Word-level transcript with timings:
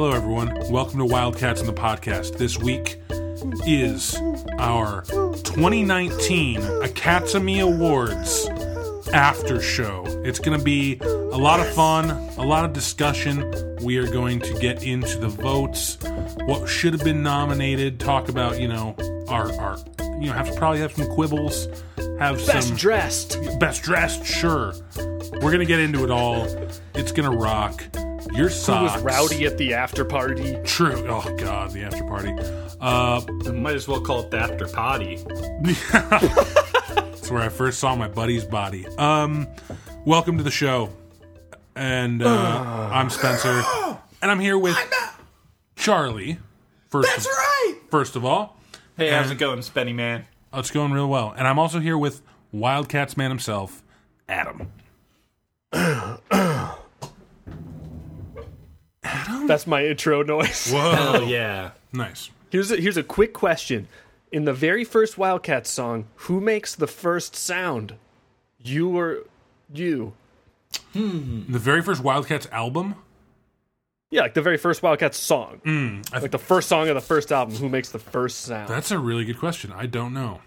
Hello, 0.00 0.12
everyone. 0.12 0.56
Welcome 0.70 1.00
to 1.00 1.04
Wildcats 1.04 1.60
on 1.60 1.66
the 1.66 1.72
podcast. 1.72 2.38
This 2.38 2.56
week 2.56 3.00
is 3.66 4.14
our 4.56 5.02
2019 5.02 6.62
Academy 6.84 7.58
Awards 7.58 8.46
after 9.12 9.60
show. 9.60 10.04
It's 10.24 10.38
going 10.38 10.56
to 10.56 10.64
be 10.64 11.00
a 11.02 11.36
lot 11.36 11.58
of 11.58 11.66
fun, 11.74 12.10
a 12.38 12.44
lot 12.44 12.64
of 12.64 12.72
discussion. 12.72 13.76
We 13.82 13.96
are 13.96 14.06
going 14.06 14.38
to 14.42 14.54
get 14.60 14.84
into 14.84 15.18
the 15.18 15.26
votes, 15.26 15.98
what 16.44 16.68
should 16.68 16.92
have 16.92 17.02
been 17.02 17.24
nominated, 17.24 17.98
talk 17.98 18.28
about, 18.28 18.60
you 18.60 18.68
know, 18.68 18.94
our, 19.26 19.52
our 19.54 19.78
you 20.20 20.28
know, 20.28 20.32
have 20.32 20.48
to 20.48 20.56
probably 20.56 20.78
have 20.78 20.92
some 20.92 21.06
quibbles, 21.08 21.66
have 22.20 22.36
Best 22.46 22.68
some 22.68 22.76
dressed. 22.76 23.36
best 23.58 23.82
dressed, 23.82 24.24
sure. 24.24 24.74
We're 25.42 25.50
gonna 25.50 25.64
get 25.64 25.80
into 25.80 26.04
it 26.04 26.10
all. 26.12 26.46
It's 26.94 27.10
gonna 27.10 27.36
rock. 27.36 27.82
Your 28.38 28.50
Who 28.50 28.72
was 28.72 29.02
rowdy 29.02 29.46
at 29.46 29.58
the 29.58 29.74
after 29.74 30.04
party? 30.04 30.56
True. 30.62 31.04
Oh 31.08 31.34
god, 31.38 31.72
the 31.72 31.82
after 31.82 32.04
party. 32.04 32.32
Uh, 32.80 33.20
Might 33.52 33.74
as 33.74 33.88
well 33.88 34.00
call 34.00 34.20
it 34.20 34.30
the 34.30 34.38
after 34.38 34.68
potty. 34.68 35.16
that's 35.90 37.32
where 37.32 37.42
I 37.42 37.48
first 37.48 37.80
saw 37.80 37.96
my 37.96 38.06
buddy's 38.06 38.44
body. 38.44 38.86
Um, 38.96 39.48
welcome 40.04 40.36
to 40.38 40.44
the 40.44 40.52
show, 40.52 40.90
and 41.74 42.22
uh, 42.22 42.28
I'm 42.92 43.10
Spencer, 43.10 43.60
and 44.22 44.30
I'm 44.30 44.38
here 44.38 44.56
with 44.56 44.76
Charlie. 45.74 46.38
First, 46.90 47.08
That's 47.08 47.26
right. 47.26 47.74
First 47.90 48.14
of 48.14 48.24
all, 48.24 48.56
Hey, 48.96 49.10
how's 49.10 49.32
it 49.32 49.38
going, 49.38 49.58
Spenny 49.62 49.92
man? 49.92 50.26
it's 50.54 50.70
going 50.70 50.92
real 50.92 51.08
well, 51.08 51.34
and 51.36 51.48
I'm 51.48 51.58
also 51.58 51.80
here 51.80 51.98
with 51.98 52.22
Wildcats 52.52 53.16
man 53.16 53.32
himself, 53.32 53.82
Adam. 54.28 54.70
That's 59.46 59.66
my 59.66 59.84
intro 59.86 60.22
noise. 60.22 60.70
Whoa, 60.70 60.90
Hell 60.92 61.24
yeah. 61.24 61.70
nice. 61.92 62.30
Here's 62.50 62.70
a, 62.70 62.76
here's 62.76 62.96
a 62.96 63.02
quick 63.02 63.32
question. 63.32 63.88
In 64.32 64.44
the 64.44 64.52
very 64.52 64.84
first 64.84 65.16
Wildcats 65.18 65.70
song, 65.70 66.04
who 66.16 66.40
makes 66.40 66.74
the 66.74 66.86
first 66.86 67.34
sound? 67.36 67.94
You 68.58 68.96
or 68.98 69.18
you? 69.72 70.12
The 70.92 71.58
very 71.58 71.82
first 71.82 72.02
Wildcats 72.02 72.46
album. 72.52 72.94
Yeah, 74.10 74.22
like 74.22 74.34
the 74.34 74.42
very 74.42 74.56
first 74.56 74.82
Wildcats 74.82 75.18
song. 75.18 75.60
I 76.12 76.18
Like 76.18 76.30
the 76.30 76.38
first 76.38 76.68
song 76.68 76.88
of 76.88 76.94
the 76.94 77.00
first 77.00 77.30
album, 77.32 77.56
who 77.56 77.68
makes 77.68 77.90
the 77.90 77.98
first 77.98 78.42
sound? 78.42 78.68
That's 78.68 78.90
a 78.90 78.98
really 78.98 79.24
good 79.24 79.38
question. 79.38 79.72
I 79.72 79.86
don't 79.86 80.12
know. 80.14 80.40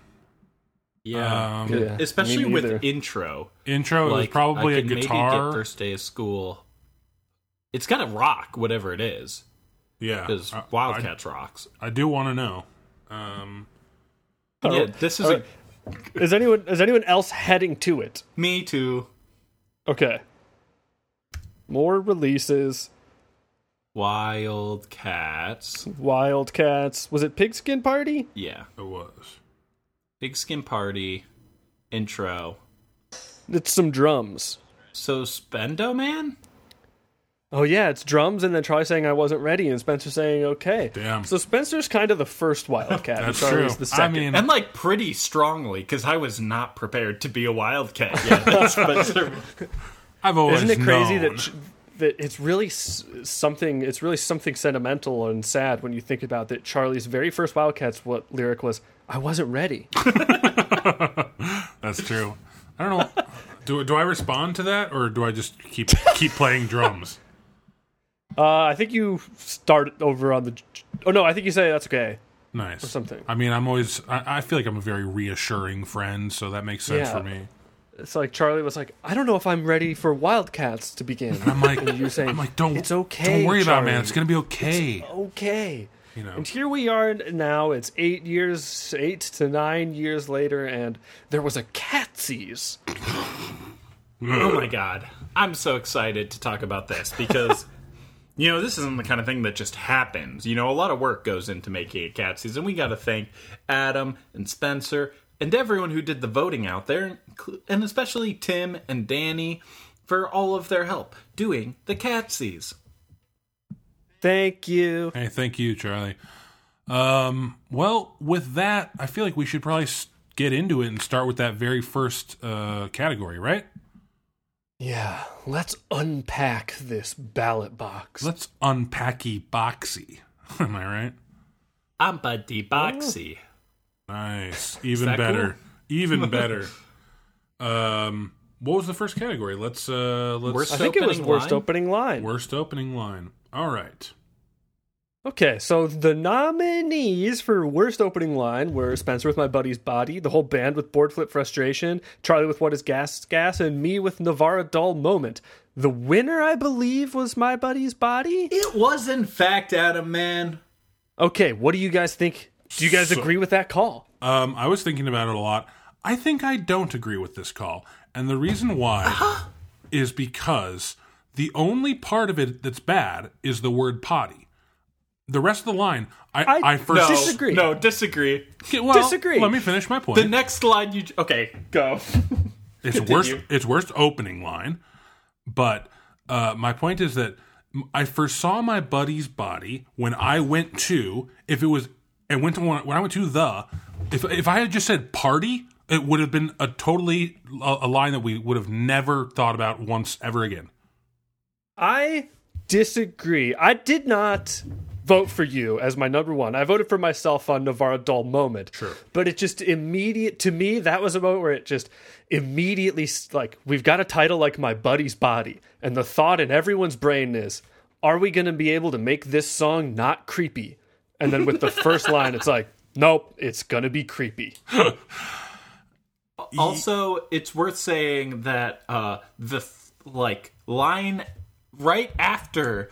Yeah. 1.03 1.61
Um, 1.61 1.73
Yeah, 1.73 1.97
Especially 2.00 2.45
with 2.45 2.63
neither. 2.63 2.80
intro. 2.83 3.50
Intro 3.66 4.09
it 4.09 4.11
was 4.17 4.28
probably 4.28 4.75
I 4.75 4.78
a 4.78 4.81
could 4.81 4.89
Maybe 4.89 5.02
guitar. 5.02 5.50
get 5.52 5.53
first 5.58 5.78
day 5.78 5.94
of 5.94 6.02
school. 6.02 6.66
It's 7.73 7.88
gotta 7.88 8.05
rock, 8.05 8.58
whatever 8.58 8.94
it 8.94 9.00
is. 9.02 9.44
yeah, 10.00 10.22
Because 10.25 10.53
I- 10.53 10.64
Wildcats 10.72 11.25
rocks. 11.25 11.67
I, 11.80 11.88
I 11.88 11.89
do 11.89 12.08
want 12.08 12.28
to 12.30 12.33
know. 12.33 12.63
Um, 13.09 13.67
Yeah, 14.63 14.86
this 15.00 15.19
is 15.19 15.30
a, 15.30 15.44
Is 16.16 16.33
anyone 16.33 16.63
is 16.67 16.81
anyone 16.81 17.03
else 17.05 17.31
heading 17.31 17.75
to 17.78 18.02
it? 18.02 18.23
me 18.36 18.61
too. 18.63 19.08
Okay. 19.88 20.19
More 21.67 22.00
releases. 22.02 22.89
Wildcats. 23.94 25.88
Wildcats. 25.88 27.11
Was 27.11 27.23
it 27.23 27.35
Pigskin 27.35 27.81
Party? 27.81 28.28
Yeah. 28.33 28.66
it 28.78 28.81
was. 28.85 29.39
Pigskin 30.19 30.63
party. 30.63 31.25
Intro. 31.89 32.58
It's 33.50 33.72
some 33.72 33.89
drums. 33.91 34.59
So 34.94 35.23
Spendo 35.23 35.95
Man? 35.95 36.38
Oh 37.53 37.63
yeah, 37.63 37.89
it's 37.89 38.05
drums, 38.05 38.44
and 38.45 38.55
then 38.55 38.63
Charlie 38.63 38.85
saying 38.85 39.05
I 39.05 39.11
wasn't 39.11 39.41
ready, 39.41 39.67
and 39.67 39.77
Spencer 39.77 40.09
saying 40.09 40.45
okay. 40.45 40.89
Damn. 40.94 41.25
So 41.25 41.38
Spencer's 41.38 41.89
kind 41.89 42.09
of 42.09 42.17
the 42.17 42.25
first 42.25 42.69
Wildcat. 42.69 43.17
and 43.19 43.28
That's 43.28 43.39
Charlie's 43.41 43.75
true. 43.75 43.85
The 43.85 44.01
I 44.01 44.07
mean, 44.07 44.35
And 44.35 44.47
like 44.47 44.73
pretty 44.73 45.12
strongly, 45.12 45.81
because 45.81 46.06
I 46.06 46.16
was 46.16 46.40
not 46.40 46.78
prepared 46.78 47.19
to 47.22 47.29
be 47.29 47.44
a 47.44 47.51
Wildcat 47.51 48.23
yet. 48.25 48.69
Spencer 48.72 49.34
I've 50.23 50.38
always 50.38 50.63
isn't 50.63 50.81
it 50.81 50.84
crazy 50.84 51.17
known. 51.17 51.35
that 51.35 51.51
that 51.97 52.16
it's 52.23 52.40
really 52.40 52.69
something? 52.69 53.81
It's 53.81 54.01
really 54.01 54.17
something 54.17 54.56
sentimental 54.56 55.28
and 55.28 55.44
sad 55.44 55.84
when 55.84 55.91
you 55.91 56.00
think 56.00 56.23
about 56.23 56.47
that. 56.50 56.63
Charlie's 56.63 57.06
very 57.06 57.29
first 57.29 57.56
Wildcats 57.56 58.06
what 58.06 58.34
lyric 58.34 58.63
was 58.63 58.79
I 59.09 59.17
wasn't 59.17 59.50
ready. 59.50 59.90
that's 61.81 62.01
true. 62.01 62.38
I 62.79 62.88
don't 62.88 62.97
know. 63.17 63.23
do 63.66 63.84
do 63.84 63.95
I 63.95 64.03
respond 64.03 64.56
to 64.56 64.63
that 64.63 64.94
or 64.94 65.09
do 65.09 65.25
I 65.25 65.31
just 65.31 65.59
keep 65.59 65.90
keep 66.16 66.31
playing 66.31 66.67
drums? 66.67 67.19
Uh, 68.38 68.62
I 68.64 68.75
think 68.75 68.92
you 68.92 69.19
start 69.38 70.02
over 70.02 70.34
on 70.34 70.44
the. 70.44 70.53
Oh 71.06 71.12
no, 71.12 71.24
I 71.24 71.34
think 71.34 71.46
you 71.46 71.52
say 71.52 71.69
that's 71.72 71.88
okay. 71.88 72.19
Nice. 72.53 72.84
Or 72.84 72.88
something. 72.88 73.22
I 73.28 73.36
mean, 73.36 73.52
I'm 73.52 73.68
always. 73.68 74.02
I, 74.08 74.38
I 74.38 74.42
feel 74.42 74.59
like 74.59 74.66
I'm 74.66 74.78
a 74.78 74.81
very 74.81 75.06
reassuring 75.06 75.86
friend, 75.86 76.31
so 76.31 76.52
that 76.52 76.66
makes 76.66 76.86
sense 76.86 77.09
Yeah. 77.09 77.18
for 77.18 77.24
me. 77.24 77.47
It's 78.00 78.16
like 78.16 78.31
Charlie 78.31 78.62
was 78.64 78.75
like, 78.75 78.94
I 79.03 79.14
don't 79.14 79.25
know 79.28 79.36
if 79.36 79.46
I'm 79.46 79.64
ready 79.66 79.94
for 79.94 80.14
Wildcats 80.14 80.96
to 80.96 81.03
begin. 81.03 81.38
I'm 81.46 81.62
like, 81.62 81.81
And 81.88 82.00
you're 82.00 82.09
saying, 82.09 82.30
I'm 82.30 82.38
like, 82.38 82.56
don't. 82.56 82.75
it's 82.75 82.91
okay. 82.91 83.40
Don't 83.40 83.46
worry 83.46 83.62
about 83.62 83.84
it, 83.84 83.86
man. 83.86 83.94
Charlie. 83.94 84.02
It's 84.02 84.12
gonna 84.12 84.25
be 84.25 84.36
okay. 84.36 85.03
okay. 85.03 85.88
You 86.16 86.24
know. 86.24 86.31
And 86.31 86.47
here 86.47 86.68
we 86.68 86.88
are 86.90 87.14
now. 87.14 87.72
It's 87.72 87.91
eight 87.97 88.25
years, 88.25 88.94
eight 88.97 89.20
to 89.22 89.47
nine 89.47 89.94
years 89.94 90.28
later, 90.30 90.66
and 90.66 90.97
there 91.30 91.41
was 91.41 91.56
a 91.58 91.64
Catsies. 91.64 92.80
Oh 94.24 94.52
my 94.53 94.68
god. 94.68 95.08
I'm 95.36 95.53
so 95.53 95.75
excited 95.78 96.31
to 96.31 96.40
talk 96.40 96.62
about 96.64 96.88
this 96.88 97.14
because 97.18 97.66
you 98.41 98.47
know, 98.47 98.59
this 98.59 98.79
isn't 98.79 98.97
the 98.97 99.03
kind 99.03 99.19
of 99.19 99.28
thing 99.28 99.44
that 99.44 99.53
just 99.53 99.75
happens. 99.75 100.47
You 100.47 100.56
know, 100.56 100.68
a 100.68 100.74
lot 100.74 100.90
of 100.90 101.00
work 101.00 101.24
goes 101.24 101.47
into 101.47 101.69
making 101.69 102.06
a 102.06 102.09
cat 102.09 102.40
season. 102.40 102.63
We 102.63 102.74
got 102.74 102.88
to 102.88 102.96
thank 102.96 103.29
Adam 103.69 104.18
and 104.34 104.50
Spencer 104.50 105.13
and 105.40 105.53
everyone 105.53 105.91
who 105.91 106.02
did 106.02 106.22
the 106.22 106.28
voting 106.28 106.66
out 106.66 106.88
there, 106.88 107.19
and 107.68 107.84
especially 107.84 108.34
Tim 108.34 108.79
and 108.88 109.06
Danny 109.06 109.62
for 110.07 110.28
all 110.28 110.56
of 110.56 110.69
their 110.69 110.85
help 110.85 111.16
doing 111.35 111.75
the 111.85 111.96
catsies. 111.96 112.74
Thank 114.22 114.68
you. 114.68 115.12
Hey, 115.13 115.28
thank 115.28 115.59
you, 115.59 115.75
Charlie. 115.75 116.16
Um, 116.90 117.58
well, 117.69 118.16
with 118.19 118.56
that, 118.56 118.90
I 118.97 119.06
feel 119.06 119.23
like 119.23 119.38
we 119.38 119.46
should 119.46 119.62
probably 119.62 119.85
get 120.35 120.52
into 120.52 120.81
it 120.81 120.88
and 120.88 121.00
start 121.00 121.28
with 121.28 121.38
that 121.38 121.53
very 121.53 121.84
first 121.84 122.44
uh, 122.44 122.88
category, 122.88 123.38
right? 123.38 123.68
Yeah, 124.81 125.25
let's 125.46 125.75
unpack 125.92 126.75
this 126.81 127.14
ballot 127.14 127.78
box. 127.78 128.24
Let's 128.24 128.47
unpacky 128.64 129.46
boxy. 129.53 130.22
Am 130.59 130.75
I 130.75 130.84
right? 130.84 131.14
I'm 132.00 132.18
Buddy 132.18 132.64
Boxy. 132.64 133.38
Nice. 134.09 134.80
Even 134.84 135.16
better. 135.16 135.50
cool? 135.52 135.59
Even 135.88 136.30
better. 136.31 136.68
um, 137.59 138.31
what 138.58 138.78
was 138.78 138.88
the 138.88 138.96
first 138.96 139.18
category? 139.18 139.56
Let's 139.56 139.88
uh, 139.88 140.40
let's 140.41 140.72
I 140.72 140.78
think 140.78 140.96
it 140.96 141.03
was 141.06 141.20
opening 141.20 141.30
worst 141.30 141.53
opening 141.53 141.91
line. 141.91 142.24
worst 142.24 142.52
opening 142.52 142.96
line. 142.96 143.30
All 143.53 143.70
right. 143.70 144.12
Okay, 145.24 145.59
so 145.59 145.86
the 145.86 146.16
nominees 146.16 147.42
for 147.42 147.66
worst 147.68 148.02
opening 148.02 148.36
line 148.36 148.74
were 148.74 148.96
Spencer 148.96 149.28
with 149.30 149.38
My 149.38 149.48
Buddy's 149.48 149.78
Body, 149.78 150.20
the 150.20 150.32
whole 150.32 150.42
band 150.42 150.76
with 150.76 150.92
Board 150.92 151.14
Flip 151.14 151.30
Frustration, 151.30 152.02
Charlie 152.24 152.48
with 152.48 152.59
What 152.59 152.74
Is 152.74 152.82
Gas 152.82 153.24
Gas, 153.26 153.59
and 153.59 153.84
me 153.84 154.00
with 154.00 154.20
Navarra 154.20 154.64
Dull 154.64 154.96
Moment. 154.96 155.40
The 155.78 155.92
winner, 155.92 156.42
I 156.42 156.56
believe, 156.56 157.14
was 157.14 157.38
My 157.38 157.56
Buddy's 157.56 157.94
Body. 157.94 158.48
It 158.52 158.74
was, 158.74 159.08
in 159.08 159.26
fact, 159.26 159.74
Adam, 159.74 160.09
man. 160.09 160.59
Okay, 161.20 161.53
what 161.53 161.74
do 161.74 161.78
you 161.78 161.90
guys 161.90 162.16
think? 162.16 162.52
Do 162.76 162.84
you 162.84 162.90
guys 162.92 163.09
So- 163.09 163.20
agree 163.22 163.38
with 163.38 163.52
that 163.52 163.70
call? 163.70 164.08
Um, 164.24 164.56
I 164.58 164.66
was 164.66 164.82
thinking 164.82 165.08
about 165.08 165.28
it 165.30 165.36
a 165.36 165.40
lot. 165.40 165.68
I 166.03 166.16
think 166.16 166.44
I 166.44 166.58
don't 166.58 166.96
agree 166.96 167.18
with 167.18 167.36
this 167.36 167.52
call. 167.52 167.86
And 168.16 168.28
the 168.28 168.38
reason 168.38 168.76
why 168.76 169.44
is 169.92 170.12
because 170.12 170.96
the 171.35 171.52
only 171.53 171.94
part 171.94 172.32
of 172.32 172.40
it 172.40 172.64
that's 172.64 172.79
bad 172.79 173.29
is 173.44 173.62
the 173.62 173.70
word 173.72 174.02
potty. 174.02 174.47
The 175.31 175.39
rest 175.39 175.61
of 175.61 175.66
the 175.66 175.73
line, 175.73 176.07
I, 176.33 176.43
I, 176.43 176.59
I- 176.73 176.78
first 176.78 177.01
No, 177.01 177.16
Disagree. 177.16 177.53
No, 177.53 177.73
disagree. 177.73 178.47
well, 178.73 178.93
disagree. 178.93 179.39
Let 179.39 179.51
me 179.51 179.59
finish 179.59 179.89
my 179.89 179.99
point. 179.99 180.17
The 180.22 180.28
next 180.28 180.63
line 180.63 180.91
you. 180.93 181.03
Okay, 181.17 181.55
go. 181.72 181.99
It's 182.83 182.99
worst. 182.99 183.35
It's 183.49 183.63
worst 183.63 183.91
opening 183.95 184.41
line, 184.41 184.79
but 185.45 185.87
uh, 186.28 186.55
my 186.57 186.73
point 186.73 186.99
is 186.99 187.13
that 187.13 187.35
m- 187.75 187.83
I 187.93 188.05
first 188.05 188.37
saw 188.37 188.63
my 188.63 188.79
buddy's 188.79 189.28
body 189.28 189.85
when 189.95 190.16
I 190.16 190.39
went 190.39 190.79
to. 190.89 191.29
If 191.47 191.61
it 191.61 191.67
was, 191.67 191.89
and 192.28 192.41
went 192.41 192.55
to 192.55 192.61
when 192.61 192.83
when 192.87 192.97
I 192.97 192.99
went 192.99 193.13
to 193.13 193.28
the. 193.28 193.67
If 194.11 194.25
if 194.25 194.47
I 194.47 194.59
had 194.61 194.72
just 194.72 194.87
said 194.87 195.13
party, 195.13 195.66
it 195.89 196.03
would 196.05 196.19
have 196.22 196.31
been 196.31 196.55
a 196.59 196.69
totally 196.69 197.37
a, 197.61 197.78
a 197.81 197.87
line 197.87 198.13
that 198.13 198.22
we 198.22 198.39
would 198.39 198.57
have 198.57 198.67
never 198.67 199.29
thought 199.29 199.53
about 199.53 199.79
once 199.79 200.17
ever 200.19 200.43
again. 200.43 200.69
I 201.78 202.29
disagree. 202.67 203.53
I 203.53 203.75
did 203.75 204.07
not 204.07 204.63
vote 205.03 205.30
for 205.30 205.44
you 205.44 205.80
as 205.80 205.98
my 205.98 206.08
number 206.08 206.34
one. 206.34 206.56
I 206.56 206.64
voted 206.64 206.90
for 206.90 206.98
myself 206.98 207.50
on 207.50 207.64
Navarro 207.64 207.98
Dull 207.98 208.24
Moment. 208.24 208.72
Sure. 208.74 208.96
But 209.14 209.28
it 209.28 209.38
just 209.38 209.62
immediate 209.62 210.40
to 210.40 210.52
me 210.52 210.80
that 210.80 211.02
was 211.02 211.16
a 211.16 211.20
moment 211.20 211.42
where 211.42 211.53
it 211.53 211.66
just 211.66 211.90
immediately 212.30 213.08
like 213.34 213.58
we've 213.66 213.84
got 213.84 214.00
a 214.00 214.06
title 214.06 214.38
like 214.38 214.58
My 214.58 214.74
Buddy's 214.74 215.16
Body, 215.16 215.62
and 215.82 215.96
the 215.96 216.03
thought 216.03 216.40
in 216.40 216.52
everyone's 216.52 216.96
brain 216.96 217.36
is 217.36 217.62
are 218.03 218.18
we 218.18 218.32
going 218.32 218.46
to 218.46 218.53
be 218.53 218.72
able 218.72 218.92
to 218.92 218.98
make 218.98 219.26
this 219.26 219.50
song 219.50 219.94
not 219.96 220.26
creepy? 220.26 220.78
And 221.20 221.32
then 221.32 221.46
with 221.46 221.62
the 221.62 221.70
first 221.84 222.09
line, 222.09 222.34
it's 222.34 222.48
like, 222.48 222.68
nope, 222.96 223.36
it's 223.38 223.64
going 223.64 223.84
to 223.84 223.90
be 223.90 224.03
creepy. 224.03 224.56
Also, 226.58 227.28
it's 227.30 227.53
worth 227.53 227.78
saying 227.78 228.42
that 228.42 228.82
uh, 228.90 229.20
the 229.38 229.59
th- 229.59 229.72
like 230.06 230.53
line 230.66 231.24
right 231.72 232.12
after 232.18 232.90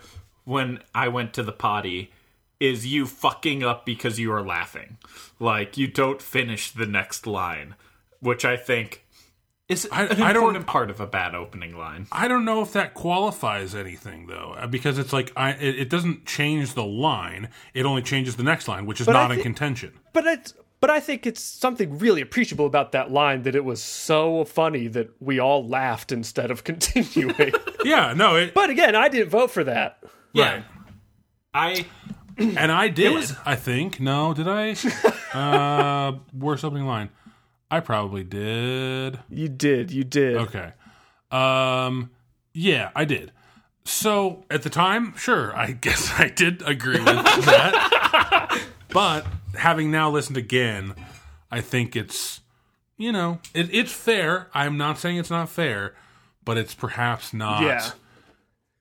when 0.50 0.80
I 0.94 1.08
went 1.08 1.32
to 1.34 1.42
the 1.42 1.52
potty 1.52 2.12
is 2.58 2.86
you 2.86 3.06
fucking 3.06 3.62
up 3.62 3.86
because 3.86 4.18
you 4.18 4.30
are 4.32 4.42
laughing. 4.42 4.98
Like 5.38 5.78
you 5.78 5.86
don't 5.86 6.20
finish 6.20 6.70
the 6.70 6.86
next 6.86 7.26
line, 7.26 7.74
which 8.20 8.44
I 8.44 8.56
think 8.56 9.04
is 9.68 9.88
I- 9.92 10.04
an 10.06 10.20
I 10.22 10.32
don't- 10.32 10.42
important 10.44 10.66
part 10.66 10.90
of 10.90 11.00
a 11.00 11.06
bad 11.06 11.34
opening 11.34 11.76
line. 11.78 12.06
I 12.12 12.28
don't 12.28 12.44
know 12.44 12.60
if 12.60 12.72
that 12.72 12.92
qualifies 12.92 13.74
anything 13.74 14.26
though, 14.26 14.54
uh, 14.58 14.66
because 14.66 14.98
it's 14.98 15.12
like 15.12 15.32
I, 15.36 15.50
it, 15.52 15.78
it 15.78 15.88
doesn't 15.88 16.26
change 16.26 16.74
the 16.74 16.84
line; 16.84 17.48
it 17.72 17.86
only 17.86 18.02
changes 18.02 18.36
the 18.36 18.42
next 18.42 18.68
line, 18.68 18.84
which 18.84 19.00
is 19.00 19.08
I 19.08 19.12
not 19.12 19.30
in 19.30 19.36
thi- 19.38 19.42
contention. 19.44 19.92
But 20.12 20.26
it's 20.26 20.54
but 20.80 20.90
I 20.90 20.98
think 20.98 21.26
it's 21.26 21.42
something 21.42 21.98
really 21.98 22.20
appreciable 22.22 22.66
about 22.66 22.92
that 22.92 23.10
line 23.10 23.42
that 23.42 23.54
it 23.54 23.64
was 23.64 23.82
so 23.82 24.44
funny 24.44 24.86
that 24.88 25.10
we 25.20 25.38
all 25.38 25.66
laughed 25.66 26.10
instead 26.10 26.50
of 26.50 26.64
continuing. 26.70 27.52
Yeah, 27.84 28.12
no, 28.14 28.36
it, 28.36 28.52
but 28.54 28.68
again, 28.70 28.94
I 28.96 29.08
didn't 29.08 29.30
vote 29.30 29.50
for 29.50 29.62
that. 29.64 30.02
Yeah, 30.32 30.52
Right. 30.54 30.64
I 31.52 31.86
and 32.38 32.70
I 32.72 32.88
did. 33.02 33.30
I 33.44 33.56
think 33.56 34.00
no, 34.00 34.32
did 34.34 34.46
I? 34.48 34.76
uh, 35.34 36.12
worst 36.32 36.64
opening 36.64 36.86
line. 36.86 37.10
I 37.70 37.80
probably 37.80 38.24
did. 38.24 39.18
You 39.28 39.48
did, 39.48 39.90
you 39.90 40.04
did. 40.04 40.36
Okay. 40.36 40.72
Um 41.30 42.10
yeah, 42.52 42.90
I 42.96 43.04
did. 43.04 43.32
So 43.84 44.44
at 44.50 44.62
the 44.62 44.70
time, 44.70 45.14
sure, 45.16 45.56
I 45.56 45.72
guess 45.80 46.12
I 46.18 46.28
did 46.28 46.62
agree 46.66 46.98
with 46.98 47.04
that. 47.06 48.60
but 48.90 49.26
having 49.56 49.90
now 49.90 50.10
listened 50.10 50.36
again, 50.36 50.94
I 51.50 51.60
think 51.60 51.94
it's 51.96 52.40
you 52.96 53.12
know, 53.12 53.38
it, 53.54 53.72
it's 53.72 53.92
fair. 53.92 54.48
I'm 54.52 54.76
not 54.76 54.98
saying 54.98 55.16
it's 55.16 55.30
not 55.30 55.48
fair, 55.48 55.94
but 56.44 56.58
it's 56.58 56.74
perhaps 56.74 57.32
not 57.32 57.62
Yeah. 57.62 57.90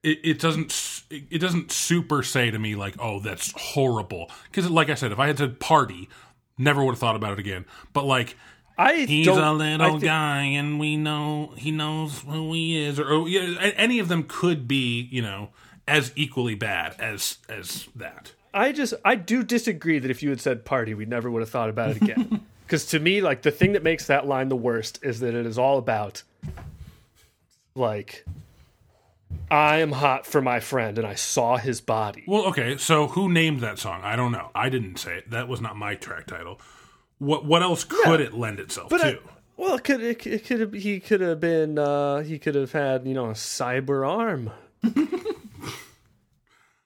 It, 0.03 0.19
it 0.23 0.39
doesn't 0.39 1.03
it 1.09 1.39
doesn't 1.39 1.71
super 1.71 2.23
say 2.23 2.51
to 2.51 2.59
me 2.59 2.75
like 2.75 2.95
oh 2.99 3.19
that's 3.19 3.51
horrible. 3.55 4.29
Because 4.51 4.69
like 4.69 4.89
i 4.89 4.95
said 4.95 5.11
if 5.11 5.19
i 5.19 5.27
had 5.27 5.37
said 5.37 5.59
party 5.59 6.09
never 6.57 6.83
would 6.83 6.91
have 6.91 6.99
thought 6.99 7.15
about 7.15 7.33
it 7.33 7.39
again. 7.39 7.65
But 7.93 8.05
like 8.05 8.35
I 8.77 9.05
he's 9.05 9.27
a 9.27 9.51
little 9.51 9.99
guy 9.99 10.41
and 10.43 10.79
we 10.79 10.95
know 10.97 11.53
he 11.57 11.71
knows 11.71 12.19
who 12.21 12.53
he 12.53 12.77
is 12.77 12.99
or, 12.99 13.11
or 13.11 13.29
yeah, 13.29 13.71
any 13.75 13.99
of 13.99 14.07
them 14.07 14.23
could 14.23 14.67
be 14.67 15.07
you 15.11 15.21
know 15.21 15.49
as 15.87 16.11
equally 16.15 16.55
bad 16.55 16.95
as 16.99 17.37
as 17.49 17.87
that. 17.95 18.33
I 18.53 18.71
just 18.71 18.93
I 19.03 19.15
do 19.15 19.43
disagree 19.43 19.99
that 19.99 20.09
if 20.09 20.23
you 20.23 20.29
had 20.29 20.41
said 20.41 20.65
party, 20.65 20.93
we 20.93 21.05
never 21.05 21.29
would 21.29 21.41
have 21.41 21.49
thought 21.49 21.69
about 21.69 21.91
it 21.91 22.01
again. 22.01 22.45
Because 22.69 22.85
to 22.89 22.99
me, 22.99 23.19
like 23.19 23.41
the 23.41 23.49
thing 23.49 23.71
that 23.71 23.81
makes 23.81 24.05
that 24.05 24.27
line 24.27 24.47
the 24.49 24.55
worst 24.55 24.99
is 25.01 25.21
that 25.21 25.33
it 25.33 25.47
is 25.47 25.57
all 25.57 25.79
about 25.79 26.21
like 27.73 28.23
I 29.51 29.77
am 29.77 29.91
hot 29.91 30.25
for 30.25 30.41
my 30.41 30.59
friend 30.59 30.97
and 30.97 31.05
I 31.07 31.15
saw 31.15 31.57
his 31.57 31.81
body. 31.81 32.23
well 32.27 32.45
okay 32.47 32.77
so 32.77 33.07
who 33.07 33.29
named 33.31 33.61
that 33.61 33.79
song? 33.79 34.01
I 34.03 34.15
don't 34.15 34.31
know. 34.31 34.49
I 34.55 34.69
didn't 34.69 34.97
say 34.97 35.17
it. 35.17 35.29
That 35.31 35.47
was 35.47 35.59
not 35.61 35.75
my 35.77 35.95
track 35.95 36.27
title. 36.27 36.59
What 37.19 37.45
what 37.45 37.61
else 37.63 37.83
could 37.83 38.21
it 38.21 38.33
lend 38.33 38.59
itself 38.59 38.89
But 38.89 39.01
I- 39.01 39.11
to? 39.13 39.19
Well, 39.57 39.75
it 39.75 39.83
could 39.83 40.01
it, 40.01 40.25
it 40.25 40.45
could 40.45 40.59
have 40.61 40.71
he 40.73 40.99
could 41.01 41.19
have 41.19 41.39
been 41.41 41.77
uh 41.77 42.19
he 42.19 42.39
could 42.39 42.55
have 42.55 42.71
had 42.71 43.05
you 43.05 43.13
know 43.13 43.25
a 43.29 43.33
cyber 43.33 44.07
arm. 44.07 44.51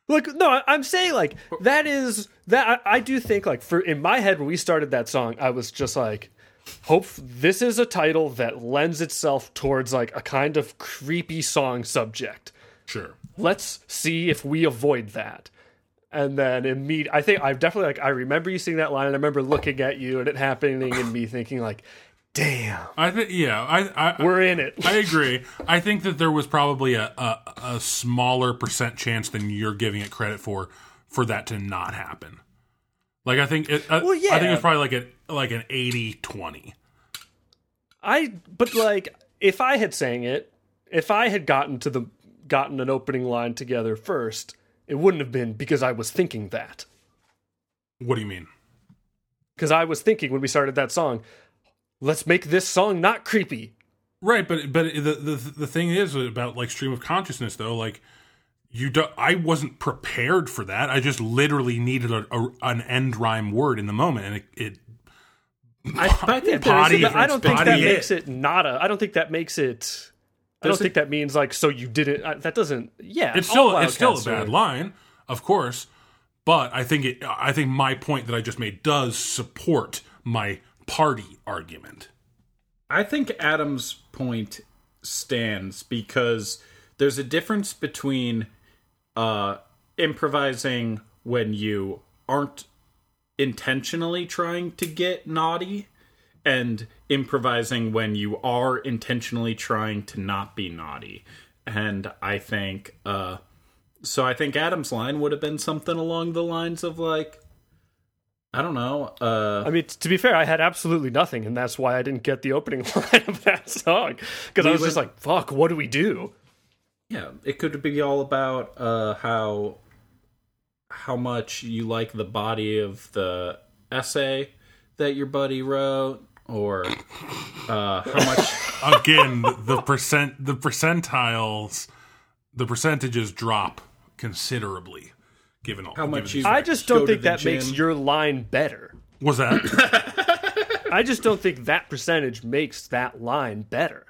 like 0.07 0.28
no, 0.36 0.62
I'm 0.68 0.84
saying 0.84 1.13
like 1.13 1.36
that 1.62 1.88
is 1.88 2.28
that 2.48 2.81
I, 2.86 2.95
I 2.95 3.00
do 3.00 3.19
think 3.19 3.45
like 3.45 3.62
for 3.62 3.80
in 3.80 4.01
my 4.01 4.19
head 4.19 4.40
when 4.40 4.48
we 4.48 4.57
started 4.57 4.92
that 4.92 5.07
song, 5.07 5.36
I 5.40 5.51
was 5.51 5.72
just 5.72 5.95
like, 5.95 6.30
hope 6.83 7.06
this 7.18 7.62
is 7.62 7.80
a 7.80 7.86
title 7.86 8.30
that 8.30 8.63
lends 8.63 9.01
itself 9.01 9.54
towards 9.54 9.94
like 9.94 10.15
a 10.15 10.21
kind 10.21 10.57
of 10.57 10.77
creepy 10.77 11.42
song 11.42 11.83
subject. 11.83 12.51
sure 12.86 13.15
Let's 13.38 13.80
see 13.88 14.30
if 14.30 14.45
we 14.45 14.63
avoid 14.63 15.10
that. 15.10 15.50
And 16.12 16.38
then 16.38 16.65
immediate, 16.65 17.10
I 17.12 17.24
think 17.24 17.42
I've 17.42 17.57
definitely 17.57 17.88
like 17.88 18.00
I 18.00 18.10
remember 18.10 18.51
you 18.51 18.60
seeing 18.60 18.77
that 18.77 18.92
line, 18.92 19.07
and 19.07 19.15
I 19.15 19.18
remember 19.18 19.42
looking 19.42 19.81
at 19.81 19.98
you 19.98 20.19
and 20.19 20.27
it 20.27 20.38
happening, 20.38 20.94
and 20.94 21.12
me 21.12 21.25
thinking 21.25 21.60
like, 21.60 21.81
"Damn, 22.36 22.86
i 22.95 23.09
think 23.09 23.30
yeah 23.31 23.59
i 23.63 24.13
i 24.19 24.24
we're 24.24 24.44
in 24.44 24.59
it." 24.59 24.75
I 24.86 24.98
agree. 24.98 25.44
I 25.68 25.80
think 25.80 26.04
that 26.04 26.19
there 26.19 26.30
was 26.30 26.45
probably 26.45 26.94
a, 26.94 27.12
a 27.18 27.39
a 27.63 27.80
smaller 27.80 28.54
percent 28.54 28.95
chance 28.95 29.30
than 29.30 29.50
you're 29.50 29.74
giving 29.74 30.01
it 30.01 30.12
credit 30.12 30.39
for 30.39 30.69
for 31.07 31.25
that 31.25 31.48
to 31.48 31.57
not 31.57 31.95
happen. 31.95 32.39
Like 33.25 33.39
I 33.39 33.48
think 33.48 33.69
it, 33.69 33.89
I, 33.89 34.04
Well, 34.04 34.13
yeah. 34.13 34.36
I 34.36 34.39
think 34.39 34.51
it's 34.51 34.62
probably 34.62 34.80
like 34.80 34.94
a 34.94 35.07
like 35.27 35.51
an 35.51 35.63
80-20. 35.69 36.73
I 38.01 38.33
but 38.57 38.73
like 38.73 39.15
if 39.39 39.61
I 39.61 39.77
had 39.77 39.93
sang 39.93 40.23
it, 40.23 40.51
if 40.91 41.09
I 41.09 41.29
had 41.29 41.45
gotten 41.45 41.79
to 41.79 41.89
the 41.89 42.05
gotten 42.47 42.79
an 42.79 42.89
opening 42.89 43.23
line 43.23 43.53
together 43.53 43.95
first, 43.95 44.55
it 44.87 44.95
wouldn't 44.95 45.21
have 45.21 45.31
been 45.31 45.53
because 45.53 45.81
I 45.81 45.91
was 45.91 46.11
thinking 46.11 46.49
that. 46.49 46.85
What 47.99 48.15
do 48.15 48.21
you 48.21 48.27
mean? 48.27 48.47
Because 49.55 49.71
I 49.71 49.85
was 49.85 50.01
thinking 50.01 50.31
when 50.31 50.41
we 50.41 50.47
started 50.47 50.75
that 50.75 50.91
song, 50.91 51.21
let's 52.01 52.27
make 52.27 52.45
this 52.45 52.67
song 52.67 52.99
not 52.99 53.23
creepy. 53.23 53.73
Right, 54.21 54.47
but 54.47 54.71
but 54.71 54.93
the 54.93 55.15
the 55.15 55.35
the 55.35 55.67
thing 55.67 55.89
is 55.89 56.15
about 56.15 56.57
like 56.57 56.71
stream 56.71 56.91
of 56.91 56.99
consciousness 56.99 57.55
though, 57.55 57.75
like 57.75 58.01
you 58.71 58.89
do, 58.89 59.05
I 59.17 59.35
wasn't 59.35 59.79
prepared 59.79 60.49
for 60.49 60.65
that. 60.65 60.89
I 60.89 60.99
just 60.99 61.19
literally 61.19 61.77
needed 61.77 62.11
a, 62.11 62.25
a 62.31 62.49
an 62.61 62.81
end 62.81 63.15
rhyme 63.15 63.51
word 63.51 63.79
in 63.79 63.85
the 63.85 63.93
moment, 63.93 64.25
and 64.25 64.35
it, 64.37 64.45
it 64.55 64.79
I, 65.85 66.07
but 66.07 66.30
I 66.30 66.39
think 66.39 66.63
there 66.63 66.75
is 66.77 66.83
Body- 66.83 67.01
But 67.01 67.15
I 67.15 67.27
don't 67.27 67.41
think 67.41 67.57
that 67.57 67.65
body- 67.65 67.83
makes 67.83 68.09
it 68.12 68.27
not 68.27 68.65
a. 68.65 68.80
I 68.81 68.88
don't 68.88 68.97
think 69.00 69.13
that 69.13 69.31
makes 69.31 69.57
it. 69.57 70.12
I 70.62 70.69
don't 70.69 70.77
think 70.77 70.94
that 70.94 71.09
means 71.09 71.35
like 71.35 71.53
so 71.53 71.68
you 71.68 71.88
didn't. 71.88 72.24
I, 72.24 72.35
that 72.35 72.56
doesn't. 72.56 72.91
Yeah, 73.01 73.33
it's 73.35 73.50
still 73.50 73.77
it's 73.77 73.95
still 73.95 74.18
a 74.18 74.24
bad 74.24 74.47
are- 74.47 74.51
line, 74.51 74.94
of 75.27 75.44
course. 75.44 75.88
But 76.45 76.74
I 76.74 76.83
think 76.83 77.03
it. 77.06 77.24
I 77.24 77.51
think 77.51 77.69
my 77.69 77.95
point 77.95 78.27
that 78.27 78.35
I 78.35 78.41
just 78.41 78.59
made 78.59 78.81
does 78.83 79.18
support 79.18 80.01
my 80.24 80.62
party 80.88 81.38
argument. 81.45 82.09
I 82.89 83.03
think 83.03 83.31
Adam's 83.39 83.94
point 84.13 84.62
stands 85.01 85.83
because 85.83 86.59
there's 86.97 87.18
a 87.18 87.24
difference 87.24 87.74
between 87.74 88.47
uh, 89.18 89.57
improvising 89.97 91.02
when 91.23 91.54
you 91.54 92.02
aren't 92.30 92.66
intentionally 93.37 94.25
trying 94.25 94.71
to 94.73 94.85
get 94.85 95.28
naughty 95.28 95.87
and 96.45 96.87
improvising 97.09 97.92
when 97.94 98.16
you 98.16 98.37
are 98.42 98.78
intentionally 98.78 99.56
trying 99.56 100.04
to 100.04 100.19
not 100.19 100.56
be 100.56 100.69
naughty. 100.69 101.23
And 101.66 102.11
I 102.21 102.37
think, 102.37 102.97
uh, 103.06 103.37
so 104.02 104.25
I 104.25 104.33
think 104.33 104.56
Adam's 104.56 104.92
line 104.92 105.19
would 105.19 105.31
have 105.31 105.42
been 105.42 105.57
something 105.57 105.97
along 105.97 106.33
the 106.33 106.44
lines 106.44 106.83
of 106.83 106.99
like, 106.99 107.40
I 108.54 108.61
don't 108.61 108.75
know, 108.75 109.16
uh, 109.19 109.63
I 109.66 109.71
mean, 109.71 109.85
to 109.85 110.09
be 110.09 110.18
fair, 110.18 110.35
I 110.35 110.44
had 110.44 110.61
absolutely 110.61 111.09
nothing, 111.09 111.45
and 111.47 111.57
that's 111.57 111.80
why 111.80 111.97
I 111.97 112.04
didn't 112.04 112.21
get 112.21 112.44
the 112.44 112.52
opening 112.52 112.85
line 112.95 113.23
of 113.28 113.44
that 113.45 113.68
song 113.68 114.18
because 114.47 114.68
I 114.68 114.71
was 114.71 114.81
just 114.81 114.95
like, 114.95 115.18
"Fuck, 115.19 115.52
what 115.52 115.69
do 115.69 115.75
we 115.75 115.87
do?" 115.87 116.33
Yeah, 117.09 117.30
it 117.44 117.57
could 117.57 117.81
be 117.81 117.99
all 117.99 118.21
about 118.21 118.73
uh, 118.78 119.16
how 119.16 119.78
how 120.94 121.16
much 121.16 121.64
you 121.64 121.88
like 121.88 122.12
the 122.14 122.23
body 122.23 122.80
of 122.80 123.12
the 123.14 123.59
essay 123.92 124.50
that 124.97 125.16
your 125.16 125.26
buddy 125.26 125.62
wrote, 125.62 126.23
or 126.47 126.85
uh, 127.68 128.02
how 128.02 128.26
much. 128.26 128.54
Again, 129.02 129.42
the 129.59 129.81
percent 129.81 130.44
the 130.45 130.56
percentiles 130.56 131.88
the 132.54 132.66
percentages 132.66 133.31
drop 133.31 133.81
considerably 134.18 135.14
given 135.64 135.85
all 135.88 135.95
How 135.95 136.06
much 136.06 136.33
given 136.33 136.45
you- 136.52 136.56
I 136.57 136.62
just 136.62 136.88
don't 136.88 137.06
think 137.07 137.21
the 137.21 137.30
that 137.30 137.45
makes 137.45 137.71
your 137.71 137.94
line 137.94 138.44
better. 138.44 138.94
was 139.21 139.38
that 139.38 140.83
I 140.92 141.02
just 141.02 141.23
don't 141.23 141.40
think 141.42 141.66
that 141.66 141.90
percentage 141.90 142.44
makes 142.44 142.88
that 142.90 143.21
line 143.21 143.62
better. 143.64 144.06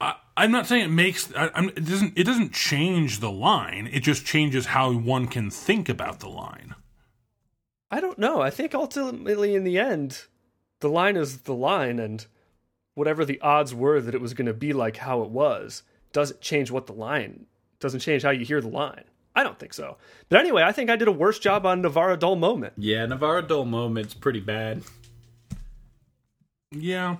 I, 0.00 0.14
I'm 0.36 0.50
not 0.50 0.66
saying 0.66 0.84
it 0.84 0.90
makes. 0.90 1.32
I, 1.34 1.50
I'm, 1.54 1.68
it 1.70 1.84
doesn't. 1.84 2.16
It 2.16 2.24
doesn't 2.24 2.52
change 2.52 3.20
the 3.20 3.30
line. 3.30 3.88
It 3.92 4.00
just 4.00 4.24
changes 4.24 4.66
how 4.66 4.92
one 4.92 5.26
can 5.26 5.50
think 5.50 5.88
about 5.88 6.20
the 6.20 6.28
line. 6.28 6.74
I 7.90 8.00
don't 8.00 8.18
know. 8.18 8.40
I 8.40 8.50
think 8.50 8.74
ultimately, 8.74 9.54
in 9.54 9.64
the 9.64 9.78
end, 9.78 10.26
the 10.80 10.88
line 10.88 11.16
is 11.16 11.38
the 11.38 11.54
line, 11.54 11.98
and 11.98 12.26
whatever 12.94 13.24
the 13.24 13.40
odds 13.40 13.74
were 13.74 14.00
that 14.00 14.14
it 14.14 14.20
was 14.20 14.34
going 14.34 14.46
to 14.46 14.54
be 14.54 14.72
like 14.72 14.98
how 14.98 15.22
it 15.22 15.30
was, 15.30 15.82
doesn't 16.12 16.40
change 16.40 16.70
what 16.70 16.86
the 16.86 16.92
line 16.92 17.46
doesn't 17.80 18.00
change 18.00 18.22
how 18.22 18.30
you 18.30 18.44
hear 18.44 18.60
the 18.60 18.68
line. 18.68 19.04
I 19.34 19.44
don't 19.44 19.58
think 19.58 19.72
so. 19.72 19.96
But 20.28 20.40
anyway, 20.40 20.62
I 20.62 20.72
think 20.72 20.90
I 20.90 20.96
did 20.96 21.08
a 21.08 21.12
worse 21.12 21.38
job 21.38 21.64
on 21.64 21.82
Navarra 21.82 22.16
Dull 22.16 22.36
Moment. 22.36 22.72
Yeah, 22.76 23.06
Navarro 23.06 23.42
Dull 23.42 23.64
moment's 23.64 24.14
pretty 24.14 24.40
bad. 24.40 24.82
Yeah, 26.72 27.16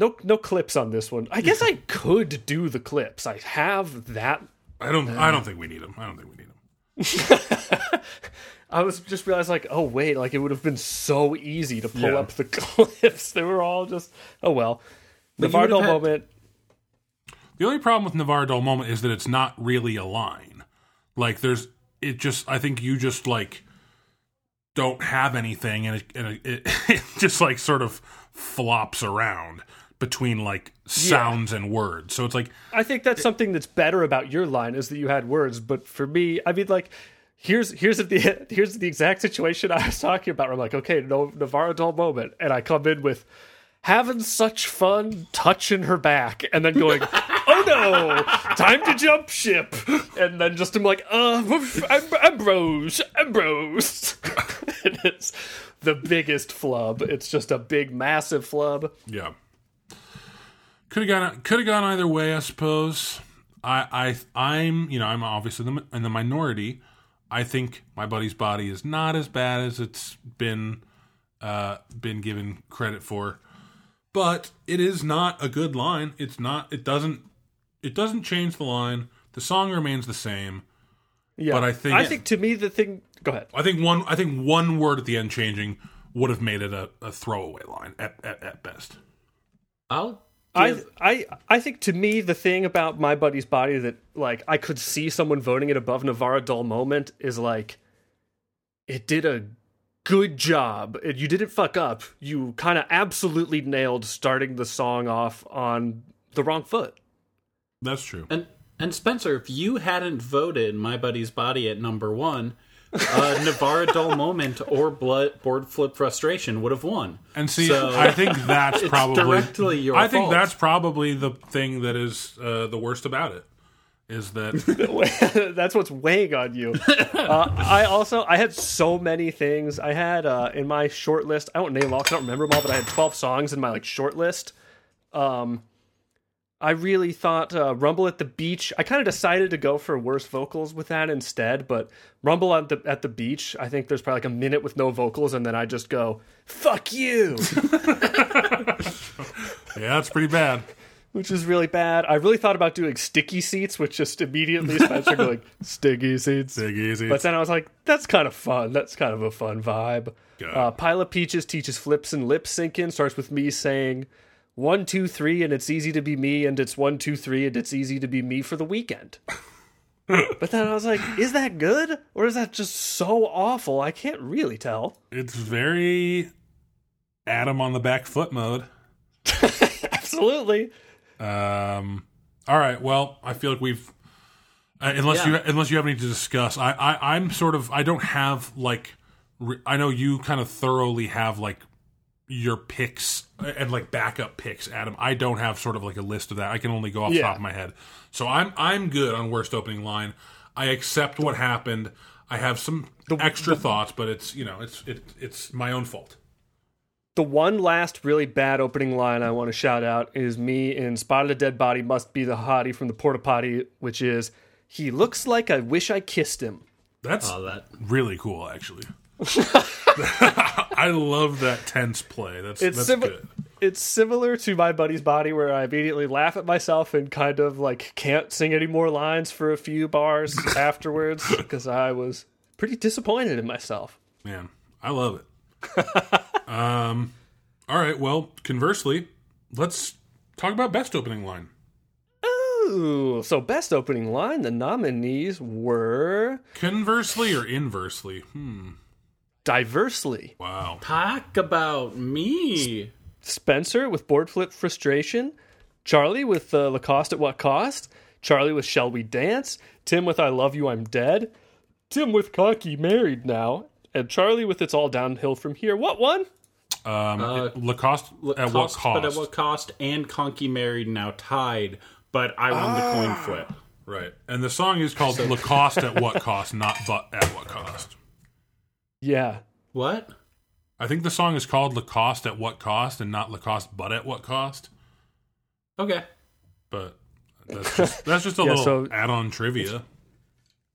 No, 0.00 0.16
no 0.24 0.36
clips 0.38 0.74
on 0.76 0.90
this 0.90 1.12
one. 1.12 1.28
I 1.30 1.40
guess 1.42 1.60
I 1.62 1.74
could 1.86 2.44
do 2.46 2.68
the 2.68 2.80
clips. 2.80 3.26
I 3.26 3.38
have 3.38 4.14
that 4.14 4.42
I 4.80 4.90
don't. 4.90 5.08
I 5.10 5.30
don't 5.30 5.44
think 5.44 5.58
we 5.60 5.66
need 5.68 5.82
them. 5.82 5.94
I 5.98 6.06
don't 6.06 6.16
think 6.16 6.30
we 6.30 6.36
need 6.38 6.46
him. 6.46 8.00
I 8.70 8.82
was 8.82 9.00
just 9.00 9.26
realized 9.26 9.48
like, 9.48 9.66
oh 9.68 9.82
wait, 9.82 10.16
like 10.16 10.32
it 10.32 10.38
would 10.38 10.52
have 10.52 10.62
been 10.62 10.76
so 10.76 11.34
easy 11.36 11.80
to 11.80 11.88
pull 11.88 12.02
Yeah. 12.12 12.18
up 12.18 12.30
the 12.32 12.44
clips. 12.50 13.32
They 13.32 13.42
were 13.42 13.60
all 13.62 13.84
just 13.86 14.12
oh 14.42 14.52
well. 14.52 14.80
The 15.38 15.48
But 15.48 15.52
you 15.54 15.60
would 15.60 15.70
Vardal 15.70 15.80
have 15.80 15.86
had- 15.86 16.02
moment. 16.02 16.24
The 17.58 17.66
only 17.66 17.78
problem 17.78 18.04
with 18.04 18.14
Navarre 18.14 18.46
Dull 18.46 18.62
moment 18.62 18.88
is 18.88 19.02
that 19.02 19.10
it's 19.10 19.28
not 19.28 19.52
really 19.58 19.96
a 19.96 20.04
line. 20.04 20.64
Like 21.14 21.40
there's, 21.40 21.68
it 22.00 22.16
just. 22.16 22.48
I 22.48 22.58
think 22.58 22.80
you 22.80 22.96
just 22.96 23.26
like 23.26 23.64
don't 24.74 25.02
have 25.02 25.34
anything, 25.36 25.86
and 25.86 25.96
it, 25.96 26.04
and 26.14 26.26
it, 26.28 26.40
it, 26.46 26.62
it 26.88 27.02
just 27.18 27.38
like 27.42 27.58
sort 27.58 27.82
of 27.82 28.00
flops 28.32 29.02
around 29.02 29.60
between 30.00 30.42
like 30.42 30.72
sounds 30.86 31.52
and 31.52 31.70
words. 31.70 32.14
So 32.14 32.24
it's 32.24 32.34
like 32.34 32.50
I 32.72 32.82
think 32.82 33.04
that's 33.04 33.22
something 33.22 33.52
that's 33.52 33.66
better 33.66 34.02
about 34.02 34.32
your 34.32 34.46
line 34.46 34.74
is 34.74 34.88
that 34.88 34.98
you 34.98 35.06
had 35.06 35.28
words, 35.28 35.60
but 35.60 35.86
for 35.86 36.08
me, 36.08 36.40
I 36.44 36.52
mean 36.52 36.66
like 36.68 36.90
here's 37.36 37.70
here's 37.70 37.98
the 37.98 38.46
here's 38.50 38.78
the 38.78 38.88
exact 38.88 39.20
situation 39.20 39.70
I 39.70 39.86
was 39.86 40.00
talking 40.00 40.32
about. 40.32 40.48
Where 40.48 40.54
I'm 40.54 40.58
like, 40.58 40.74
okay, 40.74 41.00
no 41.00 41.32
Navarro 41.36 41.72
Doll 41.72 41.92
moment, 41.92 42.32
and 42.40 42.52
I 42.52 42.60
come 42.62 42.86
in 42.88 43.02
with 43.02 43.24
having 43.82 44.20
such 44.20 44.66
fun 44.66 45.26
touching 45.32 45.84
her 45.84 45.96
back, 45.96 46.44
and 46.52 46.64
then 46.64 46.74
going, 46.74 47.02
oh 47.12 47.64
no, 47.66 48.22
time 48.56 48.84
to 48.84 48.94
jump 48.94 49.28
ship, 49.28 49.74
and 50.18 50.40
then 50.40 50.56
just 50.56 50.74
I'm 50.76 50.82
like, 50.82 51.04
uh, 51.10 51.42
Am- 51.90 52.14
Ambrose, 52.22 53.00
Ambrose, 53.18 54.16
and 54.84 54.98
it's 55.04 55.32
the 55.80 55.94
biggest 55.94 56.52
flub. 56.52 57.02
It's 57.02 57.28
just 57.28 57.50
a 57.50 57.58
big, 57.58 57.92
massive 57.92 58.44
flub. 58.44 58.92
Yeah. 59.06 59.32
Could 60.90 61.08
have 61.08 61.08
gone. 61.08 61.40
Could 61.42 61.60
have 61.60 61.66
gone 61.66 61.84
either 61.84 62.06
way, 62.06 62.34
I 62.34 62.40
suppose. 62.40 63.20
I, 63.62 64.16
I, 64.34 64.56
I'm, 64.56 64.90
you 64.90 64.98
know, 64.98 65.06
I'm 65.06 65.22
obviously 65.22 65.66
in 65.66 65.74
the, 65.76 65.84
in 65.92 66.02
the 66.02 66.08
minority. 66.10 66.80
I 67.30 67.44
think 67.44 67.84
my 67.96 68.06
buddy's 68.06 68.34
body 68.34 68.68
is 68.70 68.84
not 68.84 69.14
as 69.14 69.28
bad 69.28 69.60
as 69.60 69.78
it's 69.78 70.16
been, 70.38 70.82
uh, 71.40 71.78
been 72.00 72.20
given 72.20 72.62
credit 72.70 73.02
for, 73.02 73.38
but 74.12 74.50
it 74.66 74.80
is 74.80 75.04
not 75.04 75.42
a 75.44 75.48
good 75.48 75.76
line. 75.76 76.14
It's 76.18 76.40
not. 76.40 76.72
It 76.72 76.84
doesn't. 76.84 77.20
It 77.82 77.94
doesn't 77.94 78.24
change 78.24 78.56
the 78.56 78.64
line. 78.64 79.08
The 79.32 79.40
song 79.40 79.70
remains 79.70 80.06
the 80.06 80.14
same. 80.14 80.62
Yeah, 81.36 81.52
But 81.54 81.64
I 81.64 81.72
think- 81.72 81.94
I 81.94 82.04
think 82.04 82.24
to 82.26 82.36
me 82.36 82.54
the 82.54 82.68
thing. 82.68 83.02
Go 83.22 83.30
ahead. 83.32 83.46
I 83.54 83.62
think 83.62 83.80
one. 83.80 84.02
I 84.06 84.16
think 84.16 84.44
one 84.44 84.78
word 84.78 84.98
at 84.98 85.04
the 85.04 85.16
end 85.16 85.30
changing 85.30 85.76
would 86.14 86.30
have 86.30 86.42
made 86.42 86.62
it 86.62 86.72
a, 86.74 86.90
a 87.00 87.12
throwaway 87.12 87.62
line 87.68 87.94
at, 87.98 88.16
at, 88.24 88.42
at 88.42 88.62
best. 88.62 88.96
I'll. 89.88 90.22
I, 90.54 90.82
I 91.00 91.26
I 91.48 91.60
think 91.60 91.80
to 91.82 91.92
me 91.92 92.20
the 92.20 92.34
thing 92.34 92.64
about 92.64 92.98
my 92.98 93.14
buddy's 93.14 93.44
body 93.44 93.78
that 93.78 93.96
like 94.14 94.42
I 94.48 94.56
could 94.56 94.78
see 94.78 95.08
someone 95.08 95.40
voting 95.40 95.70
it 95.70 95.76
above 95.76 96.02
Navarra 96.02 96.40
Dull 96.40 96.64
moment 96.64 97.12
is 97.20 97.38
like 97.38 97.78
it 98.88 99.06
did 99.06 99.24
a 99.24 99.44
good 100.04 100.36
job. 100.36 100.98
It, 101.04 101.16
you 101.16 101.28
didn't 101.28 101.50
fuck 101.50 101.76
up. 101.76 102.02
You 102.18 102.54
kind 102.56 102.78
of 102.78 102.84
absolutely 102.90 103.60
nailed 103.60 104.04
starting 104.04 104.56
the 104.56 104.64
song 104.64 105.06
off 105.06 105.44
on 105.50 106.02
the 106.34 106.42
wrong 106.42 106.64
foot. 106.64 106.98
That's 107.82 108.02
true. 108.02 108.26
And 108.28 108.46
and 108.78 108.94
Spencer, 108.94 109.36
if 109.36 109.48
you 109.48 109.76
hadn't 109.76 110.20
voted 110.22 110.74
my 110.74 110.96
buddy's 110.96 111.30
body 111.30 111.68
at 111.68 111.80
number 111.80 112.12
one, 112.12 112.54
uh, 112.92 113.40
Navarra 113.44 113.86
Dull 113.86 114.16
Moment 114.16 114.60
or 114.66 114.90
Blood 114.90 115.40
Board 115.42 115.68
Flip 115.68 115.94
Frustration 115.96 116.60
would 116.62 116.72
have 116.72 116.82
won. 116.84 117.18
And 117.36 117.48
see, 117.48 117.66
So- 117.66 117.98
I 117.98 118.10
think 118.10 118.36
that's 118.46 118.80
It's 118.82 118.88
probably 118.88 119.22
directly 119.22 119.78
your 119.78 119.96
I 119.96 120.08
think 120.08 120.22
fault. 120.24 120.32
that's 120.32 120.54
probably 120.54 121.14
the 121.14 121.30
thing 121.30 121.82
that 121.82 121.94
is 121.96 122.36
uh, 122.42 122.66
the 122.66 122.78
worst 122.78 123.06
about 123.06 123.32
it 123.32 123.44
is 124.08 124.32
that 124.32 125.52
That's 125.54 125.72
what's 125.72 125.90
weighing 125.90 126.34
on 126.34 126.52
you. 126.56 126.74
Uh, 126.88 127.54
I 127.56 127.84
also 127.84 128.24
I 128.24 128.38
had 128.38 128.52
so 128.52 128.98
many 128.98 129.30
things. 129.30 129.78
I 129.78 129.92
had 129.92 130.26
uh, 130.26 130.50
in 130.52 130.66
my 130.66 130.88
short 130.88 131.26
list. 131.28 131.48
I 131.54 131.60
don't 131.60 131.72
name 131.72 131.82
them 131.84 131.92
all. 131.94 132.00
'cause 132.00 132.12
I 132.12 132.16
don't 132.16 132.24
remember 132.24 132.48
them 132.48 132.56
all. 132.56 132.62
But 132.62 132.72
I 132.72 132.76
had 132.76 132.88
twelve 132.88 133.14
songs 133.14 133.52
in 133.52 133.60
my 133.60 133.70
like 133.70 133.84
short 133.84 134.16
list. 134.16 134.52
Um, 135.12 135.62
I 136.62 136.72
really 136.72 137.12
thought 137.12 137.54
uh, 137.54 137.74
Rumble 137.74 138.06
at 138.06 138.18
the 138.18 138.24
Beach. 138.26 138.70
I 138.76 138.82
kind 138.82 139.00
of 139.00 139.06
decided 139.06 139.48
to 139.50 139.56
go 139.56 139.78
for 139.78 139.98
worse 139.98 140.26
vocals 140.26 140.74
with 140.74 140.88
that 140.88 141.08
instead. 141.08 141.66
But 141.66 141.88
Rumble 142.22 142.54
at 142.54 142.68
the 142.68 142.82
at 142.84 143.00
the 143.00 143.08
beach. 143.08 143.56
I 143.58 143.68
think 143.70 143.88
there's 143.88 144.02
probably 144.02 144.16
like 144.18 144.24
a 144.26 144.28
minute 144.30 144.62
with 144.62 144.76
no 144.76 144.90
vocals, 144.90 145.32
and 145.32 145.46
then 145.46 145.54
I 145.54 145.64
just 145.64 145.88
go 145.88 146.20
"fuck 146.44 146.92
you," 146.92 147.38
yeah, 149.76 149.94
that's 149.94 150.10
pretty 150.10 150.28
bad. 150.28 150.62
which 151.12 151.30
is 151.30 151.44
really 151.44 151.66
bad. 151.66 152.04
I 152.06 152.14
really 152.14 152.36
thought 152.36 152.56
about 152.56 152.74
doing 152.74 152.96
sticky 152.96 153.40
seats, 153.40 153.78
which 153.78 153.96
just 153.96 154.20
immediately 154.20 154.78
Spencer 154.78 155.16
going 155.16 155.40
sticky 155.62 156.18
seats. 156.18 156.52
sticky 156.52 156.78
easy. 156.80 157.08
But 157.08 157.22
then 157.22 157.34
I 157.34 157.38
was 157.38 157.48
like, 157.48 157.68
that's 157.84 158.06
kind 158.06 158.26
of 158.28 158.34
fun. 158.34 158.72
That's 158.72 158.94
kind 158.96 159.12
of 159.14 159.22
a 159.22 159.30
fun 159.30 159.62
vibe. 159.62 160.12
Uh, 160.46 160.70
Pile 160.70 161.00
of 161.00 161.10
Peaches 161.10 161.44
teaches 161.44 161.76
flips 161.78 162.12
and 162.12 162.28
lip 162.28 162.44
syncing. 162.44 162.92
Starts 162.92 163.16
with 163.16 163.30
me 163.30 163.50
saying 163.50 164.06
one, 164.60 164.86
two, 164.86 165.08
three, 165.08 165.42
and 165.42 165.52
it's 165.52 165.70
easy 165.70 165.92
to 165.92 166.02
be 166.02 166.16
me, 166.16 166.44
and 166.46 166.58
it's 166.60 166.76
one, 166.76 166.98
two, 166.98 167.16
three, 167.16 167.46
and 167.46 167.56
it's 167.56 167.72
easy 167.72 167.98
to 168.00 168.06
be 168.08 168.22
me 168.22 168.42
for 168.42 168.56
the 168.56 168.64
weekend. 168.64 169.18
but 170.06 170.50
then 170.50 170.66
I 170.66 170.74
was 170.74 170.84
like, 170.84 171.00
is 171.18 171.32
that 171.32 171.58
good? 171.58 171.98
Or 172.14 172.26
is 172.26 172.34
that 172.34 172.52
just 172.52 172.74
so 172.76 173.26
awful? 173.26 173.80
I 173.80 173.90
can't 173.92 174.20
really 174.20 174.58
tell. 174.58 174.96
it's 175.12 175.34
very 175.34 176.30
Adam 177.26 177.60
on 177.60 177.72
the 177.72 177.80
back 177.80 178.06
foot 178.06 178.32
mode. 178.32 178.64
Absolutely. 179.92 180.70
Um, 181.18 182.04
all 182.48 182.58
right. 182.58 182.80
Well, 182.80 183.18
I 183.22 183.34
feel 183.34 183.52
like 183.52 183.60
we've 183.60 183.92
uh, 184.80 184.92
unless 184.96 185.18
Yeah. 185.26 185.32
you 185.32 185.40
unless 185.46 185.70
you 185.70 185.76
have 185.76 185.86
any 185.86 185.94
to 185.96 186.06
discuss. 186.08 186.56
I, 186.58 186.72
I 186.72 187.14
I'm 187.16 187.30
sort 187.30 187.54
of 187.54 187.70
I 187.70 187.82
don't 187.82 188.02
have 188.02 188.56
like 188.56 188.94
re- 189.38 189.58
I 189.66 189.76
know 189.76 189.90
you 189.90 190.18
kind 190.20 190.40
of 190.40 190.48
thoroughly 190.48 191.08
have 191.08 191.38
like 191.38 191.58
your 192.32 192.56
picks 192.56 193.26
and 193.40 193.70
like 193.72 193.90
backup 193.90 194.36
picks, 194.36 194.70
Adam. 194.70 194.94
I 194.98 195.14
don't 195.14 195.38
have 195.38 195.58
sort 195.58 195.74
of 195.74 195.82
like 195.82 195.96
a 195.96 196.02
list 196.02 196.30
of 196.30 196.36
that. 196.36 196.50
I 196.50 196.58
can 196.58 196.70
only 196.70 196.90
go 196.90 197.02
off 197.04 197.12
the 197.12 197.20
top 197.20 197.36
of 197.36 197.42
my 197.42 197.52
head. 197.52 197.72
So 198.12 198.26
I'm 198.28 198.52
I'm 198.56 198.88
good 198.88 199.14
on 199.14 199.30
worst 199.30 199.52
opening 199.52 199.82
line. 199.84 200.14
I 200.56 200.66
accept 200.66 201.18
what 201.18 201.36
happened. 201.36 201.90
I 202.30 202.36
have 202.36 202.58
some 202.60 202.86
extra 203.18 203.56
thoughts, 203.56 203.92
but 203.92 204.08
it's 204.08 204.34
you 204.36 204.44
know 204.44 204.60
it's 204.60 204.84
it, 204.86 205.02
it's 205.18 205.52
my 205.52 205.72
own 205.72 205.84
fault. 205.84 206.16
The 207.16 207.24
one 207.24 207.58
last 207.58 208.04
really 208.04 208.26
bad 208.26 208.60
opening 208.60 208.96
line 208.96 209.22
I 209.24 209.32
want 209.32 209.48
to 209.48 209.52
shout 209.52 209.82
out 209.82 210.10
is 210.14 210.38
me 210.38 210.74
in 210.76 210.96
Spotted 210.96 211.32
a 211.32 211.34
Dead 211.34 211.58
Body 211.58 211.82
Must 211.82 212.12
Be 212.12 212.24
the 212.24 212.36
Hottie 212.36 212.74
from 212.74 212.86
the 212.86 212.94
Porta 212.94 213.18
Potty, 213.18 213.66
which 213.80 214.00
is, 214.00 214.30
he 214.68 214.92
looks 214.92 215.26
like 215.26 215.50
I 215.50 215.58
wish 215.58 215.90
I 215.90 215.98
kissed 215.98 216.40
him. 216.40 216.60
That's 217.02 217.28
Oh, 217.28 217.42
that 217.42 217.66
really 217.80 218.16
cool, 218.16 218.48
actually. 218.48 218.84
I 220.76 220.90
love 220.94 221.40
that 221.40 221.66
tense 221.66 222.02
play. 222.02 222.40
That's 222.40 222.62
It's 222.62 222.76
that's 222.76 222.86
sim- 222.86 223.00
good. 223.00 223.28
It's 223.60 223.82
similar 223.82 224.38
to 224.38 224.56
my 224.56 224.72
buddy's 224.72 225.02
body, 225.02 225.32
where 225.34 225.52
I 225.52 225.64
immediately 225.64 226.06
laugh 226.06 226.38
at 226.38 226.46
myself 226.46 226.94
and 226.94 227.10
kind 227.10 227.38
of 227.40 227.58
like 227.58 227.92
can't 227.94 228.32
sing 228.32 228.54
any 228.54 228.66
more 228.66 228.88
lines 228.88 229.30
for 229.30 229.52
a 229.52 229.58
few 229.58 229.86
bars 229.88 230.38
afterwards 230.56 231.24
because 231.36 231.66
I 231.66 231.92
was 231.92 232.24
pretty 232.56 232.76
disappointed 232.76 233.38
in 233.38 233.46
myself. 233.46 233.98
Man, 234.24 234.48
I 234.82 234.90
love 234.90 235.20
it. 235.20 235.86
um, 236.48 237.12
all 237.68 237.78
right. 237.78 237.98
Well, 237.98 238.30
conversely, 238.42 239.08
let's 239.54 239.94
talk 240.38 240.52
about 240.52 240.72
best 240.72 240.96
opening 240.96 241.24
line. 241.24 241.50
Ooh, 242.24 243.22
so 243.24 243.40
best 243.40 243.72
opening 243.72 244.12
line, 244.12 244.42
the 244.42 244.50
nominees 244.50 245.40
were 245.40 246.40
Conversely 246.54 247.34
or 247.34 247.44
inversely? 247.44 248.20
Hmm. 248.32 248.70
Diversely 249.44 250.36
Wow. 250.38 250.78
talk 250.80 251.36
about 251.36 251.96
me. 251.96 252.92
Spencer 253.20 253.88
with 253.88 254.06
board 254.06 254.28
flip 254.30 254.52
frustration, 254.52 255.32
Charlie 255.84 256.24
with 256.24 256.52
uh, 256.54 256.68
Lacoste 256.68 257.12
at 257.12 257.18
what 257.18 257.38
cost, 257.38 257.90
Charlie 258.22 258.52
with 258.52 258.64
Shall 258.64 258.90
We 258.90 259.02
Dance, 259.02 259.58
Tim 259.84 260.04
with 260.04 260.20
I 260.20 260.28
Love 260.28 260.54
You, 260.54 260.68
I'm 260.68 260.84
Dead, 260.84 261.30
Tim 261.88 262.12
with 262.12 262.32
Conky 262.32 262.76
Married 262.76 263.24
Now, 263.26 263.66
and 263.94 264.08
Charlie 264.08 264.44
with 264.44 264.60
It's 264.62 264.74
All 264.74 264.88
Downhill 264.88 265.34
from 265.34 265.54
Here. 265.54 265.76
What 265.76 265.98
one? 266.00 266.26
Um, 266.84 267.20
Uh, 267.20 267.44
it- 267.46 267.56
Lacoste, 267.62 268.06
at 268.36 268.46
what 268.46 268.52
Cost, 268.52 268.76
cost? 268.78 269.02
But 269.02 269.04
at 269.12 269.16
what 269.16 269.32
cost? 269.32 269.72
And 269.80 270.08
Conky 270.08 270.48
married 270.48 270.88
now 270.88 271.12
tied. 271.16 271.78
But 272.12 272.34
I 272.38 272.52
won 272.52 272.74
the 272.74 272.80
coin 272.80 273.10
Ah. 273.10 273.22
flip. 273.24 273.52
Right. 273.86 274.12
And 274.28 274.42
the 274.42 274.50
song 274.50 274.80
is 274.80 274.94
called 274.94 275.18
Lacoste 275.18 275.78
at 275.78 276.00
what 276.00 276.20
cost, 276.22 276.54
not 276.54 276.76
but 276.86 277.08
at 277.12 277.24
what 277.34 277.48
cost. 277.48 277.96
Yeah. 279.00 279.38
What? 279.72 280.10
I 280.78 280.86
think 280.86 281.02
the 281.02 281.10
song 281.10 281.36
is 281.36 281.46
called 281.46 281.74
Lacoste 281.76 282.26
at 282.26 282.38
what 282.38 282.58
cost 282.58 283.00
and 283.00 283.10
not 283.10 283.30
Lacoste 283.30 283.76
but 283.76 283.92
at 283.92 284.04
what 284.06 284.22
cost. 284.22 284.68
Okay. 285.78 286.04
But 286.70 286.96
that's 287.46 287.76
just 287.76 288.04
that's 288.04 288.24
just 288.24 288.38
a 288.38 288.42
Yeah, 288.42 288.48
little 288.50 288.64
so- 288.64 288.86
add-on 288.90 289.30
trivia. 289.30 289.82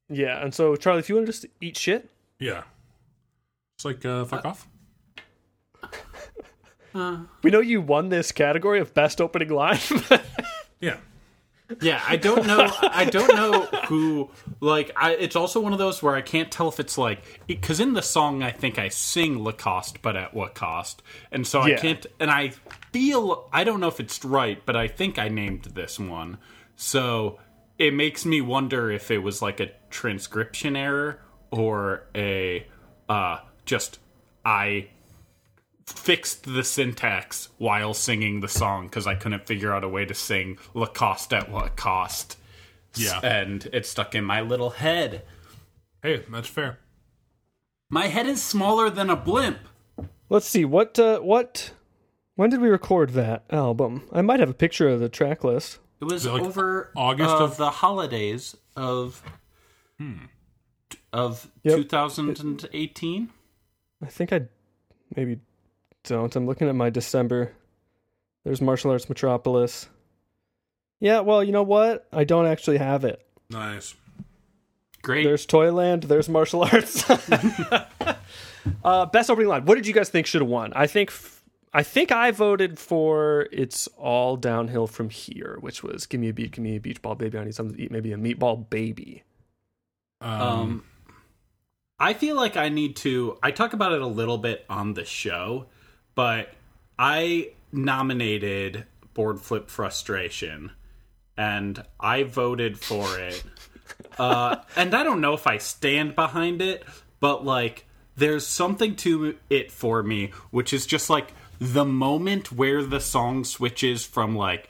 Yeah, 0.10 0.44
and 0.44 0.53
so 0.53 0.75
Charlie, 0.75 1.00
if 1.00 1.10
you 1.10 1.15
want 1.15 1.25
to 1.27 1.32
just 1.32 1.46
eat 1.62 1.77
shit, 1.77 2.10
Yeah. 2.39 2.63
It's 3.77 3.86
like 3.86 4.05
uh, 4.05 4.24
fuck 4.25 4.46
off. 4.46 4.67
we 7.44 7.51
know 7.51 7.60
you 7.60 7.82
won 7.82 8.10
this 8.10 8.32
category 8.32 8.79
of 8.79 8.94
best 8.94 9.20
opening 9.22 9.50
line. 9.50 9.79
Yeah. 10.82 10.98
Yeah, 11.81 12.01
I 12.07 12.15
don't 12.15 12.45
know. 12.45 12.72
I 12.81 13.05
don't 13.05 13.36
know 13.36 13.62
who. 13.88 14.29
Like, 14.60 14.91
I, 14.95 15.13
it's 15.13 15.36
also 15.36 15.60
one 15.60 15.74
of 15.74 15.79
those 15.79 16.01
where 16.03 16.15
I 16.15 16.22
can't 16.22 16.51
tell 16.51 16.69
if 16.69 16.79
it's 16.79 16.98
like 16.98 17.41
because 17.48 17.79
in 17.79 17.93
the 17.93 18.01
song 18.01 18.43
I 18.43 18.51
think 18.51 18.77
I 18.77 18.89
sing 18.89 19.43
Lacoste, 19.43 20.01
but 20.01 20.15
at 20.15 20.34
what 20.34 20.53
cost? 20.53 21.01
And 21.31 21.45
so 21.45 21.62
I 21.62 21.74
can't. 21.74 22.05
And 22.19 22.29
I 22.29 22.53
feel 22.91 23.50
I 23.51 23.63
don't 23.63 23.79
know 23.79 23.88
if 23.88 24.00
it's 24.00 24.24
right, 24.24 24.63
but 24.65 24.75
I 24.75 24.88
think 24.88 25.17
I 25.17 25.27
named 25.29 25.63
this 25.74 26.00
one. 26.00 26.38
So 26.75 27.39
it 27.77 27.93
makes 27.93 28.25
me 28.25 28.41
wonder 28.41 28.91
if 28.91 29.12
it 29.12 29.19
was 29.19 29.41
like 29.41 29.60
a 29.60 29.72
transcription 29.89 30.75
error 30.75 31.19
or 31.51 32.07
a 32.15 32.67
uh 33.10 33.39
just 33.65 34.00
I 34.43 34.89
fixed 35.88 36.44
the 36.46 36.63
syntax 36.63 37.50
while 37.58 37.94
singing 37.94 38.39
the 38.39 38.48
song 38.48 38.88
because 38.88 39.06
I 39.08 39.15
couldn't 39.15 39.46
figure 39.46 39.74
out 39.74 39.84
a 39.84 39.89
way 39.89 40.06
to 40.06 40.13
sing 40.13 40.58
Lacoste 40.74 41.34
at 41.34 41.50
what 41.51 41.75
cost. 41.75 42.38
Yeah. 42.96 43.20
And 43.22 43.68
it 43.74 43.86
stuck 43.86 44.15
in 44.15 44.24
my 44.24 44.42
little 44.42 44.72
head. 44.72 45.24
Hey, 46.01 46.24
that's 46.32 46.48
fair. 46.48 46.80
My 47.89 48.08
head 48.08 48.25
is 48.25 48.42
smaller 48.42 48.89
than 48.89 49.10
a 49.10 49.15
blimp. 49.15 49.60
Let's 50.30 50.48
see 50.48 50.65
what 50.65 50.98
uh, 50.98 51.20
what 51.20 51.72
when 52.36 52.50
did 52.50 52.62
we 52.62 52.70
record 52.70 53.12
that 53.12 53.44
album? 53.51 54.08
I 54.12 54.22
might 54.22 54.39
have 54.39 54.50
a 54.50 54.54
picture 54.56 54.89
of 54.89 55.00
the 55.00 55.10
track 55.10 55.44
list. 55.44 55.77
It 56.01 56.06
was 56.06 56.25
it 56.25 56.32
like 56.32 56.42
over 56.42 56.92
August 56.96 57.30
of, 57.30 57.51
of- 57.51 57.58
the 57.58 57.70
holidays 57.70 58.56
of 58.75 59.22
of 61.13 61.50
Yep. 61.63 61.77
2018. 61.77 63.30
I 64.01 64.06
think 64.08 64.34
I 64.34 64.42
maybe 65.15 65.39
don't. 66.05 66.35
I'm 66.35 66.45
looking 66.45 66.67
at 66.69 66.75
my 66.75 66.89
December. 66.89 67.51
There's 68.43 68.62
Martial 68.62 68.91
Arts 68.91 69.09
Metropolis. 69.09 69.89
Yeah, 71.00 71.19
well, 71.21 71.43
you 71.43 71.51
know 71.51 71.63
what? 71.63 72.07
I 72.13 72.24
don't 72.24 72.45
actually 72.47 72.77
have 72.77 73.03
it. 73.03 73.25
Nice. 73.50 73.95
Great. 75.01 75.24
There's 75.24 75.45
Toyland. 75.45 76.03
There's 76.03 76.29
martial 76.29 76.63
arts. 76.63 77.07
uh, 78.83 79.05
best 79.07 79.29
opening 79.29 79.50
line. 79.50 79.65
What 79.65 79.75
did 79.75 79.85
you 79.88 79.93
guys 79.93 80.09
think 80.09 80.25
should 80.25 80.41
have 80.41 80.50
won? 80.50 80.74
I 80.75 80.88
think 80.88 81.09
f- 81.09 81.43
I 81.74 81.83
think 81.83 82.12
I 82.12 82.31
voted 82.31 82.79
for 82.79 83.47
"It's 83.51 83.88
All 83.97 84.35
Downhill 84.38 84.88
from 84.88 85.09
Here," 85.09 85.57
which 85.59 85.83
was 85.83 86.05
"Give 86.05 86.19
me 86.19 86.29
a 86.29 86.33
beat, 86.33 86.53
give 86.53 86.63
me 86.63 86.77
a 86.77 86.79
beach 86.79 87.01
ball 87.01 87.15
baby. 87.15 87.38
I 87.38 87.43
need 87.43 87.53
something 87.55 87.75
to 87.77 87.83
eat, 87.83 87.91
maybe 87.91 88.13
a 88.13 88.17
meatball 88.17 88.67
baby." 88.69 89.24
Um, 90.21 90.41
Um, 90.41 90.83
I 92.00 92.13
feel 92.13 92.35
like 92.35 92.57
I 92.57 92.69
need 92.69 92.95
to. 92.97 93.38
I 93.43 93.51
talk 93.51 93.74
about 93.74 93.91
it 93.91 94.01
a 94.01 94.07
little 94.07 94.38
bit 94.38 94.65
on 94.69 94.93
the 94.95 95.05
show, 95.05 95.67
but 96.15 96.50
I 96.98 97.51
nominated 97.72 98.86
Board 99.13 99.39
Flip 99.39 99.69
Frustration, 99.69 100.72
and 101.38 101.84
I 102.00 102.24
voted 102.24 102.79
for 102.79 103.19
it. 103.19 103.43
uh, 104.17 104.57
and 104.75 104.95
I 104.95 105.03
don't 105.03 105.22
know 105.22 105.34
if 105.34 105.45
I 105.45 105.57
stand 105.57 106.15
behind 106.15 106.62
it, 106.62 106.84
but 107.19 107.45
like, 107.45 107.86
there's 108.15 108.48
something 108.48 108.95
to 108.98 109.38
it 109.50 109.72
for 109.72 110.01
me, 110.01 110.31
which 110.51 110.74
is 110.74 110.86
just 110.86 111.10
like 111.10 111.34
the 111.60 111.86
moment 111.86 112.51
where 112.51 112.84
the 112.84 113.00
song 113.00 113.43
switches 113.43 114.05
from 114.05 114.36
like 114.36 114.69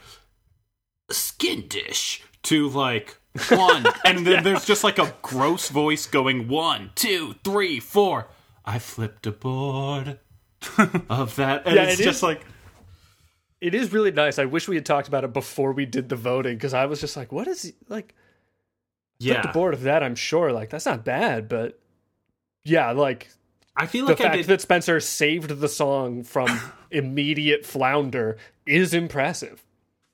skin 1.11 1.67
dish 1.67 2.23
to 2.43 2.69
like 2.69 3.17
one. 3.49 3.85
And 4.05 4.25
then 4.25 4.43
there's 4.43 4.65
just 4.65 4.83
like 4.83 4.99
a 4.99 5.13
gross 5.21 5.69
voice 5.69 6.05
going 6.05 6.47
one 6.47 6.91
two 6.95 7.35
three 7.43 7.79
four. 7.79 8.27
I 8.63 8.79
flipped 8.79 9.27
a 9.27 9.31
board 9.31 10.19
of 11.09 11.35
that 11.37 11.65
and 11.65 11.75
Yeah, 11.75 11.83
it's 11.83 11.99
it 11.99 12.03
just 12.03 12.17
is- 12.19 12.23
like 12.23 12.41
It 13.61 13.73
is 13.73 13.91
really 13.93 14.11
nice. 14.11 14.37
I 14.39 14.45
wish 14.45 14.67
we 14.67 14.75
had 14.75 14.85
talked 14.85 15.07
about 15.07 15.23
it 15.23 15.33
before 15.33 15.71
we 15.73 15.85
did 15.85 16.09
the 16.09 16.15
voting 16.15 16.55
because 16.55 16.73
I 16.73 16.85
was 16.85 16.99
just 17.01 17.15
like, 17.17 17.31
"What 17.31 17.47
is 17.47 17.73
like?" 17.89 18.13
yeah 19.19 19.41
The 19.41 19.47
board 19.49 19.73
of 19.73 19.81
that, 19.83 20.03
I'm 20.03 20.15
sure. 20.15 20.51
Like 20.51 20.69
that's 20.69 20.85
not 20.85 21.05
bad, 21.05 21.47
but 21.47 21.79
yeah, 22.63 22.91
like 22.91 23.29
i 23.77 23.85
feel 23.87 24.05
the 24.05 24.13
like 24.13 24.21
i 24.21 24.35
fact 24.35 24.47
that 24.47 24.61
Spencer 24.61 24.99
saved 25.01 25.49
the 25.59 25.67
song 25.67 26.23
from 26.23 26.47
immediate 26.91 27.65
flounder 27.65 28.37
is 28.65 28.93
impressive. 28.93 29.61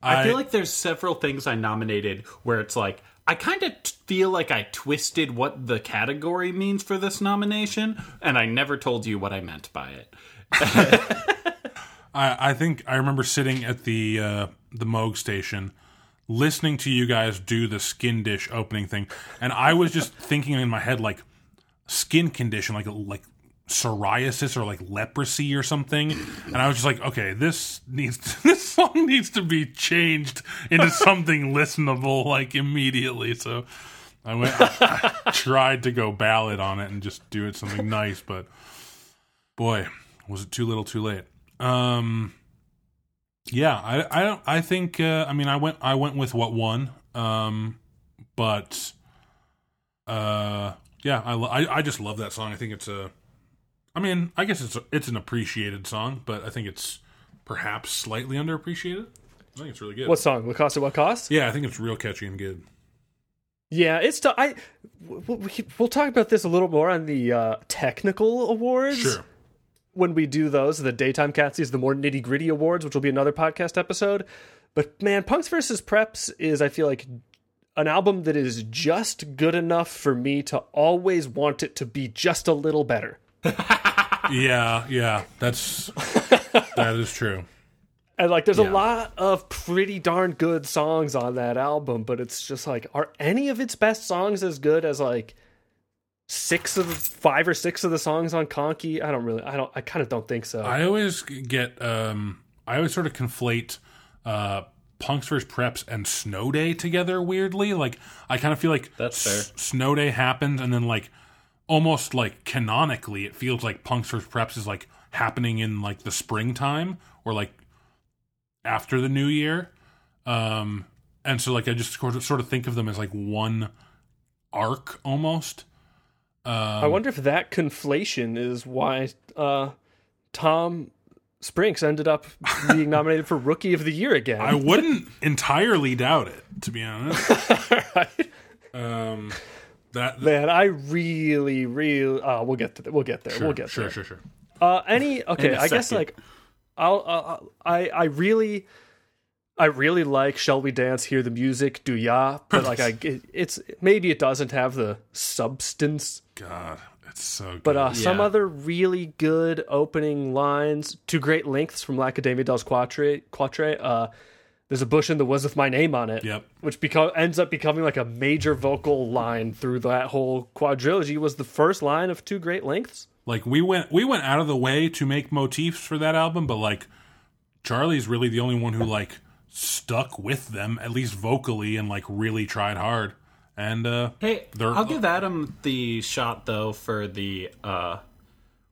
I 0.03 0.23
feel 0.23 0.33
like 0.35 0.49
there's 0.49 0.71
several 0.73 1.13
things 1.13 1.45
i 1.45 1.53
nominated 1.53 2.25
where 2.43 2.59
it's 2.59 2.75
like 2.75 3.03
I 3.27 3.35
kind 3.35 3.61
of 3.61 3.71
t- 3.83 3.93
feel 4.07 4.31
like 4.31 4.49
I 4.49 4.67
twisted 4.71 5.35
what 5.35 5.67
the 5.67 5.79
category 5.79 6.51
means 6.51 6.81
for 6.81 6.97
this 6.97 7.21
nomination, 7.21 8.01
and 8.19 8.35
I 8.37 8.45
never 8.47 8.77
told 8.77 9.05
you 9.05 9.19
what 9.19 9.31
I 9.31 9.41
meant 9.41 9.71
by 9.71 9.91
it. 9.91 10.11
I, 12.13 12.37
I 12.49 12.53
think 12.53 12.83
I 12.87 12.95
remember 12.95 13.23
sitting 13.23 13.63
at 13.63 13.83
the 13.83 14.19
uh, 14.19 14.47
the 14.71 14.85
Moog 14.85 15.17
station, 15.17 15.71
listening 16.27 16.77
to 16.77 16.89
you 16.89 17.05
guys 17.05 17.39
do 17.39 17.67
the 17.67 17.79
skin 17.79 18.23
dish 18.23 18.49
opening 18.51 18.87
thing, 18.87 19.07
and 19.39 19.53
I 19.53 19.73
was 19.73 19.91
just 19.91 20.13
thinking 20.13 20.53
in 20.53 20.69
my 20.69 20.79
head 20.79 20.99
like 20.99 21.23
skin 21.87 22.29
condition, 22.29 22.75
like 22.75 22.87
like 22.87 23.23
psoriasis 23.67 24.57
or 24.57 24.65
like 24.65 24.79
leprosy 24.87 25.55
or 25.55 25.63
something, 25.63 26.11
and 26.47 26.57
I 26.57 26.67
was 26.67 26.77
just 26.77 26.85
like, 26.85 27.01
okay, 27.01 27.33
this 27.33 27.81
needs 27.87 28.41
this 28.43 28.67
song 28.67 29.05
needs 29.07 29.29
to 29.31 29.41
be 29.41 29.65
changed 29.65 30.41
into 30.69 30.89
something 30.89 31.53
listenable 31.53 32.25
like 32.25 32.55
immediately. 32.55 33.33
So 33.35 33.65
I 34.23 34.35
went, 34.35 34.53
I, 34.59 35.13
I 35.25 35.31
tried 35.31 35.83
to 35.83 35.91
go 35.91 36.11
ballad 36.11 36.59
on 36.59 36.79
it 36.79 36.91
and 36.91 37.01
just 37.01 37.27
do 37.29 37.47
it 37.47 37.55
something 37.55 37.89
nice, 37.89 38.21
but 38.21 38.47
boy, 39.55 39.87
was 40.31 40.43
it 40.43 40.51
too 40.51 40.65
little, 40.65 40.83
too 40.83 41.01
late. 41.01 41.23
Um, 41.59 42.33
yeah, 43.51 43.75
I, 43.77 44.19
I 44.19 44.23
don't, 44.23 44.41
I 44.45 44.61
think, 44.61 44.99
uh, 44.99 45.25
I 45.27 45.33
mean, 45.33 45.47
I 45.47 45.57
went, 45.57 45.77
I 45.81 45.95
went 45.95 46.15
with 46.15 46.33
what 46.33 46.53
won. 46.53 46.91
Um, 47.13 47.79
but, 48.35 48.93
uh, 50.07 50.73
yeah, 51.03 51.21
I, 51.25 51.33
lo- 51.33 51.49
I, 51.49 51.77
I 51.77 51.81
just 51.81 51.99
love 51.99 52.17
that 52.17 52.33
song. 52.33 52.53
I 52.53 52.55
think 52.55 52.73
it's 52.73 52.87
a, 52.87 53.11
I 53.95 53.99
mean, 53.99 54.31
I 54.37 54.45
guess 54.45 54.61
it's, 54.61 54.75
a, 54.75 54.83
it's 54.91 55.07
an 55.07 55.17
appreciated 55.17 55.85
song, 55.85 56.21
but 56.25 56.43
I 56.45 56.49
think 56.49 56.67
it's 56.67 56.99
perhaps 57.45 57.91
slightly 57.91 58.37
underappreciated. 58.37 59.07
I 59.53 59.57
think 59.57 59.69
it's 59.69 59.81
really 59.81 59.95
good. 59.95 60.07
What 60.07 60.19
song? 60.19 60.47
What 60.47 60.55
cost? 60.55 60.77
At 60.77 60.83
what 60.83 60.93
cost? 60.93 61.29
yeah, 61.29 61.47
I 61.47 61.51
think 61.51 61.65
it's 61.65 61.79
real 61.79 61.97
catchy 61.97 62.25
and 62.25 62.37
good. 62.37 62.63
Yeah, 63.69 63.99
it's. 63.99 64.19
T- 64.19 64.29
I. 64.37 64.55
We'll, 65.01 65.41
we'll 65.77 65.87
talk 65.89 66.07
about 66.07 66.29
this 66.29 66.43
a 66.43 66.49
little 66.49 66.67
more 66.67 66.89
on 66.89 67.05
the 67.05 67.33
uh, 67.33 67.55
technical 67.67 68.49
awards. 68.49 68.99
Sure. 68.99 69.25
When 69.93 70.13
we 70.13 70.25
do 70.25 70.49
those, 70.49 70.77
the 70.79 70.91
daytime 70.91 71.33
catsies, 71.33 71.71
the 71.71 71.77
more 71.77 71.93
nitty 71.95 72.21
gritty 72.21 72.47
awards, 72.49 72.85
which 72.85 72.93
will 72.93 73.01
be 73.01 73.09
another 73.09 73.33
podcast 73.33 73.77
episode. 73.77 74.25
But 74.73 75.01
man, 75.01 75.23
Punks 75.23 75.47
versus 75.49 75.81
Preps 75.81 76.31
is, 76.39 76.61
I 76.61 76.69
feel 76.69 76.87
like, 76.87 77.05
an 77.77 77.87
album 77.87 78.23
that 78.23 78.35
is 78.35 78.63
just 78.63 79.35
good 79.37 79.55
enough 79.55 79.87
for 79.89 80.13
me 80.15 80.43
to 80.43 80.57
always 80.73 81.27
want 81.27 81.63
it 81.63 81.75
to 81.77 81.85
be 81.85 82.07
just 82.07 82.47
a 82.47 82.53
little 82.53 82.83
better. 82.83 83.17
Yeah, 84.31 84.85
yeah, 84.87 85.23
that's, 85.39 85.87
that 85.87 86.95
is 86.97 87.11
true. 87.11 87.43
And 88.17 88.29
like, 88.31 88.45
there's 88.45 88.59
Yeah. 88.59 88.69
a 88.69 88.71
lot 88.71 89.13
of 89.17 89.49
pretty 89.49 89.99
darn 89.99 90.33
good 90.33 90.65
songs 90.65 91.15
on 91.15 91.35
that 91.35 91.57
album, 91.57 92.03
but 92.03 92.21
it's 92.21 92.45
just 92.45 92.65
like, 92.67 92.85
are 92.93 93.11
any 93.19 93.49
of 93.49 93.59
its 93.59 93.75
best 93.75 94.07
songs 94.07 94.43
as 94.43 94.59
good 94.59 94.85
as 94.85 95.01
like 95.01 95.33
six 96.31 96.77
of 96.77 96.87
the 96.87 96.95
five 96.95 97.45
or 97.45 97.53
six 97.53 97.83
of 97.83 97.91
the 97.91 97.99
songs 97.99 98.33
on 98.33 98.47
Conky? 98.47 99.01
I 99.01 99.11
don't 99.11 99.25
really, 99.25 99.43
I 99.43 99.57
don't, 99.57 99.69
I 99.75 99.81
kind 99.81 100.01
of 100.01 100.07
don't 100.07 100.25
think 100.25 100.45
so. 100.45 100.61
I 100.61 100.83
always 100.85 101.23
get 101.23 101.81
um 101.81 102.39
I 102.65 102.77
always 102.77 102.93
sort 102.93 103.05
of 103.05 103.13
conflate 103.13 103.79
uh 104.25 104.61
Punks 104.97 105.27
vs 105.27 105.49
Preps 105.49 105.85
and 105.87 106.07
Snow 106.07 106.51
Day 106.51 106.73
together 106.73 107.21
weirdly. 107.21 107.73
Like 107.73 107.99
I 108.29 108.37
kind 108.37 108.53
of 108.53 108.59
feel 108.59 108.71
like 108.71 108.95
That's 108.95 109.21
fair. 109.21 109.57
Snow 109.57 109.93
Day 109.93 110.09
happens 110.09 110.61
and 110.61 110.73
then 110.73 110.83
like 110.83 111.11
almost 111.67 112.13
like 112.13 112.45
canonically 112.45 113.25
it 113.25 113.35
feels 113.35 113.61
like 113.61 113.83
Punks 113.83 114.09
vs 114.09 114.29
Preps 114.29 114.57
is 114.57 114.65
like 114.65 114.87
happening 115.09 115.59
in 115.59 115.81
like 115.81 116.03
the 116.03 116.11
springtime 116.11 116.97
or 117.25 117.33
like 117.33 117.51
after 118.63 119.01
the 119.01 119.09
new 119.09 119.27
year. 119.27 119.71
Um 120.25 120.85
and 121.25 121.41
so 121.41 121.51
like 121.51 121.67
I 121.67 121.73
just 121.73 121.99
sort 121.99 122.15
of 122.15 122.23
sort 122.23 122.39
of 122.39 122.47
think 122.47 122.67
of 122.67 122.75
them 122.75 122.87
as 122.87 122.97
like 122.97 123.09
one 123.11 123.67
arc 124.53 125.01
almost. 125.03 125.65
Um, 126.43 126.53
I 126.53 126.87
wonder 126.87 127.09
if 127.09 127.17
that 127.17 127.51
conflation 127.51 128.37
is 128.37 128.65
why 128.65 129.09
uh, 129.35 129.69
Tom 130.33 130.91
Sprinks 131.39 131.83
ended 131.83 132.07
up 132.07 132.25
being 132.67 132.89
nominated 132.91 133.27
for 133.27 133.37
Rookie 133.37 133.73
of 133.73 133.83
the 133.83 133.91
Year 133.91 134.13
again. 134.13 134.41
I 134.41 134.55
wouldn't 134.55 135.07
entirely 135.21 135.95
doubt 135.95 136.27
it, 136.27 136.43
to 136.61 136.71
be 136.71 136.83
honest. 136.83 137.29
Right? 137.95 138.31
Um, 138.73 139.33
that 139.93 140.21
Man, 140.21 140.49
I 140.49 140.63
really, 140.63 141.65
really. 141.65 142.21
Uh, 142.21 142.43
we'll 142.43 142.55
get 142.55 142.75
to 142.75 142.83
th- 142.83 142.93
we'll 142.93 143.03
get 143.03 143.23
there. 143.23 143.33
sure, 143.33 143.47
we'll 143.47 143.53
get 143.53 143.69
sure, 143.69 143.85
there. 143.85 143.91
sure, 143.91 144.03
sure. 144.03 144.17
Sure. 144.17 144.67
Uh, 144.67 144.81
any 144.87 145.23
okay? 145.25 145.55
I 145.55 145.63
I 145.63 145.67
guess 145.67 145.91
like 145.91 146.15
I'll 146.77 147.03
uh, 147.05 147.37
I 147.65 147.89
I 147.89 148.03
really 148.05 148.67
I 149.61 149.65
really 149.65 150.03
like 150.03 150.37
Shall 150.37 150.59
We 150.59 150.71
Dance? 150.71 151.03
Hear 151.03 151.21
the 151.21 151.29
music, 151.29 151.83
do 151.83 151.93
ya? 151.93 152.39
But 152.49 152.63
like 152.63 152.79
I 152.79 152.97
it, 153.03 153.21
it's 153.31 153.59
maybe 153.79 154.09
it 154.09 154.17
doesn't 154.17 154.51
have 154.53 154.73
the 154.73 154.97
substance. 155.13 156.23
God, 156.33 156.79
it's 157.07 157.23
so 157.23 157.51
good. 157.51 157.63
But 157.63 157.77
uh, 157.77 157.93
some 157.93 158.19
other 158.19 158.47
really 158.47 159.13
good 159.19 159.63
opening 159.67 160.33
lines 160.33 160.97
to 161.05 161.19
great 161.19 161.45
lengths 161.45 161.83
from 161.83 161.99
L'Accademia 161.99 162.43
dels 162.43 162.63
Quatre. 162.63 163.19
Quatre 163.29 163.77
uh, 163.79 164.07
There's 164.67 164.81
a 164.81 164.87
bush 164.87 165.11
in 165.11 165.19
the 165.19 165.25
woods 165.25 165.43
with 165.43 165.55
my 165.55 165.69
name 165.69 165.93
on 165.93 166.09
it. 166.09 166.23
Yep. 166.23 166.43
Which 166.61 166.79
beco- 166.79 167.11
ends 167.15 167.37
up 167.37 167.51
becoming 167.51 167.83
like 167.83 167.97
a 167.97 168.05
major 168.05 168.55
vocal 168.55 169.11
line 169.11 169.53
through 169.53 169.81
that 169.81 170.07
whole 170.07 170.49
quadrilogy. 170.55 171.17
Was 171.17 171.35
the 171.35 171.43
first 171.43 171.83
line 171.83 172.09
of 172.09 172.25
two 172.25 172.39
great 172.39 172.63
lengths. 172.63 173.09
Like 173.27 173.45
we 173.45 173.61
went 173.61 173.91
we 173.91 174.05
went 174.05 174.23
out 174.23 174.39
of 174.39 174.47
the 174.47 174.57
way 174.57 174.89
to 174.89 175.05
make 175.05 175.31
motifs 175.31 175.77
for 175.77 175.99
that 175.99 176.15
album, 176.15 176.47
but 176.47 176.55
like 176.55 176.87
Charlie's 177.63 178.07
really 178.07 178.27
the 178.27 178.39
only 178.39 178.55
one 178.55 178.73
who 178.73 178.83
like 178.83 179.19
stuck 179.53 180.17
with 180.17 180.47
them 180.47 180.79
at 180.81 180.91
least 180.91 181.13
vocally 181.13 181.75
and 181.75 181.87
like 181.89 182.05
really 182.07 182.45
tried 182.45 182.77
hard. 182.77 183.13
And 183.57 183.85
uh 183.85 184.11
Hey, 184.19 184.47
They're- 184.55 184.73
I'll 184.73 184.85
give 184.85 185.03
Adam 185.05 185.55
the 185.61 186.01
shot 186.01 186.45
though 186.45 186.71
for 186.73 187.07
the 187.07 187.49
uh 187.63 187.97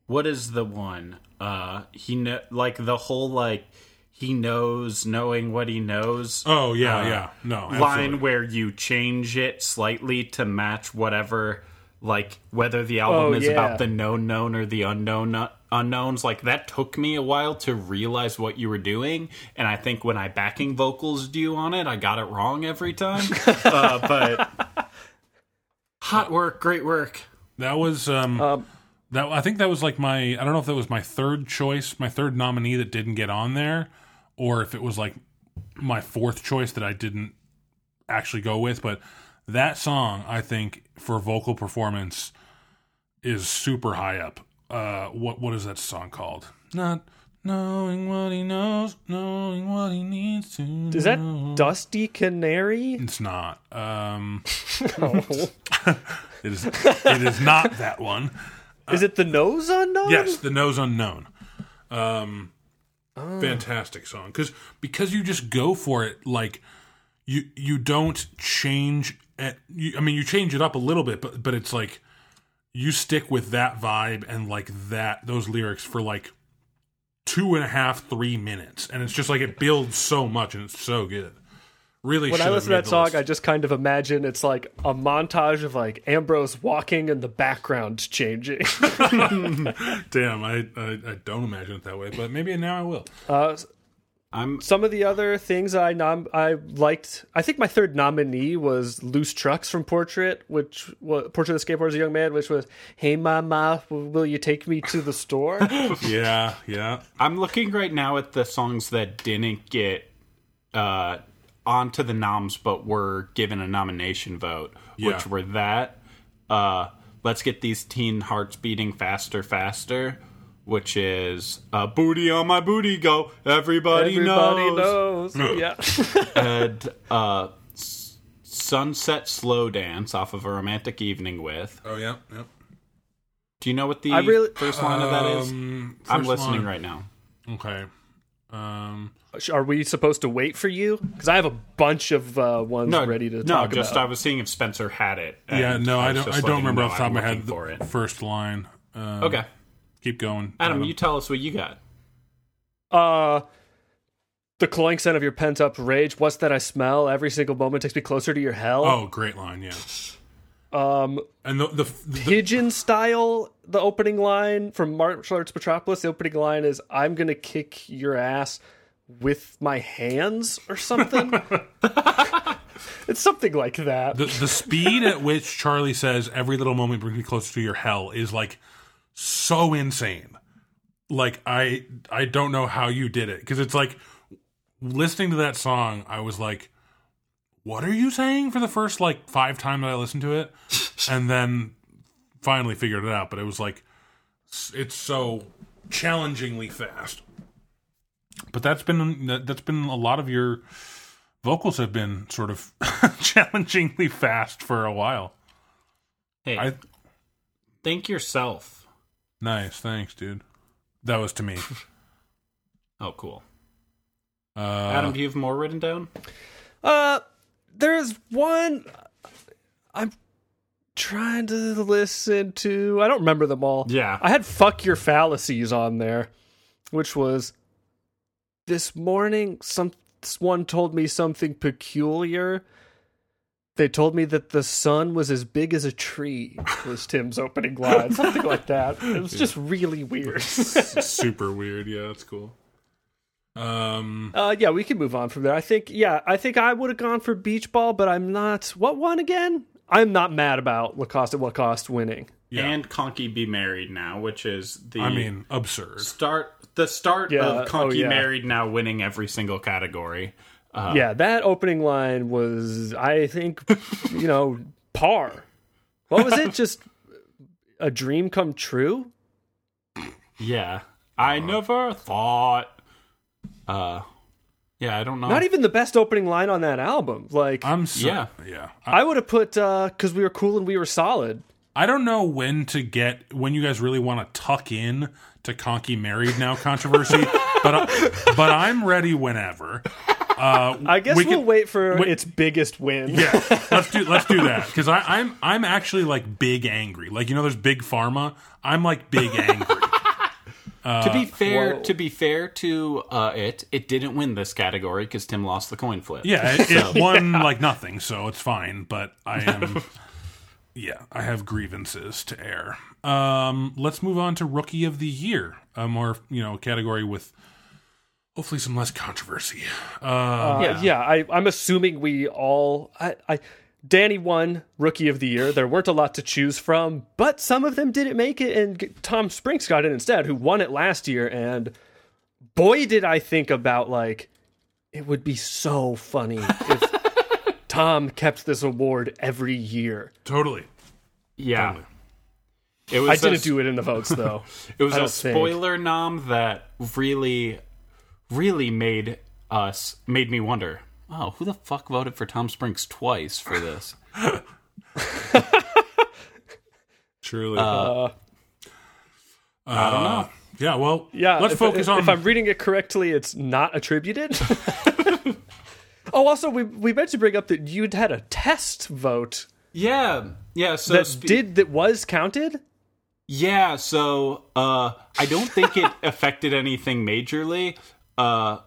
what 0.07 0.25
is 0.25 0.51
the 0.53 0.63
one? 0.65 1.17
Uh 1.39 1.83
he 1.91 2.15
kn- 2.23 2.39
like 2.49 2.83
the 2.83 2.95
whole 2.97 3.29
like 3.29 3.65
he 4.09 4.33
knows 4.33 5.05
knowing 5.05 5.51
what 5.53 5.67
he 5.69 5.79
knows. 5.79 6.43
oh 6.45 6.73
yeah, 6.73 6.97
uh, 6.99 7.03
yeah. 7.07 7.29
No. 7.43 7.67
line 7.67 8.19
where 8.21 8.43
you 8.43 8.71
change 8.71 9.37
it 9.37 9.61
slightly 9.61 10.23
to 10.23 10.45
match 10.45 10.93
whatever 10.93 11.63
like 12.01 12.39
whether 12.51 12.83
the 12.85 13.01
album 13.01 13.33
Oh, 13.33 13.33
is 13.33 13.43
yeah. 13.45 13.51
about 13.51 13.77
the 13.79 13.87
known 13.87 14.27
known 14.27 14.55
or 14.55 14.65
the 14.65 14.83
unknown 14.83 15.31
unknowns 15.71 16.23
like 16.23 16.41
that 16.41 16.67
took 16.67 16.97
me 16.97 17.15
a 17.15 17.21
while 17.21 17.53
to 17.55 17.75
realize 17.75 18.39
what 18.39 18.57
you 18.57 18.67
were 18.69 18.77
doing 18.77 19.29
and 19.55 19.67
i 19.67 19.75
think 19.75 20.03
when 20.03 20.17
i 20.17 20.27
backing 20.27 20.75
vocals 20.75 21.27
do 21.27 21.55
on 21.55 21.73
it 21.73 21.85
i 21.87 21.95
got 21.95 22.17
it 22.17 22.23
wrong 22.25 22.65
every 22.65 22.93
time 22.93 23.23
uh, 23.65 23.99
but 24.07 24.91
hot 26.01 26.31
work 26.31 26.59
great 26.59 26.83
work 26.85 27.21
That 27.57 27.77
was 27.77 28.07
um, 28.09 28.39
Um, 28.41 28.65
that 29.11 29.25
I 29.25 29.41
think 29.41 29.57
that 29.57 29.69
was 29.69 29.81
like 29.83 29.97
my 29.99 30.19
I 30.39 30.43
don't 30.43 30.53
know 30.53 30.59
if 30.59 30.65
that 30.67 30.75
was 30.75 30.89
my 30.89 31.01
third 31.01 31.47
choice, 31.47 31.99
my 31.99 32.09
third 32.09 32.37
nominee 32.37 32.75
that 32.75 32.91
didn't 32.91 33.15
get 33.15 33.29
on 33.29 33.53
there, 33.53 33.89
or 34.37 34.61
if 34.61 34.73
it 34.75 34.81
was 34.81 34.97
like 34.97 35.15
my 35.75 35.99
fourth 35.99 36.43
choice 36.43 36.71
that 36.73 36.83
I 36.83 36.93
didn't 36.93 37.33
actually 38.07 38.41
go 38.41 38.59
with. 38.59 38.81
But 38.81 39.01
that 39.47 39.77
song, 39.77 40.23
I 40.27 40.41
think, 40.41 40.83
for 40.95 41.19
vocal 41.19 41.55
performance, 41.55 42.31
is 43.23 43.47
super 43.47 43.95
high 43.95 44.17
up. 44.19 44.41
Uh, 44.69 45.07
what 45.07 45.39
what 45.41 45.53
is 45.53 45.65
that 45.65 45.77
song 45.77 46.09
called? 46.09 46.47
Not 46.73 47.07
knowing 47.43 48.07
what 48.07 48.31
he 48.31 48.43
knows, 48.43 48.95
knowing 49.07 49.69
what 49.69 49.91
he 49.91 50.03
needs 50.03 50.55
to. 50.57 50.63
Is 50.93 51.05
that 51.05 51.19
know. 51.19 51.55
Dusty 51.55 52.07
Canary? 52.07 52.93
It's 52.93 53.19
not. 53.19 53.61
Um, 53.71 54.43
Oh. 55.01 55.25
it 56.43 56.53
is. 56.53 56.65
It 56.65 57.21
is 57.23 57.41
not 57.41 57.77
that 57.79 57.99
one. 57.99 58.31
Is 58.91 59.03
it 59.03 59.15
the 59.15 59.23
nose 59.23 59.69
unknown? 59.69 60.09
Yes, 60.09 60.37
the 60.37 60.49
nose 60.49 60.79
unknown. 60.79 61.27
Um, 61.91 62.51
fantastic 63.15 64.07
song 64.07 64.27
because 64.27 64.51
because 64.81 65.13
you 65.13 65.23
just 65.23 65.49
go 65.51 65.75
for 65.75 66.05
it 66.05 66.25
like 66.25 66.61
you 67.27 67.43
you 67.55 67.77
don't 67.77 68.25
change 68.39 69.19
it. 69.37 69.59
You, 69.75 69.93
I 69.97 70.01
mean, 70.01 70.15
you 70.15 70.23
change 70.23 70.55
it 70.55 70.61
up 70.61 70.73
a 70.73 70.79
little 70.79 71.03
bit, 71.03 71.21
but 71.21 71.43
but 71.43 71.53
it's 71.53 71.71
like 71.71 72.01
you 72.73 72.91
stick 72.91 73.29
with 73.31 73.51
that 73.51 73.79
vibe 73.81 74.23
and 74.27 74.47
like 74.47 74.69
that 74.89 75.25
those 75.25 75.49
lyrics 75.49 75.83
for 75.83 76.01
like 76.01 76.31
two 77.25 77.55
and 77.55 77.63
a 77.63 77.67
half 77.67 78.07
three 78.07 78.37
minutes, 78.37 78.87
and 78.91 79.03
it's 79.03 79.13
just 79.13 79.29
like 79.29 79.41
it 79.41 79.59
builds 79.59 79.95
so 79.95 80.27
much 80.27 80.55
and 80.55 80.63
it's 80.65 80.79
so 80.79 81.05
good. 81.05 81.33
Really, 82.01 82.31
When 82.31 82.41
I 82.41 82.47
listen 82.49 82.69
to 82.69 82.77
that 82.77 82.87
song, 82.87 83.03
list. 83.05 83.15
I 83.17 83.23
just 83.23 83.43
kind 83.43 83.65
of 83.65 83.73
imagine 83.73 84.23
it's 84.23 84.41
like 84.41 84.67
a 84.85 84.93
montage 84.93 85.63
of 85.65 85.75
like 85.75 86.01
Ambrose 86.07 86.63
walking 86.63 87.09
and 87.09 87.21
the 87.21 87.27
background 87.27 88.09
changing. 88.09 88.59
damn, 90.09 90.43
I, 90.43 90.65
I 90.77 90.99
I 91.05 91.15
don't 91.25 91.43
imagine 91.43 91.75
it 91.75 91.83
that 91.83 91.97
way, 91.99 92.09
but 92.09 92.31
maybe 92.31 92.55
now 92.55 92.79
I 92.79 92.83
will. 92.83 93.05
uh, 93.27 93.57
i'm 94.31 94.61
some 94.61 94.83
of 94.83 94.91
the 94.91 95.03
other 95.03 95.37
things 95.37 95.73
I 95.73 95.93
nom- 95.93 96.27
I 96.33 96.53
liked, 96.53 97.25
I 97.33 97.41
think 97.41 97.57
my 97.57 97.67
third 97.67 97.95
nominee 97.95 98.55
was 98.57 99.01
"Loose 99.01 99.33
Trucks" 99.33 99.69
from 99.69 99.83
Portrait, 99.83 100.43
which 100.47 100.91
was 101.01 101.29
Portrait 101.33 101.55
of 101.55 101.65
the 101.65 101.65
Skateboarder 101.65 101.87
as 101.89 101.95
a 101.95 101.99
Young 101.99 102.13
Man, 102.13 102.33
which 102.33 102.49
was 102.49 102.67
"Hey 102.95 103.15
Mama, 103.15 103.83
will 103.89 104.25
you 104.25 104.37
take 104.37 104.67
me 104.67 104.81
to 104.81 105.01
the 105.01 105.13
store?" 105.13 105.59
Yeah, 106.03 106.53
yeah. 106.67 107.01
i'm 107.19 107.39
looking 107.39 107.71
right 107.71 107.91
now 107.93 108.17
at 108.17 108.33
the 108.33 108.45
songs 108.45 108.89
that 108.91 109.23
didn't 109.23 109.69
get 109.69 110.09
uh 110.73 111.17
onto 111.65 112.03
the 112.03 112.13
noms 112.13 112.57
but 112.57 112.85
were 112.85 113.29
given 113.33 113.59
a 113.61 113.67
nomination 113.67 114.37
vote 114.39 114.75
Yeah. 114.97 115.07
which 115.07 115.25
were 115.27 115.41
that 115.41 115.97
uh 116.49 116.87
let's 117.23 117.41
get 117.41 117.61
these 117.61 117.83
teen 117.83 118.21
hearts 118.21 118.55
beating 118.55 118.93
faster 118.93 119.41
faster 119.43 120.19
which 120.69 120.95
is 120.95 121.59
uh 121.73 121.87
booty 121.87 122.29
on 122.31 122.47
my 122.47 122.59
booty 122.59 122.97
go 122.97 123.31
everybody, 123.45 124.11
Everybody 124.17 124.75
knows, 124.75 125.35
knows. 125.35 125.59
yeah. 125.59 126.23
and 126.41 126.87
uh 127.11 127.49
S- 127.73 128.17
sunset 128.43 129.27
slow 129.27 129.69
dance 129.69 130.13
off 130.13 130.33
of 130.33 130.45
a 130.45 130.49
romantic 130.51 131.01
evening 131.01 131.41
with 131.41 131.81
Oh 131.85 131.95
yeah, 131.97 132.15
yep. 132.33 132.47
do 133.61 133.69
you 133.69 133.73
know 133.75 133.87
what 133.87 134.01
the 134.03 134.11
I 134.13 134.19
really- 134.19 134.49
first 134.55 134.81
line 134.83 135.01
of 135.01 135.11
that 135.11 135.25
is 135.41 135.51
Um, 135.51 135.97
i'm 136.07 136.23
listening 136.23 136.59
line. 136.59 136.65
right 136.65 136.81
now 136.81 137.03
Okay. 137.51 137.85
Um, 138.51 139.11
Are 139.53 139.63
we 139.63 139.83
supposed 139.83 140.21
to 140.21 140.29
wait 140.29 140.57
for 140.57 140.67
you? 140.67 140.97
Because 140.97 141.27
I 141.27 141.35
have 141.35 141.45
a 141.45 141.51
bunch 141.51 142.11
of 142.11 142.37
uh, 142.39 142.63
ones 142.67 142.89
no 142.91 143.05
ready 143.05 143.29
to 143.29 143.37
talk 143.37 143.45
about. 143.45 143.55
no 143.55 143.61
talk 143.67 143.73
just 143.75 143.91
about. 143.91 144.05
i 144.07 144.09
was 144.09 144.19
seeing 144.19 144.39
if 144.39 144.47
spencer 144.47 144.89
had 144.89 145.19
it 145.19 145.37
yeah, 145.49 145.77
no, 145.77 145.99
I 145.99 146.13
don't. 146.13 146.27
I 146.27 146.41
don't 146.41 146.57
remember 146.57 146.81
off 146.83 146.91
the 146.93 146.97
top 146.97 147.07
of 147.07 147.13
my 147.13 147.21
head 147.21 147.45
the 147.45 147.55
it. 147.63 147.83
first 147.85 148.21
line. 148.23 148.67
Um, 148.95 149.23
okay 149.25 149.45
keep 150.01 150.19
going, 150.19 150.53
Adam, 150.59 150.83
you 150.83 150.93
tell 150.93 151.17
us 151.17 151.29
what 151.29 151.39
you 151.39 151.51
got. 151.51 151.79
Uh, 152.91 153.41
the 154.59 154.67
cloying 154.67 154.97
scent 154.99 155.15
of 155.15 155.23
your 155.23 155.31
pent 155.31 155.61
up 155.61 155.75
rage. 155.77 156.19
What's 156.19 156.37
that 156.37 156.51
I 156.51 156.57
smell? 156.57 157.07
Every 157.07 157.29
single 157.29 157.55
moment 157.55 157.81
takes 157.81 157.95
me 157.95 158.01
closer 158.01 158.33
to 158.33 158.39
your 158.39 158.51
hell. 158.53 158.83
Oh, 158.85 159.07
great 159.07 159.37
line, 159.37 159.61
yeah. 159.61 159.73
Um, 160.71 161.19
And 161.43 161.59
the 161.59 161.67
the, 161.67 161.83
the 162.07 162.19
pigeon 162.21 162.69
style. 162.71 163.53
The 163.67 163.79
opening 163.79 164.17
line 164.17 164.71
from 164.71 164.95
Martial 164.97 165.37
Arts 165.37 165.53
Metropolis. 165.53 166.01
The 166.01 166.09
opening 166.09 166.33
line 166.33 166.65
is, 166.65 166.81
"I'm 166.89 167.15
gonna 167.15 167.35
kick 167.35 167.87
your 167.89 168.15
ass 168.15 168.59
with 169.07 169.57
my 169.59 169.79
hands" 169.79 170.59
or 170.69 170.75
something. 170.75 171.33
it's 173.07 173.19
something 173.19 173.53
like 173.53 173.77
that. 173.77 174.17
the 174.17 174.25
the 174.25 174.47
speed 174.47 175.03
at 175.03 175.21
which 175.21 175.57
Charlie 175.57 175.93
says 175.93 176.29
every 176.33 176.57
little 176.57 176.75
moment 176.75 177.01
brings 177.01 177.17
me 177.17 177.23
closer 177.23 177.53
to 177.55 177.61
your 177.61 177.73
hell 177.75 178.11
is 178.11 178.33
like 178.33 178.59
so 179.21 179.73
insane. 179.73 180.37
Like 181.09 181.41
I 181.45 181.85
I 182.09 182.25
don't 182.25 182.51
know 182.51 182.67
how 182.67 182.87
you 182.87 183.09
did 183.09 183.29
it 183.29 183.39
because 183.41 183.59
it's 183.59 183.73
like 183.73 183.97
listening 184.81 185.31
to 185.31 185.35
that 185.37 185.55
song. 185.55 186.05
I 186.07 186.19
was 186.21 186.39
like, 186.39 186.69
"What 187.63 187.83
are 187.83 187.93
you 187.93 188.11
saying?" 188.11 188.51
For 188.51 188.59
the 188.59 188.67
first 188.67 188.99
like 189.01 189.27
five 189.29 189.57
times 189.57 189.81
that 189.81 189.89
I 189.89 189.95
listened 189.95 190.21
to 190.21 190.33
it, 190.33 190.53
and 191.09 191.29
then 191.29 191.71
finally 192.41 192.75
figured 192.75 193.03
it 193.03 193.11
out. 193.11 193.29
But 193.29 193.39
it 193.39 193.43
was 193.43 193.59
like 193.59 193.83
it's 194.73 194.95
so 194.95 195.43
challengingly 195.89 196.69
fast. 196.69 197.21
But 198.51 198.63
that's 198.63 198.83
been 198.83 199.25
that- 199.27 199.47
that's 199.47 199.61
been 199.61 199.85
a 199.85 199.95
lot 199.95 200.19
of 200.19 200.29
your 200.29 200.61
vocals 201.43 201.77
have 201.77 201.91
been 201.91 202.29
sort 202.29 202.51
of 202.51 202.71
challengingly 203.19 204.07
fast 204.07 204.61
for 204.61 204.85
a 204.85 204.93
while. 204.93 205.33
Hey, 206.43 206.57
I 206.57 206.75
think 207.83 208.07
yourself. 208.07 208.78
Nice, 209.41 209.79
thanks, 209.79 210.13
dude. 210.13 210.41
That 211.03 211.17
was 211.17 211.33
to 211.33 211.43
me. 211.43 211.57
Oh, 213.01 213.13
cool. 213.15 213.43
Uh, 214.57 214.59
Adam, 214.93 215.13
do 215.13 215.21
you 215.21 215.25
have 215.27 215.35
more 215.35 215.55
written 215.55 215.79
down? 215.79 216.09
Uh, 216.83 217.21
there's 217.73 218.13
one. 218.29 218.83
I'm 219.93 220.11
trying 220.97 221.47
to 221.47 221.55
listen 221.81 222.51
to. 222.53 223.01
I 223.01 223.07
don't 223.07 223.19
remember 223.21 223.45
them 223.45 223.63
all. 223.63 223.85
Yeah. 223.87 224.19
I 224.21 224.29
had 224.29 224.45
"fuck 224.45 224.83
your 224.83 224.97
fallacies" 224.97 225.71
on 225.71 225.97
there, 225.99 226.27
which 226.91 227.15
was 227.15 227.53
this 228.67 228.93
morning. 228.97 229.59
Someone 229.61 230.65
told 230.65 230.93
me 230.93 231.07
something 231.07 231.53
peculiar. 231.53 232.65
They 233.79 233.87
told 233.87 234.13
me 234.13 234.25
that 234.25 234.49
the 234.49 234.61
sun 234.61 235.13
was 235.13 235.31
as 235.31 235.45
big 235.45 235.73
as 235.73 235.85
a 235.85 235.91
tree. 235.93 236.59
Was 236.85 237.07
Tim's 237.07 237.39
opening 237.39 237.75
line, 237.75 238.11
something 238.11 238.43
like 238.43 238.65
that. 238.65 239.01
It 239.01 239.21
was 239.21 239.31
just 239.31 239.55
really 239.55 240.03
weird. 240.03 240.41
super 240.41 241.49
weird. 241.49 241.87
Yeah, 241.87 242.07
that's 242.07 242.25
cool. 242.25 242.53
Um, 243.55 244.31
Uh, 244.35 244.53
yeah, 244.59 244.69
we 244.71 244.83
can 244.83 244.97
move 244.97 245.15
on 245.15 245.29
from 245.29 245.43
there. 245.43 245.53
I 245.53 245.61
think, 245.61 245.89
yeah, 245.89 246.19
I 246.27 246.35
think 246.35 246.57
I 246.57 246.73
would 246.73 246.89
have 246.89 246.97
gone 246.97 247.21
for 247.21 247.35
beach 247.35 247.71
ball, 247.71 247.93
but 247.93 248.09
I'm 248.09 248.33
not. 248.33 248.65
What 248.75 248.97
one 248.97 249.17
again? 249.17 249.63
I'm 249.87 250.11
not 250.11 250.33
mad 250.33 250.59
about 250.59 250.97
Lacoste 250.99 251.33
at 251.35 251.39
what 251.39 251.53
cost 251.53 251.89
winning. 251.89 252.29
yeah. 252.49 252.65
And 252.65 252.89
Conky 252.89 253.29
Be 253.29 253.45
Married 253.45 253.89
Now, 253.91 254.19
which 254.19 254.45
is 254.45 254.75
the 254.89 254.99
I 254.99 255.09
mean, 255.09 255.45
absurd. 255.49 256.01
start 256.01 256.53
the 256.75 256.85
start 256.85 257.31
Yeah, 257.31 257.45
of 257.61 257.67
Conky 257.69 257.99
oh, 257.99 258.01
yeah. 258.03 258.09
Married 258.09 258.43
Now 258.43 258.67
winning 258.69 259.01
every 259.01 259.29
single 259.29 259.57
category. 259.59 260.35
Uh, 260.73 260.93
yeah, 260.95 261.13
that 261.13 261.43
opening 261.43 261.81
line 261.81 262.29
was, 262.29 262.93
I 262.93 263.27
think, 263.27 263.63
you 264.11 264.27
know, 264.27 264.59
par. 264.93 265.43
What 266.09 266.25
was 266.25 266.37
it? 266.37 266.53
Just 266.53 266.81
a 267.79 267.89
dream 267.91 268.29
come 268.29 268.53
true? 268.53 269.11
Yeah. 270.39 270.81
I 271.17 271.39
never 271.39 271.93
thought 271.93 272.81
uh 273.67 274.01
Yeah, 274.79 274.97
I 274.97 275.03
don't 275.03 275.19
know. 275.19 275.27
Not 275.27 275.43
even 275.43 275.61
the 275.61 275.69
best 275.69 275.97
opening 275.97 276.25
line 276.25 276.49
on 276.49 276.61
that 276.61 276.79
album. 276.79 277.27
Like 277.29 277.65
I'm 277.65 277.85
so, 277.85 278.07
Yeah. 278.07 278.27
yeah. 278.47 278.69
I, 278.85 279.01
I 279.01 279.03
would 279.03 279.17
have 279.17 279.27
put 279.27 279.51
because 279.53 280.13
we 280.13 280.23
were 280.23 280.29
cool 280.29 280.57
and 280.57 280.65
we 280.65 280.77
were 280.77 280.85
solid. 280.85 281.43
I 281.75 281.85
don't 281.85 282.03
know 282.05 282.23
when 282.23 282.65
to 282.67 282.81
get 282.81 283.33
when 283.33 283.53
you 283.53 283.61
guys 283.61 283.79
really 283.79 283.99
want 283.99 284.33
to 284.33 284.41
tuck 284.41 284.71
in 284.71 285.09
to 285.43 285.53
Conky 285.53 285.95
married 285.95 286.37
now 286.39 286.55
controversy, 286.55 287.21
but 287.63 287.75
I, 287.75 288.11
but 288.35 288.51
I'm 288.51 288.83
ready 288.83 289.13
whenever. 289.13 289.83
Uh, 290.39 290.77
I 290.85 290.99
guess 290.99 291.17
we 291.17 291.25
we 291.25 291.29
will 291.29 291.41
could- 291.41 291.47
wait 291.47 291.69
for 291.69 291.97
wait- 291.97 292.07
its 292.07 292.25
biggest 292.25 292.79
win. 292.79 293.09
Yeah, 293.09 293.31
let's 293.71 293.91
do 293.91 294.03
let's 294.05 294.25
do 294.25 294.41
that 294.43 294.65
because 294.67 294.87
I'm 294.87 295.37
I'm 295.43 295.63
actually 295.65 296.03
like 296.03 296.39
big 296.39 296.65
angry. 296.65 297.09
Like 297.09 297.29
you 297.29 297.35
know, 297.35 297.41
there's 297.41 297.55
big 297.55 297.83
pharma. 297.83 298.35
I'm 298.63 298.83
like 298.83 299.11
big 299.11 299.31
angry. 299.35 299.75
to 300.83 301.09
be 301.13 301.25
fair, 301.25 301.75
whoa. 301.75 301.81
to 301.83 301.93
be 301.93 302.09
fair 302.09 302.47
to 302.47 303.03
uh, 303.11 303.33
it, 303.35 303.65
it 303.71 303.87
didn't 303.87 304.15
win 304.15 304.35
this 304.35 304.53
category 304.53 305.05
because 305.05 305.25
Tim 305.25 305.43
lost 305.43 305.69
the 305.69 305.77
coin 305.77 306.01
flip. 306.01 306.25
Yeah, 306.25 306.55
it, 306.57 306.71
it 306.71 306.99
won 306.99 307.33
like 307.33 307.61
nothing, 307.61 307.99
so 307.99 308.27
it's 308.27 308.41
fine. 308.41 308.83
But 308.83 309.13
I 309.25 309.41
am, 309.41 309.83
yeah, 310.73 311.03
I 311.11 311.21
have 311.21 311.45
grievances 311.45 312.23
to 312.25 312.39
air. 312.39 312.77
Um, 313.03 313.73
let's 313.77 314.01
move 314.01 314.17
on 314.17 314.35
to 314.35 314.45
rookie 314.45 314.85
of 314.85 314.99
the 314.99 315.07
year, 315.07 315.57
a 315.75 315.87
more 315.87 316.17
you 316.29 316.41
know 316.41 316.57
category 316.57 317.03
with 317.03 317.33
hopefully 318.39 318.59
some 318.59 318.73
less 318.73 318.89
controversy. 318.89 319.61
Uh, 320.01 320.59
yeah, 320.63 320.81
yeah. 320.81 320.99
I, 321.01 321.25
I'm 321.29 321.45
assuming 321.45 321.99
we 321.99 322.25
all. 322.25 322.89
I, 322.97 323.15
I, 323.27 323.39
Danny 323.85 324.17
won 324.17 324.61
Rookie 324.77 325.09
of 325.09 325.19
the 325.19 325.27
Year. 325.27 325.51
There 325.51 325.67
weren't 325.67 325.89
a 325.89 325.91
lot 325.91 326.13
to 326.13 326.21
choose 326.21 326.57
from, 326.57 327.05
but 327.17 327.41
some 327.41 327.65
of 327.65 327.75
them 327.75 327.91
didn't 327.91 328.15
make 328.15 328.39
it, 328.39 328.55
and 328.55 328.93
Tom 329.01 329.29
Sprinks 329.29 329.67
got 329.67 329.83
it 329.83 329.91
instead, 329.91 330.25
who 330.25 330.35
won 330.35 330.61
it 330.61 330.71
last 330.71 331.05
year. 331.05 331.27
And 331.27 331.73
boy, 332.55 332.85
did 332.85 333.03
I 333.03 333.19
think 333.19 333.49
about 333.49 333.89
like 333.89 334.29
it 334.93 335.05
would 335.05 335.25
be 335.25 335.35
so 335.35 335.97
funny 335.97 336.37
if 336.39 337.57
Tom 337.67 338.09
kept 338.09 338.45
this 338.45 338.63
award 338.63 339.17
every 339.19 339.55
year. 339.55 340.13
totally. 340.23 340.63
yeah. 341.35 341.67
Totally. 341.73 341.85
It 342.91 343.01
was 343.01 343.09
I 343.09 343.13
a- 343.13 343.31
didn't 343.31 343.43
do 343.43 343.59
it 343.59 343.65
in 343.67 343.75
the 343.75 343.81
votes 343.83 344.09
though. 344.09 344.43
It 344.79 344.83
was 344.83 344.93
a 344.95 344.99
don't 344.99 345.11
think. 345.11 345.35
spoiler 345.35 345.77
nom 345.77 346.29
that 346.29 346.69
really, 346.95 347.59
really 348.29 348.69
made 348.69 349.19
us 349.49 349.97
made 350.07 350.29
me 350.31 350.39
wonder. 350.39 350.81
Oh, 351.09 351.31
who 351.31 351.45
the 351.45 351.53
fuck 351.55 351.89
voted 351.89 352.15
for 352.15 352.25
Tom 352.25 352.49
Sprinks 352.49 352.85
twice 352.85 353.39
for 353.39 353.59
this? 353.59 353.95
Truly. 357.21 357.57
Uh, 357.59 358.09
I 359.65 359.91
don't 359.91 360.03
know. 360.03 360.29
yeah. 360.59 360.75
Well. 360.75 361.09
Yeah, 361.13 361.39
Let's 361.39 361.53
if, 361.53 361.59
focus 361.59 361.81
if, 361.87 361.89
on. 361.89 361.99
If 361.99 362.09
I'm 362.09 362.23
reading 362.23 362.47
it 362.47 362.59
correctly, 362.59 363.11
it's 363.11 363.35
not 363.35 363.75
attributed. 363.75 364.39
oh, 366.13 366.27
also, 366.27 366.49
we 366.49 366.63
we 366.63 366.93
meant 366.93 367.09
to 367.09 367.17
bring 367.17 367.35
up 367.35 367.47
that 367.47 367.67
you'd 367.67 367.93
had 367.93 368.11
a 368.11 368.21
test 368.29 368.87
vote 368.87 369.47
Yeah, 369.73 370.29
yeah. 370.55 370.75
So 370.75 370.93
that 370.93 371.07
spe- 371.07 371.25
did 371.25 371.55
that 371.55 371.69
was 371.69 372.05
counted. 372.05 372.59
Yeah, 373.27 373.75
so 373.75 374.45
uh 374.55 374.91
I 375.19 375.25
don't 375.27 375.49
think 375.49 375.77
it 375.77 375.91
affected 376.03 376.53
anything 376.53 377.05
majorly. 377.05 377.77
Uh 378.19 378.59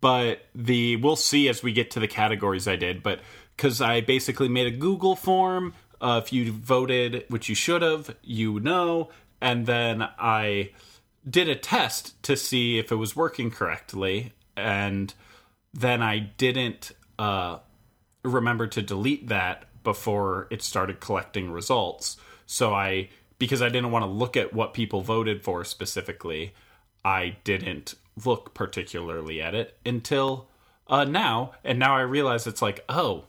but 0.00 0.42
the 0.54 0.96
we'll 0.96 1.16
see 1.16 1.48
as 1.48 1.62
we 1.62 1.72
get 1.72 1.90
to 1.92 2.00
the 2.00 2.06
categories 2.06 2.68
I 2.68 2.76
did, 2.76 3.02
but 3.02 3.20
cuz 3.56 3.80
I 3.80 4.02
basically 4.02 4.48
made 4.48 4.66
a 4.66 4.76
Google 4.86 5.16
form, 5.16 5.72
uh 6.00 6.20
if 6.22 6.32
you 6.32 6.52
voted, 6.52 7.24
which 7.28 7.48
you 7.48 7.54
should 7.54 7.82
have, 7.82 8.14
you 8.22 8.60
know, 8.60 9.08
and 9.40 9.66
then 9.66 10.02
I 10.18 10.70
did 11.28 11.48
a 11.48 11.56
test 11.56 12.22
to 12.24 12.36
see 12.36 12.78
if 12.78 12.92
it 12.92 12.96
was 12.96 13.16
working 13.16 13.50
correctly. 13.50 14.32
And 14.56 15.14
then 15.72 16.02
I 16.02 16.18
didn't 16.18 16.92
uh 17.18 17.58
remember 18.22 18.66
to 18.66 18.82
delete 18.82 19.28
that 19.28 19.64
before 19.84 20.48
it 20.50 20.60
started 20.62 21.00
collecting 21.00 21.50
results. 21.50 22.18
So 22.46 22.74
I 22.74 23.08
because 23.38 23.62
I 23.62 23.68
didn't 23.70 23.90
want 23.90 24.04
to 24.04 24.10
look 24.10 24.36
at 24.36 24.52
what 24.52 24.74
people 24.74 25.00
voted 25.00 25.42
for 25.42 25.64
specifically, 25.64 26.52
I 27.04 27.38
didn't 27.44 27.94
look 28.24 28.54
particularly 28.54 29.40
at 29.40 29.54
it 29.54 29.76
until 29.84 30.48
uh 30.86 31.04
now 31.04 31.52
and 31.64 31.78
now 31.78 31.96
I 31.96 32.00
realize 32.02 32.46
it's 32.46 32.62
like, 32.62 32.84
oh, 32.88 33.24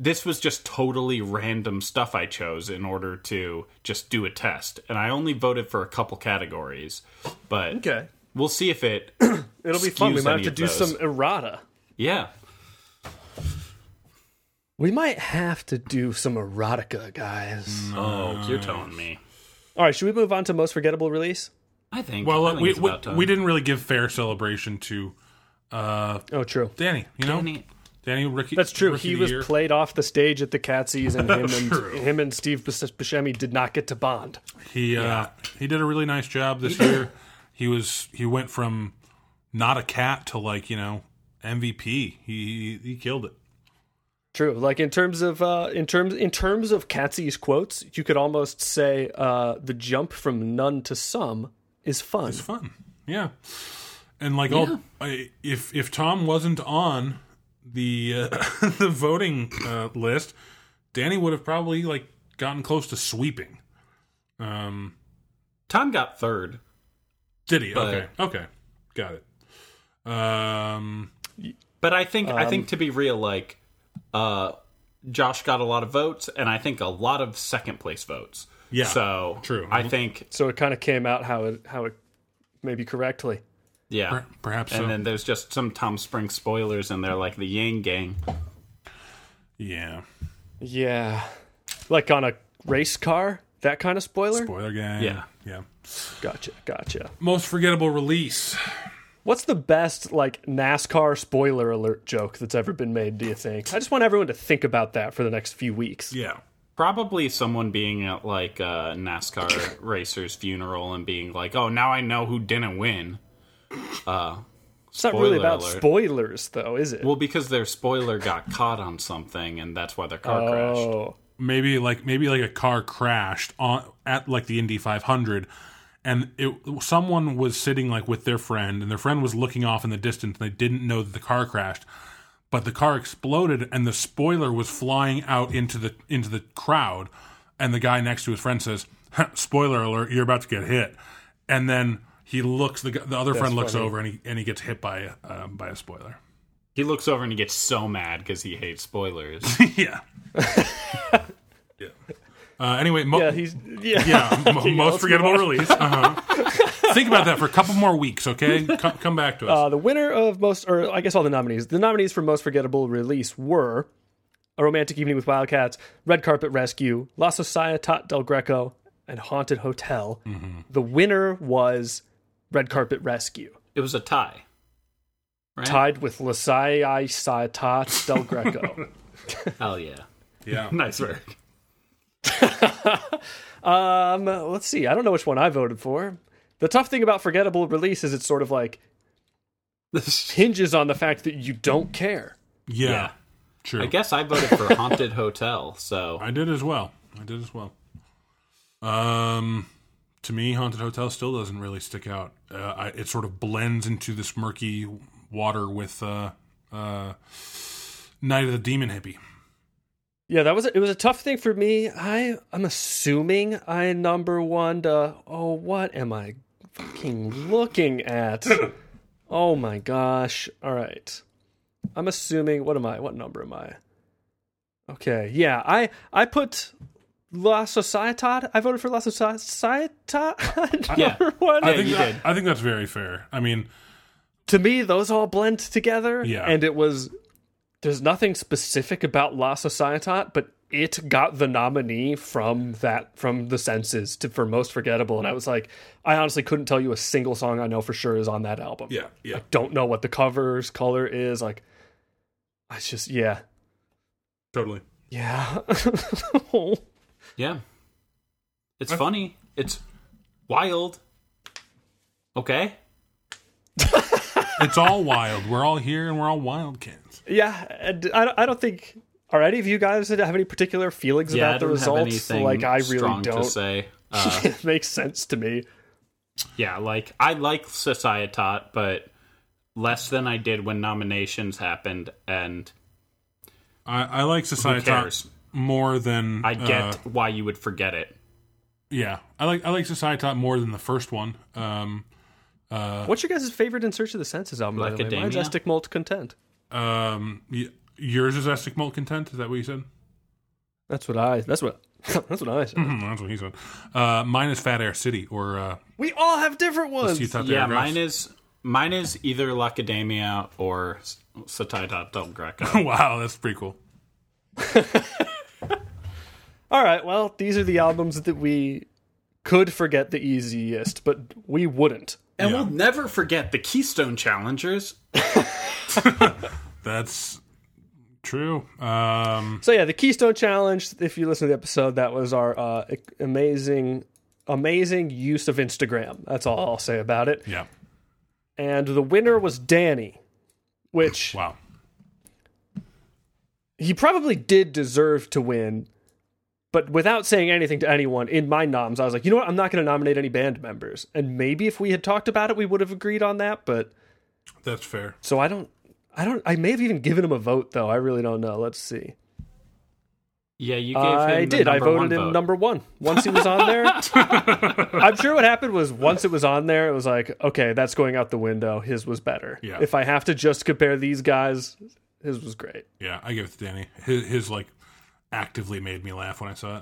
this 0.00 0.24
was 0.24 0.40
just 0.40 0.66
totally 0.66 1.20
random 1.20 1.80
stuff 1.80 2.14
I 2.14 2.26
chose 2.26 2.68
in 2.68 2.84
order 2.84 3.16
to 3.16 3.66
just 3.84 4.10
do 4.10 4.24
a 4.24 4.30
test. 4.30 4.80
And 4.88 4.98
I 4.98 5.08
only 5.10 5.32
voted 5.32 5.68
for 5.70 5.82
a 5.82 5.86
couple 5.86 6.16
categories, 6.16 7.02
but 7.48 7.76
Okay, 7.76 8.08
we'll 8.34 8.48
see 8.48 8.70
if 8.70 8.82
it 8.82 9.12
it'll 9.20 9.80
be 9.80 9.90
fun. 9.90 10.14
We 10.14 10.22
might 10.22 10.32
have 10.32 10.42
to 10.42 10.50
do 10.50 10.66
those. 10.66 10.76
some 10.76 10.96
errata. 11.00 11.60
yeah. 11.96 12.28
We 14.78 14.90
might 14.90 15.18
have 15.18 15.64
to 15.66 15.78
do 15.78 16.12
some 16.12 16.34
erotica, 16.34 17.14
guys. 17.14 17.90
Oh, 17.94 18.44
you're 18.48 18.58
telling 18.58 18.96
me. 18.96 19.18
All 19.76 19.84
right, 19.84 19.94
should 19.94 20.06
we 20.06 20.12
move 20.12 20.32
on 20.32 20.42
to 20.44 20.54
most 20.54 20.72
forgettable 20.72 21.08
release? 21.10 21.50
I 21.92 22.02
think. 22.02 22.26
well, 22.26 22.46
I 22.46 22.50
think 22.50 22.62
we 22.62 22.70
it's 22.70 22.80
we, 22.80 22.88
about 22.88 23.02
time. 23.02 23.16
we 23.16 23.26
didn't 23.26 23.44
really 23.44 23.60
give 23.60 23.80
fair 23.80 24.08
celebration 24.08 24.78
to 24.78 25.12
uh, 25.70 26.20
Oh, 26.32 26.44
true. 26.44 26.70
Danny. 26.76 27.06
You 27.18 27.26
know, 27.26 27.36
Danny- 27.36 27.66
Danny 28.04 28.26
Ricky. 28.26 28.56
That's 28.56 28.72
true. 28.72 28.92
Rookie 28.92 29.10
He 29.10 29.16
was 29.16 29.30
year. 29.30 29.42
played 29.42 29.70
off 29.70 29.94
the 29.94 30.02
stage 30.02 30.42
at 30.42 30.50
the 30.50 30.58
Catsies, 30.58 31.14
and 31.14 31.30
him 31.30 31.52
and 31.92 31.98
him 31.98 32.18
and 32.20 32.34
Steve 32.34 32.64
Bus- 32.64 32.82
Buscemi 32.90 33.36
did 33.36 33.52
not 33.52 33.72
get 33.74 33.86
to 33.88 33.94
bond. 33.94 34.38
He 34.72 34.96
uh, 34.96 35.26
he 35.58 35.66
did 35.68 35.80
a 35.80 35.84
really 35.84 36.04
nice 36.06 36.26
job 36.26 36.60
this 36.60 36.78
year. 36.80 37.10
He 37.52 37.68
was 37.68 38.08
he 38.12 38.26
went 38.26 38.50
from 38.50 38.94
not 39.52 39.76
a 39.78 39.82
cat 39.84 40.26
to 40.26 40.38
like 40.38 40.68
you 40.70 40.76
know 40.76 41.02
MVP. 41.44 41.84
He 41.84 42.16
he, 42.24 42.80
he 42.82 42.96
killed 42.96 43.24
it. 43.26 43.32
True. 44.34 44.54
Like 44.54 44.80
in 44.80 44.88
terms 44.90 45.20
of 45.22 45.40
uh, 45.42 45.68
in 45.72 45.86
terms 45.86 46.14
in 46.14 46.30
terms 46.30 46.72
of 46.72 46.88
Catsie's 46.88 47.36
quotes, 47.36 47.84
you 47.92 48.02
could 48.02 48.16
almost 48.16 48.60
say 48.62 49.10
uh, 49.14 49.56
the 49.62 49.74
jump 49.74 50.12
from 50.12 50.56
none 50.56 50.82
to 50.82 50.96
some 50.96 51.52
is 51.84 52.00
fun. 52.00 52.28
It's 52.28 52.40
fun. 52.40 52.70
Yeah. 53.06 53.28
And 54.20 54.36
like 54.36 54.52
all, 54.52 54.80
I, 55.00 55.30
if 55.42 55.74
if 55.74 55.90
Tom 55.90 56.26
wasn't 56.26 56.60
on 56.60 57.18
the 57.64 58.14
uh, 58.16 58.28
the 58.78 58.88
voting 58.88 59.50
uh, 59.66 59.88
list, 59.94 60.34
Danny 60.92 61.16
would 61.16 61.32
have 61.32 61.44
probably 61.44 61.82
like 61.82 62.06
gotten 62.36 62.62
close 62.62 62.86
to 62.88 62.96
sweeping. 62.96 63.58
Um, 64.38 64.94
Tom 65.68 65.90
got 65.90 66.20
third. 66.20 66.60
did 67.48 67.62
he? 67.62 67.74
But- 67.74 67.94
okay, 67.94 68.06
okay, 68.20 68.46
got 68.94 69.14
it. 69.14 69.24
Um, 70.06 71.10
But 71.80 71.92
I 71.94 72.04
think 72.04 72.28
I 72.28 72.44
Um, 72.44 72.50
think 72.50 72.68
to 72.68 72.76
be 72.76 72.90
real, 72.90 73.16
like 73.16 73.58
uh, 74.14 74.52
Josh 75.10 75.42
got 75.42 75.60
a 75.60 75.64
lot 75.64 75.82
of 75.82 75.90
votes, 75.90 76.28
and 76.36 76.48
I 76.48 76.58
think 76.58 76.80
a 76.80 76.86
lot 76.86 77.20
of 77.20 77.36
second 77.36 77.80
place 77.80 78.04
votes. 78.04 78.46
Yeah, 78.72 78.86
So 78.86 79.38
true. 79.42 79.68
I 79.70 79.80
mm-hmm. 79.80 79.88
think 79.88 80.26
So 80.30 80.48
it 80.48 80.56
kind 80.56 80.72
of 80.74 80.80
came 80.80 81.06
out 81.06 81.24
how 81.24 81.44
it 81.44 81.60
how 81.66 81.84
it 81.84 81.94
maybe 82.62 82.84
correctly. 82.84 83.40
yeah. 83.88 84.10
per- 84.10 84.26
perhaps 84.42 84.72
and 84.72 84.82
so. 84.82 84.86
then 84.88 85.02
there's 85.02 85.24
just 85.24 85.52
some 85.52 85.70
Tom 85.70 85.98
Spring 85.98 86.28
spoilers 86.30 86.90
in 86.90 87.00
there, 87.02 87.14
like 87.14 87.36
the 87.36 87.46
Yang 87.46 87.82
Gang. 87.82 88.16
yeah, 89.58 90.02
Yeah, 90.60 91.22
like 91.88 92.10
on 92.10 92.24
a 92.24 92.32
race 92.66 92.96
car, 92.96 93.40
that 93.60 93.78
kind 93.78 93.96
of 93.96 94.02
spoiler. 94.02 94.44
spoiler 94.44 94.72
gang. 94.72 95.02
Yeah. 95.02 95.22
yeah. 95.44 95.62
Gotcha, 96.20 96.52
gotcha. 96.64 97.10
Most 97.20 97.46
forgettable 97.46 97.90
release. 97.90 98.56
What's 99.24 99.44
the 99.44 99.54
best 99.54 100.10
like 100.12 100.44
NASCAR 100.46 101.16
spoiler 101.16 101.70
alert 101.70 102.06
joke 102.06 102.38
that's 102.38 102.54
ever 102.56 102.72
been 102.72 102.92
made? 102.92 103.18
Do 103.18 103.26
you 103.26 103.34
think? 103.34 103.72
I 103.72 103.78
just 103.78 103.90
want 103.90 104.02
everyone 104.02 104.26
to 104.28 104.34
think 104.34 104.64
about 104.64 104.94
that 104.94 105.14
for 105.14 105.22
the 105.22 105.30
next 105.30 105.52
few 105.52 105.74
weeks. 105.74 106.12
Yeah. 106.12 106.38
Probably 106.82 107.28
someone 107.28 107.70
being 107.70 108.04
at 108.06 108.24
like 108.24 108.58
a 108.58 108.94
NASCAR 108.96 109.76
racer's 109.80 110.34
funeral 110.34 110.94
and 110.94 111.06
being 111.06 111.32
like, 111.32 111.54
"Oh, 111.54 111.68
now 111.68 111.92
I 111.92 112.00
know 112.00 112.26
who 112.26 112.40
didn't 112.40 112.76
win." 112.76 113.20
Uh, 114.04 114.38
It's 114.88 115.04
not 115.04 115.14
really 115.14 115.38
about 115.38 115.60
alert. 115.60 115.76
spoilers, 115.76 116.48
though, 116.48 116.74
is 116.74 116.92
it? 116.92 117.04
well, 117.04 117.14
because 117.14 117.50
their 117.50 117.66
spoiler 117.66 118.18
got 118.18 118.50
caught 118.50 118.80
on 118.80 118.98
something, 118.98 119.60
and 119.60 119.76
that's 119.76 119.96
why 119.96 120.08
their 120.08 120.18
car 120.18 120.40
crashed. 120.50 120.80
oh, 120.80 121.14
maybe 121.38 121.78
like 121.78 122.04
maybe 122.04 122.28
like 122.28 122.42
a 122.42 122.48
car 122.48 122.82
crashed 122.82 123.52
on 123.60 123.84
at 124.04 124.28
like 124.28 124.46
the 124.46 124.58
Indy 124.58 124.76
500 124.76 125.46
and 126.04 126.32
it 126.36 126.52
someone 126.80 127.36
was 127.36 127.56
sitting 127.56 127.88
like 127.90 128.08
with 128.08 128.24
their 128.24 128.38
friend 128.38 128.82
and 128.82 128.90
their 128.90 128.98
friend 128.98 129.22
was 129.22 129.36
looking 129.36 129.64
off 129.64 129.84
in 129.84 129.90
the 129.90 129.96
distance 129.96 130.36
and 130.40 130.50
they 130.50 130.54
didn't 130.54 130.84
know 130.84 131.00
that 131.04 131.12
the 131.12 131.20
car 131.20 131.46
crashed 131.46 131.84
but 132.52 132.64
the 132.64 132.70
car 132.70 132.96
exploded 132.96 133.68
and 133.72 133.84
the 133.84 133.92
spoiler 133.92 134.52
was 134.52 134.68
flying 134.70 135.24
out 135.24 135.52
into 135.52 135.78
the 135.78 135.92
into 136.08 136.28
the 136.28 136.40
crowd 136.54 137.08
and 137.58 137.74
the 137.74 137.80
guy 137.80 138.00
next 138.00 138.24
to 138.26 138.30
his 138.30 138.38
friend 138.38 138.62
says 138.62 138.86
spoiler 139.34 139.82
alert 139.82 140.12
you're 140.12 140.22
about 140.22 140.42
to 140.42 140.48
get 140.48 140.62
hit 140.62 140.94
and 141.48 141.68
then 141.68 141.98
he 142.22 142.42
looks 142.42 142.82
the 142.82 142.90
the 142.90 143.18
other 143.18 143.34
friend 143.34 143.56
looks 143.56 143.72
funny. 143.72 143.84
over 143.84 143.98
and 143.98 144.06
he 144.06 144.20
and 144.24 144.38
he 144.38 144.44
gets 144.44 144.60
hit 144.60 144.80
by 144.80 145.00
a 145.00 145.12
um, 145.24 145.56
by 145.56 145.68
a 145.68 145.74
spoiler 145.76 146.18
He 146.74 146.84
looks 146.84 147.08
over 147.08 147.22
and 147.24 147.32
he 147.32 147.36
gets 147.36 147.54
so 147.54 147.88
mad 147.88 148.20
because 148.20 148.42
he 148.42 148.56
hates 148.56 148.82
spoilers. 148.82 149.42
yeah 149.76 150.00
yeah 150.36 151.24
uh, 152.60 152.76
anyway 152.80 153.04
mo- 153.04 153.18
yeah. 153.20 153.30
He's 153.32 153.54
Yeah. 153.80 154.04
Yeah, 154.06 154.42
m- 154.64 154.76
most 154.76 155.00
forgettable 155.00 155.32
release. 155.32 155.70
Uh-huh. 155.70 156.14
Think 156.94 157.08
about 157.08 157.24
that 157.24 157.38
for 157.38 157.46
a 157.46 157.48
couple 157.48 157.74
more 157.74 157.96
weeks, 157.96 158.26
okay? 158.26 158.66
Come, 158.66 158.98
come 158.98 159.16
back 159.16 159.38
to 159.38 159.48
us. 159.48 159.56
Uh, 159.58 159.68
the 159.70 159.78
winner 159.78 160.10
of 160.10 160.40
most, 160.40 160.66
or 160.68 160.90
I 160.92 161.00
guess 161.00 161.14
all 161.14 161.22
the 161.22 161.30
nominees, 161.30 161.68
the 161.68 161.78
nominees 161.78 162.12
for 162.12 162.20
most 162.20 162.42
forgettable 162.42 162.88
release 162.88 163.38
were 163.38 163.86
A 164.58 164.64
Romantic 164.64 164.98
Evening 164.98 165.16
with 165.16 165.26
Wildcats, 165.26 165.78
Red 166.04 166.22
Carpet 166.22 166.50
Rescue, 166.50 167.08
La 167.16 167.30
Societat 167.30 168.08
del 168.08 168.22
Greco, 168.24 168.74
and 169.08 169.18
Haunted 169.18 169.58
Hotel. 169.58 170.20
The 170.70 170.82
winner 170.82 171.34
was 171.34 172.02
Red 172.50 172.68
Carpet 172.68 173.00
Rescue, 173.02 173.56
It 173.74 173.80
was 173.80 173.94
a 173.94 174.00
tie. 174.00 174.42
Right? 175.56 175.66
tied 175.66 175.98
with 175.98 176.20
La 176.20 176.32
Societat 176.32 178.06
del 178.06 178.24
Greco. 178.24 178.88
Hell 179.58 179.78
yeah. 179.78 179.96
yeah. 180.44 180.68
Nice 180.72 181.00
work. 181.00 181.36
um, 183.62 184.24
let's 184.24 184.66
see. 184.66 184.86
I 184.86 184.94
don't 184.94 185.04
know 185.04 185.12
which 185.12 185.26
one 185.26 185.38
I 185.38 185.48
voted 185.48 185.80
for. 185.80 186.18
The 186.58 186.68
tough 186.68 186.88
thing 186.88 187.02
about 187.02 187.22
forgettable 187.22 187.66
release 187.66 188.04
is 188.04 188.14
it's 188.14 188.26
sort 188.26 188.42
of 188.42 188.50
like 188.50 188.78
hinges 190.30 190.74
on 190.74 190.86
the 190.86 190.94
fact 190.94 191.24
that 191.24 191.34
you 191.34 191.52
don't 191.52 191.92
care. 191.92 192.36
Yeah. 192.66 192.90
Yeah. 192.90 193.10
True. 193.64 193.82
I 193.82 193.86
guess 193.86 194.12
I 194.12 194.24
voted 194.24 194.48
for 194.58 194.74
Haunted 194.74 195.12
Hotel, 195.12 195.74
so 195.74 196.18
I 196.20 196.32
did 196.32 196.48
as 196.48 196.64
well. 196.64 196.92
I 197.20 197.22
did 197.24 197.40
as 197.40 197.54
well. 197.54 197.72
Um, 198.80 199.66
to 200.22 200.32
me, 200.32 200.54
Haunted 200.54 200.80
Hotel 200.80 201.10
still 201.10 201.38
doesn't 201.38 201.60
really 201.60 201.78
stick 201.78 202.08
out. 202.08 202.32
Uh, 202.50 202.56
I, 202.76 202.88
it 202.88 203.06
sort 203.06 203.24
of 203.24 203.38
blends 203.38 203.86
into 203.86 204.14
this 204.14 204.36
murky 204.36 204.88
water 205.30 205.68
with 205.68 206.02
uh, 206.02 206.32
uh, 206.72 207.12
Night 208.20 208.44
of 208.44 208.52
the 208.52 208.58
Demon 208.58 208.88
Hippie. 208.88 209.18
Yeah, 210.28 210.44
that 210.44 210.54
was 210.54 210.64
a, 210.66 210.76
it. 210.76 210.80
Was 210.80 210.90
a 210.90 210.94
tough 210.94 211.20
thing 211.20 211.36
for 211.36 211.52
me. 211.52 211.90
I 211.90 212.36
I'm 212.52 212.64
assuming 212.64 213.60
I 213.66 213.92
number 213.92 214.40
one. 214.42 214.82
To, 214.82 215.14
oh, 215.26 215.52
what 215.54 215.94
am 215.94 216.12
I 216.12 216.36
fucking 216.72 217.50
looking 217.50 218.00
at? 218.02 218.46
oh 219.30 219.56
my 219.56 219.78
gosh! 219.78 220.48
All 220.62 220.72
right, 220.74 221.22
I'm 221.96 222.08
assuming. 222.08 222.64
What 222.64 222.76
am 222.76 222.86
I? 222.86 223.00
What 223.00 223.14
number 223.14 223.42
am 223.42 223.52
I? 223.52 223.74
Okay, 224.90 225.30
yeah, 225.34 225.62
I 225.66 225.90
I 226.12 226.24
put 226.24 226.72
La 227.32 227.64
Societat. 227.64 228.50
I 228.54 228.60
voted 228.60 228.80
for 228.80 228.88
La 228.88 229.00
Societat. 229.00 230.96
Yeah. 230.96 231.16
one. 231.38 231.64
I 231.64 231.74
think 231.76 231.88
you 231.88 231.96
that- 231.96 232.16
I 232.24 232.32
think 232.34 232.46
that's 232.46 232.60
very 232.60 232.86
fair. 232.86 233.26
I 233.32 233.40
mean, 233.40 233.68
to 234.48 234.58
me, 234.58 234.82
those 234.82 235.10
all 235.10 235.26
blend 235.26 235.58
together. 235.58 236.24
Yeah. 236.24 236.44
And 236.46 236.64
it 236.64 236.74
was 236.74 237.10
there's 237.82 238.00
nothing 238.00 238.34
specific 238.34 239.04
about 239.04 239.36
La 239.36 239.54
Societat, 239.54 240.32
but 240.32 240.50
it 240.70 241.08
got 241.08 241.38
the 241.38 241.46
nominee 241.46 242.16
from 242.16 242.72
that 242.74 243.16
from 243.18 243.48
the 243.48 243.58
senses 243.58 244.16
to 244.16 244.28
for 244.30 244.46
most 244.46 244.72
forgettable. 244.72 245.18
And 245.18 245.26
I 245.26 245.32
was 245.32 245.46
like, 245.46 245.68
I 246.04 246.16
honestly 246.16 246.42
couldn't 246.42 246.66
tell 246.66 246.80
you 246.80 246.92
a 246.92 246.96
single 246.96 247.34
song 247.34 247.60
I 247.60 247.66
know 247.66 247.82
for 247.82 247.92
sure 247.92 248.16
is 248.16 248.28
on 248.28 248.42
that 248.42 248.58
album. 248.58 248.88
yeah, 248.90 249.08
yeah. 249.22 249.36
I 249.36 249.42
don't 249.50 249.72
know 249.72 249.84
what 249.84 250.00
the 250.02 250.08
cover's 250.08 250.70
color 250.70 251.06
is. 251.06 251.42
Like 251.42 251.62
I 252.70 252.78
just 252.78 253.08
yeah. 253.08 253.40
Totally. 254.54 254.80
Yeah. 255.10 255.58
yeah. 257.36 257.58
It's 258.80 258.92
funny. 258.92 259.36
It's 259.56 259.80
wild. 260.48 260.98
Okay. 262.36 262.74
It's 264.60 264.76
all 264.78 265.02
wild. 265.04 265.46
We're 265.46 265.64
all 265.64 265.78
here 265.78 266.08
and 266.08 266.18
we're 266.18 266.28
all 266.28 266.40
wildcats. 266.40 267.22
yeah. 267.26 267.66
And 267.80 268.10
I 268.14 268.24
don't, 268.24 268.38
I 268.38 268.46
don't 268.46 268.60
think 268.60 268.98
are 269.30 269.42
any 269.42 269.58
of 269.58 269.66
you 269.66 269.78
guys 269.78 270.08
that 270.08 270.18
have 270.18 270.34
any 270.34 270.44
particular 270.44 270.90
feelings 270.90 271.34
Yeah, 271.34 271.44
I 271.44 271.48
about 271.56 271.60
the 271.60 271.66
don't 271.66 271.78
have 271.78 272.06
results? 272.06 272.30
Like 272.30 272.64
I 272.64 272.76
really 272.76 272.98
strong 272.98 273.22
don't. 273.22 273.42
to 273.42 273.44
say. 273.50 273.86
Uh, 274.14 274.40
it 274.44 274.62
makes 274.62 274.88
sense 274.88 275.24
to 275.24 275.38
me. 275.38 275.62
yeah, 276.58 276.76
like 276.76 277.14
I 277.18 277.32
like 277.32 277.64
Societat, 277.66 278.66
but 278.74 279.06
less 279.74 280.10
than 280.10 280.26
I 280.26 280.36
did 280.36 280.66
when 280.66 280.82
nominations 280.82 281.56
happened, 281.56 282.10
and 282.28 282.70
I, 283.86 284.02
I 284.02 284.22
like 284.24 284.44
Society 284.44 284.84
cares? 284.84 285.26
more 285.50 285.98
than 285.98 286.42
I 286.44 286.52
get 286.52 286.82
uh, 286.82 286.92
why 287.04 287.28
you 287.28 287.46
would 287.46 287.56
forget 287.56 287.94
it. 287.94 288.14
yeah, 288.90 289.20
I 289.40 289.46
like 289.46 289.64
I 289.64 289.70
like 289.70 289.86
Society 289.86 290.34
more 290.34 290.60
than 290.60 290.72
the 290.72 290.78
first 290.78 291.10
one. 291.10 291.36
Um, 291.54 292.04
What's 293.06 293.22
your 293.22 293.28
guys' 293.30 293.50
favorite 293.50 293.84
In 293.84 293.92
Search 293.92 294.14
of 294.14 294.18
the 294.18 294.24
Senses 294.24 294.60
album? 294.62 294.80
by 294.80 294.90
the 294.90 295.04
way? 295.04 295.10
Mine's 295.10 295.34
Macadamia? 295.36 295.44
Estic 295.44 295.66
Molt 295.66 295.90
Content. 295.90 296.34
um, 296.70 297.42
y- 297.50 297.68
yours 297.96 298.36
is 298.36 298.46
Estic 298.46 298.76
Molt 298.76 298.94
Content. 298.94 299.30
Is 299.32 299.38
that 299.38 299.48
what 299.48 299.56
you 299.56 299.62
said? 299.62 299.84
That's 300.88 301.06
what 301.08 301.16
I. 301.16 301.40
That's 301.40 301.62
what. 301.62 301.80
that's 302.06 302.40
what 302.40 302.48
I 302.48 302.64
said. 302.64 302.78
Hmm, 302.78 303.00
that's 303.08 303.20
what 303.20 303.30
he 303.30 303.36
said. 303.36 303.52
Uh, 303.94 304.24
mine 304.24 304.50
is 304.50 304.58
Fat 304.60 304.80
Air 304.80 304.92
City 304.94 305.26
or 305.30 305.58
uh, 305.58 305.76
We 305.98 306.12
all 306.12 306.38
have 306.38 306.58
different 306.58 306.90
ones. 306.92 307.20
Yeah, 307.20 307.62
Argos. 307.62 307.74
mine 307.74 307.96
is 307.96 308.28
mine 308.62 308.92
is 308.92 309.18
either 309.22 309.52
L'Academia 309.54 310.48
or 310.58 310.98
Societat 311.46 312.12
del 312.12 312.26
Greco. 312.28 312.82
wow, 312.82 313.18
that's 313.20 313.36
pretty 313.36 313.56
cool. 313.58 313.76
All 316.70 316.82
right. 316.82 317.04
Well, 317.04 317.34
these 317.36 317.56
are 317.58 317.64
the 317.64 317.78
albums 317.78 318.22
that 318.22 318.36
we 318.36 318.86
could 319.44 319.72
forget 319.72 320.10
the 320.10 320.18
easiest, 320.20 321.04
but 321.04 321.18
we 321.46 321.66
wouldn't. 321.66 322.16
And 322.38 322.50
Yeah. 322.50 322.56
we'll 322.56 322.66
never 322.70 323.08
forget 323.08 323.52
the 323.52 323.58
Keystone 323.58 324.16
Challengers. 324.16 324.94
That's 326.82 327.40
true. 328.22 328.66
Um, 328.80 329.60
So 329.62 329.72
yeah, 329.72 329.84
the 329.84 329.92
Keystone 329.92 330.34
Challenge. 330.34 330.94
If 331.00 331.18
you 331.18 331.28
listen 331.28 331.46
to 331.48 331.52
the 331.52 331.58
episode, 331.58 331.96
that 331.96 332.12
was 332.12 332.32
our 332.32 332.58
uh, 332.58 332.84
amazing, 333.20 334.04
amazing 334.46 335.10
use 335.10 335.48
of 335.48 335.56
Instagram. 335.56 336.24
That's 336.26 336.46
all 336.46 336.58
I'll 336.70 336.78
say 336.78 336.98
about 336.98 337.28
it. 337.28 337.42
yeah. 337.46 337.66
And 338.58 338.86
the 338.86 339.02
winner 339.02 339.38
was 339.38 339.58
Danny, 339.58 340.20
which 340.90 341.34
Wow. 341.34 341.56
he 343.78 343.94
probably 343.94 344.36
did 344.36 344.72
deserve 344.72 345.30
to 345.30 345.40
win, 345.40 345.88
but 346.72 346.88
without 346.90 347.26
saying 347.26 347.50
anything 347.50 347.78
to 347.80 347.88
anyone 347.90 348.28
in 348.28 348.48
my 348.48 348.64
noms, 348.64 348.98
I 348.98 349.04
was 349.04 349.12
like, 349.14 349.24
you 349.24 349.30
know 349.30 349.36
what? 349.36 349.46
I'm 349.48 349.56
not 349.56 349.70
going 349.70 349.84
to 349.84 349.90
nominate 349.90 350.16
any 350.16 350.30
band 350.30 350.60
members. 350.62 351.06
And 351.14 351.36
maybe 351.36 351.66
if 351.66 351.78
we 351.78 351.90
had 351.90 352.02
talked 352.02 352.28
about 352.28 352.50
it, 352.50 352.56
we 352.56 352.64
would 352.66 352.80
have 352.80 352.90
agreed 352.90 353.22
on 353.22 353.36
that. 353.36 353.64
But 353.66 353.92
That's 354.64 354.84
fair. 354.84 355.14
so 355.20 355.38
I 355.38 355.48
don't, 355.48 355.68
I 356.16 356.24
don't, 356.24 356.42
I 356.46 356.56
may 356.56 356.70
have 356.70 356.80
even 356.80 357.00
given 357.00 357.24
him 357.24 357.32
a 357.32 357.38
vote 357.38 357.72
though. 357.72 357.88
I 357.88 357.96
really 357.96 358.22
don't 358.22 358.40
know. 358.40 358.58
Let's 358.58 358.78
see. 358.78 359.14
Yeah, 360.58 360.76
you 360.76 360.94
gave 360.94 361.02
him 361.02 361.18
I 361.18 361.44
did. 361.44 361.66
I 361.66 361.80
voted 361.80 362.12
him 362.12 362.26
vote. 362.26 362.32
number 362.32 362.54
one 362.54 362.82
once 363.00 363.24
he 363.24 363.30
was 363.30 363.46
on 363.46 363.66
there. 363.66 363.84
I'm 364.94 365.16
sure 365.16 365.34
what 365.34 365.42
happened 365.42 365.72
was 365.72 365.92
once 365.92 366.24
it 366.24 366.30
was 366.30 366.44
on 366.44 366.66
there, 366.66 366.88
it 366.88 366.92
was 366.92 367.04
like, 367.04 367.36
okay, 367.42 367.72
that's 367.72 367.96
going 367.96 368.14
out 368.14 368.30
the 368.30 368.38
window. 368.38 368.78
His 368.78 369.04
was 369.04 369.18
better. 369.18 369.58
Yeah. 369.60 369.78
If 369.80 369.92
I 369.92 370.04
have 370.04 370.24
to 370.26 370.34
just 370.36 370.64
compare 370.64 370.96
these 370.96 371.20
guys, 371.20 371.76
his 372.22 372.40
was 372.40 372.54
great. 372.54 372.84
Yeah, 373.00 373.18
I 373.24 373.32
give 373.32 373.46
it 373.46 373.52
to 373.58 373.64
Danny. 373.64 373.86
His, 374.04 374.24
his 374.24 374.50
like 374.50 374.68
actively 375.32 375.80
made 375.80 376.04
me 376.04 376.12
laugh 376.12 376.40
when 376.40 376.50
I 376.50 376.54
saw 376.54 376.78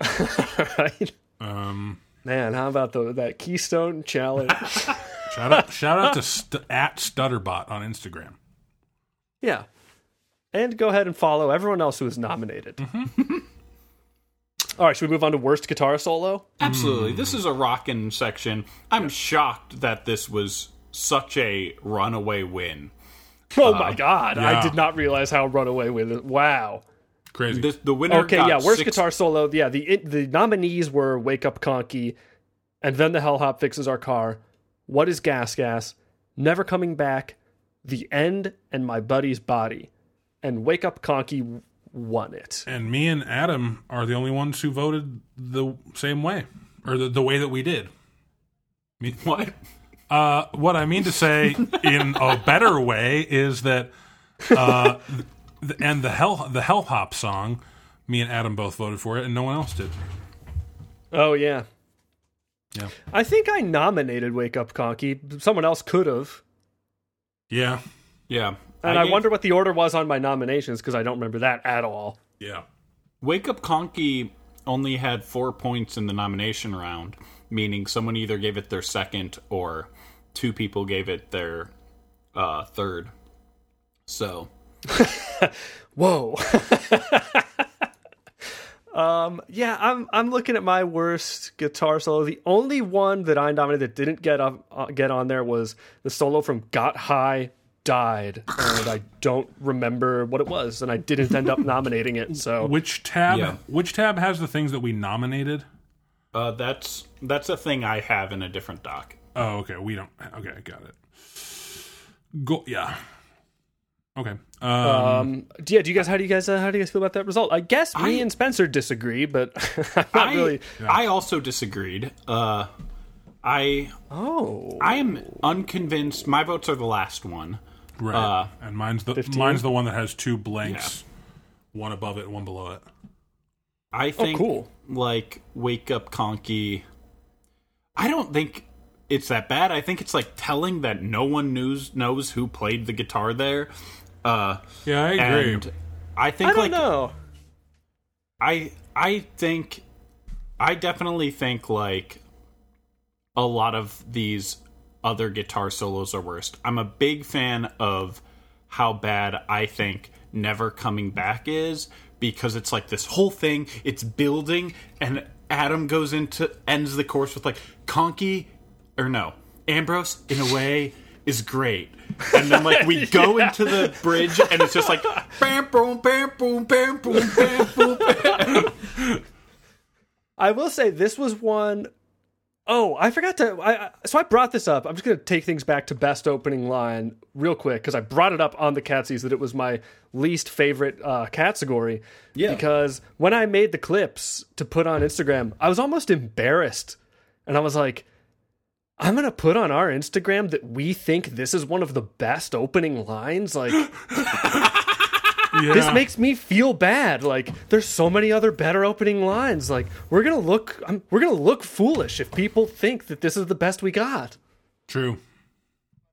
it. 0.00 0.78
right? 0.78 1.12
Um, 1.40 2.00
Man, 2.24 2.54
how 2.54 2.68
about 2.68 2.92
the, 2.92 3.12
that 3.12 3.38
Keystone 3.38 4.02
Challenge? 4.02 4.52
shout 5.32 5.52
out, 5.52 5.72
shout 5.72 5.98
out 5.98 6.14
to 6.14 6.22
st- 6.22 6.64
at 6.68 6.96
Stutterbot 6.96 7.70
on 7.70 7.82
Instagram. 7.82 8.34
yeah. 9.40 9.64
And 10.52 10.78
go 10.78 10.88
ahead 10.88 11.06
and 11.06 11.14
follow 11.14 11.50
everyone 11.50 11.82
else 11.82 11.98
who 11.98 12.06
was 12.06 12.16
nominated. 12.16 12.76
Mm-hmm. 12.76 13.38
All 14.78 14.86
right, 14.86 14.96
should 14.96 15.08
we 15.10 15.14
move 15.14 15.22
on 15.22 15.32
to 15.32 15.38
worst 15.38 15.68
guitar 15.68 15.98
solo? 15.98 16.46
Absolutely. 16.60 17.12
This 17.12 17.34
is 17.34 17.44
a 17.44 17.52
rockin' 17.52 18.10
section. 18.10 18.64
I'm 18.90 19.10
shocked 19.10 19.80
that 19.82 20.06
this 20.06 20.30
was 20.30 20.68
such 20.92 21.36
a 21.36 21.76
runaway 21.82 22.42
win. 22.42 22.90
Oh 23.56 23.74
my 23.74 23.92
god, 23.94 24.38
I 24.38 24.62
did 24.62 24.74
not 24.74 24.96
realize 24.96 25.30
how 25.30 25.46
runaway 25.46 25.90
with 25.90 26.10
it. 26.10 26.24
Wow. 26.24 26.82
Crazy. 27.36 27.60
This, 27.60 27.76
the 27.84 27.94
winner 27.94 28.20
Okay, 28.20 28.36
got 28.38 28.48
yeah, 28.48 28.56
worst 28.56 28.78
six- 28.78 28.90
guitar 28.96 29.10
solo. 29.10 29.48
Yeah, 29.52 29.68
the 29.68 29.96
the 30.02 30.26
nominees 30.26 30.90
were 30.90 31.18
Wake 31.18 31.44
Up 31.44 31.60
Conky, 31.60 32.16
and 32.80 32.96
then 32.96 33.12
the 33.12 33.20
Hellhop 33.20 33.60
fixes 33.60 33.86
our 33.86 33.98
car. 33.98 34.38
What 34.86 35.06
is 35.08 35.20
Gas 35.20 35.54
Gas? 35.54 35.94
Never 36.34 36.64
coming 36.64 36.94
back. 36.96 37.34
The 37.84 38.08
end 38.10 38.54
and 38.72 38.86
my 38.86 39.00
buddy's 39.00 39.38
body, 39.38 39.90
and 40.42 40.64
Wake 40.64 40.82
Up 40.84 41.02
Conky 41.02 41.42
won 41.92 42.32
it. 42.34 42.64
and 42.66 42.90
me 42.90 43.06
and 43.06 43.22
Adam 43.24 43.84
are 43.90 44.06
the 44.06 44.14
only 44.14 44.30
ones 44.30 44.60
who 44.62 44.70
voted 44.70 45.20
the 45.36 45.76
same 45.94 46.22
way, 46.22 46.46
or 46.86 46.96
the, 46.96 47.08
the 47.10 47.22
way 47.22 47.36
that 47.38 47.48
we 47.48 47.62
did. 47.62 47.88
What? 49.24 49.52
Uh, 50.08 50.46
what 50.52 50.74
I 50.76 50.86
mean 50.86 51.04
to 51.04 51.12
say 51.12 51.54
in 51.84 52.14
a 52.18 52.36
better 52.38 52.80
way 52.80 53.20
is 53.20 53.62
that, 53.62 53.90
uh, 54.50 54.94
th- 55.06 55.26
and 55.80 56.02
the 56.02 56.10
hell 56.10 56.48
the 56.50 56.62
Hell 56.62 56.82
Hop 56.82 57.14
song, 57.14 57.60
me 58.06 58.20
and 58.20 58.30
Adam 58.30 58.54
both 58.56 58.76
voted 58.76 59.00
for 59.00 59.18
it, 59.18 59.24
and 59.24 59.34
no 59.34 59.42
one 59.44 59.56
else 59.56 59.72
did. 59.74 59.90
Oh 61.12 61.32
yeah, 61.34 61.64
Yeah, 62.74 62.88
I 63.12 63.22
think 63.22 63.48
I 63.50 63.60
nominated 63.60 64.32
Wake 64.32 64.56
Up 64.56 64.74
Conky. 64.74 65.20
Someone 65.38 65.64
else 65.64 65.82
could 65.82 66.06
have, 66.06 66.42
yeah, 67.48 67.78
Yeah. 68.28 68.56
and 68.82 68.98
I, 68.98 69.04
gave- 69.04 69.12
wonder 69.12 69.30
what 69.30 69.42
the 69.42 69.52
order 69.52 69.72
was 69.72 69.94
on 69.94 70.06
my 70.08 70.18
nominations 70.18 70.80
because 70.80 70.94
I 70.94 71.02
don't 71.02 71.14
remember 71.18 71.38
that 71.40 71.64
at 71.64 71.84
all. 71.84 72.18
yeah. 72.38 72.62
Wake 73.22 73.48
Up 73.48 73.62
Conky 73.62 74.34
only 74.66 74.96
had 74.96 75.24
four 75.24 75.52
points 75.52 75.96
in 75.96 76.06
the 76.06 76.12
nomination 76.12 76.74
round, 76.76 77.16
meaning 77.48 77.86
someone 77.86 78.14
either 78.16 78.36
gave 78.36 78.56
it 78.58 78.68
their 78.68 78.82
second 78.82 79.38
or 79.48 79.88
two 80.34 80.52
people 80.52 80.84
gave 80.84 81.08
it 81.08 81.30
their 81.30 81.70
uh, 82.34 82.64
third. 82.64 83.08
So, 84.06 84.48
Whoa. 85.94 86.36
um, 88.94 89.40
yeah, 89.48 89.76
I'm 89.80 90.08
I'm 90.12 90.30
looking 90.30 90.56
at 90.56 90.62
my 90.62 90.84
worst 90.84 91.56
guitar 91.56 92.00
solo. 92.00 92.24
The 92.24 92.40
only 92.46 92.80
one 92.80 93.24
that 93.24 93.38
I 93.38 93.52
nominated 93.52 93.90
that 93.90 93.96
didn't 93.96 94.22
get 94.22 94.40
up, 94.40 94.66
uh, 94.70 94.86
get 94.86 95.10
on 95.10 95.28
there 95.28 95.42
was 95.44 95.76
the 96.02 96.10
solo 96.10 96.42
from 96.42 96.64
Got 96.70 96.96
High 96.96 97.50
Died, 97.84 98.42
and 98.48 98.88
I 98.88 99.00
don't 99.20 99.48
remember 99.60 100.26
what 100.26 100.40
it 100.40 100.48
was, 100.48 100.82
and 100.82 100.90
I 100.90 100.96
didn't 100.96 101.34
end 101.34 101.48
up 101.48 101.58
nominating 101.60 102.16
it. 102.16 102.36
So 102.36 102.66
Which 102.66 103.02
tab? 103.02 103.38
Yeah. 103.38 103.56
Which 103.68 103.92
tab 103.92 104.18
has 104.18 104.40
the 104.40 104.48
things 104.48 104.72
that 104.72 104.80
we 104.80 104.92
nominated? 104.92 105.64
uh, 106.34 106.50
that's 106.50 107.06
that's 107.22 107.48
a 107.48 107.56
thing 107.56 107.82
I 107.82 108.00
have 108.00 108.30
in 108.32 108.42
a 108.42 108.48
different 108.48 108.82
doc. 108.82 109.16
Oh, 109.34 109.58
okay. 109.58 109.76
We 109.76 109.94
don't. 109.94 110.10
Okay, 110.38 110.50
I 110.54 110.60
got 110.60 110.82
it. 110.82 110.94
Go. 112.44 112.62
Yeah. 112.66 112.96
Okay. 114.16 114.34
Um, 114.62 114.70
Um, 114.70 115.46
yeah, 115.68 115.82
do 115.82 115.90
you 115.90 115.94
guys 115.94 116.06
how 116.06 116.16
do 116.16 116.22
you 116.22 116.28
guys 116.28 116.48
uh, 116.48 116.58
how 116.58 116.70
do 116.70 116.78
you 116.78 116.84
guys 116.84 116.90
feel 116.90 117.02
about 117.02 117.12
that 117.14 117.26
result? 117.26 117.52
I 117.52 117.60
guess 117.60 117.94
me 117.96 118.18
I- 118.18 118.22
and 118.22 118.32
Spencer 118.32 118.66
disagree, 118.66 119.26
but 119.26 119.52
I'm 119.96 120.04
not 120.14 120.28
I 120.28 120.34
really. 120.34 120.60
I 120.88 121.06
also 121.06 121.40
disagreed. 121.40 122.10
Uh, 122.26 122.66
I 123.44 123.90
Oh, 124.10 124.78
I 124.80 124.96
am 124.96 125.22
unconvinced. 125.42 126.26
My 126.26 126.42
votes 126.44 126.68
are 126.68 126.74
the 126.74 126.86
last 126.86 127.24
one. 127.24 127.58
right. 128.00 128.14
uh, 128.14 128.46
and 128.62 128.76
mine's 128.76 129.04
the 129.04 129.14
15? 129.14 129.38
mine's 129.38 129.62
the 129.62 129.70
one 129.70 129.84
that 129.84 129.94
has 129.94 130.14
two 130.14 130.36
blanks, 130.38 131.04
one 131.72 131.92
above 131.92 132.16
it, 132.18 132.24
and 132.24 132.32
one 132.32 132.44
below 132.44 132.72
it. 132.72 132.82
I 133.92 134.10
think 134.10 134.38
cool. 134.38 134.68
like 134.88 135.42
Wake 135.54 135.90
Up 135.90 136.10
Conky. 136.10 136.84
I 137.94 138.08
don't 138.08 138.32
think 138.32 138.66
it's 139.08 139.28
that 139.28 139.48
bad. 139.48 139.70
I 139.72 139.80
think 139.80 140.00
it's 140.00 140.12
like 140.12 140.32
telling 140.36 140.80
that 140.80 141.02
no 141.02 141.24
one 141.24 141.54
knows 141.54 141.94
knows 141.94 142.30
who 142.32 142.46
played 142.48 142.86
the 142.86 142.92
guitar 142.92 143.32
there. 143.32 143.68
Uh, 144.26 144.58
Yeah, 144.84 145.04
I 145.04 145.10
agree. 145.12 145.54
and 145.54 145.72
I 146.16 146.30
think 146.30 146.50
I 146.50 146.52
don't 146.52 146.62
like 146.62 146.70
know. 146.72 147.12
I 148.40 148.72
I 148.94 149.20
think 149.36 149.82
I 150.58 150.74
definitely 150.74 151.30
think 151.30 151.68
like 151.70 152.20
a 153.36 153.46
lot 153.46 153.74
of 153.74 154.04
these 154.10 154.56
other 155.04 155.30
guitar 155.30 155.70
solos 155.70 156.14
are 156.14 156.20
worst. 156.20 156.56
I'm 156.64 156.78
a 156.78 156.84
big 156.84 157.24
fan 157.24 157.70
of 157.78 158.20
how 158.68 158.92
bad 158.92 159.36
I 159.48 159.66
think 159.66 160.10
Never 160.32 160.70
Coming 160.70 161.10
Back 161.10 161.46
is 161.46 161.88
because 162.18 162.56
it's 162.56 162.72
like 162.72 162.88
this 162.88 163.06
whole 163.06 163.30
thing, 163.30 163.68
it's 163.84 164.02
building 164.02 164.74
and 165.00 165.24
Adam 165.48 165.86
goes 165.86 166.12
into 166.12 166.50
ends 166.66 166.96
the 166.96 167.04
course 167.04 167.34
with 167.34 167.44
like 167.44 167.58
Conky 167.86 168.48
or 168.98 169.08
no, 169.08 169.34
Ambrose 169.68 170.22
in 170.28 170.40
a 170.40 170.52
way 170.52 170.92
is 171.26 171.42
great. 171.42 171.90
And 172.34 172.50
then 172.50 172.64
like 172.64 172.86
we 172.86 173.06
go 173.10 173.38
into 173.38 173.64
the 173.64 173.94
bridge 174.02 174.40
and 174.40 174.60
it's 174.62 174.72
just 174.74 174.88
like 174.88 175.02
bam 175.40 175.68
boom 175.70 175.98
bam 175.98 176.32
boom 176.38 176.64
bam 176.64 176.98
boom 176.98 177.22
bam 177.36 177.68
boom 177.74 177.98
bam. 177.98 179.22
I 180.38 180.52
will 180.52 180.70
say 180.70 180.90
this 180.90 181.18
was 181.18 181.34
one 181.34 181.88
oh 182.66 182.96
I 182.98 183.10
forgot 183.10 183.36
to. 183.38 183.60
I, 183.60 183.86
I 183.86 183.90
so 184.04 184.18
I 184.18 184.22
brought 184.22 184.52
this 184.52 184.68
up. 184.68 184.86
I'm 184.86 184.94
just 184.94 185.04
gonna 185.04 185.16
take 185.16 185.44
things 185.44 185.64
back 185.64 185.86
to 185.88 185.94
best 185.94 186.26
opening 186.26 186.68
line 186.68 187.16
real 187.34 187.54
quick 187.54 187.82
because 187.82 187.94
I 187.94 188.00
brought 188.00 188.32
it 188.32 188.40
up 188.40 188.54
on 188.58 188.74
the 188.74 188.82
Catsies 188.82 189.22
that 189.22 189.32
it 189.32 189.40
was 189.40 189.54
my 189.54 189.80
least 190.12 190.48
favorite 190.48 190.98
uh, 191.02 191.26
category. 191.26 192.02
Yeah. 192.34 192.50
Because 192.54 193.00
when 193.16 193.34
I 193.34 193.46
made 193.46 193.72
the 193.72 193.78
clips 193.78 194.44
to 194.56 194.64
put 194.64 194.86
on 194.86 195.02
Instagram, 195.02 195.52
I 195.60 195.68
was 195.68 195.78
almost 195.78 196.10
embarrassed, 196.10 196.96
and 197.46 197.56
I 197.56 197.60
was 197.60 197.76
like. 197.76 198.04
I'm 198.98 199.14
gonna 199.14 199.30
put 199.30 199.56
on 199.56 199.70
our 199.70 199.88
Instagram 199.90 200.50
that 200.50 200.64
we 200.64 200.92
think 200.92 201.30
this 201.30 201.52
is 201.54 201.66
one 201.66 201.82
of 201.82 201.92
the 201.94 202.02
best 202.02 202.54
opening 202.54 203.04
lines. 203.06 203.54
Like, 203.54 203.72
Yeah. 205.62 205.72
this 205.72 205.90
makes 205.94 206.18
me 206.18 206.34
feel 206.34 206.74
bad. 206.74 207.22
Like 207.22 207.50
there's 207.70 207.86
so 207.86 208.10
many 208.10 208.30
other 208.30 208.52
better 208.52 208.84
opening 208.84 209.24
lines. 209.24 209.70
Like 209.70 209.86
we're 210.10 210.22
gonna 210.22 210.38
look, 210.38 210.82
I'm, 210.86 211.02
we're 211.10 211.20
gonna 211.20 211.32
look 211.32 211.62
foolish 211.62 212.20
if 212.20 212.30
people 212.32 212.66
think 212.66 213.06
that 213.06 213.22
this 213.22 213.36
is 213.38 213.46
the 213.46 213.54
best 213.54 213.82
we 213.82 213.90
got. 213.90 214.36
true. 214.86 215.18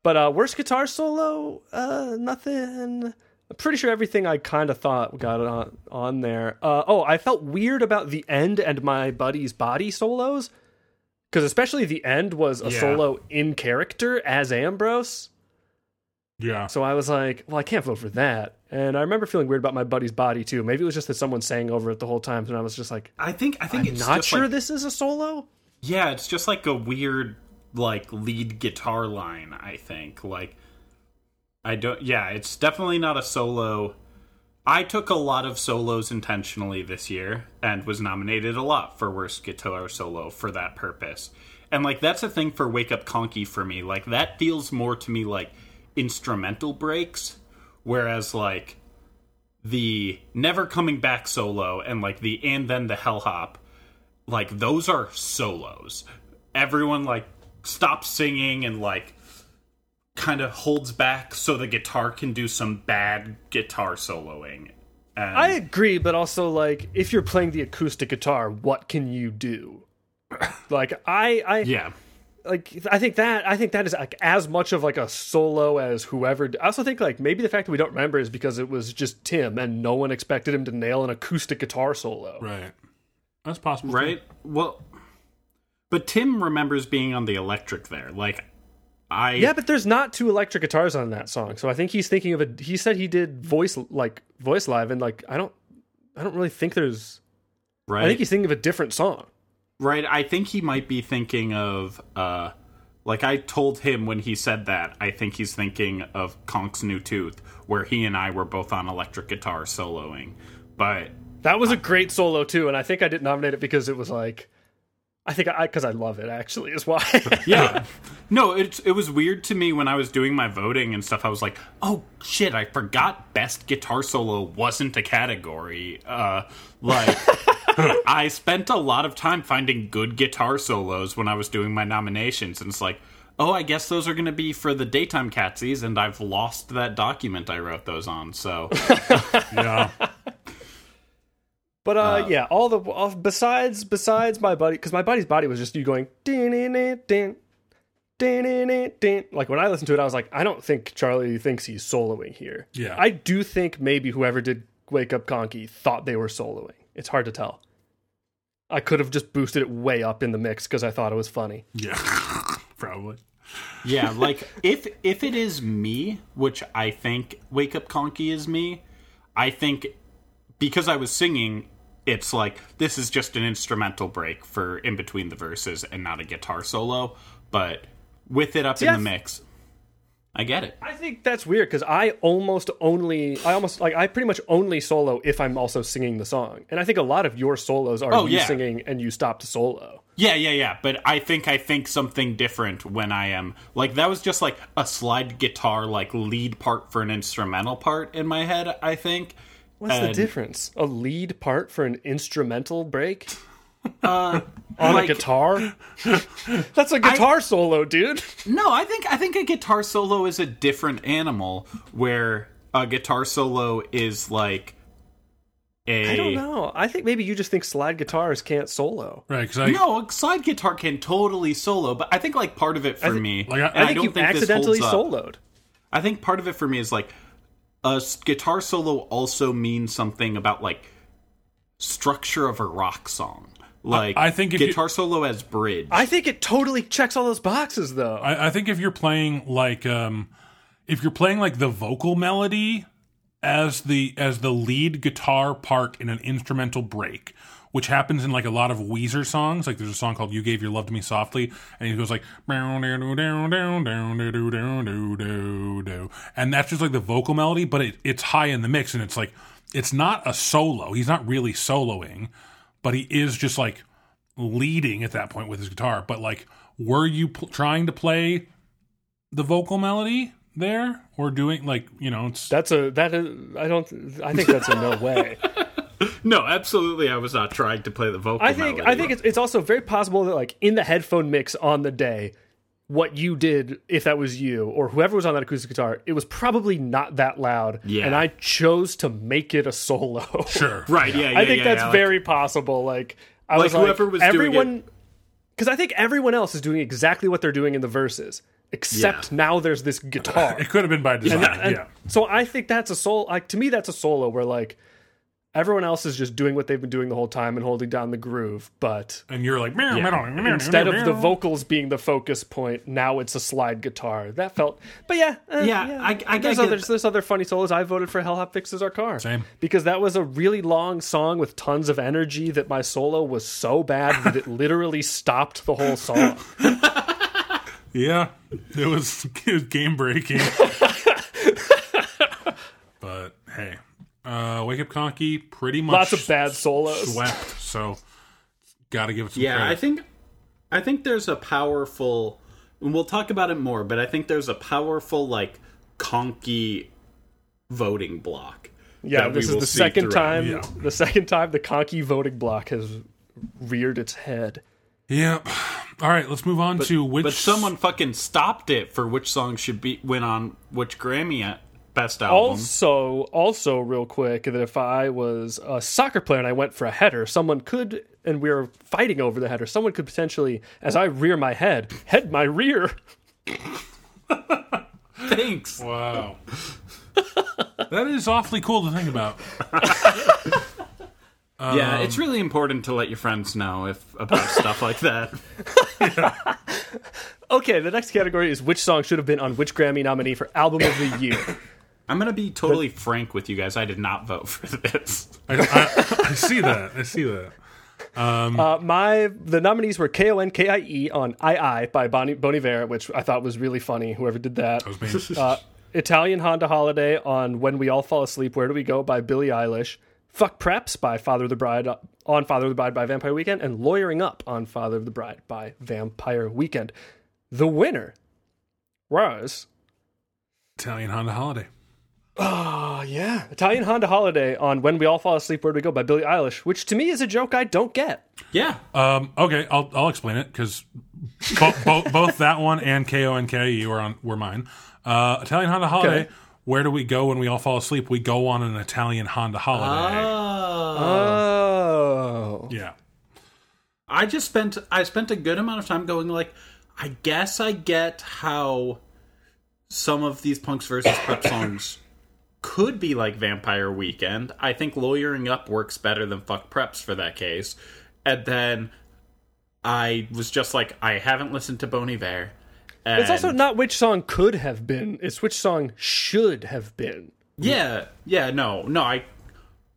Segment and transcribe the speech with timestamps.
[0.01, 3.13] But uh, worst guitar solo, uh, nothing.
[3.49, 6.57] I'm pretty sure everything I kind of thought got on on there.
[6.61, 10.49] Uh, oh, I felt weird about the end and my buddy's body solos
[11.33, 12.79] because especially the end was a Yeah.
[12.79, 15.31] solo in character as Ambrose.
[16.37, 16.67] Yeah.
[16.67, 18.57] So I was like, well, I can't vote for that.
[18.69, 20.61] And I remember feeling weird about my buddy's body too.
[20.61, 22.75] Maybe it was just that someone sang over it the whole time, and I was
[22.75, 25.47] just like, I think I think I'm it's not sure like, this is a solo.
[25.81, 27.35] Yeah, it's just like a weird
[27.73, 30.23] like lead guitar line, I think.
[30.23, 30.55] Like
[31.65, 33.95] I don't yeah, it's definitely not a solo.
[34.65, 39.11] I took a lot of solos intentionally this year and was nominated a lot for
[39.11, 41.31] worst guitar solo for that purpose.
[41.69, 43.83] And like that's a thing for Wake Up Conky for me.
[43.83, 45.51] Like that feels more to me like
[45.95, 47.37] instrumental breaks
[47.83, 48.77] whereas like
[49.65, 53.57] the Never Coming Back solo and like the and then the Hell Hop
[54.27, 56.05] like those are solos.
[56.55, 57.27] Everyone like
[57.63, 59.13] stops singing and like
[60.15, 64.71] kind of holds back so the guitar can do some bad guitar soloing.
[65.15, 69.31] And I agree, but also like if you're playing the acoustic guitar, what can you
[69.31, 69.83] do?
[70.69, 71.91] like I, I yeah.
[72.45, 75.77] like I think that I think that is like as much of like a solo
[75.77, 76.49] as whoever.
[76.61, 78.91] I also think like maybe the fact that we don't remember is because it was
[78.93, 82.39] just Tim and no one expected him to nail an acoustic guitar solo.
[82.41, 82.71] Right.
[83.45, 83.91] That's possible.
[83.91, 83.97] too.
[83.97, 84.23] Right?
[84.43, 84.81] Well
[85.93, 88.11] but Tim remembers being on the electric there.
[88.11, 88.43] Like
[89.13, 92.07] I Yeah, but there's not two electric guitars on that song, so I think he's
[92.07, 92.49] thinking of a.
[92.59, 95.53] He said he did voice like voice live, and like I don't,
[96.15, 97.21] I don't really think there's.
[97.87, 98.03] right.
[98.03, 99.27] I think he's thinking of a different song.
[99.79, 102.51] Right, I think he might be thinking of uh
[103.05, 106.99] like I told him when he said that, I think he's thinking of Conk's New
[106.99, 110.33] Tooth, where he and I were both on electric guitar soloing.
[110.77, 111.09] But
[111.41, 113.97] That was a great solo too, and I think I didn't nominate it because it
[113.97, 114.49] was like,
[115.25, 117.01] I think I because I love it actually is why.
[117.47, 117.85] yeah.
[118.29, 121.23] no, it's it was weird to me when I was doing my voting and stuff.
[121.23, 126.43] I was like, "Oh shit, I forgot best guitar solo wasn't a category." Uh
[126.81, 127.17] like
[128.05, 131.85] I spent a lot of time finding good guitar solos when I was doing my
[131.85, 132.99] nominations and it's like,
[133.39, 136.69] "Oh, I guess those are going to be for the daytime catsies and I've lost
[136.69, 138.69] that document I wrote those on." So,
[139.53, 139.89] Yeah.
[141.83, 145.47] But uh, uh, yeah, all the all, besides besides my buddy, because my buddy's body
[145.47, 147.35] was just you going din din din
[148.17, 149.25] din din.
[149.31, 151.83] Like when I listened to it, I was like, I don't think Charlie thinks he's
[151.83, 152.67] soloing here.
[152.73, 156.71] Yeah, I do think maybe whoever did Wake Up Conky thought they were soloing.
[156.95, 157.59] It's hard to tell.
[158.69, 161.15] I could have just boosted it way up in the mix because I thought it
[161.15, 161.65] was funny.
[161.73, 161.95] Yeah,
[162.77, 163.17] probably.
[163.83, 168.83] yeah, like if if it is me, which I think Wake Up Conky is me,
[169.35, 169.85] I think
[170.59, 171.67] because I was singing,
[172.05, 176.19] it's like this is just an instrumental break for in between the verses and not
[176.19, 177.15] a guitar solo.
[177.51, 177.85] But
[178.29, 179.41] with it up in I the mix,
[180.35, 180.75] I get it.
[180.81, 184.79] I think that's weird because I almost only, I almost like, I pretty much only
[184.79, 188.01] solo if I'm also singing the song, and I think a lot of your solos
[188.01, 188.45] are Oh, you yeah.
[188.45, 190.01] singing and you stop to solo.
[190.15, 190.77] Yeah, yeah, yeah.
[190.81, 194.57] But I think I think something different when I am like that was just like
[194.75, 198.75] a slide guitar like lead part for an instrumental part in my head.
[198.81, 199.35] I think.
[199.83, 200.71] What's the difference?
[200.75, 203.27] A lead part for an instrumental break
[204.01, 204.39] Uh,
[204.79, 205.75] on like- a guitar?
[206.73, 208.23] That's a guitar solo, dude.
[208.45, 213.25] No, I think I think a guitar solo is a different animal where a guitar
[213.25, 214.75] solo is like
[215.85, 216.71] a I don't know.
[216.73, 219.25] I think maybe you just think slide guitars can't solo.
[219.27, 222.77] Right, because I No, a slide guitar can totally solo, but I think like part
[222.77, 224.93] of it for thi- me, like, I- I I think don't you think accidentally holds
[225.15, 225.25] up.
[225.25, 225.35] soloed.
[225.91, 227.09] I think part of it for me is like
[227.83, 230.83] a s- guitar solo also means something about like
[231.77, 233.47] structure of a rock song.
[233.83, 235.87] Like I think if you- guitar solo as bridge.
[235.91, 238.15] I think it totally checks all those boxes, though.
[238.15, 240.29] I, I think if you're playing like um
[240.87, 242.85] if you're playing like the vocal melody
[243.41, 247.35] as the as the lead guitar part in an instrumental break
[247.73, 250.41] which happens in like a lot of Weezer songs like there's a song called You
[250.41, 253.03] Gave Your Love to Me Softly and he goes like and
[256.53, 259.17] that's just like the vocal melody but it, it's high in the mix and it's
[259.17, 259.33] like
[259.73, 262.29] it's not a solo he's not really soloing
[262.81, 263.83] but he is just like
[264.37, 266.45] leading at that point with his guitar but like
[266.77, 268.47] were you pl- trying to play
[269.31, 273.55] the vocal melody there or doing like you know it's That's a that is.
[273.55, 273.87] I don't.
[274.23, 275.37] I think that's a no way.
[276.23, 278.45] no, absolutely, I was not trying to play the vocal.
[278.45, 278.81] I think.
[278.81, 281.91] I think it's it's also very possible that like in the headphone mix on the
[281.91, 282.33] day,
[282.87, 286.13] what you did, if that was you or whoever was on that acoustic guitar, it
[286.13, 287.79] was probably not that loud.
[287.85, 288.05] Yeah.
[288.05, 290.45] And I chose to make it a solo.
[290.47, 291.13] sure right.
[291.15, 292.83] Yeah, yeah I think yeah, that's yeah, like- very possible.
[292.83, 293.15] Like
[293.49, 294.83] I Like was like, whoever was doing everyone,
[295.55, 298.41] because I think everyone else is doing exactly what they're doing in the verses,
[298.71, 299.35] except Yeah.
[299.37, 300.55] now there's this guitar.
[300.59, 303.23] it could have been by design And yeah So I think that's a solo.
[303.25, 304.77] Like to me, that's a solo where like
[305.55, 308.09] everyone else is just doing what they've been doing the whole time and holding down
[308.11, 313.19] the groove, but and you're like instead of the vocals being the focus point, now
[313.19, 314.31] it's a slide guitar.
[314.31, 316.87] That felt, but yeah, eh, Yeah, I- I there's get other that.
[316.87, 317.71] there's other funny solos.
[317.71, 319.43] I voted for Hell Hop Fixes Our Car, Same.
[319.59, 322.49] because that was a really long song with tons of energy.
[322.51, 326.37] That my solo was so bad that it literally stopped the whole song.
[327.93, 328.29] yeah
[328.75, 330.39] it was it was game breaking
[332.99, 333.75] but hey
[334.25, 337.13] uh wake up conky pretty much Lots of bad solos.
[337.13, 337.97] swept so
[338.89, 339.71] gotta give it some Yeah, credit.
[339.71, 340.01] I think
[340.71, 342.39] I think there's a powerful
[342.81, 345.59] and we'll talk about it more, but I think there's a powerful like
[345.97, 346.91] conky
[347.69, 348.69] voting block.
[349.01, 350.31] Yeah, this is the second throughout.
[350.31, 350.47] time.
[350.47, 350.61] Yeah.
[350.81, 352.99] The second time the conky voting block has
[353.59, 354.61] reared its head.
[355.09, 355.47] Yep.
[356.01, 357.23] All right, let's move on to which.
[357.23, 361.61] But someone fucking stopped it for which song should be went on which Grammy at
[361.93, 362.35] best album.
[362.35, 366.85] Also, also, real quick, that if I was a soccer player and I went for
[366.85, 370.95] a header, someone could, and we were fighting over the header, someone could potentially, as
[370.95, 372.91] I rear my head, head my rear.
[375.15, 375.79] Thanks.
[375.79, 376.37] Wow.
[377.15, 379.39] that is awfully cool to think about.
[381.59, 385.33] yeah, it's really important to let your friends know if about stuff like that.
[387.53, 390.49] Okay, the next category is which song should have been on which Grammy nominee for
[390.55, 391.37] Album of the Year.
[392.09, 393.77] I'm gonna be totally frank with you guys.
[393.77, 395.29] I did not vote for this.
[395.47, 396.91] I, I, I see that.
[396.95, 397.51] I see that.
[398.15, 402.07] Uh, my the nominees were K O N K I E on I I by
[402.07, 404.13] Bonnie Bon Iver, which I thought was really funny.
[404.13, 404.85] Whoever did that.
[404.85, 405.57] I was Uh,
[405.93, 409.47] Italian Honda Holiday on When We All Fall Asleep, Where Do We Go by Billie
[409.47, 409.97] Eilish.
[410.27, 411.87] Fuck Preps by Father of the Bride
[412.25, 413.61] on Father of the Bride by Vampire Weekend.
[413.61, 416.91] And Lawyering Up on Father of the Bride by Vampire Weekend.
[417.51, 418.15] The winner
[419.09, 419.67] was.
[420.77, 421.67] Italian Honda Holiday.
[422.35, 423.45] Oh, yeah.
[423.51, 426.23] Italian Honda Holiday on When We All Fall Asleep, Where Do We Go by Billie
[426.23, 428.27] Eilish, which to me is a joke I don't get.
[428.51, 430.83] Yeah, Um, okay, I'll I'll explain it because
[431.59, 434.67] bo- bo- both that one and K O N K E were on were mine.
[435.05, 436.21] Uh, Italian Honda Holiday.
[436.21, 436.29] Okay.
[436.65, 438.09] Where do we go when we all fall asleep?
[438.09, 440.17] We go on an Italian Honda holiday.
[441.43, 442.67] Oh.
[442.71, 442.93] yeah.
[444.07, 446.53] I just spent I spent a good amount of time going like
[446.97, 448.99] I guess I get how
[449.89, 451.97] some of these punks versus prep songs
[452.63, 454.51] could be like Vampire Weekend.
[454.59, 457.75] I think lawyering up works better than fuck preps for that case.
[458.25, 458.89] and then
[459.85, 462.51] I was just like, I haven't listened to Bon Iver.
[463.05, 467.33] And It's also not which song could have been; it's which song should have been.
[467.57, 469.25] Yeah, yeah, no, no, I.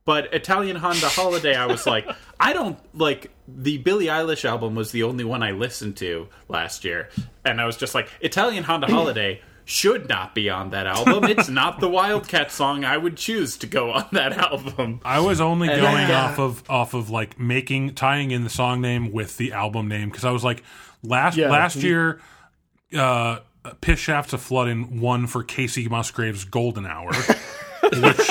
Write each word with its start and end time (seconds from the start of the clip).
But 0.04 0.34
Italian 0.34 0.76
Honda 0.76 1.08
Holiday, 1.08 1.54
I 1.54 1.66
was 1.66 1.86
like, 1.86 2.08
I 2.40 2.52
don't 2.52 2.78
like 2.94 3.30
the 3.46 3.78
Billie 3.78 4.06
Eilish 4.06 4.44
album 4.44 4.74
was 4.74 4.90
the 4.90 5.04
only 5.04 5.22
one 5.22 5.42
I 5.44 5.52
listened 5.52 5.96
to 5.98 6.26
last 6.48 6.84
year, 6.84 7.08
and 7.44 7.60
I 7.60 7.64
was 7.66 7.76
just 7.76 7.94
like, 7.94 8.08
Italian 8.20 8.64
Honda 8.64 8.88
Holiday 8.88 9.40
should 9.68 10.08
not 10.08 10.32
be 10.34 10.48
on 10.48 10.70
that 10.70 10.86
album. 10.86 11.24
It's 11.24 11.48
not 11.48 11.80
the 11.80 11.88
Wildcat 11.88 12.50
song 12.52 12.84
I 12.84 12.96
would 12.96 13.16
choose 13.16 13.56
to 13.58 13.66
go 13.66 13.90
on 13.90 14.06
that 14.12 14.32
album. 14.38 15.00
I 15.04 15.18
was 15.18 15.40
only 15.40 15.68
And- 15.68 15.80
going 15.82 16.08
Yeah. 16.08 16.24
off 16.26 16.38
of 16.38 16.62
off 16.70 16.94
of 16.94 17.10
like 17.10 17.38
making 17.38 17.94
tying 17.94 18.30
in 18.30 18.44
the 18.44 18.50
song 18.50 18.80
name 18.80 19.10
with 19.12 19.36
the 19.36 19.52
album 19.52 19.88
name 19.88 20.08
because 20.08 20.24
I 20.24 20.30
was 20.30 20.44
like 20.44 20.62
last 21.02 21.36
Yeah. 21.36 21.50
last 21.50 21.76
year, 21.76 22.20
uh, 22.96 23.38
Piss 23.80 23.98
Shafts 23.98 24.32
of 24.32 24.40
Flooding 24.40 25.00
won 25.00 25.26
for 25.26 25.42
Kacey 25.42 25.90
Musgraves' 25.90 26.44
Golden 26.44 26.86
Hour, 26.86 27.12
which 27.82 28.30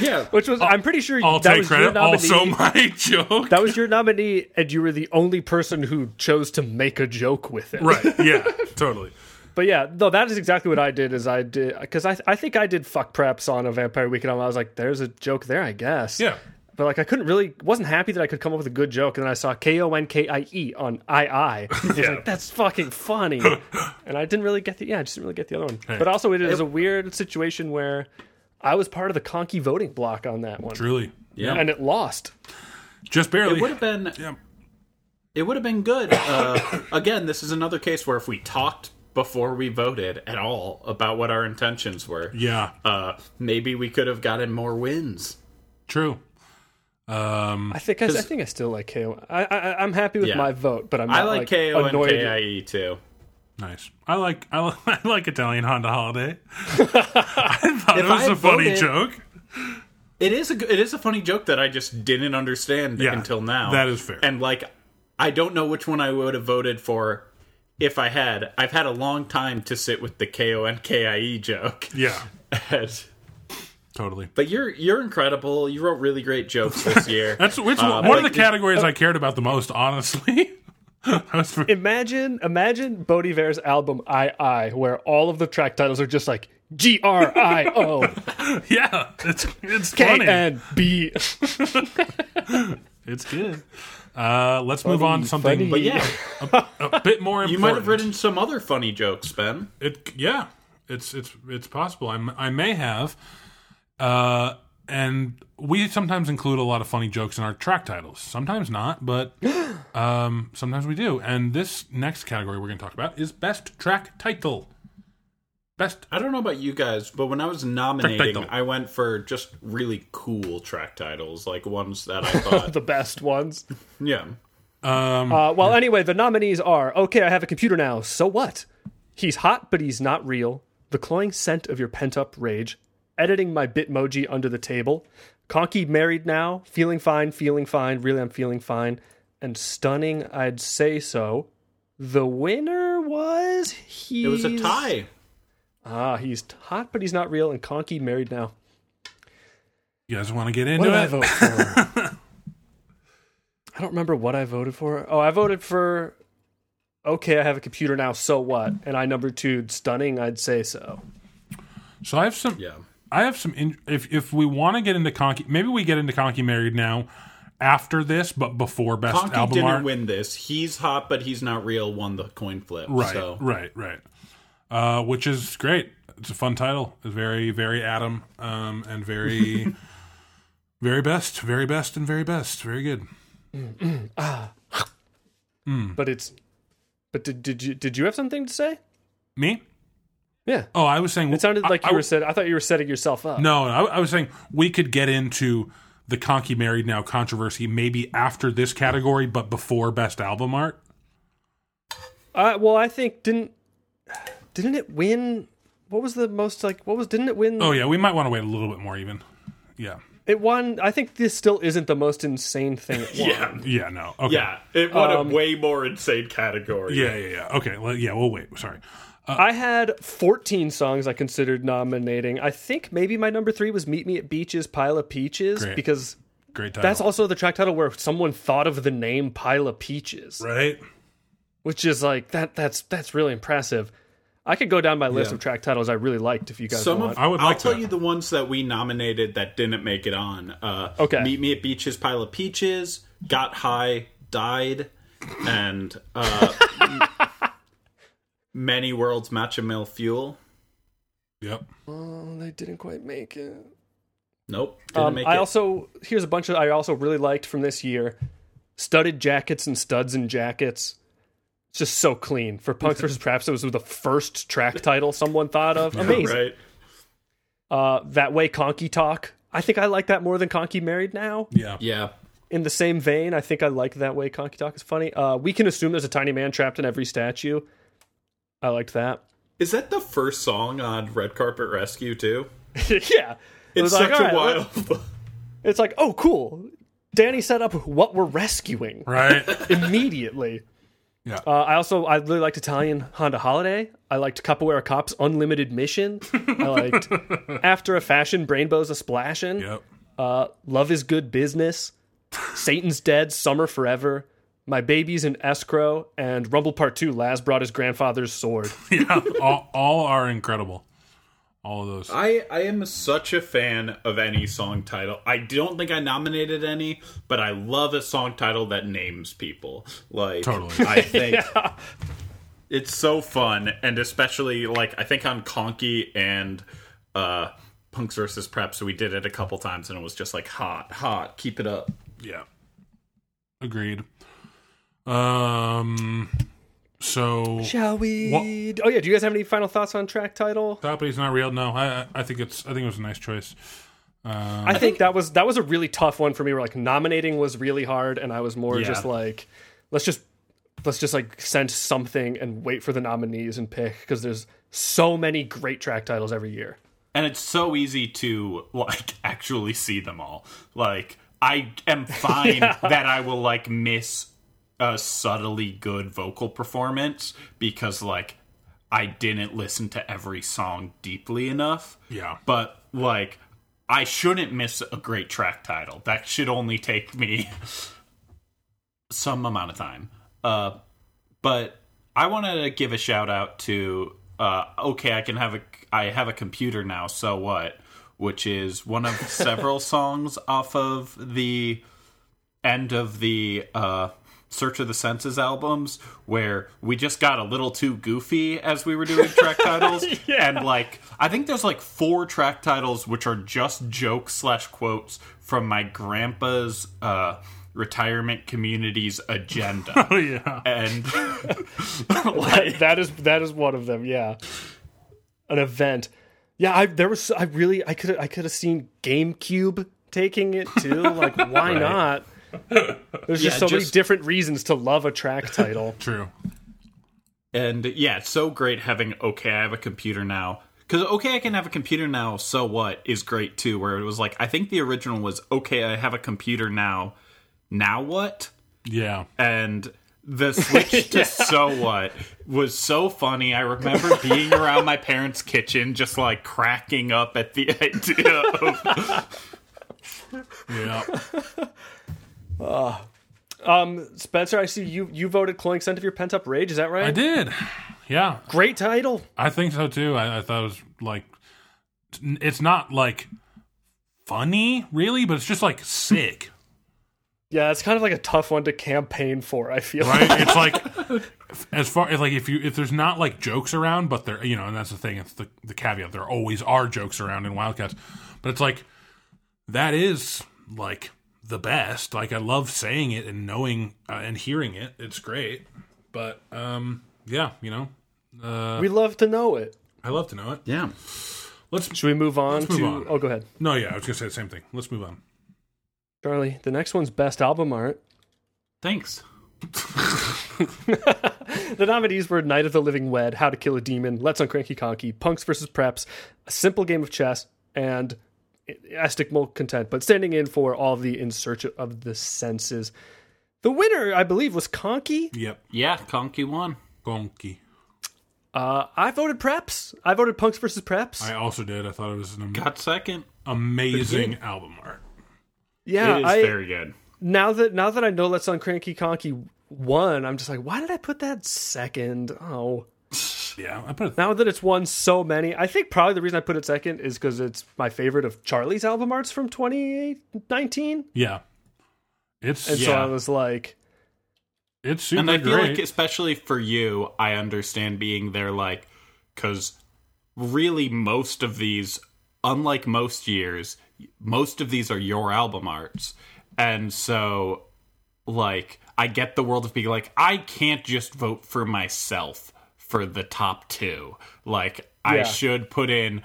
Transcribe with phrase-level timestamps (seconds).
[0.00, 1.94] Yeah, Which was, I'm pretty sure I'll that take was your credit.
[1.94, 2.12] nominee.
[2.12, 3.48] Also, my joke.
[3.50, 7.06] that was your nominee, and you were the only person who chose to make a
[7.06, 7.82] joke with it.
[7.82, 8.04] right?
[8.18, 8.42] Yeah,
[8.76, 9.10] totally.
[9.54, 11.12] But yeah, no, that is exactly what I did.
[11.12, 14.30] Is I did because I I think I did fuck preps on a Vampire Weekend.
[14.30, 16.20] I was like, there's a joke there, I guess.
[16.20, 16.36] Yeah.
[16.76, 18.88] But like, I couldn't really wasn't happy that I could come up with a good
[18.90, 21.68] joke, and then I saw K O N K I E on I I.
[21.70, 22.10] I Yeah.
[22.10, 23.40] like, that's fucking funny.
[24.06, 25.78] and I didn't really get the yeah, I just didn't really get the other one.
[25.86, 28.06] But also, it is a weird situation where
[28.62, 31.54] I was part of the conky voting block on that one, Truly, yeah.
[31.54, 32.32] and it lost.
[33.04, 33.56] just barely.
[33.58, 34.34] it would have been yeah.
[35.34, 36.10] it would have been good.
[36.12, 40.82] Uh, again, this is another case where if we talked before we voted at all
[40.86, 45.36] about what our intentions were, yeah, uh, maybe we could have gotten more wins.
[45.88, 46.18] true.
[47.08, 49.20] Um, I think I, I think I still like KO.
[49.28, 50.36] I, I I'm happy with Yeah.
[50.36, 52.08] my vote, but I'm I not, like, KO and.
[52.08, 52.98] KIE too.
[53.58, 53.90] nice.
[54.06, 56.38] I like I like, I like Italian Honda Holiday.
[56.78, 59.20] I thought it was I a funny joke.
[60.20, 63.12] It is a g- it is a funny joke that I just didn't understand Yeah,
[63.12, 63.72] until now.
[63.72, 64.20] that is fair.
[64.22, 64.62] And like,
[65.18, 67.26] I don't know which one I would have voted for
[67.80, 68.52] if I had.
[68.56, 71.88] I've had a long time to sit with the KO and KIE joke.
[71.94, 72.20] Yeah,
[72.70, 73.04] And-
[73.94, 74.28] totally.
[74.34, 75.68] but you're you're incredible.
[75.68, 77.34] You wrote really great jokes this year.
[77.38, 80.52] That's which Um, one of the categories I cared about the most, honestly.
[81.44, 86.06] For- Imagine, imagine Bon Iver's album "I I," where all of the track titles are
[86.06, 88.02] just like G R I O
[88.68, 90.26] yeah, it's it's K funny.
[90.28, 91.10] N B.
[93.06, 93.62] It's good.
[94.16, 95.70] Uh, let's move on to something funny.
[95.70, 96.06] But yeah,
[96.80, 97.50] a bit more important.
[97.50, 99.70] you might have written some other funny jokes, Ben.
[99.80, 100.46] It yeah,
[100.88, 102.08] it's it's it's possible.
[102.08, 103.16] I I may have,
[103.98, 104.54] uh,
[104.88, 108.20] and we sometimes include a lot of funny jokes in our track titles.
[108.20, 109.34] Sometimes not, but
[109.94, 111.20] um, sometimes we do.
[111.20, 114.68] And this next category we're going to talk about is best track title.
[115.80, 118.44] Best I don't know about you guys, but when I was nominating.
[118.50, 123.22] I went for just really cool track titles, like ones that I thought, the best
[123.22, 123.64] ones.
[123.98, 124.26] yeah.
[124.82, 127.22] um, Uh, well, anyway, the nominees are okay.
[127.22, 128.02] I have a computer now.
[128.02, 128.66] So what?
[129.14, 130.62] He's hot, but he's not real.
[130.90, 132.78] The cloying scent of your pent up rage.
[133.16, 135.06] Editing my Bitmoji under the table.
[135.48, 136.60] Conky married now.
[136.66, 138.02] Feeling fine, feeling fine.
[138.02, 139.00] Really, I'm feeling fine.
[139.40, 141.46] And stunning, I'd say so.
[141.98, 144.24] The winner was he.
[144.24, 145.06] It was a tie.
[145.90, 147.50] Ah, he's hot, but he's not real.
[147.50, 148.52] And Conky married now.
[150.08, 151.08] you guys want to get What into did I it?
[151.08, 152.16] vote for?
[153.76, 155.06] I don't remember what I voted for.
[155.08, 156.14] Oh, I voted for.
[157.04, 158.12] Okay, I have a computer now.
[158.12, 158.74] So what?
[158.84, 160.18] And I number two, stunning.
[160.18, 161.00] I'd say so.
[162.02, 162.56] So I have some.
[162.58, 162.74] Yeah.
[163.10, 163.54] I have some.
[163.54, 166.74] In, if if we want to get into Conky, maybe we get into Conky married
[166.74, 167.08] now
[167.60, 169.84] after this, but before best Conky album didn't art.
[169.84, 170.34] win this.
[170.34, 171.92] He's hot, but he's not real.
[171.92, 172.86] Won the coin flip.
[172.88, 174.00] Right, So right, right.
[174.70, 175.90] Uh, which is great.
[176.18, 176.96] It's a fun title.
[177.04, 179.74] It's very, very Adam, um, and very,
[180.82, 182.62] very best, very best, and very best.
[182.62, 183.06] Very good.
[185.66, 186.32] But it's.
[187.12, 188.78] But did, did you did you have something to say?
[189.36, 189.62] Me?
[190.46, 190.66] Yeah.
[190.74, 192.22] Oh, I was saying It sounded like I, you I- were said.
[192.22, 193.38] I thought you were setting yourself up.
[193.40, 195.70] No, I, I was saying we could get into
[196.08, 200.80] the Conky married now controversy maybe after this category, but before best album art.
[202.34, 203.52] Uh, well, I think didn't
[204.54, 205.48] didn't it win?
[205.88, 206.80] What was the most like?
[206.86, 207.60] What was didn't it win?
[207.62, 209.22] Oh yeah, we might want to wait a little bit more even.
[209.76, 209.96] Yeah.
[210.26, 210.78] It won.
[210.80, 213.00] I think this still isn't the most insane thing.
[213.00, 213.28] It won.
[213.28, 213.88] yeah, Yeah.
[213.88, 214.14] No.
[214.20, 214.34] Okay.
[214.34, 214.58] yeah.
[214.74, 216.94] It won Um, a way more insane category.
[216.96, 217.16] Yeah.
[217.16, 217.28] Yeah.
[217.28, 217.56] Yeah.
[217.56, 217.78] Okay.
[217.78, 218.12] Well, yeah.
[218.12, 218.46] We'll wait.
[218.58, 218.78] Sorry.
[219.26, 222.40] I had 14 songs I considered nominating.
[222.40, 225.76] I think maybe my number three was Meet Me at Beaches, Pile of Peaches, Great.
[225.76, 226.16] because
[226.52, 226.82] Great title.
[226.88, 230.80] that's also the track title where someone thought of the name Pile of Peaches, right.
[231.62, 232.56] which is like that.
[232.56, 233.92] That's that's really impressive.
[234.50, 235.34] I could go down my list Yeah.
[235.36, 237.12] of track titles I really liked if you guys Some want.
[237.12, 240.06] of I would I'll like tell you the ones that we nominated that didn't make
[240.06, 240.50] it on.
[240.62, 241.22] Uh, Okay.
[241.22, 244.90] Meet Me at Beaches, Pile of Peaches, Got High, Died,
[245.46, 246.52] and uh,
[248.54, 250.36] Many Worlds Match a Mill Fuel.
[251.42, 251.64] Yep.
[251.88, 253.54] oh, they didn't quite make it.
[254.48, 254.78] Nope.
[254.88, 255.38] Didn't Um, make I it.
[255.38, 258.18] also here's a bunch of I also really liked from this year.
[258.76, 260.96] studded jackets and studs and jackets.
[261.70, 262.58] It's just so clean.
[262.58, 265.96] For Punks versus Preps, it was the first track title someone thought of.
[265.96, 266.36] Amazing.
[266.36, 266.54] Right.
[267.70, 269.32] Uh, that way, Conky Talk.
[269.52, 271.48] I think I like that more than Conky Married Now.
[271.50, 271.76] Yeah.
[271.80, 272.10] Yeah.
[272.50, 275.12] In the same vein, I think I like that way Conky Talk is funny.
[275.14, 277.60] Uh, we can assume there's a tiny man trapped in every statue.
[278.62, 279.22] I liked that.
[279.60, 282.46] Is that the first song on Red Carpet Rescue too?
[282.88, 283.32] yeah.
[283.74, 284.34] It It's was like, such all a right,
[284.88, 285.00] wild.
[285.62, 286.64] It's like, oh, cool.
[287.14, 289.44] Danny set up what we're rescuing Right.
[289.70, 290.62] immediately.
[291.24, 291.38] Yeah.
[291.46, 293.90] Uh, I also I really liked Italian Honda Holiday.
[294.10, 296.20] I liked Capoeira Cops Unlimited Mission.
[296.32, 297.08] I liked
[297.62, 299.60] After a Fashion Brainbows a Splashin'.
[299.60, 299.82] yep.
[300.18, 301.92] Uh, Love is Good Business.
[302.54, 304.26] Satan's Dead Summer Forever.
[304.66, 308.70] My Baby's in Escrow and Rumble Part 2 Laz brought his grandfather's sword.
[308.90, 309.20] Yeah.
[309.40, 310.84] all, all are incredible.
[311.62, 312.10] All of those.
[312.10, 315.20] I I am such a fan of any song title.
[315.26, 319.86] I don't think I nominated any, but I love a song title that names people.
[320.10, 320.86] Like Totally.
[320.86, 321.36] I think
[322.70, 326.64] it's so fun, and especially like I think on Conky and
[327.14, 327.50] uh
[327.92, 330.48] Punks versus Prep, so we did it a couple times, and it was just like
[330.48, 331.36] hot, hot.
[331.36, 331.90] Keep it up.
[332.22, 332.44] Yeah.
[333.60, 334.04] Agreed.
[335.06, 336.30] Um.
[337.00, 338.32] So Shall we?
[338.84, 339.00] Oh, yeah.
[339.00, 340.76] Do you guys have any final thoughts on track title?
[340.76, 341.50] Property's not real.
[341.50, 343.54] No, I I- I think it's I think it was a nice choice.
[344.22, 344.34] Um,
[344.68, 346.52] I think that was that was a really tough one for me.
[346.52, 348.86] Where like nominating was really hard, and I was more Yeah.
[348.86, 349.48] just like,
[349.90, 350.20] let's just
[350.84, 355.16] let's just like send something and wait for the nominees and pick because there's so
[355.16, 356.76] many great track titles every year.
[357.14, 360.44] and it's so easy to like actually see them all
[360.76, 364.26] like i am fine that i will like miss
[364.80, 368.36] a subtly good vocal performance because like
[368.90, 372.38] i didn't listen to every song deeply enough Yeah.
[372.46, 373.38] but like
[373.88, 377.48] i shouldn't miss a great track title that should only take me
[379.10, 380.10] some amount of time
[380.44, 380.72] uh
[381.42, 381.76] but
[382.16, 385.60] I wanted to give a shout out to uh, okay, I can have a
[385.92, 387.78] I have a computer now, so what?
[388.16, 391.82] Which is one of several songs off of the
[392.64, 394.08] end of the uh,
[394.52, 398.96] Search of the Senses albums, where we just got a little too goofy as we
[398.96, 403.36] were doing track titles, and like I think there's like four track titles which are
[403.36, 407.36] just jokes slash quotes from my grandpa's uh,
[407.74, 410.62] retirement community's agenda Oh yeah.
[410.66, 411.04] and
[412.08, 414.04] That- that is that is one of them.
[414.04, 414.34] Yeah,
[415.48, 416.08] an event.
[416.58, 420.66] Yeah, I there was I really I could I could have seen GameCube taking it
[420.80, 421.02] too.
[421.02, 422.26] Like, why not?
[422.68, 425.94] There's just Yeah, so many different reasons to love a track title.
[425.98, 426.28] True.
[427.52, 430.60] and yeah, it's so great having okay, I have a computer now.
[430.78, 432.36] Because okay, I can have a computer now.
[432.36, 433.78] So what is great too.
[433.78, 437.14] Where it was like, I think the original was okay, I have a computer now.
[437.70, 438.50] Now what?
[438.84, 439.24] Yeah.
[439.38, 439.92] And
[440.24, 442.12] the switch to so what
[442.46, 443.54] was so funny.
[443.54, 449.46] I remember being around my parents' kitchen, just like cracking up at the idea of
[450.68, 451.04] Yeah.
[453.64, 456.76] Um, Spencer, I see you you voted "Cloying Scent of Your Pent Up Rage." Is
[456.78, 457.06] that right?
[457.06, 457.52] I did.
[458.08, 458.38] Yeah.
[458.48, 459.22] Great title.
[459.36, 460.16] I think so too.
[460.16, 461.24] I, I thought it was like
[462.22, 463.28] it's not like
[464.26, 466.50] funny really, but it's just like sick.
[467.50, 469.72] Yeah, it's kind of like a tough one to campaign for.
[469.72, 470.40] I feel right?
[470.40, 471.22] It's like
[471.72, 474.56] as far as like if you if there's not like jokes around, but there you
[474.56, 475.16] know, and that's the thing.
[475.16, 476.12] It's the the caveat.
[476.12, 477.94] There always are jokes around in Wildcats,
[478.40, 478.84] but it's like
[479.68, 480.44] that is
[480.76, 481.10] like
[481.50, 482.14] the best.
[482.14, 484.94] Like I love saying it and knowing uh, and hearing it.
[484.98, 485.66] It's great.
[486.12, 487.88] But um, yeah, you know,
[488.42, 489.76] uh, we love to know it.
[490.02, 490.60] I love to know it.
[490.64, 490.88] yeah.
[491.72, 492.84] Let's Should we move on move to?
[492.86, 493.06] on.
[493.08, 494.62] Oh, go ahead, no, yeah, I was gonna say the same thing.
[494.72, 495.22] Let's move on.
[496.24, 496.58] Charlie.
[496.62, 498.02] The next one's best album art.
[498.82, 499.22] Thanks.
[501.76, 504.76] The nominees were Night of the Living Wed, How to Kill a Demon, Let's Uncranky
[504.76, 505.68] Conky, Punks vs.
[505.68, 506.06] Preps,
[506.46, 508.16] A Simple Game of Chess, and
[508.92, 512.92] Estic Content, but standing in for all the In Search of the Senses.
[513.62, 515.30] The winner, I believe, was Conky.
[515.34, 516.76] Yep, Yeah, Conky won.
[517.04, 517.60] Conky.
[518.52, 519.94] Uh, I voted Preps.
[520.04, 521.22] I voted Punks versus Preps.
[521.22, 521.86] I also did.
[521.86, 523.24] I thought it was an am- Got second.
[523.46, 525.00] amazing album art.
[525.84, 526.94] yeah, it is I very good.
[527.20, 529.34] now that now that I know Let's Uncranky Conky
[529.68, 532.32] won, I'm just like, why did I put that second?
[532.40, 532.86] Oh.
[533.62, 534.18] Yeah, I put it.
[534.18, 537.00] Now that it's won so many, I think probably the reason I put it second
[537.00, 541.04] is because it's my favorite of Charlie's album arts from 2019.
[541.14, 541.40] Yeah,
[542.40, 543.02] it's And so Yeah.
[543.02, 543.76] I was like,
[544.82, 545.70] it's super and I feel great.
[545.70, 548.86] like, especially for you, I understand being there, like,
[549.34, 549.72] because
[550.36, 552.00] really most of these,
[552.42, 553.76] unlike most years,
[554.18, 556.14] most of these are your album arts.
[556.56, 557.64] And so,
[558.26, 562.52] like I get the world of being like I can't just vote for myself
[562.90, 564.16] for the top two.
[564.44, 566.22] Like I should put in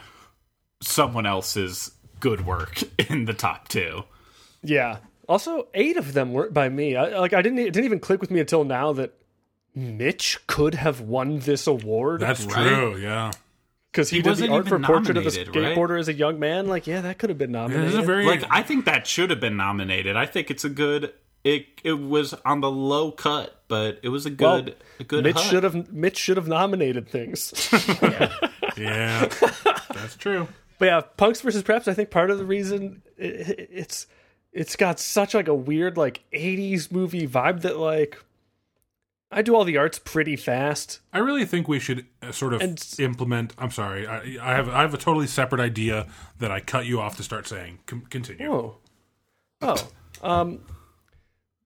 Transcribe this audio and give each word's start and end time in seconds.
someone 0.81 1.25
else's 1.25 1.91
good 2.19 2.45
work 2.45 2.81
in 3.09 3.25
the 3.25 3.33
top 3.33 3.67
two. 3.67 4.03
Yeah. 4.63 4.97
Also, 5.29 5.67
eight 5.73 5.95
of 5.97 6.13
them 6.13 6.33
weren't 6.33 6.53
by 6.53 6.69
me. 6.69 6.95
I, 6.95 7.19
like 7.19 7.33
I 7.33 7.41
didn't. 7.41 7.59
It 7.59 7.71
didn't 7.73 7.85
even 7.85 7.99
click 7.99 8.19
with 8.21 8.31
me 8.31 8.39
until 8.39 8.63
now 8.63 8.93
that 8.93 9.13
Mitch 9.75 10.39
could 10.47 10.73
have 10.75 11.01
won 11.01 11.39
this 11.39 11.67
award 11.67 12.21
That's 12.21 12.45
Right? 12.45 12.67
true. 12.67 12.97
Yeah. 12.97 13.31
because 13.91 14.09
he, 14.09 14.17
He 14.17 14.21
did 14.21 14.25
the 14.25 14.29
wasn't 14.31 14.51
art 14.51 14.67
for 14.67 14.75
even 14.75 14.83
Portrait 14.85 15.17
of 15.17 15.25
a 15.25 15.29
nominated, 15.29 15.55
right? 15.55 15.75
Skateboarder 15.77 15.99
as 15.99 16.07
a 16.07 16.13
young 16.13 16.39
man. 16.39 16.67
Like, 16.67 16.87
yeah, 16.87 17.01
that 17.01 17.17
could 17.19 17.29
have 17.29 17.37
been 17.39 17.51
nominated. 17.51 17.89
is 17.89 17.95
a 17.95 18.01
very 18.01 18.25
Like 18.25 18.43
I 18.49 18.61
think 18.63 18.85
that 18.85 19.05
should 19.07 19.29
have 19.29 19.39
been 19.39 19.57
nominated. 19.57 20.15
I 20.15 20.25
think 20.25 20.49
it's 20.51 20.63
a 20.63 20.69
good. 20.69 21.13
It 21.45 21.67
it 21.83 21.93
was 21.93 22.33
on 22.43 22.59
the 22.59 22.69
low 22.71 23.11
cut, 23.11 23.61
but 23.67 23.99
it 24.03 24.09
was 24.09 24.25
a 24.25 24.29
Well, 24.37 24.61
good 24.63 24.75
a 24.99 25.03
good. 25.05 25.23
Mitch 25.23 25.35
hut. 25.35 25.43
should 25.45 25.63
have. 25.63 25.93
Mitch 25.93 26.17
should 26.17 26.35
have 26.37 26.47
nominated 26.47 27.07
things. 27.07 27.53
yeah. 28.77 29.27
That's 29.93 30.15
true. 30.17 30.47
But 30.79 30.85
yeah, 30.85 31.01
Punks 31.17 31.41
versus 31.41 31.63
Preps. 31.63 31.87
I 31.87 31.93
think 31.93 32.09
part 32.09 32.31
of 32.31 32.37
the 32.39 32.45
reason 32.45 33.01
it, 33.17 33.69
it's 33.71 34.07
it's 34.51 34.75
got 34.75 34.99
such 34.99 35.33
like 35.33 35.47
a 35.47 35.53
weird 35.53 35.97
like 35.97 36.23
'80s 36.33 36.91
movie 36.91 37.27
vibe 37.27 37.61
that 37.61 37.77
like 37.77 38.17
I 39.31 39.41
do 39.41 39.55
all 39.55 39.65
the 39.65 39.77
arts 39.77 39.99
pretty 39.99 40.35
fast. 40.35 40.99
I 41.13 41.19
really 41.19 41.45
think 41.45 41.67
we 41.67 41.79
should 41.79 42.05
uh, 42.23 42.31
sort 42.31 42.53
of 42.55 42.61
And- 42.61 42.83
implement. 42.99 43.53
I'm 43.59 43.71
sorry, 43.71 44.07
I, 44.07 44.17
I 44.41 44.55
have 44.55 44.67
I 44.69 44.81
have 44.81 44.93
a 44.95 44.97
totally 44.97 45.27
separate 45.27 45.61
idea 45.61 46.07
that 46.39 46.49
I 46.51 46.59
cut 46.59 46.87
you 46.87 46.99
off 46.99 47.17
to 47.17 47.23
start 47.23 47.47
saying. 47.47 47.79
Com- 47.85 48.05
continue. 48.09 48.51
Oh, 48.51 48.77
oh, 49.61 49.87
um, 50.23 50.59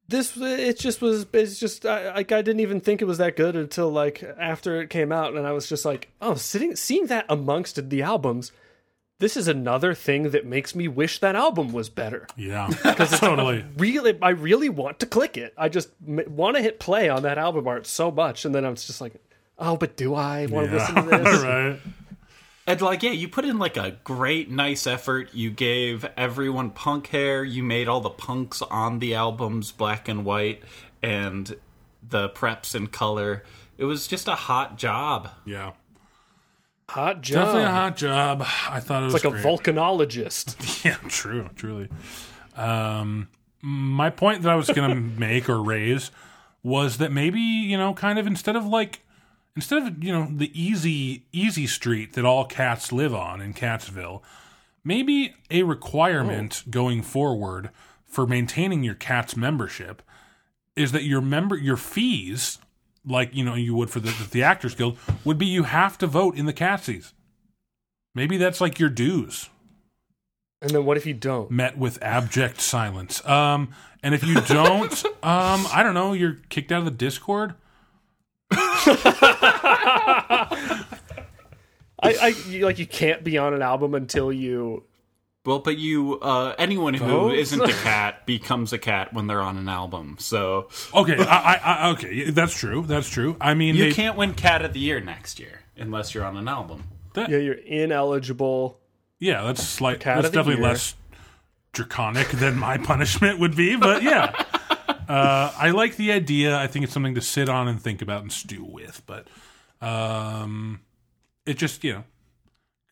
this 0.10 0.36
it 0.36 0.80
just 0.80 1.01
was. 1.01 1.26
It's 1.34 1.60
just 1.60 1.86
I, 1.86 2.14
like 2.16 2.32
I 2.32 2.41
didn't 2.41 2.60
even 2.62 2.82
think 2.82 3.01
it 3.01 3.05
was 3.05 3.20
that 3.20 3.36
good 3.36 3.55
until 3.55 3.89
like 3.89 4.24
after 4.39 4.82
it 4.82 4.89
came 4.89 5.12
out, 5.12 5.36
and 5.36 5.45
I 5.47 5.51
was 5.51 5.68
just 5.70 5.86
like, 5.86 6.10
oh, 6.22 6.34
sitting 6.36 6.76
seeing 6.76 7.05
that 7.07 7.26
amongst 7.30 7.89
the 7.89 8.01
albums. 8.01 8.51
This 9.20 9.36
is 9.36 9.49
another 9.49 9.93
thing 9.93 10.32
that 10.32 10.45
makes 10.45 10.74
me 10.74 10.88
wish 10.88 11.20
that 11.20 11.36
album 11.36 11.74
was 11.74 11.89
better. 11.89 12.26
Yeah, 12.38 12.68
because 12.84 13.20
totally. 13.20 13.66
really 13.78 14.18
I 14.22 14.30
really 14.30 14.70
want 14.70 14.99
to 14.99 15.05
click 15.05 15.38
it. 15.38 15.53
I 15.57 15.70
just 15.70 15.89
m- 16.07 16.24
want 16.28 16.55
to 16.55 16.62
hit 16.64 16.80
play 16.80 17.10
on 17.10 17.24
that 17.24 17.38
album 17.38 17.68
art 17.68 17.86
so 17.86 18.12
much, 18.12 18.45
and 18.45 18.55
then 18.55 18.66
I'm 18.66 18.76
just 18.76 19.01
like, 19.01 19.14
oh, 19.57 19.76
but 19.78 19.95
do 19.97 20.16
I 20.16 20.45
want 20.47 20.68
to 20.70 20.74
listen 20.74 20.95
to 20.95 21.01
this? 21.10 21.41
right. 21.43 21.80
And 22.70 22.82
like, 22.82 23.01
yeah, 23.01 23.09
you 23.11 23.28
put 23.28 23.45
in 23.45 23.57
like 23.57 23.78
a 23.78 23.97
great, 24.03 24.51
nice 24.51 24.86
effort. 24.86 25.34
You 25.34 25.49
gave 25.49 26.05
everyone 26.15 26.70
punk 26.70 27.07
hair. 27.07 27.43
You 27.43 27.63
made 27.63 27.88
all 27.88 27.99
the 27.99 28.11
punks 28.11 28.61
on 28.61 28.99
the 28.99 29.15
albums 29.15 29.72
black 29.72 30.07
and 30.07 30.24
white, 30.24 30.61
and 31.01 31.55
the 32.07 32.30
preps 32.30 32.76
in 32.76 32.86
color. 32.88 33.43
It 33.80 33.86
was 33.86 34.05
just 34.05 34.28
a 34.28 34.36
hot 34.36 34.78
job. 34.78 35.30
Yeah, 35.45 35.72
Hot 36.89 37.22
job. 37.22 37.45
definitely 37.45 37.63
a 37.63 37.72
hot 37.72 37.97
job. 37.97 38.41
I 38.70 38.80
thought 38.80 39.01
it 39.01 39.05
was 39.05 39.13
like 39.13 39.24
great. 39.24 39.43
a 39.43 39.47
volcanologist. 39.47 40.84
Yeah, 40.86 40.97
true, 41.07 41.49
truly. 41.55 41.89
Um, 42.55 43.30
my 43.61 44.11
point 44.11 44.43
that 44.43 44.51
I 44.51 44.55
was 44.55 44.70
going 44.70 44.89
to 44.93 44.95
make 44.95 45.49
or 45.49 45.61
raise 45.61 46.11
was 46.61 46.97
that 46.99 47.11
maybe 47.11 47.39
you 47.39 47.78
know, 47.80 47.95
kind 47.95 48.20
of 48.20 48.28
instead 48.28 48.55
of 48.55 48.65
like 48.67 48.99
instead 49.60 49.86
of 49.86 50.01
you 50.01 50.14
know 50.14 50.30
the 50.32 50.51
easy 50.60 51.26
easy 51.34 51.68
street 51.68 52.14
that 52.14 52.24
all 52.24 52.45
cats 52.45 52.93
live 52.93 53.14
on 53.14 53.41
in 53.41 53.53
Catsville, 53.53 54.22
maybe 54.86 55.36
a 55.51 55.64
requirement 55.64 56.64
going 56.70 57.01
forward 57.01 57.70
for 58.05 58.26
maintaining 58.26 58.84
your 58.84 58.95
cat's 58.95 59.36
membership 59.36 60.01
is 60.78 60.93
that 60.93 61.03
your 61.03 61.20
member 61.20 61.57
your 61.57 61.76
fees 61.78 62.57
like 63.05 63.36
you 63.36 63.43
know 63.43 63.55
you 63.55 63.76
would 63.76 63.89
for 63.89 63.99
the, 63.99 64.14
the 64.32 64.41
actors 64.43 64.76
guild 64.76 64.97
would 65.26 65.38
be 65.38 65.45
you 65.45 65.64
have 65.64 65.97
to 65.97 66.07
vote 66.07 66.36
in 66.38 66.45
the 66.45 66.53
catsies 66.53 67.12
maybe 68.16 68.38
that's 68.38 68.62
like 68.62 68.80
your 68.80 68.89
dues 68.89 69.49
And 70.62 70.72
then 70.72 70.86
what 70.86 70.95
if 70.97 71.05
you 71.05 71.14
don't? 71.14 71.51
met 71.51 71.78
with 71.78 72.01
abject 72.01 72.62
silence. 72.62 73.26
Um, 73.26 73.70
and 74.03 74.16
if 74.16 74.24
you 74.24 74.39
don't, 74.41 75.05
um, 75.24 75.68
I 75.74 75.82
don't 75.84 75.93
know, 75.93 76.14
you're 76.14 76.38
kicked 76.49 76.72
out 76.72 76.80
of 76.80 76.86
the 76.86 76.91
Discord. 76.91 77.53
I, 82.01 82.01
I 82.01 82.27
you, 82.47 82.65
like 82.65 82.79
you 82.79 82.87
can't 82.87 83.23
be 83.23 83.37
on 83.37 83.53
an 83.53 83.61
album 83.61 83.93
until 83.93 84.31
you. 84.31 84.83
Well, 85.45 85.59
but 85.59 85.77
you, 85.77 86.19
uh, 86.19 86.53
anyone 86.59 86.93
who 86.93 87.05
Votes? 87.05 87.55
not 87.55 87.69
a 87.69 87.73
cat 87.83 88.25
becomes 88.25 88.73
a 88.73 88.77
cat 88.77 89.13
when 89.13 89.27
they're 89.27 89.41
on 89.41 89.57
an 89.57 89.69
album. 89.69 90.17
So 90.19 90.67
Okay, 90.93 91.15
I, 91.17 91.23
I, 91.23 91.55
I, 91.55 91.89
okay, 91.91 92.13
yeah, 92.13 92.31
that's 92.31 92.57
true. 92.57 92.83
That's 92.85 93.09
true. 93.09 93.35
I 93.41 93.53
mean, 93.53 93.75
you 93.75 93.85
they, 93.85 93.93
can't 93.93 94.17
win 94.17 94.33
Cat 94.33 94.63
of 94.63 94.73
the 94.73 94.79
Year 94.79 94.99
next 94.99 95.39
year 95.39 95.61
unless 95.77 96.13
you're 96.13 96.25
on 96.25 96.37
an 96.37 96.47
album. 96.47 96.83
Yeah, 97.15 97.37
you're 97.37 97.55
ineligible. 97.55 98.79
yeah, 99.19 99.43
that's 99.43 99.65
slight. 99.67 99.99
Cat 99.99 100.17
That's 100.17 100.27
of 100.27 100.33
the 100.33 100.39
definitely 100.39 100.61
year. 100.61 100.71
less 100.71 100.95
draconic 101.73 102.29
than 102.29 102.57
my 102.57 102.77
punishment 102.83 103.39
would 103.39 103.55
be. 103.55 103.75
But 103.75 104.03
yeah, 104.03 104.31
uh, 105.10 105.51
I 105.57 105.72
like 105.72 105.95
the 105.97 106.12
idea. 106.12 106.57
I 106.57 106.68
think 106.68 106.84
it's 106.84 106.93
something 106.93 107.16
to 107.16 107.22
sit 107.22 107.49
on 107.49 107.68
and 107.68 107.82
think 107.82 108.01
about 108.01 108.22
and 108.22 108.32
stew 108.32 108.64
with. 108.64 109.01
But 109.05 109.28
um, 109.82 110.82
it 111.45 111.57
just 111.57 111.84
you 111.84 111.93
know 111.93 112.03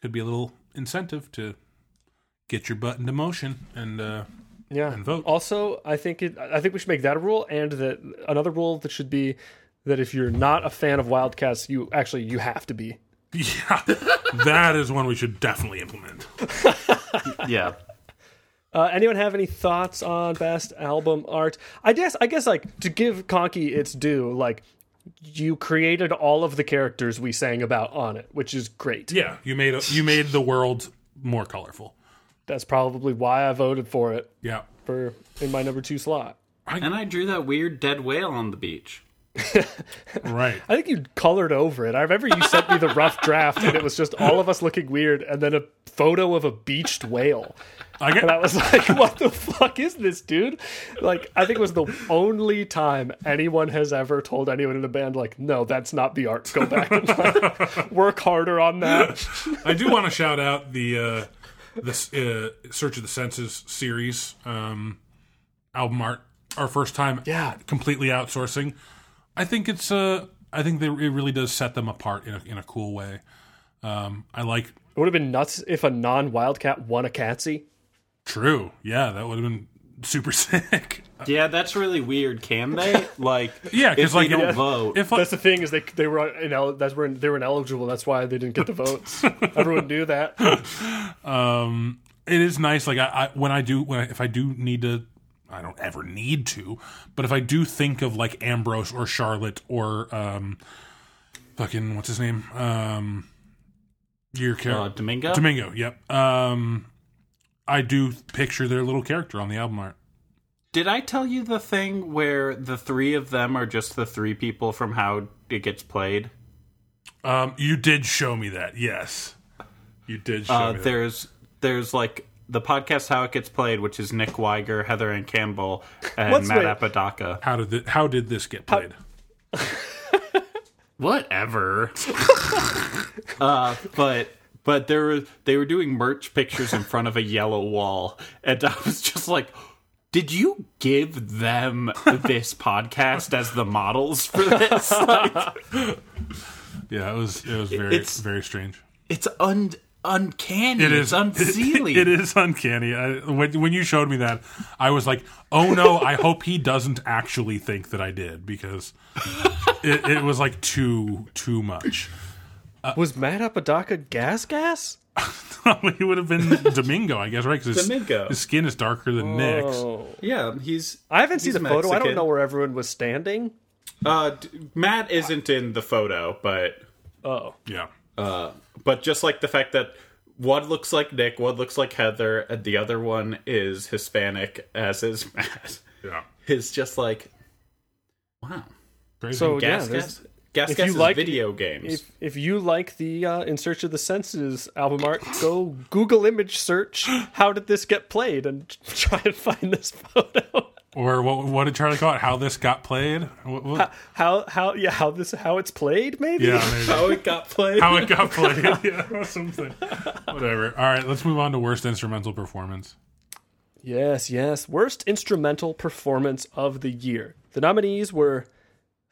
could 0.01 0.11
be 0.11 0.19
a 0.19 0.25
little 0.25 0.51
incentive 0.75 1.31
to 1.33 1.55
get 2.49 2.69
your 2.69 2.75
butt 2.75 2.97
into 2.99 3.11
motion 3.11 3.67
and 3.75 4.01
uh, 4.01 4.23
Yeah. 4.69 4.93
And 4.93 5.03
vote. 5.05 5.23
Also, 5.25 5.81
I 5.85 5.95
think 5.97 6.21
it. 6.21 6.37
I 6.37 6.59
think 6.59 6.73
we 6.73 6.79
should 6.79 6.89
make 6.89 7.01
that 7.03 7.15
a 7.17 7.19
rule, 7.19 7.45
and 7.49 7.71
that 7.73 7.99
another 8.27 8.51
rule 8.51 8.79
that 8.79 8.91
should 8.91 9.09
be 9.09 9.35
that 9.85 9.99
if 9.99 10.13
you're 10.13 10.31
not 10.31 10.65
a 10.65 10.69
fan 10.69 10.99
of 10.99 11.07
Wildcats, 11.07 11.69
you 11.69 11.87
actually 11.93 12.23
you 12.23 12.39
have 12.39 12.65
to 12.67 12.73
be. 12.73 12.97
Yeah, 13.33 13.81
that 14.45 14.75
is 14.77 14.89
one 14.91 15.05
we 15.05 15.13
should 15.15 15.39
definitely 15.39 15.81
implement. 15.81 16.25
Yeah. 17.47 17.73
Uh, 18.77 18.91
anyone 18.93 19.15
have 19.15 19.33
any 19.33 19.47
thoughts 19.47 20.03
on 20.03 20.35
best 20.35 20.71
album 20.77 21.25
art? 21.27 21.57
I 21.83 21.93
guess 21.93 22.15
I 22.21 22.27
guess 22.27 22.45
like 22.45 22.79
to 22.81 22.89
give 22.89 23.25
Conky 23.25 23.73
its 23.73 23.91
due, 23.91 24.31
like 24.33 24.61
you 25.23 25.55
created 25.55 26.11
all 26.11 26.43
of 26.43 26.57
the 26.57 26.63
characters 26.63 27.19
we 27.19 27.31
sang 27.31 27.63
about 27.63 27.91
on 27.93 28.17
it, 28.17 28.29
which 28.33 28.53
is 28.53 28.69
great. 28.69 29.11
Yeah, 29.11 29.37
you 29.43 29.55
made 29.55 29.73
a, 29.73 29.81
you 29.87 30.03
made 30.03 30.27
the 30.27 30.41
world 30.41 30.89
more 31.23 31.43
colorful. 31.43 31.95
That's 32.45 32.65
probably 32.65 33.13
why 33.13 33.49
I 33.49 33.53
voted 33.53 33.87
for 33.87 34.13
it 34.13 34.29
Yeah, 34.43 34.61
for 34.85 35.11
in 35.41 35.49
my 35.49 35.63
number 35.63 35.81
two 35.81 35.97
slot. 35.97 36.37
And 36.67 36.93
I 36.93 37.03
drew 37.03 37.25
that 37.25 37.47
weird 37.47 37.79
dead 37.79 38.01
whale 38.01 38.29
on 38.29 38.51
the 38.51 38.57
beach. 38.57 39.01
Right. 40.23 40.61
I 40.67 40.75
think 40.75 40.87
you 40.87 41.03
colored 41.15 41.51
over 41.51 41.85
it. 41.85 41.95
I 41.95 42.01
remember 42.01 42.27
you 42.27 42.41
sent 42.43 42.69
me 42.69 42.77
the 42.77 42.89
rough 42.89 43.21
draft, 43.21 43.63
and 43.63 43.75
it 43.75 43.83
was 43.83 43.95
just 43.95 44.13
all 44.15 44.39
of 44.39 44.49
us 44.49 44.61
looking 44.61 44.89
weird, 44.89 45.21
and 45.23 45.41
then 45.41 45.53
a 45.53 45.61
photo 45.85 46.35
of 46.35 46.43
a 46.45 46.51
beached 46.51 47.03
whale. 47.05 47.55
I 47.99 48.11
get. 48.11 48.23
And 48.23 48.31
I 48.31 48.37
was 48.37 48.55
like, 48.55 48.87
what 48.89 49.17
the 49.17 49.29
fuck 49.31 49.79
is 49.79 49.95
this, 49.95 50.21
dude? 50.21 50.59
Like, 51.01 51.31
I 51.35 51.45
think 51.45 51.57
it 51.57 51.61
was 51.61 51.73
the 51.73 51.85
only 52.09 52.65
time 52.65 53.11
anyone 53.25 53.69
has 53.69 53.91
ever 53.91 54.21
told 54.21 54.49
anyone 54.49 54.75
in 54.75 54.81
the 54.83 54.87
band, 54.87 55.15
like, 55.15 55.39
no, 55.39 55.65
that's 55.65 55.93
not 55.93 56.13
the 56.13 56.27
art. 56.27 56.51
Go 56.53 56.65
back 56.65 56.91
and 56.91 57.07
like, 57.07 57.91
work 57.91 58.19
harder 58.19 58.59
on 58.59 58.81
that. 58.81 59.27
I 59.65 59.73
do 59.73 59.89
want 59.89 60.05
to 60.05 60.11
shout 60.11 60.39
out 60.39 60.73
the 60.73 60.99
uh, 60.99 61.25
this 61.81 62.13
uh, 62.13 62.49
Search 62.71 62.97
of 62.97 63.03
the 63.03 63.09
Senses 63.09 63.63
series 63.67 64.35
um, 64.45 64.99
album 65.73 66.01
art. 66.01 66.21
Our 66.55 66.67
first 66.67 66.95
time, 66.95 67.21
Yeah. 67.25 67.55
completely 67.67 68.07
outsourcing. 68.07 68.73
I 69.37 69.45
think 69.45 69.69
it's 69.69 69.91
uh, 69.91 70.25
I 70.51 70.63
think 70.63 70.79
that 70.81 70.87
it 70.87 71.09
really 71.09 71.31
does 71.31 71.51
set 71.51 71.73
them 71.75 71.87
apart 71.87 72.25
in 72.25 72.33
a, 72.33 72.41
in 72.45 72.57
a 72.57 72.63
cool 72.63 72.93
way. 72.93 73.19
Um, 73.83 74.25
I 74.33 74.41
like 74.41 74.65
It 74.67 74.99
would 74.99 75.05
have 75.05 75.13
been 75.13 75.31
nuts 75.31 75.63
if 75.67 75.83
a 75.83 75.89
non 75.89 76.31
Wildcat 76.31 76.87
won 76.87 77.05
a 77.05 77.09
Catsy. 77.09 77.63
True. 78.25 78.71
Yeah, 78.83 79.11
that 79.11 79.27
would 79.27 79.37
have 79.37 79.43
been 79.49 79.67
super 80.03 80.31
sick. 80.43 81.03
Yeah, 81.25 81.47
that's 81.47 81.75
really 81.75 82.01
weird. 82.01 82.41
Can 82.41 82.75
they? 82.75 83.07
Like, 83.17 83.51
Yeah, 83.71 83.95
'cause, 83.95 84.03
if 84.05 84.11
they 84.11 84.17
like, 84.19 84.29
don't 84.29 84.39
yeah. 84.41 84.51
vote. 84.51 84.97
If 84.97 85.09
That's 85.09 85.31
the 85.31 85.37
thing 85.37 85.61
is 85.63 85.71
they 85.71 85.79
they 85.95 86.07
were 86.07 86.31
inel- 86.31 86.77
that's 86.77 86.95
where 86.95 87.07
they 87.07 87.29
were 87.29 87.37
ineligible. 87.37 87.85
That's 87.87 88.05
why 88.05 88.25
they 88.25 88.37
didn't 88.37 88.55
get 88.55 88.67
the 88.67 88.73
votes. 88.73 89.23
Everyone 89.55 89.87
knew 89.87 90.05
that. 90.05 90.39
um, 91.23 91.99
it 92.25 92.41
is 92.41 92.59
nice. 92.59 92.87
Like 92.87 92.97
I, 92.97 93.05
I 93.05 93.29
when 93.33 93.51
I 93.51 93.61
do 93.61 93.81
when 93.83 93.99
I, 93.99 94.03
if 94.03 94.21
I 94.21 94.27
do 94.27 94.53
need 94.57 94.81
to, 94.83 95.05
I 95.49 95.61
don't 95.61 95.79
ever 95.79 96.03
need 96.03 96.45
to, 96.47 96.77
but 97.15 97.25
if 97.25 97.31
I 97.31 97.39
do 97.39 97.63
think 97.65 98.01
of 98.01 98.15
like 98.15 98.43
Ambrose 98.43 98.91
or 98.93 99.05
Charlotte 99.05 99.61
or 99.67 100.13
um, 100.13 100.57
fucking 101.55 101.95
what's 101.95 102.07
his 102.09 102.19
name, 102.19 102.43
um, 102.53 103.27
your 104.33 104.53
uh, 104.55 104.57
character 104.57 104.97
Domingo? 104.97 105.33
Domingo. 105.33 105.71
Yep. 105.71 106.11
Um, 106.11 106.85
I 107.67 107.81
do 107.81 108.13
picture 108.33 108.67
their 108.67 108.83
little 108.83 109.01
character 109.03 109.39
on 109.41 109.49
the 109.49 109.57
album 109.57 109.79
art. 109.79 109.95
Did 110.73 110.87
I 110.87 110.99
tell 110.99 111.25
you 111.25 111.43
the 111.43 111.59
thing 111.59 112.13
where 112.13 112.53
the 112.55 112.77
three 112.77 113.13
of 113.13 113.29
them 113.29 113.55
are 113.55 113.65
just 113.65 113.95
the 113.95 114.05
three 114.05 114.33
people 114.33 114.71
from 114.71 114.93
how 114.93 115.27
it 115.49 115.59
gets 115.63 115.81
played? 115.81 116.29
Um, 117.23 117.55
you 117.57 117.77
did 117.77 118.05
show 118.05 118.35
me 118.35 118.49
that. 118.49 118.77
Yes, 118.77 119.35
you 120.05 120.17
did 120.17 120.45
show 120.45 120.53
Uh, 120.53 120.67
me 120.71 120.77
that. 120.77 120.83
there's 120.83 121.27
there's 121.61 121.93
like 121.93 122.26
the 122.49 122.61
podcast 122.61 123.09
How 123.09 123.23
It 123.23 123.31
Gets 123.31 123.49
Played, 123.49 123.79
which 123.81 123.99
is 123.99 124.13
Nick 124.13 124.37
Wiger, 124.37 124.83
Heather 124.83 125.11
Anne 125.11 125.25
Campbell, 125.25 125.83
and 126.17 126.31
What's- 126.31 126.47
Matt 126.47 126.59
wait. 126.59 126.65
Apodaca. 126.67 127.39
How 127.41 127.55
did 127.57 127.73
it, 127.73 127.87
how 127.89 128.07
did 128.07 128.29
this 128.29 128.47
get 128.47 128.65
played? 128.65 128.93
Whatever. 130.97 131.91
uh, 133.41 133.75
but 133.95 134.29
but 134.63 134.87
there 134.87 135.05
were 135.05 135.23
they 135.45 135.55
were 135.57 135.65
doing 135.65 135.91
merch 135.91 136.33
pictures 136.33 136.73
in 136.73 136.81
front 136.83 137.07
of 137.07 137.15
a 137.15 137.21
yellow 137.21 137.61
wall, 137.63 138.17
and 138.43 138.63
I 138.63 138.75
was 138.85 139.01
just 139.01 139.27
like. 139.27 139.47
Did 140.13 140.31
you 140.31 140.65
give 140.79 141.37
them 141.37 141.91
this 142.07 142.53
podcast 142.53 143.33
as 143.37 143.51
the 143.51 143.65
models 143.65 144.25
for 144.25 144.41
this? 144.45 144.91
Like, 145.05 145.99
yeah, 146.89 147.11
it 147.11 147.15
was 147.17 147.43
it 147.45 147.55
was 147.57 147.69
very 147.69 147.93
It's- 147.95 148.19
very 148.21 148.41
strange. 148.41 148.81
it's 149.09 149.27
un 149.41 149.71
uncanny. 150.07 150.83
It 150.83 150.91
it's 150.91 151.11
is 151.11 151.13
unseelie. 151.17 151.95
It 151.95 152.07
is 152.07 152.35
uncanny. 152.35 152.95
I, 152.95 153.19
when 153.19 153.59
when 153.59 153.73
you 153.73 153.83
showed 153.83 154.09
me 154.09 154.17
that, 154.17 154.41
I 154.79 154.91
was 154.91 155.05
like, 155.05 155.23
"Oh 155.51 155.73
no! 155.73 155.99
I 155.99 156.13
hope 156.15 156.43
he 156.43 156.57
doesn't 156.57 156.99
actually 157.05 157.57
think 157.59 157.89
that 157.89 158.01
I 158.01 158.11
did 158.11 158.45
because 158.45 158.93
it, 159.83 160.05
it 160.09 160.23
was 160.23 160.39
like 160.39 160.59
too 160.61 161.27
too 161.33 161.61
much." 161.61 162.09
Was 162.95 163.17
Matt 163.17 163.41
Apodaca 163.41 163.97
gas 163.97 164.45
gas? 164.45 164.97
he 165.97 166.03
would 166.03 166.17
have 166.17 166.29
been 166.29 166.47
Domingo, 166.73 167.17
I 167.17 167.29
guess, 167.29 167.43
right? 167.45 167.61
Because 167.61 167.87
Domingo. 167.87 168.29
his 168.29 168.39
skin 168.39 168.65
is 168.65 168.75
darker 168.75 169.11
than 169.11 169.35
Nick's. 169.35 169.75
Oh. 169.75 170.07
Yeah, 170.21 170.57
he's. 170.59 170.99
I 171.09 171.21
haven't 171.21 171.39
seen 171.39 171.53
he's 171.53 171.61
the 171.61 171.67
photo. 171.67 171.91
I 171.91 171.99
don't 171.99 172.15
know 172.15 172.25
where 172.25 172.39
everyone 172.39 172.73
was 172.73 172.87
standing. 172.87 173.51
Uh, 174.05 174.31
d- 174.31 174.69
Matt 174.75 175.11
isn't 175.11 175.49
in 175.49 175.73
the 175.73 175.81
photo, 175.81 176.37
but 176.41 176.75
Oh. 177.27 177.55
Yeah, 177.65 177.87
uh, 178.17 178.51
but 178.87 179.03
just 179.03 179.21
like 179.21 179.41
the 179.41 179.47
fact 179.49 179.73
that 179.73 179.93
one 180.37 180.69
looks 180.69 180.93
like 180.93 181.11
Nick, 181.11 181.39
one 181.39 181.55
looks 181.55 181.77
like 181.77 181.91
Heather, 181.93 182.39
and 182.39 182.63
the 182.63 182.77
other 182.77 182.99
one 182.99 183.39
is 183.45 183.87
Hispanic, 183.87 184.69
as 184.73 185.03
is 185.03 185.33
Matt. 185.35 185.79
yeah. 186.03 186.23
Is 186.47 186.71
just 186.71 186.97
like, 186.97 187.29
wow. 188.41 188.63
Crazy. 189.19 189.37
So- 189.37 189.59
Gas 189.59 189.85
yeah, 189.87 189.91
there's- 189.91 190.17
Gas. 190.19 190.27
Gas 190.53 190.71
if 190.71 190.77
Gas 190.77 190.85
you 190.87 190.93
is 190.93 190.97
like- 190.97 191.15
video 191.15 191.51
games. 191.51 191.93
If 191.93 192.11
if 192.19 192.35
you 192.37 192.57
like 192.59 192.97
the 192.97 193.25
uh, 193.25 193.41
In 193.43 193.57
Search 193.57 193.83
of 193.83 193.91
the 193.91 193.97
Senses 193.99 194.67
album 194.75 195.03
art, 195.03 195.21
go 195.41 195.75
Google 195.91 196.25
image 196.25 196.57
search 196.57 197.03
how 197.33 197.53
did 197.53 197.67
this 197.67 197.85
get 197.85 198.09
played 198.09 198.45
and 198.47 198.67
try 198.87 199.21
and 199.25 199.35
find 199.35 199.71
this 199.73 199.91
photo. 199.91 200.69
Or 200.97 201.21
what? 201.21 201.45
What 201.45 201.65
did 201.65 201.75
Charlie 201.75 201.97
call 201.97 202.15
it? 202.15 202.19
How 202.21 202.37
this 202.37 202.57
got 202.57 202.83
played? 202.83 203.23
What, 203.43 203.63
what? 203.63 203.93
How 204.13 204.45
how 204.47 204.73
yeah 204.73 204.89
how 204.89 205.11
this 205.11 205.31
how 205.31 205.59
it's 205.59 205.69
played 205.69 206.19
maybe 206.19 206.45
Yeah, 206.45 206.67
maybe. 206.71 206.85
How 206.85 207.09
it 207.09 207.23
got 207.23 207.49
played. 207.49 207.81
how 207.81 207.95
it 207.97 208.07
got 208.07 208.31
played. 208.31 208.63
yeah, 208.83 209.23
something. 209.23 209.73
Whatever. 210.25 210.73
All 210.77 210.85
right, 210.85 211.07
let's 211.07 211.23
move 211.23 211.37
on 211.37 211.51
to 211.51 211.59
worst 211.59 211.85
instrumental 211.85 212.33
performance. 212.33 212.95
Yes, 213.83 214.31
yes. 214.31 214.67
Worst 214.67 215.03
instrumental 215.07 215.73
performance 215.75 216.47
of 216.55 216.81
the 216.81 216.89
year. 216.89 217.35
The 217.53 217.61
nominees 217.61 218.11
were 218.11 218.45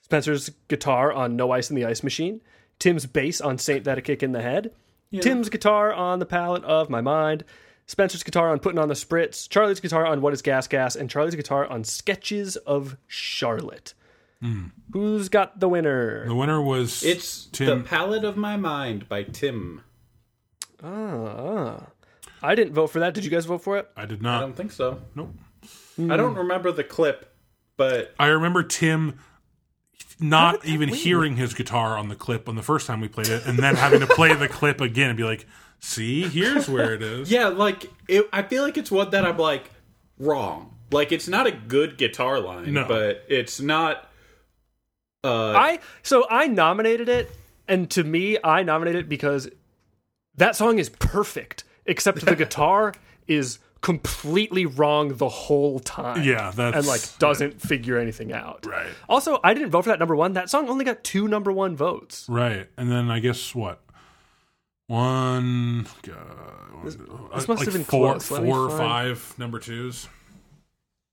Spencer's 0.01 0.49
guitar 0.67 1.13
on 1.13 1.35
No 1.35 1.51
Ice 1.51 1.69
in 1.69 1.75
the 1.75 1.85
Ice 1.85 2.03
Machine, 2.03 2.41
Tim's 2.79 3.05
bass 3.05 3.39
on 3.39 3.57
Saint 3.57 3.83
That 3.83 3.99
a 3.99 4.01
Kick 4.01 4.23
in 4.23 4.31
the 4.31 4.41
Head, 4.41 4.71
Tim's 5.21 5.49
guitar 5.49 5.93
on 5.93 6.19
The 6.19 6.25
Palette 6.25 6.63
of 6.63 6.89
My 6.89 6.99
Mind, 6.99 7.45
Spencer's 7.87 8.23
guitar 8.23 8.49
on 8.51 8.59
Putting 8.59 8.79
on 8.79 8.87
the 8.87 8.95
Spritz, 8.95 9.47
Charlie's 9.47 9.79
guitar 9.79 10.05
on 10.05 10.21
What 10.21 10.33
is 10.33 10.41
Gas 10.41 10.67
Gas, 10.67 10.95
and 10.95 11.09
Charlie's 11.09 11.35
guitar 11.35 11.67
on 11.67 11.83
Sketches 11.83 12.55
of 12.57 12.97
Charlotte. 13.07 13.93
Who's 14.93 15.29
got 15.29 15.59
the 15.59 15.67
winner? 15.67 16.27
The 16.27 16.35
winner 16.35 16.61
was 16.61 17.03
It's 17.03 17.45
Tim. 17.45 17.79
The 17.79 17.83
Palette 17.85 18.23
of 18.23 18.37
My 18.37 18.57
Mind 18.57 19.09
by 19.09 19.23
Tim. 19.23 19.81
Ah, 20.83 21.87
I 22.43 22.53
didn't 22.53 22.73
vote 22.73 22.87
for 22.87 22.99
that. 22.99 23.13
Did 23.15 23.25
you 23.25 23.31
guys 23.31 23.45
vote 23.45 23.63
for 23.63 23.77
it? 23.77 23.89
I 23.97 24.05
did 24.05 24.21
not. 24.21 24.37
I 24.37 24.41
don't 24.41 24.55
think 24.55 24.71
so. 24.71 25.01
Nope. 25.15 25.33
I 25.97 26.15
don't 26.17 26.35
remember 26.35 26.71
the 26.71 26.83
clip, 26.83 27.33
but 27.75 28.13
I 28.19 28.27
remember 28.27 28.61
Tim 28.61 29.17
not 30.19 30.65
even 30.65 30.89
hearing 30.89 31.35
his 31.35 31.53
guitar 31.53 31.97
on 31.97 32.07
the 32.09 32.15
clip 32.15 32.47
on 32.47 32.55
the 32.55 32.61
first 32.63 32.87
time 32.87 33.01
we 33.01 33.07
played 33.07 33.27
it, 33.29 33.45
and 33.45 33.57
then 33.59 33.75
having 33.75 33.99
to 33.99 34.07
play 34.07 34.33
the 34.33 34.47
clip 34.47 34.79
again 34.81 35.09
and 35.09 35.17
be 35.17 35.23
like, 35.23 35.45
"See, 35.79 36.23
here's 36.23 36.69
where 36.69 36.93
it 36.93 37.01
is." 37.01 37.29
yeah, 37.31 37.47
like 37.47 37.91
it, 38.07 38.27
I 38.31 38.43
feel 38.43 38.63
like 38.63 38.77
it's 38.77 38.91
one 38.91 39.09
that 39.11 39.25
I'm 39.25 39.37
like 39.37 39.69
wrong. 40.17 40.71
Like 40.91 41.11
it's 41.11 41.27
not 41.27 41.47
a 41.47 41.51
good 41.51 41.97
guitar 41.97 42.39
line, 42.39 42.73
No. 42.73 42.85
but 42.87 43.23
it's 43.27 43.59
not. 43.59 44.09
Uh, 45.23 45.51
I 45.51 45.79
so 46.03 46.25
I 46.29 46.47
nominated 46.47 47.09
it, 47.09 47.31
and 47.67 47.89
to 47.91 48.03
me, 48.03 48.37
I 48.43 48.63
nominated 48.63 49.05
it 49.05 49.09
because 49.09 49.49
that 50.35 50.55
song 50.55 50.79
is 50.79 50.89
perfect, 50.89 51.63
except 51.85 52.23
the 52.25 52.35
guitar 52.35 52.93
is 53.27 53.59
completely 53.85 54.65
wrong 54.65 55.15
the 55.15 55.29
whole 55.29 55.79
time. 55.79 56.23
Yeah, 56.23 56.51
that's 56.55 56.75
and 56.75 56.87
like 56.87 57.01
doesn't 57.19 57.61
figure 57.61 57.99
anything 57.99 58.33
out. 58.33 58.65
right, 58.65 58.87
Also, 59.07 59.39
I 59.43 59.53
didn't 59.53 59.69
vote 59.69 59.83
for 59.83 59.91
that 59.91 59.99
number 59.99 60.15
one. 60.15 60.33
That 60.33 60.49
song 60.49 60.67
only 60.69 60.83
got 60.83 61.03
two 61.03 61.27
number 61.27 61.51
one 61.51 61.75
votes. 61.75 62.25
right. 62.27 62.67
And 62.77 62.91
then 62.91 63.11
I 63.11 63.19
guess 63.19 63.53
what 63.53 63.79
one. 64.87 65.85
God, 66.01 66.15
this 66.83 66.95
uh, 66.95 66.99
must 67.31 67.47
like 67.47 67.59
have 67.59 67.73
been 67.73 67.83
four, 67.83 68.13
close. 68.13 68.31
Let 68.31 68.41
four 68.41 68.57
or 68.57 68.75
five 68.75 69.35
number 69.37 69.59
twos. 69.59 70.09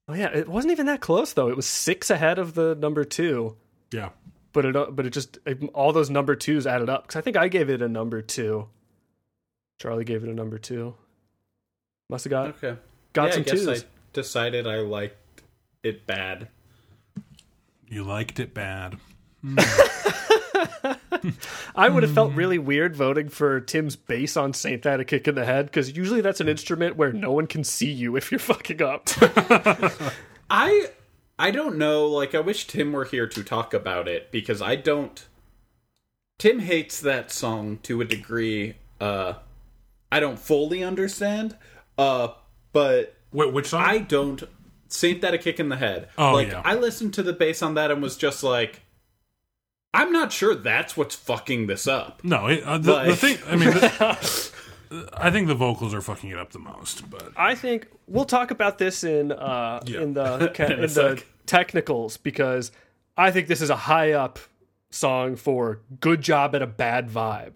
Oh 0.09 0.15
yeah, 0.15 0.31
it 0.35 0.49
wasn't 0.49 0.73
even 0.73 0.87
that 0.87 1.03
close 1.03 1.35
though. 1.35 1.49
It 1.49 1.57
was 1.57 1.67
six 1.67 2.09
ahead 2.09 2.39
of 2.39 2.55
the 2.55 2.75
number 2.75 3.05
two, 3.05 3.57
Yeah, 3.93 4.11
but 4.55 4.65
it 4.65 4.97
but 4.97 5.05
it 5.05 5.11
just 5.11 5.39
it, 5.45 5.63
all 5.75 5.93
those 5.93 6.09
number 6.09 6.35
twos 6.37 6.67
added 6.67 6.89
up. 6.89 7.03
Because 7.03 7.17
I 7.17 7.21
think 7.21 7.37
I 7.37 7.49
gave 7.49 7.69
it 7.69 7.83
a 7.83 7.89
number 7.89 8.23
two. 8.23 8.69
Charlie 9.79 10.05
gave 10.05 10.25
it 10.25 10.31
a 10.31 10.35
number 10.35 10.59
two. 10.59 10.95
Must 12.09 12.25
have 12.25 12.31
got 12.31 12.49
okay. 12.63 12.77
got 13.13 13.27
yeah, 13.29 13.33
some 13.33 13.41
I 13.41 13.45
guess 13.45 13.65
twos. 13.65 13.83
I 13.83 13.87
decided 14.13 14.67
I 14.67 14.77
liked 14.79 15.43
it 15.83 16.07
bad. 16.07 16.49
you 17.89 18.05
liked 18.05 18.39
it 18.41 18.53
bad. 18.55 18.97
I 21.75 21.89
would 21.89 22.03
have 22.03 22.11
Hmm. 22.11 22.15
felt 22.15 22.33
really 22.35 22.59
weird 22.59 22.95
voting 22.97 23.29
for 23.29 23.61
Tim's 23.61 23.97
bass 23.97 24.37
on 24.37 24.53
Saint 24.53 24.83
That 24.83 25.01
a 25.01 25.05
Kick 25.05 25.27
in 25.29 25.35
the 25.35 25.45
Head 25.45 25.67
because 25.67 25.97
usually 25.97 26.21
that's 26.21 26.41
an 26.41 26.49
instrument 26.49 26.97
where 26.97 27.13
no 27.13 27.33
one 27.33 27.47
can 27.47 27.65
see 27.65 27.91
you 27.91 28.17
if 28.17 28.31
you're 28.31 28.39
fucking 28.39 28.83
up. 28.83 29.09
I 30.51 30.89
I 31.39 31.51
don't 31.51 31.77
know. 31.77 32.07
Like 32.07 32.35
I 32.35 32.41
wish 32.41 32.67
Tim 32.67 32.93
were 32.93 33.05
here 33.05 33.27
to 33.27 33.43
talk 33.43 33.73
about 33.75 34.09
it 34.09 34.31
because 34.31 34.61
I 34.61 34.77
don't. 34.77 35.25
Tim 36.39 36.61
hates 36.61 37.01
that 37.01 37.31
song 37.31 37.79
to 37.85 38.01
a 38.01 38.05
degree. 38.05 38.75
Uh, 39.01 39.35
I 40.11 40.21
don't 40.21 40.39
fully 40.39 40.83
understand. 40.83 41.57
Uh, 41.99 42.29
but 42.73 43.17
Wait, 43.33 43.53
which 43.53 43.67
song? 43.69 43.83
I 43.83 43.99
don't. 43.99 44.43
Saint 44.89 45.23
that 45.23 45.33
a 45.33 45.39
kick 45.39 45.59
in 45.59 45.69
the 45.71 45.77
head. 45.77 46.09
Oh, 46.19 46.33
like 46.35 46.49
yeah. 46.49 46.61
I 46.65 46.75
listened 46.75 47.15
to 47.15 47.23
the 47.23 47.33
bass 47.33 47.63
on 47.63 47.75
that 47.75 47.91
and 47.91 48.03
was 48.03 48.17
just 48.17 48.43
like, 48.43 48.83
I'm 49.95 50.13
not 50.13 50.33
sure 50.33 50.55
that's 50.55 50.97
what's 50.97 51.15
fucking 51.15 51.67
this 51.67 51.87
up. 51.87 52.23
no, 52.25 52.47
it, 52.49 52.63
uh, 52.63 52.79
the, 52.79 53.03
the 53.05 53.17
thing. 53.17 53.39
I 53.49 53.57
mean, 53.57 53.71
the, 53.71 54.51
I 55.15 55.31
think 55.31 55.49
the 55.49 55.55
vocals 55.55 55.95
are 55.95 56.03
fucking 56.03 56.29
it 56.31 56.39
up 56.39 56.53
the 56.53 56.59
most. 56.59 57.09
But 57.11 57.33
I 57.37 57.55
think 57.55 57.89
we'll 58.07 58.27
talk 58.27 58.51
about 58.51 58.77
this 58.79 59.03
in 59.05 59.33
uh, 59.33 59.81
Yeah. 59.87 60.01
in 60.03 60.13
the 60.15 60.49
ca- 60.55 60.65
In 60.67 60.73
in 60.73 60.81
the 60.83 60.89
sec. 60.89 61.27
technicals 61.47 62.17
because 62.19 62.71
I 63.17 63.31
think 63.31 63.49
this 63.49 63.63
is 63.63 63.71
a 63.71 63.77
high 63.77 64.13
up 64.13 64.39
song 64.91 65.37
for 65.37 65.81
good 66.01 66.21
job 66.21 66.55
at 66.55 66.61
a 66.61 66.67
bad 66.67 67.09
vibe, 67.09 67.55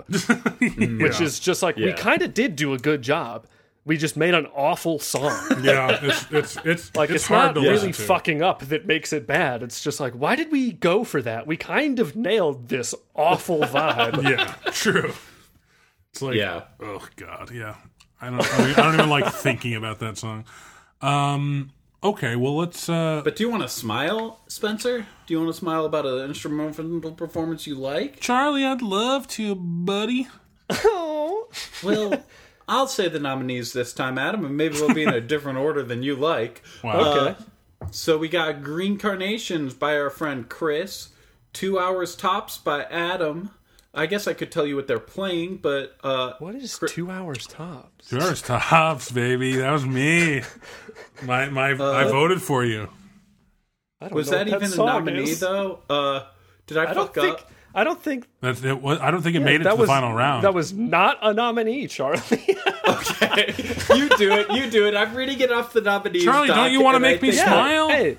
which 1.02 1.20
is 1.20 1.38
just 1.38 1.62
like 1.62 1.76
we 1.76 1.92
kind 1.92 2.22
of 2.22 2.32
did 2.32 2.56
do 2.56 2.72
a 2.72 2.78
good 2.78 3.02
job. 3.02 3.46
We 3.86 3.96
just 3.96 4.16
made 4.16 4.34
an 4.34 4.46
awful 4.54 4.98
song. 4.98 5.32
yeah, 5.62 5.98
it's 6.02 6.26
it's 6.30 6.56
it's 6.64 6.94
Like 6.96 7.08
it's, 7.08 7.22
it's, 7.22 7.26
hard 7.28 7.54
not 7.54 7.62
to 7.62 7.70
really 7.70 7.92
to. 7.92 8.02
fucking 8.02 8.42
up 8.42 8.60
that 8.66 8.84
makes 8.84 9.12
it 9.12 9.26
bad. 9.26 9.62
It's 9.62 9.80
just 9.82 10.00
like, 10.00 10.12
why 10.12 10.34
did 10.36 10.50
we 10.52 10.72
go 10.72 11.04
for 11.04 11.22
that? 11.22 11.46
We 11.46 11.56
kind 11.56 11.98
of 12.00 12.16
nailed 12.16 12.68
this 12.68 12.94
awful 13.14 13.60
vibe. 13.76 14.22
Yeah, 14.24 14.54
true. 14.72 15.12
It's 16.10 16.20
like, 16.20 16.34
Yeah. 16.34 16.62
oh 16.80 17.06
god, 17.16 17.50
yeah. 17.52 17.76
I 18.20 18.30
don't, 18.30 18.40
I 18.54 18.58
don't, 18.58 18.78
I 18.78 18.82
don't 18.82 18.94
even 18.94 19.08
like 19.10 19.32
thinking 19.32 19.74
about 19.76 20.00
that 20.00 20.18
song. 20.18 20.44
Um, 21.00 21.70
okay, 22.02 22.34
well 22.34 22.56
let's. 22.56 22.88
uh 22.88 23.20
But 23.22 23.36
do 23.36 23.44
you 23.44 23.50
want 23.50 23.62
to 23.62 23.68
smile, 23.68 24.40
Spencer? 24.48 25.06
Do 25.26 25.34
you 25.34 25.38
want 25.40 25.52
to 25.52 25.58
smile 25.58 25.84
about 25.84 26.06
an 26.06 26.24
instrumental 26.24 27.12
performance 27.12 27.66
you 27.68 27.76
like? 27.76 28.18
Charlie, 28.20 28.64
I'd 28.64 28.82
love 28.82 29.28
to, 29.28 29.54
buddy. 29.54 30.26
Oh. 30.70 31.48
Well, 31.84 32.24
I'll 32.68 32.88
say 32.88 33.08
the 33.08 33.20
nominees 33.20 33.72
this 33.72 33.92
time, 33.92 34.18
Adam, 34.18 34.44
and 34.44 34.56
maybe 34.56 34.74
we'll 34.76 34.94
be 34.94 35.02
in 35.04 35.10
a 35.14 35.20
different 35.32 35.58
order 35.58 35.82
than 35.82 36.02
you 36.02 36.16
like. 36.16 36.62
Wow. 36.82 37.00
Okay. 37.00 37.44
So 37.90 38.18
we 38.18 38.28
got 38.28 38.62
Green 38.62 38.98
Carnations 38.98 39.74
by 39.74 39.96
our 39.96 40.10
friend 40.10 40.48
Chris, 40.48 41.10
Two 41.52 41.78
Hours 41.78 42.16
Tops 42.16 42.58
by 42.58 42.84
Adam. 42.84 43.50
I 43.94 44.06
guess 44.06 44.26
I 44.26 44.34
could 44.34 44.52
tell 44.52 44.66
you 44.66 44.76
what 44.76 44.86
they're 44.86 44.98
playing, 44.98 45.58
but 45.58 45.96
uh, 46.04 46.32
What 46.38 46.54
is 46.54 46.78
two 46.88 47.10
hours 47.10 47.46
tops? 47.46 48.08
Two 48.08 48.20
hours 48.20 48.42
tops, 48.42 49.10
baby. 49.10 49.56
That 49.56 49.70
was 49.72 49.86
me. 49.86 50.42
My 51.22 51.48
my, 51.48 51.70
I 51.70 52.04
voted 52.04 52.42
for 52.42 52.62
you. 52.64 52.90
I 54.00 54.08
don't 54.08 54.14
was 54.14 54.30
know 54.30 54.38
that 54.38 54.48
what 54.48 54.56
even 54.56 54.68
a 54.68 54.74
song 54.74 54.86
nominee 54.86 55.30
is. 55.30 55.40
though? 55.40 55.80
Uh, 55.88 56.24
did 56.66 56.76
I, 56.76 56.90
I 56.90 56.94
don't 56.94 57.06
fuck 57.06 57.14
think. 57.14 57.46
Up? 57.76 57.80
I 57.80 57.84
don't 57.84 58.02
think 58.02 58.26
That's 58.40 58.62
it. 58.64 58.80
Was, 58.80 58.98
I 59.00 59.10
don't 59.10 59.22
think 59.22 59.36
it 59.36 59.40
made 59.40 59.60
it 59.60 59.64
that 59.64 59.70
to 59.70 59.76
was 59.76 59.88
the 59.88 59.94
final 59.94 60.12
round. 60.14 60.44
That 60.44 60.54
was 60.54 60.72
not 60.72 61.18
a 61.22 61.32
nominee, 61.34 61.86
Charlie. 61.88 62.20
Okay, 62.88 63.52
you 63.96 64.08
do 64.10 64.32
it. 64.32 64.50
You 64.52 64.70
do 64.70 64.86
it. 64.86 64.94
I'm 64.94 65.14
reading 65.14 65.40
it 65.40 65.50
off 65.52 65.72
the 65.72 65.80
nominees. 65.80 66.22
Charlie, 66.24 66.46
doc, 66.48 66.56
don't 66.56 66.72
you 66.72 66.80
wanna 66.82 66.96
and 66.98 67.06
I 67.06 67.10
make 67.12 67.22
me 67.22 67.32
think- 67.32 67.42
smile? 67.42 67.88
Hey, 67.88 68.16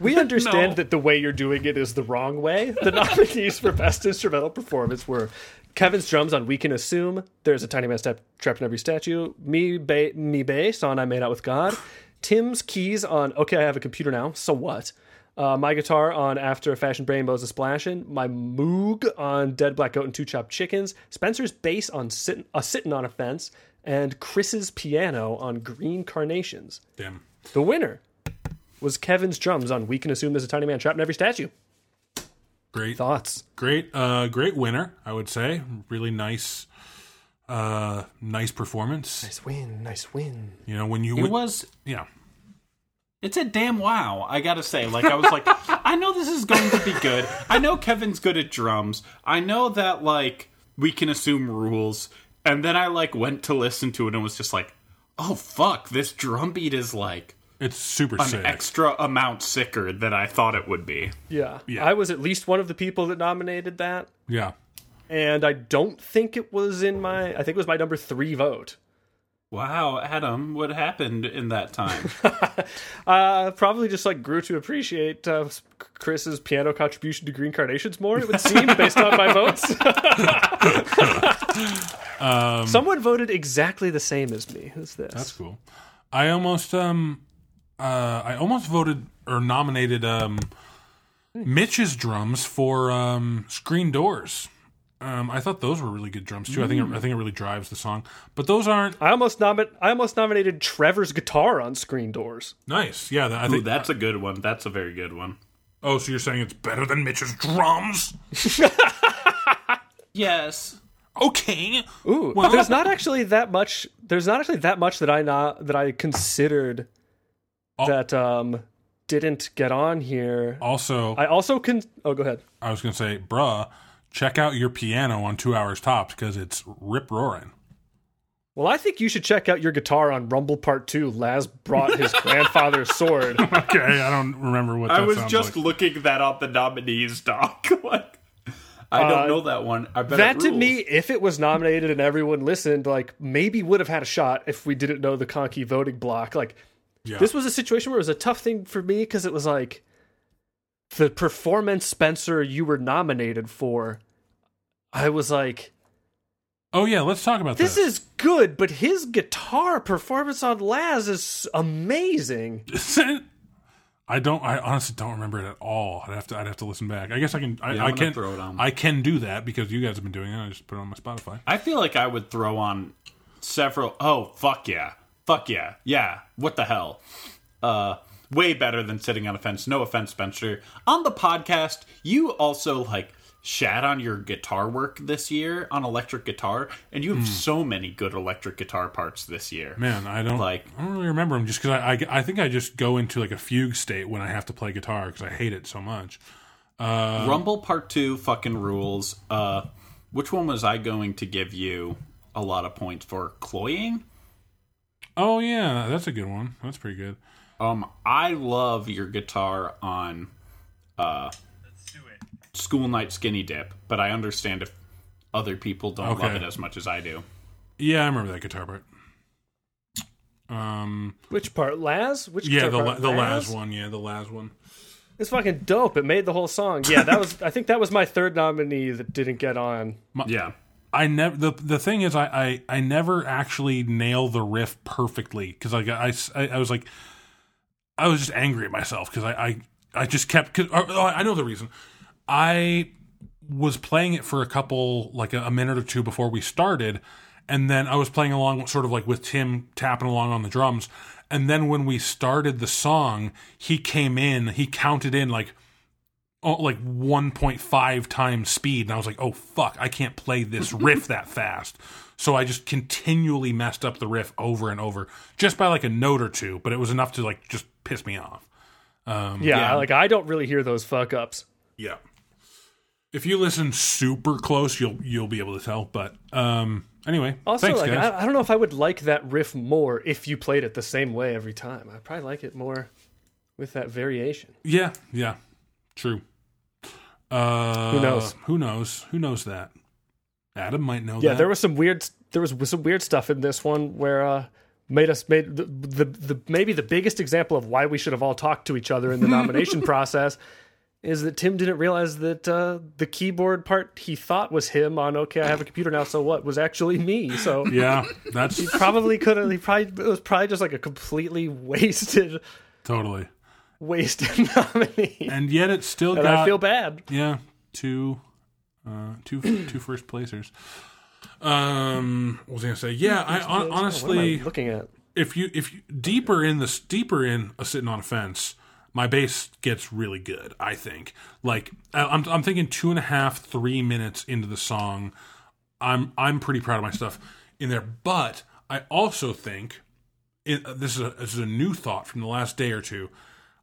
we 0.00 0.16
understand 0.18 0.70
No. 0.70 0.74
that 0.76 0.90
the 0.90 0.98
way 0.98 1.16
you're 1.16 1.32
doing 1.32 1.64
it 1.64 1.78
is 1.78 1.94
the 1.94 2.02
wrong 2.02 2.42
way. 2.42 2.74
The 2.82 2.90
nominees 2.92 3.58
for 3.58 3.72
best 3.72 4.04
instrumental 4.04 4.50
performance 4.50 5.08
were 5.08 5.30
Kevin's 5.74 6.08
drums 6.08 6.34
on 6.34 6.46
"We 6.46 6.58
Can 6.58 6.72
Assume." 6.72 7.24
There's 7.44 7.62
a 7.62 7.66
tiny 7.68 7.86
man 7.86 7.98
step 7.98 8.20
trapped 8.38 8.60
in 8.60 8.64
every 8.66 8.78
statue. 8.78 9.32
Me, 9.42 9.78
ba- 9.78 10.10
me 10.14 10.42
bass 10.42 10.82
on 10.82 10.98
"I 10.98 11.04
Made 11.06 11.22
Out 11.22 11.30
with 11.30 11.42
God." 11.42 11.74
Tim's 12.20 12.60
keys 12.62 13.04
on 13.04 13.32
"Okay, 13.34 13.56
I 13.56 13.62
Have 13.62 13.76
a 13.76 13.80
Computer 13.80 14.10
Now." 14.10 14.32
So 14.32 14.52
what? 14.52 14.92
Uh, 15.36 15.56
my 15.56 15.72
guitar 15.74 16.12
on 16.12 16.36
"After 16.38 16.72
a 16.72 16.76
Fashion 16.76 17.06
Rainbows 17.06 17.42
a 17.42 17.46
Splashin'." 17.52 18.06
My 18.08 18.28
Moog 18.28 19.06
on 19.18 19.54
"Dead 19.54 19.74
Black 19.76 19.94
Goat 19.94 20.04
and 20.04 20.14
Two 20.14 20.24
Chopped 20.24 20.50
Chickens." 20.50 20.94
Spencer's 21.10 21.52
bass 21.52 21.88
on 21.90 22.10
"Sittin', 22.10 22.44
uh, 22.52 22.60
Sittin' 22.60 22.92
on 22.92 23.04
a 23.04 23.08
Fence," 23.08 23.50
and 23.84 24.20
Chris's 24.20 24.70
piano 24.70 25.36
on 25.36 25.60
"Green 25.60 26.04
Carnations." 26.04 26.80
Damn. 26.96 27.22
The 27.54 27.62
winner 27.62 28.00
was 28.80 28.96
Kevin's 28.98 29.38
drums 29.38 29.70
on 29.70 29.86
We 29.86 29.98
Can 29.98 30.10
Assume 30.10 30.32
There's 30.32 30.44
a 30.44 30.48
Tiny 30.48 30.66
Man 30.66 30.78
Trapped 30.78 30.96
in 30.96 31.00
Every 31.00 31.14
Statue. 31.14 31.48
Great. 32.72 32.96
Thoughts? 32.96 33.44
Great. 33.56 33.90
Uh, 33.94 34.28
great 34.28 34.56
winner. 34.56 34.94
I 35.04 35.12
would 35.12 35.28
say. 35.28 35.62
Really 35.88 36.10
nice. 36.10 36.66
Uh, 37.48 38.04
nice 38.20 38.50
performance. 38.50 39.22
Nice 39.24 39.44
win, 39.44 39.82
nice 39.82 40.14
win. 40.14 40.52
You 40.66 40.76
know 40.76 40.86
when 40.86 41.04
you 41.04 41.18
It 41.18 41.22
win- 41.22 41.30
was. 41.30 41.66
yeah. 41.84 42.06
It's 43.22 43.36
a 43.36 43.44
damn 43.44 43.78
wow. 43.78 44.26
I 44.28 44.40
gotta 44.40 44.62
say, 44.62 44.86
like 44.86 45.04
I 45.04 45.14
was 45.14 45.30
like, 45.30 45.44
I 45.68 45.94
know 45.96 46.12
this 46.12 46.28
is 46.28 46.44
going 46.44 46.68
to 46.70 46.84
be 46.84 46.92
good. 47.00 47.26
I 47.48 47.58
know 47.58 47.76
Kevin's 47.76 48.18
good 48.18 48.36
at 48.36 48.50
drums. 48.50 49.02
I 49.24 49.40
know 49.40 49.68
that 49.70 50.02
like 50.02 50.48
we 50.76 50.90
can 50.92 51.08
assume 51.08 51.48
rules. 51.48 52.08
And 52.44 52.64
then 52.64 52.76
I 52.76 52.88
like 52.88 53.14
went 53.14 53.44
to 53.44 53.54
listen 53.54 53.92
to 53.92 54.08
it 54.08 54.14
and 54.14 54.22
was 54.22 54.36
just 54.36 54.52
like, 54.52 54.74
oh 55.18 55.34
fuck, 55.36 55.88
this 55.90 56.10
drum 56.12 56.52
beat 56.52 56.74
is 56.74 56.92
like 56.92 57.36
It's 57.60 57.76
super 57.76 58.16
an 58.16 58.24
sick. 58.24 58.44
extra 58.44 58.96
amount 58.98 59.42
sicker 59.42 59.92
than 59.92 60.12
I 60.12 60.26
thought 60.26 60.56
it 60.56 60.66
would 60.66 60.84
be. 60.84 61.12
Yeah. 61.28 61.60
Yeah. 61.68 61.84
I 61.84 61.92
was 61.92 62.10
at 62.10 62.18
least 62.20 62.48
one 62.48 62.58
of 62.58 62.66
the 62.66 62.74
people 62.74 63.06
that 63.06 63.18
nominated 63.18 63.78
that. 63.78 64.08
yeah. 64.28 64.52
And 65.08 65.44
I 65.44 65.52
don't 65.52 66.00
think 66.00 66.36
it 66.38 66.52
was 66.54 66.82
in 66.82 66.98
my, 67.00 67.34
I 67.34 67.42
think 67.42 67.48
it 67.48 67.56
was 67.56 67.66
my 67.66 67.76
number 67.76 67.96
three 67.98 68.34
vote. 68.34 68.76
Wow, 69.52 70.00
Adam, 70.00 70.54
what 70.54 70.70
happened 70.70 71.26
in 71.26 71.50
that 71.50 71.72
time? 71.74 72.10
Uh, 73.04 73.50
probably 73.50 73.88
just 73.88 74.06
like 74.06 74.22
grew 74.22 74.40
to 74.42 74.56
appreciate 74.56 75.26
uh, 75.26 75.48
Chris's 75.78 76.38
piano 76.38 76.72
contribution 76.72 77.26
to 77.26 77.32
Green 77.32 77.50
Carnations 77.50 78.00
more, 78.00 78.20
it 78.20 78.28
would 78.28 78.40
seem, 78.40 78.66
based 78.76 78.96
on 78.96 79.16
my 79.16 79.32
votes. 79.32 79.66
Someone 82.70 83.00
voted 83.00 83.28
exactly 83.28 83.90
the 83.90 83.98
same 83.98 84.32
as 84.32 84.54
me. 84.54 84.70
Who's 84.74 84.94
this? 84.94 85.12
That's 85.12 85.32
cool. 85.32 85.58
I 86.12 86.28
almost 86.28 86.72
um 86.74 87.22
uh 87.80 88.22
I 88.24 88.36
almost 88.36 88.68
voted 88.68 89.06
or 89.26 89.40
nominated 89.40 90.04
um 90.04 90.38
Mitch's 91.34 91.96
drums 91.96 92.44
for 92.44 92.92
um 92.92 93.46
Screen 93.48 93.90
Doors. 93.90 94.48
Um 95.02 95.30
I 95.30 95.40
thought 95.40 95.60
those 95.60 95.82
were 95.82 95.88
really 95.90 96.10
good 96.10 96.24
drums 96.24 96.48
too. 96.54 96.62
I 96.64 96.68
think 96.68 96.80
it, 96.80 96.96
I 96.96 97.00
think 97.00 97.12
it 97.12 97.16
really 97.16 97.32
drives 97.32 97.68
the 97.68 97.76
song. 97.76 98.04
But 98.34 98.46
those 98.46 98.66
aren't 98.68 98.96
I 99.00 99.10
almost 99.10 99.38
nomi- 99.40 99.70
I 99.80 99.90
almost 99.90 100.16
nominated 100.16 100.60
Trevor's 100.60 101.12
guitar 101.12 101.60
on 101.60 101.74
Screen 101.74 102.12
Doors. 102.12 102.54
nice. 102.66 103.10
Yeah, 103.12 103.28
that, 103.28 103.40
I 103.40 103.46
Ooh, 103.46 103.50
think 103.50 103.64
that's 103.64 103.88
a 103.90 103.94
good 103.94 104.16
one. 104.18 104.40
That's 104.40 104.64
a 104.66 104.70
very 104.70 104.94
good 104.94 105.12
one. 105.12 105.38
Oh, 105.82 105.98
so 105.98 106.10
you're 106.10 106.20
saying 106.20 106.40
it's 106.40 106.52
better 106.52 106.86
than 106.86 107.02
Mitch's 107.04 107.34
drums? 107.34 108.14
Yes. 110.14 110.78
Okay. 111.20 111.84
Ooh, 112.06 112.32
Well- 112.36 112.50
there's 112.50 112.68
not 112.68 112.86
actually 112.86 113.22
that 113.24 113.50
much. 113.50 113.86
There's 114.06 114.26
not 114.26 114.40
actually 114.40 114.58
that 114.58 114.78
much 114.78 114.98
that 114.98 115.08
I 115.10 115.22
not 115.22 115.66
that 115.66 115.76
I 115.76 115.92
considered 115.92 116.86
Oh. 117.78 117.86
that 117.86 118.12
um 118.12 118.60
didn't 119.08 119.50
get 119.54 119.72
on 119.72 120.00
here. 120.02 120.58
Also, 120.60 121.14
I 121.16 121.26
also 121.26 121.58
can. 121.58 121.82
Oh, 122.04 122.14
go 122.14 122.22
ahead. 122.22 122.40
I 122.60 122.70
was 122.70 122.80
going 122.82 122.92
to 122.92 122.96
say, 122.96 123.18
bruh, 123.26 123.68
check 124.12 124.38
out 124.38 124.54
your 124.54 124.70
piano 124.70 125.22
on 125.24 125.36
2 125.36 125.54
hours 125.54 125.80
tops 125.80 126.14
cuz 126.14 126.36
it's 126.36 126.62
rip 126.80 127.10
roaring. 127.10 127.50
Well, 128.54 128.66
I 128.68 128.76
think 128.76 129.00
you 129.00 129.08
should 129.08 129.24
check 129.24 129.48
out 129.48 129.62
your 129.62 129.72
guitar 129.72 130.12
on 130.12 130.28
Rumble 130.28 130.58
Part 130.58 130.86
Two. 130.86 131.10
Laz 131.10 131.46
brought 131.46 131.98
his 131.98 132.12
grandfather's 132.22 132.94
sword. 132.94 133.36
Okay, 133.40 133.78
I 133.80 134.10
don't 134.10 134.36
remember 134.36 134.76
what 134.76 134.88
that 134.88 135.06
was. 135.06 135.16
I 135.16 135.22
was 135.24 135.32
just 135.32 135.56
like. 135.56 135.64
looking 135.64 136.02
that 136.02 136.20
up 136.20 136.40
the 136.40 136.48
nominees, 136.48 137.22
Doc. 137.22 137.66
like, 137.82 138.18
I 138.90 139.08
don't 139.08 139.20
Uh, 139.20 139.26
know 139.26 139.40
that 139.42 139.64
one. 139.64 139.88
I 139.94 140.02
bet 140.02 140.18
That 140.18 140.40
to 140.40 140.50
me, 140.50 140.80
if 140.80 141.08
it 141.08 141.22
was 141.22 141.38
nominated 141.38 141.90
and 141.90 141.98
everyone 141.98 142.44
listened, 142.44 142.84
like 142.86 143.14
maybe 143.18 143.62
would 143.62 143.80
have 143.80 143.88
had 143.88 144.02
a 144.02 144.06
shot 144.06 144.42
if 144.46 144.66
we 144.66 144.74
didn't 144.74 145.00
know 145.00 145.16
the 145.16 145.24
Conky 145.24 145.64
voting 145.64 145.96
block. 145.98 146.34
Like 146.34 146.54
Yeah. 147.06 147.16
this 147.16 147.32
was 147.32 147.46
a 147.46 147.50
situation 147.50 147.90
where 147.90 147.96
it 147.98 148.04
was 148.04 148.10
a 148.10 148.14
tough 148.14 148.40
thing 148.40 148.66
for 148.66 148.82
me 148.82 148.98
because 148.98 149.24
it 149.24 149.32
was 149.32 149.46
like 149.46 149.82
the 150.96 151.10
performance 151.10 151.84
Spencer 151.86 152.42
you 152.42 152.64
were 152.64 152.78
nominated 152.78 153.48
for. 153.50 154.00
I 154.92 155.08
was 155.08 155.30
like, 155.30 155.72
Oh 156.74 156.84
yeah, 156.86 157.02
let's 157.02 157.22
talk 157.22 157.40
about 157.40 157.58
this 157.58 157.74
this. 157.74 157.86
is 157.86 157.98
good, 158.16 158.56
but 158.56 158.70
his 158.70 159.04
guitar 159.06 159.78
performance 159.80 160.42
on 160.42 160.58
Laz 160.58 161.06
is 161.08 161.46
amazing. 161.52 162.64
I 164.08 164.18
don't. 164.18 164.42
I 164.42 164.58
honestly 164.58 164.94
don't 164.96 165.12
remember 165.12 165.38
it 165.38 165.44
at 165.48 165.56
all. 165.60 166.02
I'd 166.06 166.14
have 166.14 166.26
to. 166.28 166.38
I'd 166.38 166.46
have 166.46 166.56
to 166.56 166.64
listen 166.64 166.88
back. 166.88 167.12
I 167.12 167.18
guess 167.18 167.34
I 167.34 167.40
can. 167.40 167.58
I, 167.62 167.74
Yeah, 167.74 167.84
I 167.86 167.92
can. 167.92 168.12
throw 168.12 168.32
it 168.34 168.40
on. 168.40 168.58
I 168.60 168.70
can 168.70 169.00
do 169.02 169.18
that 169.20 169.44
because 169.44 169.70
you 169.70 169.80
guys 169.80 169.96
have 169.96 170.02
been 170.02 170.12
doing 170.12 170.32
it. 170.32 170.44
I 170.44 170.48
just 170.48 170.66
put 170.66 170.76
it 170.76 170.80
on 170.80 170.88
my 170.88 170.96
Spotify. 170.96 171.40
I 171.46 171.56
feel 171.58 171.78
like 171.78 171.94
I 171.94 172.06
would 172.06 172.30
throw 172.30 172.58
on 172.58 172.92
several. 173.40 173.94
Oh 174.00 174.32
fuck 174.36 174.66
yeah, 174.68 174.94
fuck 175.26 175.48
yeah, 175.48 175.74
yeah. 175.84 176.20
What 176.36 176.56
the 176.56 176.64
hell? 176.64 177.00
Uh, 177.62 177.96
way 178.32 178.54
better 178.54 178.82
than 178.82 178.98
sitting 179.00 179.28
on 179.28 179.34
a 179.36 179.38
fence. 179.38 179.66
No 179.66 179.82
offense, 179.82 180.10
Spencer. 180.10 180.60
On 180.86 181.02
the 181.02 181.12
podcast, 181.12 181.80
you 182.02 182.30
also 182.30 182.84
like 182.84 183.12
shat 183.44 183.82
on 183.82 183.98
your 183.98 184.18
guitar 184.18 184.68
work 184.68 184.98
this 185.00 185.28
year 185.30 185.66
on 185.70 185.84
electric 185.84 186.24
guitar, 186.24 186.68
and 186.92 187.02
you 187.04 187.14
have 187.14 187.26
so 187.26 187.64
many 187.64 187.90
good 187.90 188.14
electric 188.14 188.56
guitar 188.56 188.88
parts 188.88 189.26
this 189.26 189.50
year. 189.50 189.74
Man, 189.78 190.06
I 190.06 190.22
don't 190.22 190.38
Like- 190.38 190.64
I 190.78 190.82
don't 190.84 190.92
really 190.92 191.08
remember 191.08 191.36
them 191.36 191.46
just 191.46 191.60
because 191.60 191.80
I, 191.80 191.92
I. 191.92 192.18
I 192.18 192.22
think 192.22 192.38
I 192.38 192.48
just 192.48 192.76
go 192.76 192.98
into 192.98 193.18
like 193.20 193.32
a 193.32 193.36
fugue 193.38 193.74
state 193.74 194.08
when 194.08 194.22
I 194.22 194.28
have 194.28 194.46
to 194.46 194.52
play 194.52 194.72
guitar 194.72 195.06
because 195.06 195.22
I 195.22 195.30
hate 195.30 195.52
it 195.52 195.66
so 195.66 195.80
much. 195.80 196.20
Uh, 196.78 197.26
Rumble 197.28 197.58
Part 197.58 197.90
Two 197.90 198.16
fucking 198.16 198.56
rules. 198.58 199.16
Uh, 199.28 199.62
which 200.12 200.32
one 200.32 200.46
was 200.46 200.62
I 200.64 200.78
going 200.78 201.14
to 201.14 201.26
give 201.26 201.52
you 201.54 201.96
a 202.34 202.42
lot 202.42 202.64
of 202.64 202.74
points 202.76 203.04
for? 203.04 203.30
Cloying. 203.40 204.04
Oh 205.16 205.40
yeah, 205.40 205.88
that's 205.88 206.06
a 206.06 206.12
good 206.12 206.26
one. 206.28 206.54
That's 206.62 206.78
pretty 206.78 206.96
good. 206.96 207.16
Um, 207.62 207.86
I 208.04 208.32
love 208.32 208.88
your 208.88 209.06
guitar 209.06 209.74
on 209.82 210.26
uh, 210.98 211.30
School 212.54 212.88
Night 212.88 213.12
Skinny 213.12 213.42
Dip, 213.44 213.72
but 213.86 214.00
I 214.00 214.10
understand 214.10 214.62
if 214.62 214.72
other 215.32 215.56
people 215.56 215.92
don't 215.92 216.18
love 216.18 216.34
it 216.34 216.42
as 216.42 216.58
much 216.58 216.76
as 216.76 216.86
I 216.88 217.00
do. 217.00 217.22
Yeah, 217.78 218.02
I 218.02 218.06
remember 218.06 218.32
that 218.32 218.40
guitar 218.42 218.66
part. 218.66 218.84
Um. 220.48 221.14
Which 221.28 221.54
part, 221.54 221.78
Laz? 221.78 222.28
Which 222.28 222.48
Yeah, 222.48 222.62
guitar 222.62 222.70
the 222.70 222.78
la- 222.78 222.84
part? 222.84 223.00
the 223.02 223.10
last 223.10 223.54
one. 223.54 223.72
Yeah, 223.72 223.88
the 223.88 223.98
last 223.98 224.30
one. 224.30 224.50
It's 225.18 225.30
fucking 225.30 225.60
dope. 225.60 225.96
It 225.96 226.04
made 226.04 226.26
the 226.26 226.32
whole 226.32 226.48
song. 226.48 226.84
Yeah, 226.88 227.04
that 227.04 227.18
was. 227.18 227.40
I 227.40 227.50
think 227.50 227.68
that 227.68 227.78
was 227.80 227.90
my 227.90 228.04
third 228.04 228.34
nominee 228.34 228.90
that 228.90 229.12
didn't 229.12 229.36
get 229.36 229.56
on. 229.56 229.96
Yeah. 230.26 230.52
I 230.92 231.06
never 231.06 231.36
the 231.36 231.52
the 231.52 231.78
thing 231.78 232.02
is 232.02 232.14
I, 232.14 232.26
I 232.26 232.62
I 232.76 232.80
never 232.80 233.26
actually 233.26 233.82
nail 233.82 234.28
the 234.28 234.42
riff 234.42 234.82
perfectly 234.84 235.52
because 235.52 235.72
like 235.72 235.88
I, 235.88 236.12
I 236.34 236.48
I 236.48 236.58
was 236.58 236.68
like 236.68 236.84
I 238.02 238.08
was 238.08 238.20
just 238.20 238.32
angry 238.32 238.64
at 238.64 238.72
myself 238.72 239.08
because 239.10 239.22
I, 239.22 239.32
I 239.32 239.60
I 239.94 240.06
just 240.06 240.28
kept 240.28 240.54
cause, 240.54 240.66
oh, 240.72 241.06
I 241.06 241.22
know 241.22 241.34
the 241.34 241.44
reason. 241.44 241.68
I 242.26 242.90
was 243.48 243.76
playing 243.76 244.14
it 244.14 244.24
for 244.24 244.42
a 244.42 244.46
couple 244.46 245.12
like 245.12 245.32
a, 245.32 245.42
a 245.42 245.50
minute 245.50 245.78
or 245.78 245.82
two 245.82 246.02
before 246.02 246.28
we 246.28 246.40
started 246.40 247.00
and 247.48 247.68
then 247.68 247.86
I 247.86 247.96
was 247.96 248.08
playing 248.08 248.32
along 248.32 248.66
sort 248.66 248.84
of 248.84 248.90
like 248.90 249.06
with 249.06 249.22
Tim 249.22 249.68
tapping 249.74 250.08
along 250.08 250.32
on 250.32 250.42
the 250.42 250.48
drums 250.48 250.88
and 251.30 251.48
then 251.48 251.68
when 251.68 251.84
we 251.84 251.98
started 251.98 252.58
the 252.58 252.66
song 252.66 253.32
he 253.56 253.78
came 253.78 254.18
in 254.18 254.48
he 254.48 254.66
counted 254.66 255.14
in 255.14 255.28
like 255.28 255.52
oh, 256.42 256.54
like 256.54 256.82
1.5 256.84 258.06
times 258.06 258.48
speed 258.48 258.86
and 258.86 258.92
i 258.92 258.96
was 258.96 259.06
like 259.06 259.20
oh 259.20 259.32
fuck 259.32 259.76
i 259.78 259.88
can't 259.88 260.16
play 260.16 260.42
this 260.44 260.72
riff 260.86 261.06
that 261.06 261.28
fast. 261.28 261.78
So 262.16 262.36
i 262.36 262.44
just 262.44 262.64
continually 262.66 263.52
messed 263.52 263.84
up 263.84 263.98
the 263.98 264.08
riff 264.08 264.32
over 264.38 264.70
and 264.70 264.80
over 264.80 265.08
just 265.36 265.58
by 265.58 265.66
like 265.66 265.84
a 265.84 265.88
note 265.88 266.22
or 266.22 266.28
two 266.28 266.60
but 266.60 266.72
it 266.72 266.78
was 266.78 266.90
enough 266.90 267.12
to 267.12 267.22
like 267.22 267.48
just 267.48 267.66
piss 267.84 268.04
me 268.06 268.16
off 268.18 268.46
Yeah, 269.06 269.36
Yeah. 269.40 269.74
like 269.74 269.90
I 269.90 270.06
don't 270.08 270.26
really 270.26 270.46
hear 270.46 270.62
those 270.62 270.84
fuck 270.84 271.12
ups. 271.12 271.44
yeah 271.76 271.96
if 273.12 273.26
you 273.26 273.36
listen 273.38 273.72
super 273.72 274.38
close 274.38 274.80
you'll 274.80 274.98
you'll 275.02 275.28
be 275.28 275.38
able 275.38 275.58
to 275.58 275.64
tell 275.64 275.84
but 275.84 276.14
um 276.32 276.84
anyway 277.06 277.36
Also, 277.46 277.66
thanks 277.66 277.80
like 277.80 277.90
I, 277.92 278.20
I 278.20 278.24
don't 278.24 278.32
know 278.32 278.40
if 278.40 278.50
I 278.50 278.56
would 278.56 278.72
like 278.72 279.00
that 279.00 279.30
riff 279.30 279.54
more 279.54 280.02
if 280.06 280.26
you 280.28 280.36
played 280.36 280.64
it 280.64 280.74
the 280.74 280.82
same 280.82 281.12
way 281.14 281.34
every 281.34 281.52
time. 281.52 281.90
I'd 281.92 282.04
probably 282.04 282.24
like 282.24 282.42
it 282.44 282.54
more 282.54 282.88
with 283.58 283.72
that 283.74 283.88
variation. 283.90 284.54
yeah 284.64 284.92
yeah 285.12 285.34
true 285.94 286.22
Uh, 287.30 287.92
Who 287.92 288.00
knows? 288.00 288.34
Who 288.44 288.58
knows? 288.58 289.06
Who 289.10 289.18
knows 289.18 289.44
that? 289.44 289.70
Adam 290.54 290.82
might 290.82 291.02
know 291.02 291.14
Yeah, 291.20 291.30
that. 291.30 291.38
there 291.38 291.48
was 291.48 291.58
some 291.58 291.74
weird 291.76 292.04
there 292.32 292.42
was 292.42 292.54
some 292.68 292.82
weird 292.82 293.02
stuff 293.02 293.30
in 293.30 293.40
this 293.40 293.64
one 293.64 293.96
where 293.96 294.26
uh 294.26 294.44
made 294.92 295.10
us 295.10 295.28
made 295.28 295.56
the, 295.56 295.64
the 295.64 296.04
the 296.04 296.40
maybe 296.48 296.72
the 296.72 296.82
biggest 296.82 297.18
example 297.20 297.56
of 297.56 297.66
why 297.66 297.86
we 297.86 297.98
should 297.98 298.12
have 298.12 298.22
all 298.22 298.34
talked 298.34 298.66
to 298.66 298.76
each 298.76 298.90
other 298.90 299.12
in 299.12 299.20
the 299.20 299.28
nomination 299.38 299.80
process 299.82 300.38
is 301.02 301.22
that 301.22 301.36
Tim 301.36 301.56
didn't 301.56 301.78
realize 301.78 302.18
that 302.18 302.46
uh, 302.46 302.78
the 302.98 303.06
keyboard 303.06 303.64
part 303.64 303.98
he 303.98 304.14
thought 304.14 304.52
was 304.52 304.68
him 304.68 304.98
on 305.00 305.16
okay 305.16 305.40
I 305.40 305.48
have 305.48 305.60
a 305.60 305.64
computer 305.64 305.90
now 305.90 306.04
so 306.04 306.22
what 306.22 306.44
was 306.44 306.58
actually 306.58 306.98
me 306.98 307.36
so 307.36 307.66
yeah, 307.66 308.04
that's 308.32 308.56
he 308.58 308.66
probably 308.68 309.18
could 309.18 309.36
have 309.36 309.50
he 309.50 309.58
probably 309.58 310.04
it 310.04 310.08
was 310.08 310.20
probably 310.20 310.46
just 310.46 310.60
like 310.60 310.72
a 310.72 310.78
completely 310.78 311.48
wasted 311.48 312.40
totally. 312.84 313.26
wasted 313.80 314.48
nominee 314.56 315.28
And 315.30 315.50
yet 315.50 315.70
it 315.70 315.82
still 315.82 316.12
and 316.12 316.22
got 316.22 316.34
I 316.36 316.44
feel 316.44 316.58
bad 316.58 317.02
yeah 317.08 317.38
two 317.72 318.20
uh 318.86 319.14
two 319.24 319.40
two 319.66 319.80
first 319.80 320.06
placers. 320.06 320.52
Um, 321.42 322.40
what 322.46 322.54
was 322.54 322.64
I 322.64 322.68
gonna 322.68 322.76
say? 322.76 322.90
Yeah, 322.92 323.24
I 323.26 323.38
hon- 323.40 323.58
What 323.60 323.66
am 323.66 323.72
I 323.72 323.76
honestly, 323.76 324.40
looking 324.40 324.68
at 324.68 324.88
if 325.14 325.36
you 325.36 325.50
if 325.52 325.72
you 325.72 325.80
deeper 326.00 326.44
in 326.44 326.58
this 326.58 326.78
deeper 326.78 327.24
in 327.24 327.52
a 327.58 327.64
sitting 327.64 327.88
on 327.88 327.98
a 328.00 328.02
fence, 328.02 328.54
my 328.94 329.06
bass 329.06 329.50
gets 329.60 329.92
really 329.92 330.18
good. 330.18 330.54
I 330.60 330.74
think. 330.74 331.14
Like 331.42 331.70
I'm 331.92 332.24
I'm 332.28 332.42
thinking 332.42 332.68
two 332.68 332.90
and 332.90 332.98
a 332.98 333.02
half 333.02 333.38
three 333.44 333.82
minutes 333.82 334.24
into 334.24 334.46
the 334.46 334.56
song, 334.56 335.12
I'm 335.80 336.12
I'm 336.16 336.40
pretty 336.40 336.60
proud 336.60 336.76
of 336.76 336.82
my 336.82 336.90
stuff 336.90 337.18
in 337.58 337.68
there. 337.68 337.82
But 337.82 338.42
I 338.70 338.82
also 338.90 339.32
think 339.32 339.80
it, 340.44 340.62
this 340.78 340.96
is 340.96 341.00
a 341.00 341.10
this 341.10 341.34
is 341.34 341.40
a 341.40 341.46
new 341.46 341.74
thought 341.74 342.06
from 342.06 342.20
the 342.20 342.26
last 342.26 342.56
day 342.56 342.72
or 342.72 342.80
two. 342.80 343.10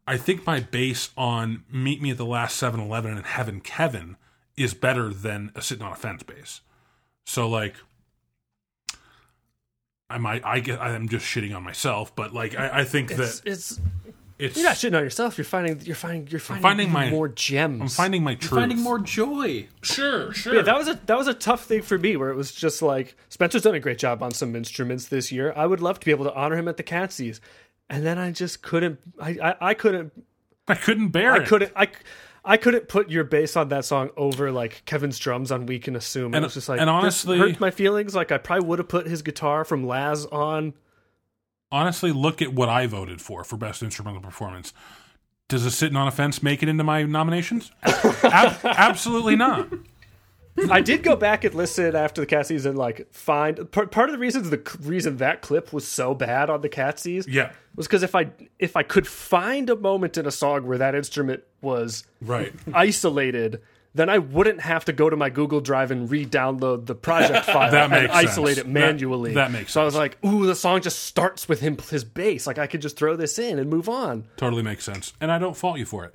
I 0.08 0.18
think 0.18 0.46
my 0.46 0.60
bass 0.60 1.12
on 1.16 1.64
Meet 1.72 2.02
Me 2.02 2.10
at 2.10 2.18
the 2.18 2.26
Last 2.26 2.60
7-Eleven 2.60 3.16
and 3.16 3.26
Heaven 3.28 3.62
Kevin 3.62 4.18
is 4.58 4.74
better 4.74 5.14
than 5.14 5.52
a 5.54 5.62
sitting 5.62 5.86
on 5.86 5.92
a 5.92 5.96
fence 5.96 6.24
bass. 6.24 6.62
So 7.30 7.48
like 7.48 7.76
I 10.10 10.18
might 10.18 10.44
I 10.44 10.62
get 10.62 10.82
I'm 10.82 11.08
just 11.08 11.24
shitting 11.28 11.56
on 11.56 11.62
myself, 11.62 12.16
but 12.16 12.34
like 12.34 12.58
I, 12.58 12.80
I 12.80 12.84
think 12.86 13.12
it's, 13.12 13.42
that 13.42 13.52
it's 13.52 13.80
it's 14.40 14.58
you're 14.58 14.66
not 14.66 14.78
shitting 14.78 14.98
on 14.98 15.04
yourself 15.04 15.38
you're 15.38 15.46
finding 15.46 15.80
you're 15.82 15.96
finding 15.96 16.28
you're 16.28 16.40
finding, 16.40 16.64
finding 16.64 16.92
my- 16.92 17.12
more 17.12 17.28
gems 17.28 17.82
I'm 17.82 17.88
finding 17.90 18.24
my 18.24 18.34
truth. 18.34 18.62
Finding 18.62 18.82
more 18.82 18.98
joy. 18.98 19.68
Sure, 19.84 20.34
sure. 20.34 20.56
Yeah, 20.56 20.64
that 20.64 20.76
was 20.76 20.88
a 20.88 21.00
that 21.06 21.16
was 21.20 21.28
a 21.28 21.36
tough 21.36 21.66
thing 21.66 21.84
for 21.84 22.00
me 22.00 22.18
where 22.18 22.32
it 22.32 22.36
was 22.36 22.52
just 22.52 22.82
like 22.82 23.16
Spencer's 23.30 23.62
done 23.62 23.76
a 23.76 23.80
great 23.80 24.00
job 24.00 24.24
on 24.24 24.32
some 24.32 24.56
instruments 24.56 25.06
this 25.06 25.32
year. 25.32 25.54
I 25.56 25.68
would 25.68 25.82
love 25.82 26.00
to 26.00 26.06
be 26.06 26.12
able 26.12 26.26
to 26.26 26.34
honor 26.34 26.58
him 26.58 26.68
at 26.68 26.78
the 26.78 26.84
Catsies. 26.84 27.40
And 27.92 28.04
then 28.04 28.18
I 28.18 28.32
just 28.32 28.64
couldn't 28.64 28.98
I, 29.22 29.38
I, 29.40 29.56
I 29.62 29.74
couldn't 29.76 30.14
I 30.68 30.74
couldn't 30.74 31.10
bear 31.10 31.34
I 31.34 31.38
it. 31.38 31.42
I 31.42 31.46
couldn't 31.46 31.72
I 31.76 31.88
I 32.44 32.58
couldn't 32.58 32.88
put 32.88 33.10
your 33.10 33.24
bass 33.24 33.56
on 33.56 33.70
that 33.70 33.86
song 33.86 34.10
over 34.18 34.52
like 34.52 34.84
Kevin's 34.86 35.20
drums 35.20 35.52
on 35.52 35.66
We 35.66 35.80
Can 35.80 35.96
Assume. 35.96 36.34
And- 36.34 36.44
it 36.44 36.48
was 36.48 36.54
just 36.54 36.70
like 36.70 36.80
and 36.80 36.90
honestly- 36.90 37.38
hurt 37.38 37.60
my 37.60 37.72
feelings. 37.72 38.16
Like 38.16 38.32
I 38.32 38.38
probably 38.38 38.68
would 38.68 38.80
have 38.80 38.88
put 38.88 39.08
his 39.08 39.22
guitar 39.22 39.64
from 39.66 39.86
Laz 39.86 40.26
on 40.28 40.74
Honestly, 41.72 42.12
look 42.12 42.42
at 42.42 42.52
what 42.52 42.68
I 42.68 42.88
voted 42.88 43.22
for 43.22 43.44
for 43.44 43.56
best 43.56 43.84
instrumental 43.84 44.22
performance. 44.22 44.74
Does 45.50 45.66
a 45.66 45.72
sitting 45.72 45.96
on 45.96 46.08
a 46.08 46.12
fence 46.12 46.42
make 46.42 46.64
it 46.64 46.70
into 46.70 46.84
my 46.84 47.04
nominations? 47.04 47.72
Ab- 47.84 48.58
absolutely 48.64 49.36
not. 49.36 49.68
I 50.72 50.82
did 50.82 51.04
go 51.04 51.16
back 51.16 51.44
and 51.44 51.54
listen 51.56 51.96
after 51.96 52.22
the 52.22 52.28
Catsies 52.28 52.66
and 52.66 52.78
like 52.78 53.12
find 53.14 53.72
part, 53.72 53.92
part 53.92 54.10
of 54.10 54.14
the 54.14 54.20
reasons 54.20 54.50
the 54.50 54.58
c- 54.66 54.78
reason 54.82 55.18
that 55.18 55.42
clip 55.42 55.72
was 55.74 55.88
so 55.88 56.14
bad 56.14 56.50
on 56.50 56.62
the 56.62 56.70
Catsies 56.70 57.26
Yeah, 57.28 57.52
was 57.76 57.88
because 57.88 58.04
if 58.04 58.16
I 58.16 58.32
if 58.60 58.76
I 58.76 58.84
could 58.84 59.08
find 59.08 59.70
a 59.70 59.76
moment 59.76 60.18
in 60.18 60.26
a 60.26 60.32
song 60.32 60.66
where 60.68 60.78
that 60.78 60.96
instrument 60.96 61.44
was 61.62 62.04
right. 62.22 62.54
isolated, 62.74 63.62
then 63.96 64.10
I 64.10 64.18
wouldn't 64.20 64.62
have 64.62 64.86
to 64.86 64.94
go 64.94 65.10
to 65.10 65.16
my 65.16 65.30
Google 65.30 65.62
Drive 65.62 65.90
and 65.92 66.10
re-download 66.10 66.86
the 66.86 66.96
project 66.96 67.46
file 67.48 67.72
That 67.72 67.92
and 67.92 68.12
isolate 68.12 68.56
sense. 68.56 68.68
it 68.68 68.72
manually. 68.72 69.34
That- 69.34 69.52
that 69.52 69.52
makes 69.52 69.74
so 69.74 69.82
I 69.82 69.86
was 69.86 69.96
like, 69.96 70.24
ooh, 70.26 70.46
the 70.46 70.56
song 70.56 70.82
just 70.82 71.00
starts 71.04 71.50
with 71.50 71.60
him 71.60 71.78
his 71.90 72.04
bass. 72.04 72.46
Like 72.48 72.58
I 72.60 72.68
could 72.68 72.82
just 72.82 72.98
throw 72.98 73.16
this 73.16 73.40
in 73.40 73.60
and 73.60 73.70
move 73.70 73.90
on. 73.90 74.26
Totally 74.38 74.64
makes 74.64 74.84
sense, 74.84 75.14
and 75.22 75.32
I 75.32 75.40
don't 75.40 75.56
fault 75.58 75.80
you 75.80 75.86
for 75.86 76.06
it. 76.06 76.14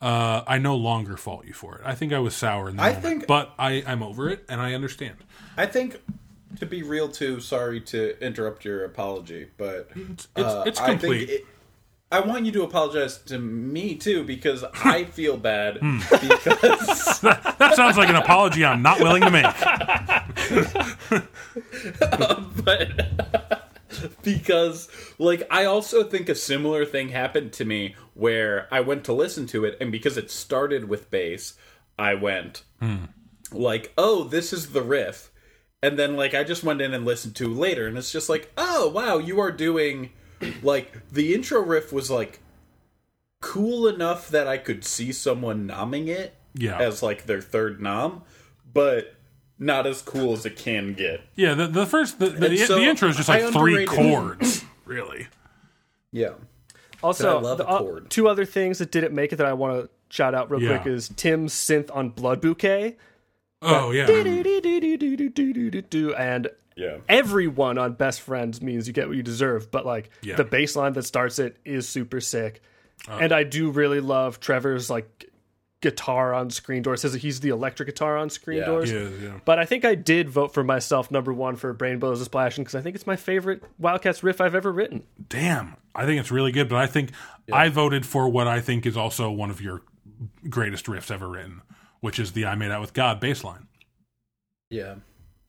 Uh, 0.00 0.42
I 0.46 0.58
no 0.58 0.76
longer 0.76 1.16
fault 1.16 1.46
you 1.46 1.54
for 1.54 1.76
it. 1.76 1.80
I 1.84 1.94
think 1.94 2.12
I 2.12 2.18
was 2.18 2.36
sour 2.36 2.68
in 2.68 2.76
the 2.76 2.82
I 2.82 2.86
moment, 2.88 3.04
think- 3.04 3.26
but 3.26 3.54
I, 3.58 3.82
I'm 3.86 4.02
over 4.02 4.28
it, 4.28 4.44
and 4.48 4.60
I 4.60 4.74
understand. 4.74 5.16
I 5.56 5.66
think, 5.66 6.00
to 6.60 6.66
be 6.66 6.82
real, 6.82 7.08
too. 7.08 7.40
Sorry 7.40 7.80
to 7.80 8.22
interrupt 8.24 8.64
your 8.64 8.84
apology, 8.84 9.48
but 9.56 9.88
It's 9.94 10.28
uh, 10.36 10.64
it's 10.66 10.80
I 10.80 10.88
think 10.88 11.00
complete. 11.00 11.30
it- 11.30 11.46
I 12.12 12.20
want 12.20 12.46
you 12.46 12.52
to 12.52 12.62
apologize 12.62 13.18
to 13.24 13.36
me 13.38 13.96
too 13.96 14.22
because 14.22 14.62
I 14.84 15.04
feel 15.06 15.36
bad 15.36 15.78
Hmm. 15.78 15.98
because 15.98 17.20
that 17.20 17.72
sounds 17.74 17.96
like 17.96 18.08
an 18.08 18.14
apology 18.14 18.64
I'm 18.64 18.80
not 18.80 19.00
willing 19.00 19.22
to 19.22 19.30
make. 19.30 19.44
but 22.64 23.55
because 24.26 24.88
like 25.18 25.46
I 25.50 25.64
also 25.64 26.02
think 26.04 26.28
a 26.28 26.34
similar 26.34 26.84
thing 26.84 27.08
happened 27.08 27.52
to 27.54 27.64
me 27.64 27.94
where 28.14 28.66
I 28.70 28.80
went 28.80 29.04
to 29.04 29.12
listen 29.14 29.46
to 29.48 29.64
it 29.64 29.78
and 29.80 29.90
because 29.90 30.16
it 30.18 30.30
started 30.30 30.88
with 30.88 31.10
bass, 31.10 31.54
I 31.98 32.14
went 32.14 32.64
like, 33.52 33.92
"Oh, 33.96 34.24
this 34.24 34.52
is 34.52 34.70
the 34.72 34.82
riff." 34.82 35.30
And 35.82 35.98
then 35.98 36.16
like 36.16 36.34
I 36.34 36.42
just 36.44 36.64
went 36.64 36.80
in 36.82 36.92
and 36.92 37.04
listened 37.04 37.36
to 37.36 37.48
later 37.52 37.86
and 37.86 37.96
it's 37.96 38.12
just 38.12 38.28
like, 38.28 38.52
"Oh, 38.58 38.88
wow, 38.90 39.18
you 39.18 39.38
are 39.40 39.52
doing 39.52 40.10
like 40.62 41.08
the 41.10 41.32
intro 41.34 41.60
riff 41.60 41.92
was 41.92 42.10
like 42.10 42.40
cool 43.40 43.86
enough 43.86 44.28
that 44.30 44.46
I 44.48 44.58
could 44.58 44.84
see 44.84 45.12
someone 45.12 45.66
nomming 45.68 46.08
it 46.08 46.34
Yeah. 46.54 46.78
as 46.78 47.02
like 47.02 47.26
their 47.26 47.40
third 47.40 47.80
nom, 47.80 48.22
but 48.72 49.14
not 49.58 49.86
as 49.86 50.02
cool 50.02 50.32
as 50.32 50.44
it 50.46 50.56
can 50.56 50.92
get. 50.94 51.22
Yeah, 51.34 51.54
the, 51.54 51.66
the 51.66 51.86
first 51.86 52.18
the, 52.18 52.28
the, 52.28 52.46
And 52.48 52.58
so 52.58 52.76
the 52.76 52.84
intro 52.84 53.08
is 53.08 53.16
just 53.16 53.28
like 53.28 53.52
three 53.52 53.86
chords, 53.86 54.64
really. 54.84 55.28
Yeah. 56.12 56.32
Also, 57.02 57.38
I 57.38 57.40
love 57.40 57.58
the, 57.58 57.64
a 57.66 57.68
uh, 57.68 57.78
chord. 57.78 58.10
two 58.10 58.28
other 58.28 58.44
things 58.44 58.78
that 58.78 58.90
didn't 58.90 59.14
make 59.14 59.32
it 59.32 59.36
that 59.36 59.46
I 59.46 59.52
want 59.52 59.84
to 59.84 59.90
shout 60.08 60.34
out 60.34 60.50
real 60.50 60.62
Yeah. 60.62 60.78
quick 60.78 60.92
is 60.94 61.08
Tim's 61.10 61.52
synth 61.52 61.94
on 61.94 62.10
Blood 62.10 62.40
Bouquet. 62.40 62.96
Oh 63.62 63.90
yeah, 63.90 64.06
And 66.18 66.48
Yeah. 66.76 66.96
everyone 67.08 67.78
on 67.78 67.94
Best 67.94 68.20
Friends 68.20 68.60
means 68.60 68.86
you 68.86 68.92
get 68.92 69.08
what 69.08 69.16
you 69.16 69.22
deserve, 69.22 69.70
but 69.70 69.86
like 69.86 70.10
Yeah. 70.22 70.36
the 70.36 70.44
bass 70.44 70.76
line 70.76 70.92
that 70.94 71.04
starts 71.04 71.38
it 71.38 71.56
is 71.64 71.88
super 71.88 72.20
sick. 72.20 72.62
Uh. 73.08 73.18
and 73.20 73.32
I 73.32 73.44
do 73.44 73.70
really 73.70 74.00
love 74.00 74.40
Trevor's 74.40 74.88
like 74.90 75.30
guitar 75.82 76.32
on 76.34 76.50
Screen 76.50 76.82
Door. 76.82 76.94
It 76.94 76.98
says 76.98 77.12
that 77.12 77.20
he's 77.22 77.40
the 77.40 77.50
electric 77.50 77.86
guitar 77.88 78.16
on 78.16 78.30
Screen 78.30 78.58
Yeah. 78.58 78.64
Doors. 78.66 78.90
yeah, 78.90 79.08
yeah. 79.22 79.40
But 79.44 79.58
I 79.58 79.64
think 79.66 79.84
I 79.84 79.94
did 79.94 80.28
vote 80.30 80.54
for 80.54 80.64
myself 80.64 81.10
number 81.10 81.32
one 81.32 81.56
for 81.56 81.72
Brain 81.72 81.98
Blows 81.98 82.20
a 82.20 82.24
Splashing 82.24 82.64
because 82.64 82.74
I 82.74 82.80
think 82.80 82.96
it's 82.96 83.06
my 83.06 83.16
favorite 83.16 83.62
Wildcats 83.78 84.22
riff 84.22 84.40
I've 84.40 84.54
ever 84.54 84.72
written. 84.72 85.04
Damn, 85.28 85.76
I 85.94 86.06
think 86.06 86.18
it's 86.20 86.30
really 86.30 86.50
good. 86.52 86.68
But 86.68 86.78
I 86.78 86.86
think 86.86 87.10
I 87.52 87.68
voted 87.68 88.06
for 88.06 88.28
what 88.28 88.48
I 88.48 88.60
think 88.60 88.86
is 88.86 88.96
also 88.96 89.30
one 89.30 89.50
of 89.50 89.60
your 89.60 89.82
greatest 90.48 90.86
riffs 90.86 91.10
ever 91.10 91.28
written, 91.28 91.60
which 92.00 92.18
is 92.18 92.32
the 92.32 92.46
"I 92.46 92.54
Made 92.54 92.70
Out 92.70 92.80
with 92.80 92.94
God" 92.94 93.20
bass 93.20 93.44
line. 93.44 93.66
Yeah. 94.70 94.96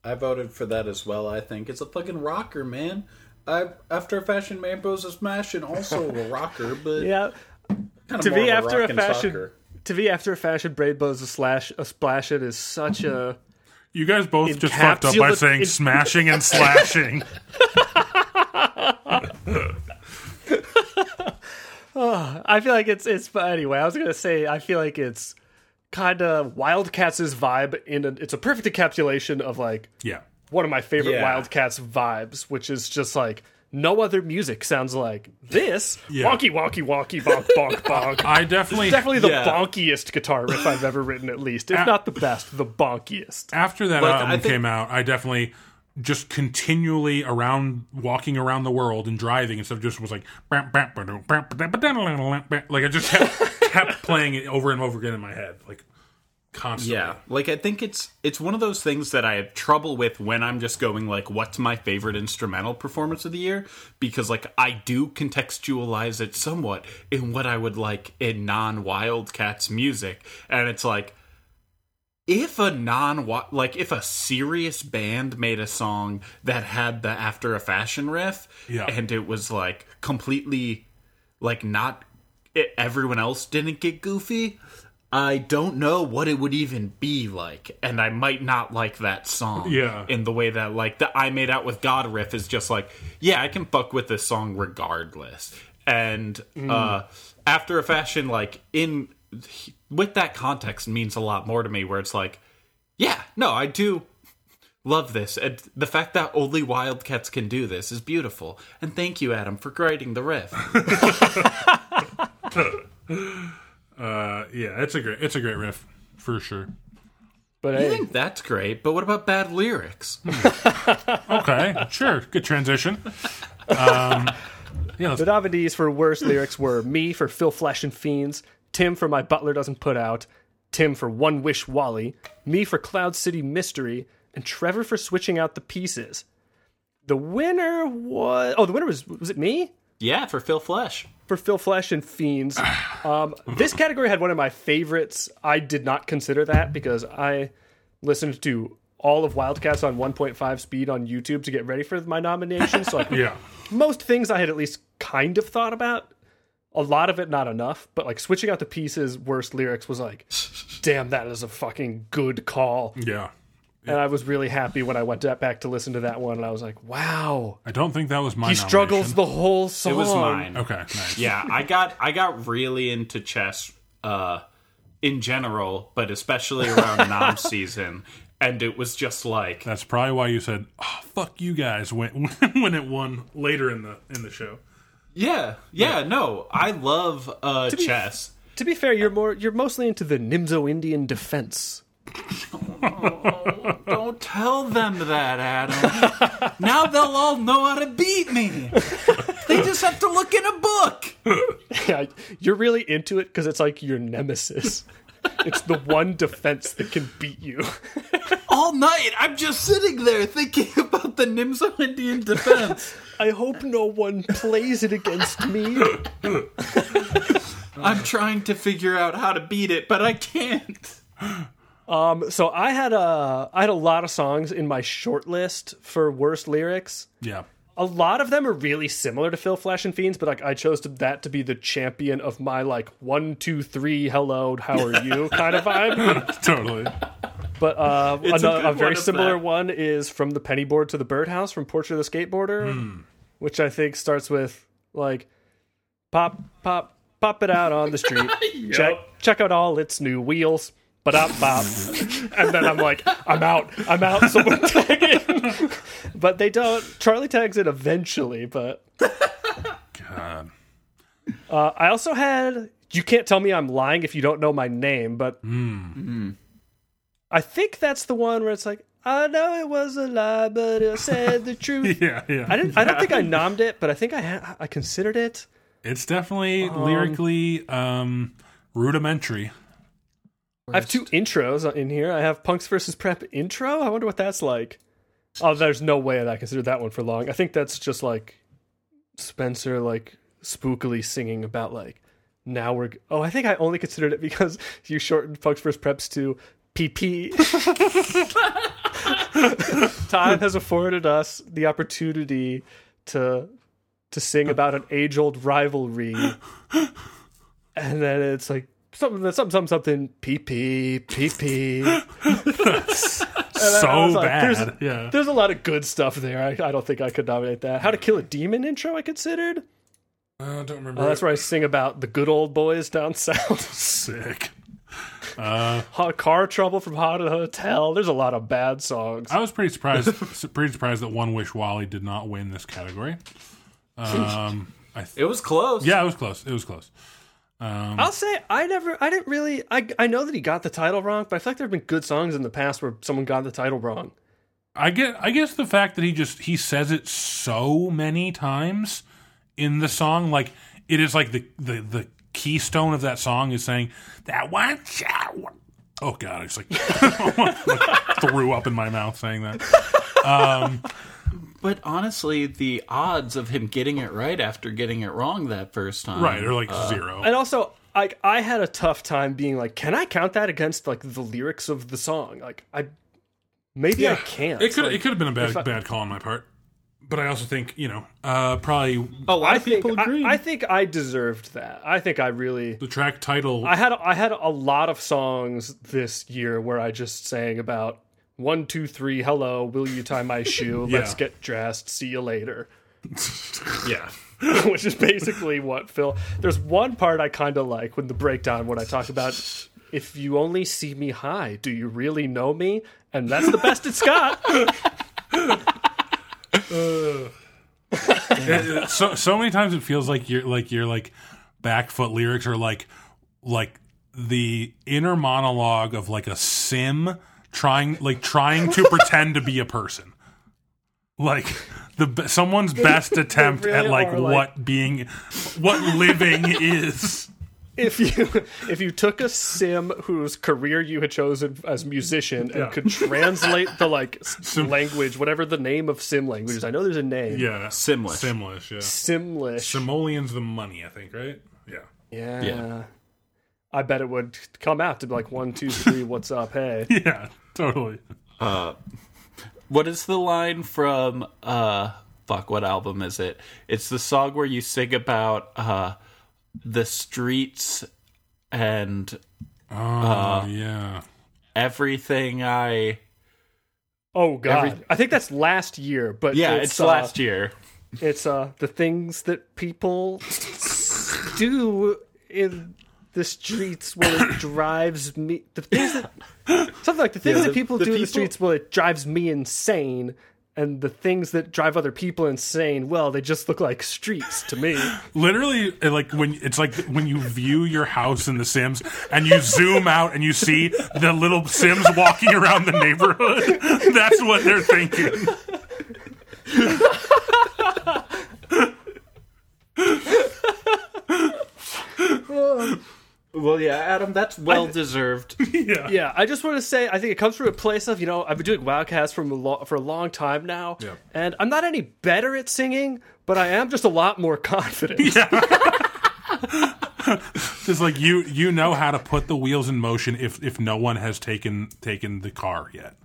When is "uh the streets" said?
455.56-457.84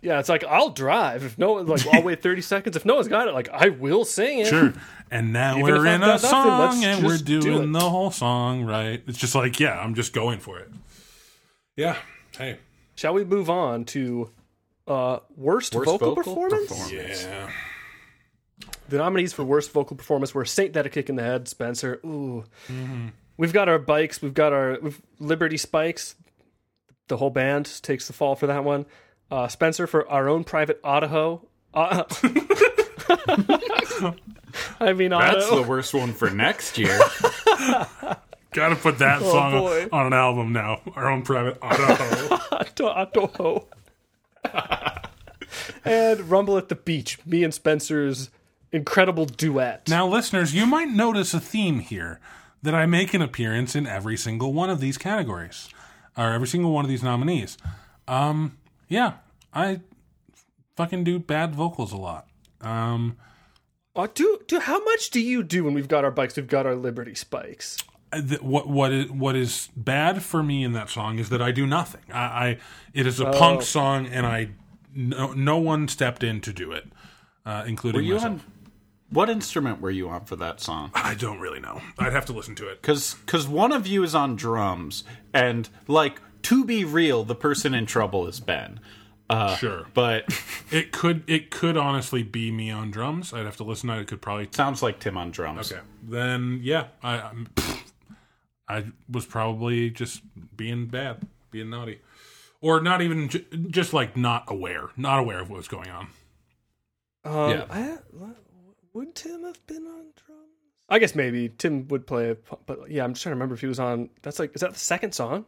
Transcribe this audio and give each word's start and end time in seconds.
Yeah, 0.00 0.20
it's 0.20 0.28
like 0.28 0.44
I'll 0.44 0.70
drive 0.70 1.24
if 1.24 1.38
no 1.38 1.54
one 1.54 1.66
like 1.66 1.86
I'll 1.92 2.02
wait 2.02 2.22
thirty 2.22 2.40
seconds. 2.54 2.76
If 2.76 2.84
no 2.84 2.94
one's 2.96 3.08
got 3.08 3.26
it, 3.28 3.34
like 3.34 3.48
I 3.50 3.68
will 3.70 4.04
sing 4.04 4.40
it. 4.40 4.46
sure 4.46 4.72
and 5.10 5.32
now 5.32 5.52
Even 5.58 5.64
we're 5.64 5.86
in 5.86 6.02
a 6.02 6.06
got 6.06 6.22
nothing, 6.22 6.28
song 6.30 6.84
and 6.84 7.02
we're 7.04 7.12
just 7.12 7.24
do 7.24 7.40
doing 7.40 7.72
the 7.72 7.80
whole 7.80 8.10
song 8.10 8.64
right 8.64 9.02
it's 9.06 9.16
just 9.16 9.34
like 9.34 9.58
yeah 9.58 9.78
i'm 9.80 9.94
just 9.94 10.12
going 10.12 10.38
for 10.38 10.58
it 10.58 10.70
yeah 11.76 11.96
hey 12.36 12.58
Shall 12.94 13.14
we 13.14 13.24
move 13.24 13.48
on 13.48 13.86
to 13.86 14.30
uh 14.86 15.20
worst, 15.34 15.74
Worst 15.74 15.86
vocal, 15.90 16.08
vocal 16.14 16.14
performance? 16.16 16.68
performance. 16.68 17.24
yeah 17.24 17.50
The 18.90 18.98
nominees 18.98 19.32
for 19.32 19.44
worst 19.44 19.72
vocal 19.72 19.96
performance 19.96 20.34
were 20.34 20.44
Saint 20.44 20.74
That 20.74 20.84
a 20.84 20.90
Kick 20.90 21.08
in 21.08 21.16
the 21.16 21.22
Head, 21.22 21.48
Spencer. 21.48 22.00
Ooh. 22.04 22.44
Mm-hmm. 22.68 23.08
We've 23.38 23.52
got 23.52 23.68
our 23.70 23.78
bikes, 23.78 24.20
we've 24.20 24.34
got 24.34 24.52
our 24.52 24.78
we've, 24.82 25.00
Liberty 25.18 25.56
Spikes. 25.56 26.16
The 27.08 27.16
whole 27.16 27.30
band 27.30 27.80
takes 27.82 28.06
the 28.08 28.12
fall 28.12 28.34
for 28.34 28.46
that 28.48 28.64
one. 28.64 28.84
Uh, 29.30 29.48
Spencer 29.48 29.86
for 29.86 30.08
our 30.08 30.28
own 30.28 30.44
private 30.44 30.80
Idaho. 30.82 31.46
Uh, 31.74 32.04
I 34.80 34.92
mean, 34.92 35.10
That's 35.10 35.50
the 35.50 35.64
worst 35.66 35.92
one 35.94 36.12
for 36.12 36.30
next 36.30 36.78
year. 36.78 36.98
gotta 38.52 38.76
put 38.76 38.98
that 38.98 39.20
song 39.20 39.54
Oh, 39.54 39.60
boy. 39.60 39.88
on 39.92 40.06
an 40.06 40.12
album 40.14 40.52
now 40.52 40.80
our 40.96 41.10
own 41.10 41.22
private 41.22 41.58
Idaho. 41.62 42.38
And 45.84 46.30
Rumble 46.30 46.58
at 46.58 46.68
the 46.68 46.74
Beach, 46.74 47.18
me 47.24 47.42
and 47.44 47.52
Spencer's 47.54 48.30
incredible 48.72 49.24
duet. 49.24 49.88
Now, 49.88 50.06
listeners, 50.06 50.54
you 50.54 50.66
might 50.66 50.88
notice 50.88 51.32
a 51.32 51.40
theme 51.40 51.80
here 51.80 52.20
that 52.62 52.74
I 52.74 52.84
make 52.84 53.14
an 53.14 53.22
appearance 53.22 53.74
in 53.74 53.86
every 53.86 54.16
single 54.16 54.52
one 54.52 54.68
of 54.68 54.80
these 54.80 54.98
categories, 54.98 55.68
or 56.16 56.32
every 56.32 56.46
single 56.48 56.72
one 56.72 56.84
of 56.84 56.90
these 56.90 57.02
nominees. 57.02 57.56
Um, 58.06 58.58
yeah, 58.88 59.14
I 59.52 59.80
fucking 60.76 61.04
do 61.04 61.18
bad 61.18 61.54
vocals 61.54 61.92
a 61.92 61.96
lot. 61.96 62.26
Um, 62.60 63.16
Uh, 63.94 64.06
do 64.14 64.40
do 64.46 64.60
how 64.60 64.82
much 64.84 65.10
do 65.10 65.20
you 65.20 65.42
do 65.42 65.64
when 65.64 65.74
we've 65.74 65.88
got 65.88 66.04
our 66.04 66.10
bikes? 66.10 66.36
We've 66.36 66.46
got 66.46 66.66
our 66.66 66.76
Liberty 66.76 67.14
spikes. 67.14 67.76
th- 68.12 68.40
what 68.42 68.68
what 68.68 68.92
is 68.92 69.10
what 69.10 69.34
is 69.36 69.68
bad 69.76 70.22
for 70.22 70.42
me 70.42 70.62
in 70.64 70.72
that 70.72 70.88
song 70.88 71.18
is 71.18 71.28
that 71.30 71.42
I 71.42 71.50
do 71.52 71.66
nothing. 71.66 72.02
I, 72.12 72.20
I 72.48 72.58
it 72.94 73.06
is 73.06 73.18
a 73.20 73.26
punk 73.32 73.62
song, 73.62 74.06
and 74.06 74.24
I 74.26 74.50
no, 74.94 75.32
no 75.32 75.58
one 75.58 75.88
stepped 75.88 76.22
in 76.22 76.40
to 76.42 76.52
do 76.52 76.72
it, 76.72 76.86
uh, 77.44 77.64
including 77.66 78.00
Were 78.00 78.06
you 78.06 78.14
myself. 78.14 78.32
on? 78.32 78.42
What 79.10 79.30
instrument 79.30 79.80
were 79.80 79.90
you 79.90 80.08
on 80.10 80.26
for 80.26 80.36
that 80.36 80.60
song? 80.60 80.90
I 80.94 81.14
don't 81.14 81.40
really 81.40 81.60
know. 81.60 81.80
I'd 81.98 82.12
have 82.12 82.26
to 82.26 82.32
listen 82.34 82.54
to 82.56 82.68
it. 82.68 82.80
Because 82.82 83.14
because 83.24 83.48
one 83.48 83.72
of 83.72 83.86
you 83.86 84.02
is 84.04 84.14
on 84.14 84.36
drums, 84.36 85.02
and 85.34 85.68
like 85.88 86.20
to 86.42 86.64
be 86.64 86.84
real, 86.84 87.24
the 87.24 87.34
person 87.34 87.74
in 87.74 87.86
trouble 87.86 88.26
is 88.26 88.40
Ben. 88.40 88.80
Uh, 89.30 89.56
Sure. 89.56 89.86
but 89.92 90.24
It 90.70 90.90
could 90.92 91.22
it 91.28 91.50
could 91.50 91.76
honestly 91.76 92.22
be 92.22 92.50
me 92.50 92.70
on 92.70 92.90
drums. 92.90 93.32
I'd 93.32 93.44
have 93.46 93.56
to 93.58 93.64
listen. 93.64 93.90
I 93.90 94.04
could 94.04 94.20
probably 94.22 94.48
sounds 94.50 94.82
like 94.82 95.00
Tim 95.00 95.16
on 95.16 95.30
drums. 95.30 95.70
Okay. 95.72 95.82
Then 96.02 96.60
yeah, 96.62 96.86
I 97.02 97.20
I'm, 97.20 97.48
I 98.68 98.84
was 99.10 99.24
probably 99.26 99.90
just 99.90 100.22
being 100.56 100.86
bad, 100.86 101.26
being 101.50 101.70
naughty, 101.70 102.00
or 102.60 102.80
not 102.80 103.00
even 103.02 103.28
ju- 103.28 103.44
just 103.68 103.92
like 103.94 104.16
not 104.16 104.44
aware, 104.48 104.88
not 104.96 105.18
aware 105.18 105.40
of 105.40 105.48
what 105.50 105.56
was 105.58 105.68
going 105.68 105.88
on. 105.90 106.08
Um, 107.24 107.50
Yeah. 107.50 107.64
I, 107.70 107.98
would 108.92 109.14
Tim 109.14 109.44
have 109.44 109.66
been 109.66 109.86
on 109.86 110.06
drums? 110.26 110.48
I 110.88 110.98
guess 110.98 111.14
maybe 111.14 111.50
Tim 111.56 111.86
would 111.88 112.06
play, 112.06 112.30
a, 112.30 112.36
but 112.66 112.90
yeah, 112.90 113.04
I'm 113.04 113.12
just 113.12 113.22
trying 113.22 113.32
to 113.32 113.36
remember 113.36 113.54
if 113.54 113.60
he 113.60 113.66
was 113.66 113.78
on. 113.80 114.08
That's 114.22 114.38
like, 114.38 114.54
is 114.54 114.60
that 114.62 114.72
the 114.72 114.78
second 114.78 115.14
song? 115.14 115.44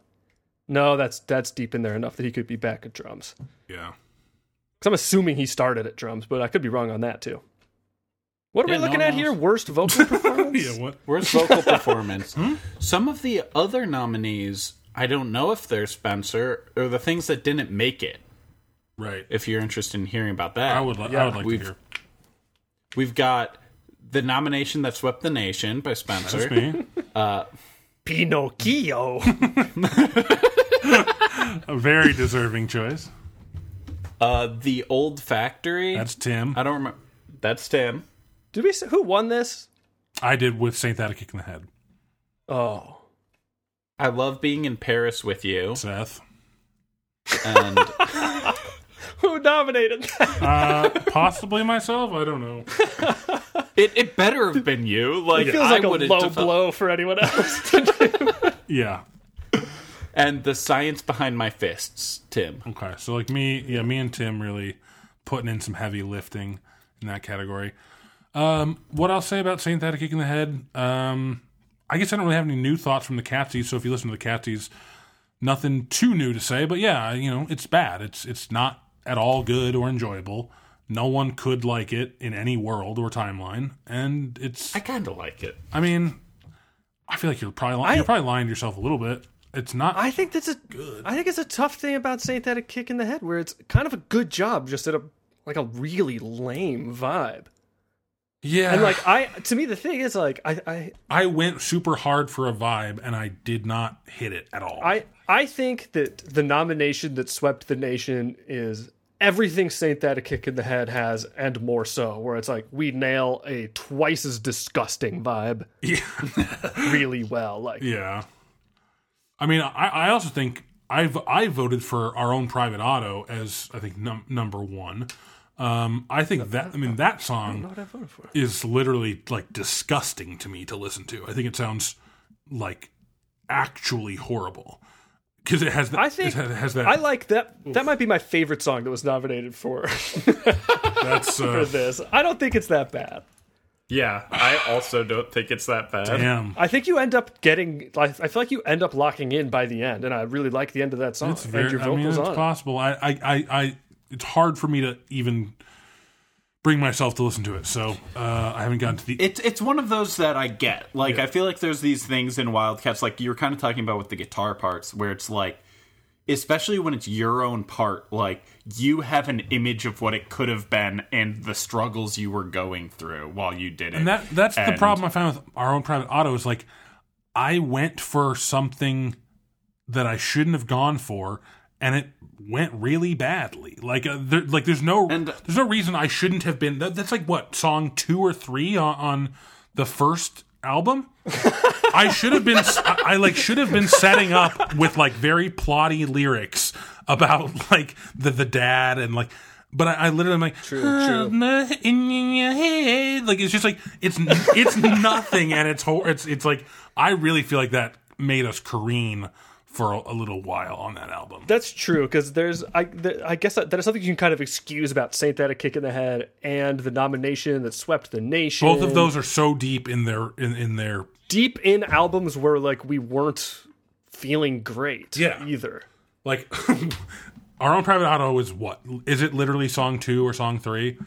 No, 0.71 0.97
that's 0.97 1.19
that's 1.21 1.51
deep 1.51 1.75
in 1.75 1.83
there 1.83 1.95
enough 1.97 2.15
that 2.17 2.25
he 2.25 2.31
could 2.31 2.47
be 2.47 2.57
back 2.57 2.87
at 2.87 2.93
drums. 2.93 3.35
Yeah. 3.69 3.93
Because 4.79 4.87
I'm 4.87 4.95
assuming 4.95 5.37
he 5.37 5.45
started 5.45 5.87
at 5.87 5.97
drums, 5.97 6.25
but 6.27 6.41
I 6.41 6.49
could 6.49 6.63
be 6.63 6.69
wrong 6.71 6.91
on 6.91 7.01
that 7.03 7.21
too. 7.21 7.41
What 8.53 8.65
are 8.67 8.69
Yeah, 8.73 8.77
we 8.79 8.83
looking 8.83 8.99
one 9.01 9.09
at 9.09 9.11
knows. 9.15 9.21
here? 9.21 9.33
Worst 9.33 9.69
vocal 9.69 10.07
performance? 10.07 10.65
Yeah. 10.77 10.81
What? 10.83 10.97
Where's 11.07 11.31
vocal 11.31 11.63
performance? 11.75 12.35
Hmm? 12.35 12.55
Some 12.79 13.09
of 13.09 13.23
the 13.23 13.43
other 13.55 13.85
nominees, 13.85 14.75
I 14.95 15.07
don't 15.07 15.31
know 15.33 15.51
if 15.51 15.67
they're 15.69 15.87
Spencer 15.87 16.71
or 16.77 16.89
the 16.89 16.99
things 16.99 17.27
that 17.27 17.43
didn't 17.45 17.71
make 17.71 18.03
it. 18.03 18.19
Right. 18.97 19.27
If 19.29 19.49
you're 19.49 19.61
interested 19.61 19.99
in 20.01 20.07
hearing 20.07 20.31
about 20.31 20.55
that, 20.55 20.77
I 20.77 20.81
would. 20.81 20.99
Li- 20.99 21.09
Yeah, 21.13 21.23
I 21.23 21.25
would 21.27 21.35
like 21.35 21.43
to 21.43 21.47
we've- 21.49 21.65
hear. 21.65 21.77
We've 22.97 23.15
got 23.15 23.57
the 24.11 24.23
nomination 24.23 24.83
that 24.83 24.95
swept 24.97 25.23
the 25.23 25.31
nation 25.31 25.81
by 25.81 25.95
Spencer. 25.95 26.49
That's 26.49 26.51
me. 26.77 26.87
Uh, 27.15 27.45
Pinocchio. 28.05 29.21
A 31.69 31.77
very 31.77 32.13
deserving 32.13 32.69
choice. 32.69 33.09
Uh, 34.21 34.49
the 34.61 34.85
Old 34.89 35.21
Factory. 35.23 35.95
That's 35.97 36.15
Tim. 36.15 36.55
I 36.57 36.63
don't 36.63 36.75
remember. 36.75 36.99
That's 37.41 37.67
Tim. 37.69 38.05
Did 38.53 38.65
we 38.65 38.73
say 38.73 38.89
who 38.89 39.03
won 39.03 39.29
this? 39.29 39.69
I 40.23 40.37
did 40.37 40.59
with 40.59 40.77
Saint 40.77 40.97
that 40.99 41.11
a 41.11 41.15
kick 41.15 41.33
in 41.33 41.39
the 41.39 41.45
head. 41.45 41.63
Oh. 42.49 42.99
I 43.99 44.09
love 44.09 44.41
being 44.41 44.65
in 44.65 44.77
Paris 44.77 45.23
with 45.25 45.45
you. 45.45 45.75
Seth. 45.77 46.21
And 47.45 47.79
Who 49.19 49.39
nominated 49.39 50.05
that? 50.19 50.43
Uh, 50.43 50.91
possibly 51.11 51.63
myself. 51.63 52.13
I 52.13 52.25
don't 52.25 52.41
know. 52.41 52.65
it, 53.77 53.93
it 53.95 54.17
better 54.17 54.53
have 54.53 54.65
been 54.65 54.87
you. 54.87 55.21
Like 55.21 55.47
It 55.47 55.53
feels 55.53 55.67
I 55.67 55.71
like 55.73 55.85
a 55.85 55.89
would've 55.91 56.09
low 56.09 56.21
defi- 56.21 56.35
blow 56.43 56.73
for 56.73 56.91
anyone 56.91 57.19
else. 57.19 57.75
Yeah. 58.67 59.01
And 60.15 60.43
the 60.45 60.55
science 60.55 61.03
behind 61.03 61.39
my 61.39 61.51
fists, 61.51 62.23
Tim. 62.31 62.63
Okay. 62.67 62.95
So 62.99 63.15
like 63.15 63.31
me, 63.31 63.65
yeah, 63.67 63.83
me 63.83 63.99
and 63.99 64.13
Tim 64.13 64.43
really 64.43 64.77
putting 65.25 65.49
in 65.49 65.61
some 65.61 65.75
heavy 65.75 66.03
lifting 66.03 66.59
in 67.01 67.09
that 67.09 67.23
category. 67.23 67.73
Um, 68.35 68.79
what 68.91 69.11
I'll 69.11 69.21
say 69.23 69.39
about 69.41 69.61
Saint 69.61 69.81
that 69.81 69.95
a 69.95 69.99
kick 69.99 70.13
in 70.13 70.19
the 70.19 70.25
head. 70.25 70.65
Um, 70.75 71.43
I 71.89 71.99
guess 71.99 72.13
I 72.13 72.17
don't 72.17 72.25
really 72.27 72.37
have 72.37 72.45
any 72.45 72.57
new 72.57 72.77
thoughts 72.77 73.07
from 73.07 73.17
the 73.17 73.23
Catsies. 73.23 73.65
So 73.67 73.77
if 73.77 73.85
you 73.85 73.91
listen 73.91 74.11
to 74.11 74.17
the 74.17 74.25
Catsies, 74.25 74.69
nothing 75.41 75.87
too 75.87 76.15
new 76.15 76.33
to 76.33 76.41
say. 76.41 76.65
But 76.65 76.79
yeah, 76.79 77.13
you 77.13 77.31
know, 77.31 77.47
it's 77.51 77.67
bad. 77.67 78.03
It's 78.03 78.25
it's 78.25 78.51
not 78.51 78.83
at 79.07 79.19
all 79.19 79.43
good 79.43 79.75
or 79.75 79.89
enjoyable. 79.89 80.51
No 80.89 81.07
one 81.07 81.33
could 81.33 81.65
like 81.65 81.93
it 81.93 82.17
in 82.21 82.35
any 82.35 82.57
world 82.57 82.99
or 82.99 83.11
timeline, 83.11 83.73
and 83.87 84.37
it's. 84.43 84.75
I 84.75 84.81
kind 84.81 85.07
of 85.07 85.17
like 85.17 85.43
it. 85.45 85.57
I 85.73 85.79
mean, 85.81 86.19
I 87.09 87.17
feel 87.17 87.31
like 87.31 87.41
you're 87.41 87.53
probably 87.53 87.77
li- 87.79 87.85
I- 87.85 87.95
you're 87.95 88.05
probably 88.05 88.27
lying 88.27 88.47
to 88.47 88.51
yourself 88.51 88.77
a 88.77 88.81
little 88.81 88.99
bit. 88.99 89.25
It's 89.53 89.75
not. 89.75 89.97
I 89.97 90.11
think 90.11 90.33
that's 90.33 90.49
a 90.49 90.57
I 91.05 91.15
think 91.15 91.27
it's 91.27 91.39
a 91.39 91.45
tough 91.45 91.75
thing 91.75 91.95
about 91.97 92.21
Saint 92.21 92.45
that 92.45 92.57
a 92.57 92.63
kick 92.63 92.91
in 92.91 92.99
the 92.99 93.05
head 93.05 93.23
where 93.23 93.39
it's 93.39 93.55
kind 93.69 93.87
of 93.87 93.93
a 93.93 93.97
good 93.99 94.31
job 94.31 94.69
just 94.69 94.87
at 94.87 94.95
a 94.95 95.03
like 95.47 95.57
a 95.57 95.65
really 95.65 96.19
lame 96.19 96.95
vibe. 96.95 97.47
yeah, 98.43 98.73
And 98.73 98.83
like 98.83 99.07
I 99.07 99.27
to 99.27 99.57
me 99.57 99.65
the 99.65 99.77
thing 99.77 100.01
is 100.01 100.15
like 100.15 100.41
I 100.45 100.61
I 100.67 100.93
I 101.09 101.27
went 101.27 101.61
super 101.63 101.97
hard 101.97 102.31
for 102.31 102.49
a 102.49 102.53
vibe 102.53 103.01
and 103.03 103.17
I 103.17 103.29
did 103.29 103.67
not 103.67 104.01
hit 104.07 104.33
it 104.33 104.49
at 104.53 104.63
all. 104.63 104.81
I 104.85 105.05
I 105.29 105.47
think 105.47 105.93
that 105.93 106.19
the 106.19 106.43
nomination 106.45 107.15
that 107.17 107.29
swept 107.29 107.67
the 107.67 107.77
nation 107.77 108.37
is 108.47 108.91
everything 109.21 109.69
Saint 109.69 110.01
that 110.01 110.17
a 110.17 110.21
kick 110.21 110.47
in 110.47 110.55
the 110.55 110.63
head 110.63 110.89
has 110.89 111.25
and 111.37 111.61
more 111.61 111.85
so 111.85 112.19
where 112.19 112.37
it's 112.37 112.49
like 112.49 112.67
we 112.71 112.93
nail 112.93 113.43
a 113.45 113.67
twice 113.75 114.25
as 114.25 114.39
disgusting 114.39 115.25
vibe 115.25 115.65
yeah, 115.83 116.01
really 116.93 117.25
well 117.25 117.61
like 117.61 117.83
yeah. 117.83 118.23
I 119.41 119.47
mean, 119.47 119.61
I, 119.63 119.89
I 119.89 120.09
also 120.11 120.29
think 120.29 120.65
I've 120.89 121.17
I 121.27 121.49
voted 121.49 121.83
for 121.83 122.17
our 122.17 122.33
own 122.33 122.49
private 122.49 122.81
auto 122.81 123.25
as 123.29 123.69
I 123.73 123.79
think 123.79 123.97
num- 123.97 124.25
number 124.29 124.59
one. 124.59 125.09
Um, 125.57 126.07
I 126.09 126.25
think 126.25 126.51
that 126.51 126.71
I 126.73 126.77
mean 126.77 126.97
that 126.97 127.21
song 127.23 127.63
what 127.63 127.79
I 127.79 127.85
voted 127.85 128.11
for. 128.11 128.29
is 128.35 128.65
literally 128.65 129.23
like 129.29 129.53
disgusting 129.53 130.39
to 130.39 130.49
me 130.49 130.65
to 130.67 130.77
listen 130.77 131.05
to. 131.05 131.25
I 131.27 131.33
think 131.33 131.47
it 131.47 131.57
sounds 131.57 131.97
like 132.51 132.91
actually 133.49 134.17
horrible 134.17 134.81
because 135.45 135.63
it 135.63 135.73
has 135.73 135.91
that. 135.91 136.01
I 136.01 136.09
think 136.09 136.29
it 136.29 136.35
has, 136.35 136.57
has 136.57 136.75
that. 136.75 136.87
I 136.87 136.97
like 136.97 137.29
that 137.29 137.57
that 137.67 137.85
might 137.85 137.99
be 137.99 138.07
my 138.07 138.19
favorite 138.19 138.63
song 138.63 138.85
that 138.85 138.91
was 138.91 139.05
nominated 139.05 139.55
for 139.55 139.83
that's 141.03 141.37
for 141.39 141.61
uh, 141.61 141.65
this. 141.67 142.01
I 142.13 142.23
don't 142.23 142.41
think 142.41 142.55
it's 142.55 142.69
that 142.69 142.91
bad. 142.91 143.23
Yeah, 143.91 144.25
I 144.31 144.57
also 144.69 145.03
don't 145.03 145.31
think 145.33 145.51
it's 145.51 145.67
that 145.67 145.91
bad. 145.91 146.07
damn. 146.07 146.55
I 146.57 146.69
think 146.69 146.87
you 146.87 146.99
end 146.99 147.15
up 147.15 147.41
getting. 147.41 147.91
Like, 147.95 148.21
I 148.21 148.29
feel 148.29 148.43
like 148.43 148.51
you 148.51 148.63
end 148.63 148.83
up 148.83 148.95
locking 148.95 149.33
in 149.33 149.51
by 149.51 149.67
the 149.67 149.83
end, 149.83 150.05
and 150.05 150.15
I 150.15 150.23
really 150.23 150.51
like 150.51 150.73
the 150.73 150.83
end 150.83 150.93
of 150.93 151.01
that 151.01 151.17
song. 151.17 151.33
It's 151.33 151.45
and 151.45 151.53
very. 151.53 151.71
your 151.71 151.83
I 151.83 151.89
mean, 151.89 152.07
it's 152.07 152.17
on. 152.17 152.35
possible. 152.35 152.79
I, 152.79 152.93
I, 152.93 153.19
I, 153.23 153.47
I. 153.51 153.77
It's 154.11 154.25
hard 154.25 154.59
for 154.59 154.69
me 154.69 154.81
to 154.83 154.97
even 155.09 155.55
bring 156.63 156.79
myself 156.79 157.15
to 157.17 157.23
listen 157.23 157.43
to 157.45 157.55
it. 157.57 157.67
So 157.67 157.97
uh, 158.15 158.53
I 158.55 158.63
haven't 158.63 158.79
gotten 158.79 158.99
to 158.99 159.07
the. 159.07 159.17
It's 159.21 159.41
it's 159.41 159.61
one 159.61 159.79
of 159.79 159.89
those 159.89 160.17
that 160.19 160.37
I 160.37 160.49
get. 160.49 160.87
Like 160.95 161.19
I 161.19 161.27
feel 161.27 161.45
like 161.45 161.59
there's 161.59 161.81
these 161.81 162.05
things 162.07 162.39
in 162.39 162.53
Wildcats, 162.53 163.03
like 163.03 163.21
you 163.21 163.31
were 163.31 163.37
kind 163.37 163.55
of 163.55 163.61
talking 163.61 163.83
about 163.83 163.99
with 163.99 164.09
the 164.09 164.17
guitar 164.17 164.55
parts, 164.55 164.95
where 164.95 165.11
it's 165.11 165.31
like, 165.31 165.59
especially 166.29 166.79
when 166.79 166.95
it's 166.95 167.09
your 167.09 167.43
own 167.43 167.65
part, 167.65 168.13
like 168.13 168.45
you 168.77 169.01
have 169.03 169.29
an 169.29 169.41
image 169.51 169.87
of 169.87 170.01
what 170.01 170.15
it 170.15 170.29
could 170.29 170.49
have 170.49 170.69
been 170.71 171.03
and 171.13 171.45
the 171.45 171.55
struggles 171.55 172.19
you 172.19 172.31
were 172.31 172.45
going 172.45 172.89
through 172.89 173.29
while 173.31 173.55
you 173.55 173.71
did 173.71 173.95
it. 173.95 173.99
and 173.99 174.07
that 174.09 174.29
that's 174.31 174.57
the 174.57 174.75
problem 174.79 175.05
I 175.05 175.09
found 175.09 175.37
with 175.37 175.45
our 175.57 175.75
own 175.75 175.83
private 175.83 176.07
auto 176.09 176.35
is 176.35 176.45
like 176.47 176.67
I 177.35 177.59
went 177.59 178.01
for 178.01 178.35
something 178.35 179.15
that 179.89 180.07
I 180.07 180.17
shouldn't 180.17 180.55
have 180.55 180.67
gone 180.67 180.99
for, 180.99 181.41
and 181.81 181.95
it 181.95 182.09
went 182.41 182.73
really 182.75 183.15
badly. 183.15 183.77
Like 183.83 184.07
uh, 184.07 184.19
there, 184.21 184.43
like 184.43 184.65
there's 184.65 184.83
no 184.83 185.09
And- 185.09 185.29
there's 185.47 185.57
no 185.57 185.67
reason 185.67 185.95
I 185.95 186.07
shouldn't 186.07 186.43
have 186.45 186.59
been. 186.59 186.79
That, 186.79 186.95
that's 186.95 187.13
like 187.13 187.27
what 187.27 187.55
song 187.55 187.93
two 187.95 188.19
or 188.21 188.33
three 188.33 188.77
on, 188.77 188.95
on 188.97 189.35
the 189.75 189.87
first 189.87 190.45
album. 190.65 191.09
I 191.95 192.11
should 192.15 192.33
have 192.33 192.45
been. 192.45 192.59
I, 192.59 193.03
I 193.07 193.17
like 193.17 193.37
should 193.37 193.59
have 193.59 193.73
been 193.73 193.89
setting 193.89 194.33
up 194.33 194.75
with 194.75 194.97
like 194.97 195.13
very 195.13 195.51
plotty 195.51 196.09
lyrics 196.09 196.73
about 197.09 197.71
like 197.71 197.95
the 198.15 198.31
the 198.31 198.45
dad 198.45 198.99
and 198.99 199.15
like. 199.15 199.31
But 199.73 199.87
I, 199.87 199.93
I 199.95 200.09
literally 200.11 200.35
am 200.35 200.41
like 200.41 200.61
True, 200.63 200.81
true. 200.81 201.67
in 201.83 202.11
your 202.35 202.53
head. 202.53 203.27
Like 203.27 203.39
it's 203.39 203.53
just 203.53 203.65
like 203.65 203.79
it's 204.01 204.19
it's 204.57 204.77
nothing, 204.77 205.53
and 205.53 205.69
it's 205.69 205.85
it's 205.87 206.27
it's 206.27 206.45
like 206.45 206.65
I 206.97 207.11
really 207.11 207.43
feel 207.43 207.59
like 207.59 207.71
that 207.71 207.95
made 208.19 208.47
us 208.47 208.59
careen 208.59 209.31
for 209.71 209.93
a, 209.93 210.03
a 210.07 210.13
little 210.13 210.43
while 210.43 210.75
on 210.75 210.95
that 210.95 211.11
album. 211.11 211.45
That's 211.47 211.71
true 211.71 212.03
because 212.03 212.33
there's 212.33 212.65
I 212.75 212.85
there, 212.85 213.21
I 213.25 213.37
guess 213.37 213.55
that, 213.55 213.71
that 213.71 213.79
is 213.79 213.85
something 213.85 214.03
you 214.03 214.09
can 214.09 214.17
kind 214.17 214.35
of 214.35 214.41
excuse 214.41 214.91
about 214.91 215.15
Saint 215.15 215.37
that 215.37 215.51
a 215.51 215.55
kick 215.55 215.77
in 215.77 215.83
the 215.83 215.93
head 215.93 216.31
and 216.43 216.81
the 216.81 216.91
nomination 216.91 217.63
that 217.63 217.73
swept 217.75 218.11
the 218.11 218.21
nation. 218.21 218.67
Both 218.67 218.83
of 218.83 218.95
those 218.95 219.17
are 219.17 219.23
so 219.23 219.55
deep 219.55 219.89
in 219.89 220.05
their 220.05 220.31
in, 220.37 220.57
in 220.57 220.77
their 220.77 221.07
deep 221.31 221.59
in 221.61 221.83
albums 221.85 222.37
where 222.37 222.59
like 222.59 222.85
we 222.85 222.99
weren't 222.99 223.63
feeling 224.11 224.63
great. 224.63 225.17
Yeah. 225.17 225.43
either. 225.47 225.83
like 226.27 226.53
our 227.61 227.75
own 227.75 227.83
private 227.85 228.07
auto 228.07 228.39
is 228.39 228.53
what 228.53 228.81
is 229.07 229.23
it 229.23 229.33
literally 229.33 229.69
song 229.69 229.99
two 229.99 230.27
or 230.27 230.35
song 230.35 230.59
three, 230.59 230.99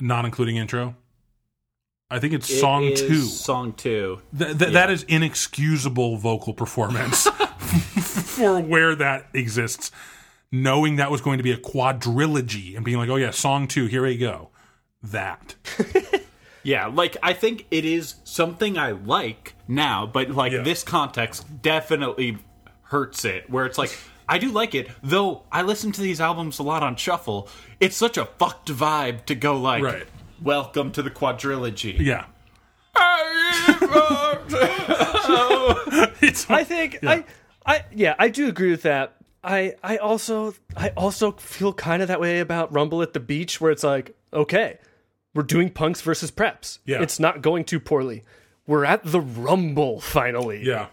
not 0.00 0.24
including 0.24 0.56
intro. 0.56 0.96
I 2.10 2.18
think 2.20 2.32
it's 2.32 2.60
song 2.60 2.84
It 2.84 2.92
is 2.92 3.00
two. 3.00 3.22
Song 3.22 3.72
two. 3.72 4.20
Th- 4.38 4.56
th- 4.56 4.72
That 4.72 4.90
is 4.90 5.02
inexcusable 5.04 6.16
vocal 6.18 6.54
performance 6.54 7.26
for 8.36 8.60
where 8.60 8.94
that 8.94 9.28
exists. 9.34 9.90
Knowing 10.52 10.96
that 10.96 11.10
was 11.10 11.20
going 11.20 11.38
to 11.38 11.42
be 11.42 11.50
a 11.50 11.56
quadrilogy 11.56 12.76
and 12.76 12.84
being 12.84 12.96
like, 12.98 13.08
oh 13.08 13.16
yeah, 13.16 13.32
song 13.32 13.66
two, 13.66 13.86
here 13.86 14.04
we 14.04 14.16
go. 14.16 14.50
That. 15.02 15.56
Yeah, 16.64 16.86
like 16.86 17.16
I 17.22 17.32
think 17.34 17.66
it 17.70 17.84
is 17.84 18.16
something 18.24 18.76
I 18.76 18.90
like 18.92 19.54
now, 19.68 20.06
but 20.06 20.30
like 20.30 20.52
Yeah. 20.52 20.62
this 20.62 20.82
context 20.82 21.62
definitely 21.62 22.38
hurts 22.84 23.24
it. 23.24 23.48
Where 23.48 23.66
it's 23.66 23.78
like 23.78 23.96
I 24.28 24.38
do 24.38 24.50
like 24.50 24.74
it, 24.74 24.88
though. 25.02 25.42
I 25.52 25.60
listen 25.62 25.92
to 25.92 26.00
these 26.00 26.20
albums 26.20 26.58
a 26.58 26.62
lot 26.62 26.82
on 26.82 26.96
shuffle. 26.96 27.48
It's 27.78 27.96
such 27.96 28.16
a 28.16 28.24
fucked 28.24 28.68
vibe 28.70 29.26
to 29.26 29.34
go 29.34 29.56
like, 29.58 29.82
Right. 29.82 30.06
"Welcome 30.42 30.90
to 30.92 31.02
the 31.02 31.10
quadrilogy." 31.10 31.98
Yeah. 32.00 32.24
I 36.48 36.64
think 36.64 36.98
I 37.04 37.24
I 37.66 37.84
yeah 37.94 38.14
I 38.18 38.28
do 38.28 38.48
agree 38.48 38.70
with 38.70 38.82
that. 38.82 39.16
I 39.42 39.74
I 39.82 39.96
also 39.98 40.54
I 40.76 40.90
also 40.90 41.32
feel 41.32 41.72
kind 41.72 42.02
of 42.02 42.08
that 42.08 42.20
way 42.20 42.40
about 42.40 42.72
Rumble 42.72 43.02
at 43.02 43.12
the 43.12 43.20
Beach 43.20 43.60
where 43.60 43.70
it's 43.70 43.84
like 43.84 44.14
okay 44.32 44.78
we're 45.34 45.42
doing 45.42 45.70
punks 45.70 46.00
versus 46.00 46.30
preps. 46.30 46.78
Yeah. 46.86 47.02
it's 47.02 47.18
not 47.20 47.42
going 47.42 47.64
too 47.64 47.80
poorly. 47.80 48.22
We're 48.66 48.84
at 48.84 49.02
the 49.04 49.20
Rumble 49.20 50.00
finally. 50.00 50.64
yeah. 50.64 50.86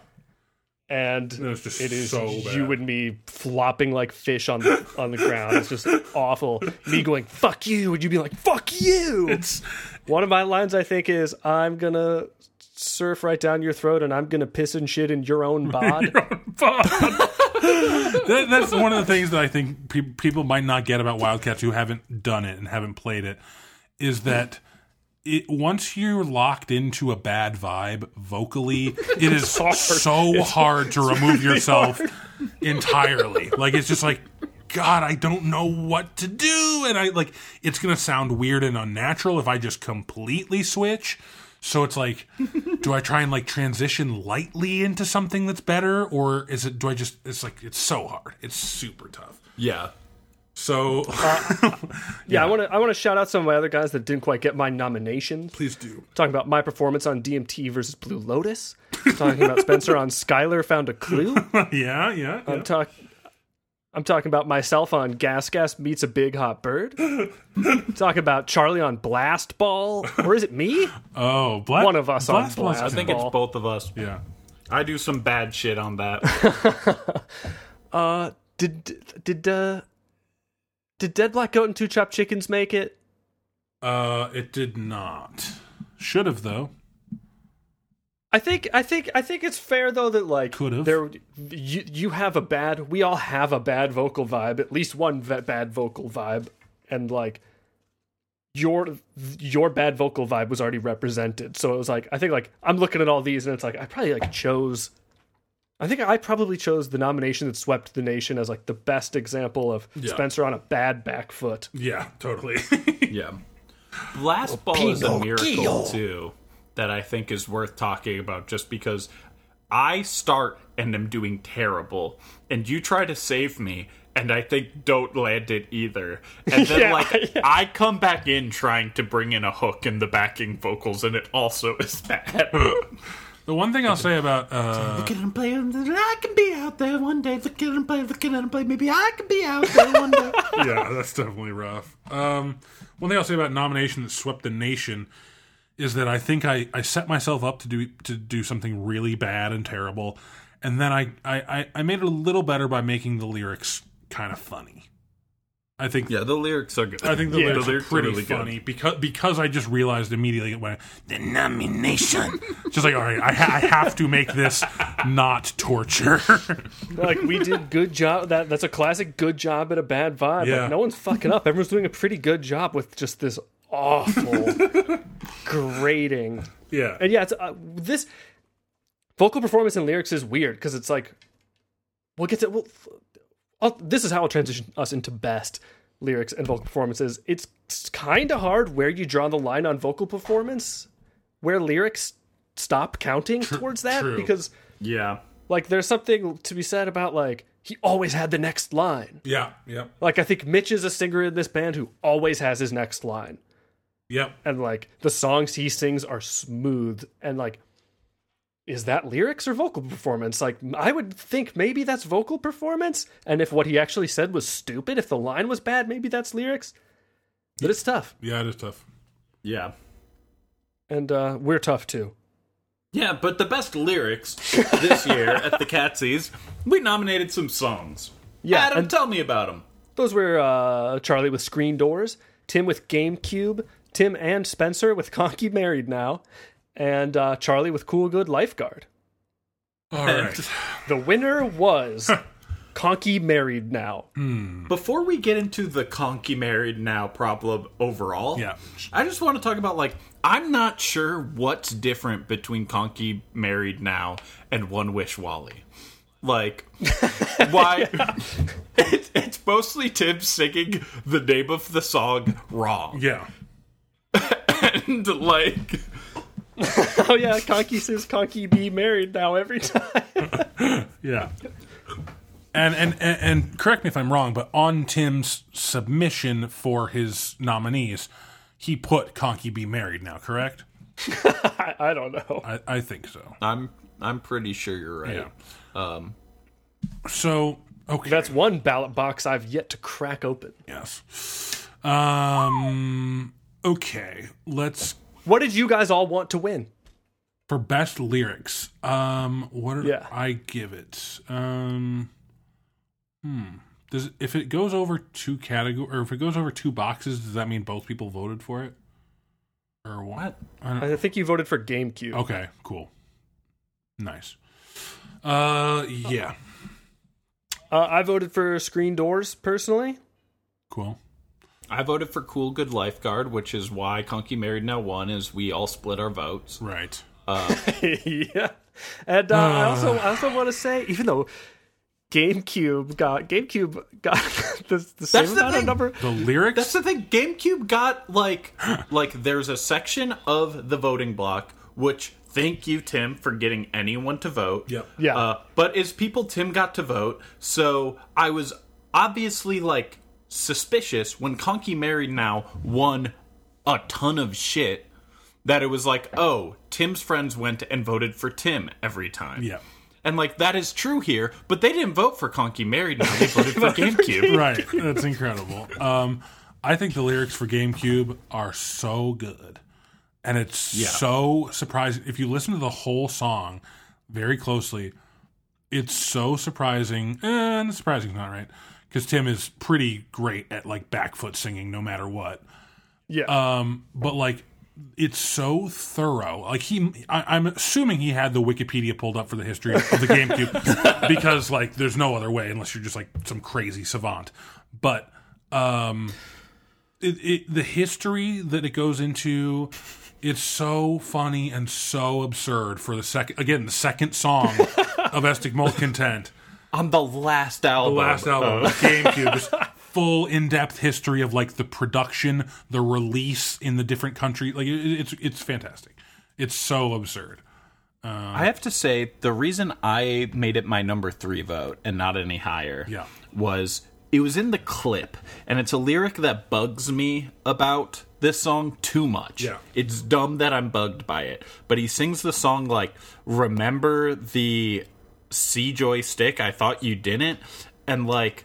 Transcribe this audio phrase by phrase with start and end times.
[0.90, 5.10] and was just it is so you and me flopping like fish on the on
[5.12, 5.56] the ground.
[5.56, 6.62] It's just awful.
[6.86, 9.28] Me going fuck you, and you be like fuck you.
[9.30, 9.60] It's
[10.06, 12.24] One of my lines I think is I'm gonna
[12.74, 16.12] surf right down your throat, and I'm gonna piss and shit in your own bod.
[17.22, 21.18] that, that's one of the things that I think pe- people might not get about
[21.18, 23.38] Wildcats who haven't done it and haven't played it
[24.02, 24.58] is that
[25.24, 29.74] it once you're locked into a bad vibe vocally, it is hard.
[29.76, 32.00] so hard to remove yourself
[32.60, 33.50] entirely.
[33.50, 34.20] Like it's just like
[34.68, 38.76] God, I don't know what to do, and I like it's gonna sound weird and
[38.76, 41.18] unnatural if I just completely switch.
[41.64, 42.26] So it's like,
[42.80, 46.80] do I try and like transition lightly into something that's better, or is it?
[46.80, 47.18] Do I just?
[47.24, 48.34] It's like it's so hard.
[48.40, 49.40] It's super tough.
[49.56, 49.90] Yeah.
[50.54, 51.04] So
[52.26, 54.04] Yeah, I want to I want to shout out some of my other guys that
[54.04, 55.52] didn't quite get my nominations.
[55.52, 56.04] please do.
[56.14, 58.76] Talking about my performance on DMT versus Blue Lotus.
[59.16, 61.34] Talking about Spencer on Skylar found a clue.
[61.54, 62.12] yeah, yeah.
[62.12, 62.42] yeah.
[62.46, 62.90] I'm talk
[63.94, 66.94] I'm talking about myself on Gas Gas meets a big hot bird.
[67.94, 70.88] Talk about Charlie on Blast Ball, or is it me?
[71.14, 73.92] oh, Bla- One of us on Blast Ball's- Blast I think it's both of us.
[73.94, 74.20] Yeah.
[74.70, 77.22] I do some bad shit on that.
[77.92, 79.82] Uh, did did uh
[81.02, 82.96] did Dead Black Goat and Two Chopped Chickens make it?
[83.82, 85.50] Uh, it did not.
[85.96, 86.70] Should have though.
[88.32, 90.84] I think I think I think it's fair though that like Could've.
[90.84, 94.94] there you you have a bad we all have a bad vocal vibe at least
[94.94, 96.46] one bad vocal vibe
[96.88, 97.40] and like
[98.54, 98.86] your
[99.40, 102.76] your bad vocal vibe was already represented so it was like I think like I'm
[102.76, 104.90] looking at all these and it's like I probably like chose
[105.82, 109.16] I think I probably chose the nomination that swept the nation as like the best
[109.16, 111.68] example of Spencer on a bad back foot.
[111.72, 112.58] Yeah, totally.
[113.02, 113.32] yeah.
[114.14, 116.32] Blast Ball is a miracle too
[116.76, 119.08] that I think is worth talking about just because
[119.72, 124.84] I start and am doing terrible and you try to save me and I think
[124.84, 126.20] don't land it either.
[126.46, 127.40] And then Yeah, like yeah.
[127.42, 131.16] I come back in trying to bring in a hook in the backing vocals and
[131.16, 132.50] it also is bad.
[133.46, 135.54] the one thing I'll say about uh, Look at him play.
[135.54, 137.34] I can be out there one day.
[137.38, 138.02] Look at him play.
[138.02, 138.64] Look at him play.
[138.64, 140.32] Maybe I can be out there one day.
[140.58, 141.96] yeah, that's definitely rough.
[142.10, 142.58] Um,
[142.98, 145.08] one thing I'll say about nomination that swept the nation
[145.78, 149.14] is that I think I, I set myself up to do to do something really
[149.14, 150.18] bad and terrible,
[150.62, 153.82] and then I, I, I- I made it a little better by making the lyrics
[154.10, 154.84] kind of funny.
[155.84, 157.02] I think yeah, the lyrics are good.
[157.04, 157.46] I think the Yeah.
[157.48, 158.36] lyrics, The are lyrics are pretty really good.
[158.38, 160.78] funny because because I just realized immediately when
[161.08, 162.38] the nomination,
[162.70, 164.62] just like all right, I, ha- I have to make this
[165.06, 166.20] not torture.
[166.94, 170.46] like we did good job that that's a classic good job at a bad vibe
[170.46, 170.62] Yeah.
[170.62, 173.38] like no one's fucking up everyone's doing a pretty good job with just this
[173.70, 174.52] awful
[175.44, 178.06] grating yeah, and yeah it's uh, this
[179.18, 181.12] vocal performance and lyrics is weird because it's like
[182.18, 182.66] we'll get to we'll,
[183.62, 185.60] I'll, this is how i'll transition us into best
[186.00, 187.46] lyrics and vocal performances it's
[187.90, 190.88] kind of hard where you draw the line on vocal performance
[191.40, 192.12] where lyrics
[192.56, 194.16] stop counting towards that true.
[194.16, 195.20] because Yeah.
[195.48, 199.20] like there's something to be said about like he always had the next line.
[199.24, 202.58] yeah, yep, Like I think Mitch is a singer in this band who always has
[202.58, 203.38] his next line.
[204.08, 204.32] yep.
[204.44, 207.60] And like the songs he sings are smooth and like
[208.66, 210.40] is that lyrics or vocal performance?
[210.40, 214.46] Like I would think maybe that's vocal performance and if what he actually said was
[214.46, 216.72] stupid, if the line was bad, maybe that's lyrics.
[217.60, 218.14] But it's tough.
[218.20, 218.84] Yeah, it is tough.
[219.42, 219.72] Yeah.
[220.88, 222.14] And uh we're tough too.
[222.92, 226.30] Yeah, but the best lyrics this year at the Catsies,
[226.66, 228.10] we nominated some songs.
[228.42, 229.64] Yeah, Adam, and- tell me about them.
[229.94, 232.16] Those were uh, Charlie with Screen Doors,
[232.46, 236.22] Tim with GameCube, Tim and Spencer with Conky Married Now,
[236.76, 238.86] and uh, Charlie with Cool Good Lifeguard.
[239.90, 240.38] All right.
[240.88, 242.10] The winner was
[242.74, 244.06] Conky Married Now.
[244.68, 248.56] Before we get into the conky married now problem overall, Yeah.
[248.92, 249.94] I just want to talk about like
[250.24, 254.16] I'm not sure what's different between conky married now
[254.50, 255.64] and One Wish Wally.
[256.24, 256.64] Like,
[257.50, 257.88] why?
[258.76, 263.26] it, it's mostly Tim singing the name of the song wrong, Yeah.
[264.14, 265.80] and like,
[267.08, 269.82] Oh yeah, Conky says Conky be married now every time.
[271.02, 271.30] Yeah.
[272.54, 277.34] And, and and and correct me if I'm wrong, but on Tim's submission for his
[277.40, 278.08] nominees,
[278.56, 280.64] he put Conky be married now, correct?
[281.08, 282.42] I, I don't know.
[282.44, 283.34] I, I think so.
[283.40, 283.70] I'm
[284.00, 285.26] I'm pretty sure you're right.
[285.74, 286.00] Yeah.
[287.08, 287.58] So
[287.88, 288.10] okay.
[288.10, 290.52] That's one ballot box I've yet to crack open.
[290.68, 291.02] yes.
[291.82, 293.32] Um
[293.64, 294.28] okay.
[294.46, 296.68] Let's What did you guys all want to win?
[297.48, 298.70] for best lyrics.
[298.82, 300.06] Um what are Yeah.
[300.10, 301.20] I give it?
[301.28, 302.08] Um
[303.22, 303.56] Hmm.
[303.90, 307.34] Does if it goes over two category or if it goes over two boxes, does
[307.34, 308.72] that mean both people voted for it?
[309.84, 310.38] Or what?
[310.62, 312.14] I don't, I think you voted for GameCube.
[312.14, 312.90] Okay, cool.
[313.98, 314.36] Nice.
[315.22, 316.34] Uh yeah.
[317.70, 319.98] Uh, I voted for Screen Doors personally.
[320.70, 320.98] Cool.
[321.72, 325.10] I voted for Cool Good Lifeguard, which is why Conky Married Now won.
[325.10, 326.60] Is we all split our votes.
[326.60, 327.02] Right.
[327.26, 327.54] Uh,
[328.04, 328.50] yeah,
[329.06, 331.26] and uh, I also I also want to say, even though
[332.10, 334.16] GameCube got GameCube got
[334.68, 335.90] the, the same the amount of number.
[336.00, 336.56] The lyrics.
[336.56, 337.06] That's the thing.
[337.06, 338.54] GameCube got like
[338.90, 344.18] like there's a section of the voting block which thank you Tim for getting anyone
[344.18, 344.70] to vote.
[344.70, 344.88] Yep.
[344.98, 345.16] Yeah.
[345.16, 348.52] Uh, but it's people Tim got to vote, so I was
[348.92, 349.98] obviously like
[350.32, 353.12] suspicious when Conky Married Now won
[353.66, 354.86] a ton of shit.
[355.44, 359.42] That it was like, oh, Tim's friends went and voted for Tim every time.
[359.42, 359.58] yeah.
[360.04, 363.16] And like that is true here, but they didn't vote for Conky Married Now.
[363.18, 364.36] They voted for GameCube.
[364.38, 364.64] right.
[364.72, 365.68] That's incredible.
[365.80, 366.22] Um,
[366.64, 369.60] I think the lyrics for GameCube are so good,
[370.24, 372.02] and it's so surprising.
[372.06, 373.60] If you listen to the whole song
[374.08, 374.92] very closely,
[375.70, 377.18] it's so surprising.
[377.22, 378.48] And surprising is not right
[378.92, 382.42] because Tim is pretty great at like back foot singing, no matter what.
[383.08, 383.24] Yeah.
[383.24, 384.44] Um, but like
[384.98, 386.40] it's so thorough.
[386.40, 389.88] Like he, I, I'm assuming he had the Wikipedia pulled up for the history of
[389.88, 394.30] the GameCube because like there's no other way unless you're just like some crazy savant.
[394.78, 395.10] But
[395.50, 396.12] um,
[397.00, 399.70] it, it the history that it goes into.
[400.20, 405.52] It's so funny and so absurd for the second again the second song of Estic
[405.52, 406.30] Mold Content
[406.72, 407.94] On the last album.
[407.94, 408.68] the last album, oh.
[408.68, 414.52] GameCube, this full in-depth history of like the production, the release in the different country.
[414.52, 415.94] Like it, it's it's fantastic.
[416.38, 417.42] It's so absurd.
[418.04, 421.96] Uh, I have to say, the reason I made it my number three vote and
[421.96, 423.04] not any higher Yeah.
[423.32, 425.16] was it was in the clip,
[425.46, 429.42] and it's a lyric that bugs me about this song too much.
[429.44, 429.58] Yeah.
[429.74, 431.44] It's dumb that I'm bugged by it.
[431.68, 432.94] But he sings the song like,
[433.26, 434.84] Remember the
[435.32, 436.40] C joystick?
[436.40, 437.40] I thought you didn't.
[437.86, 438.44] And like,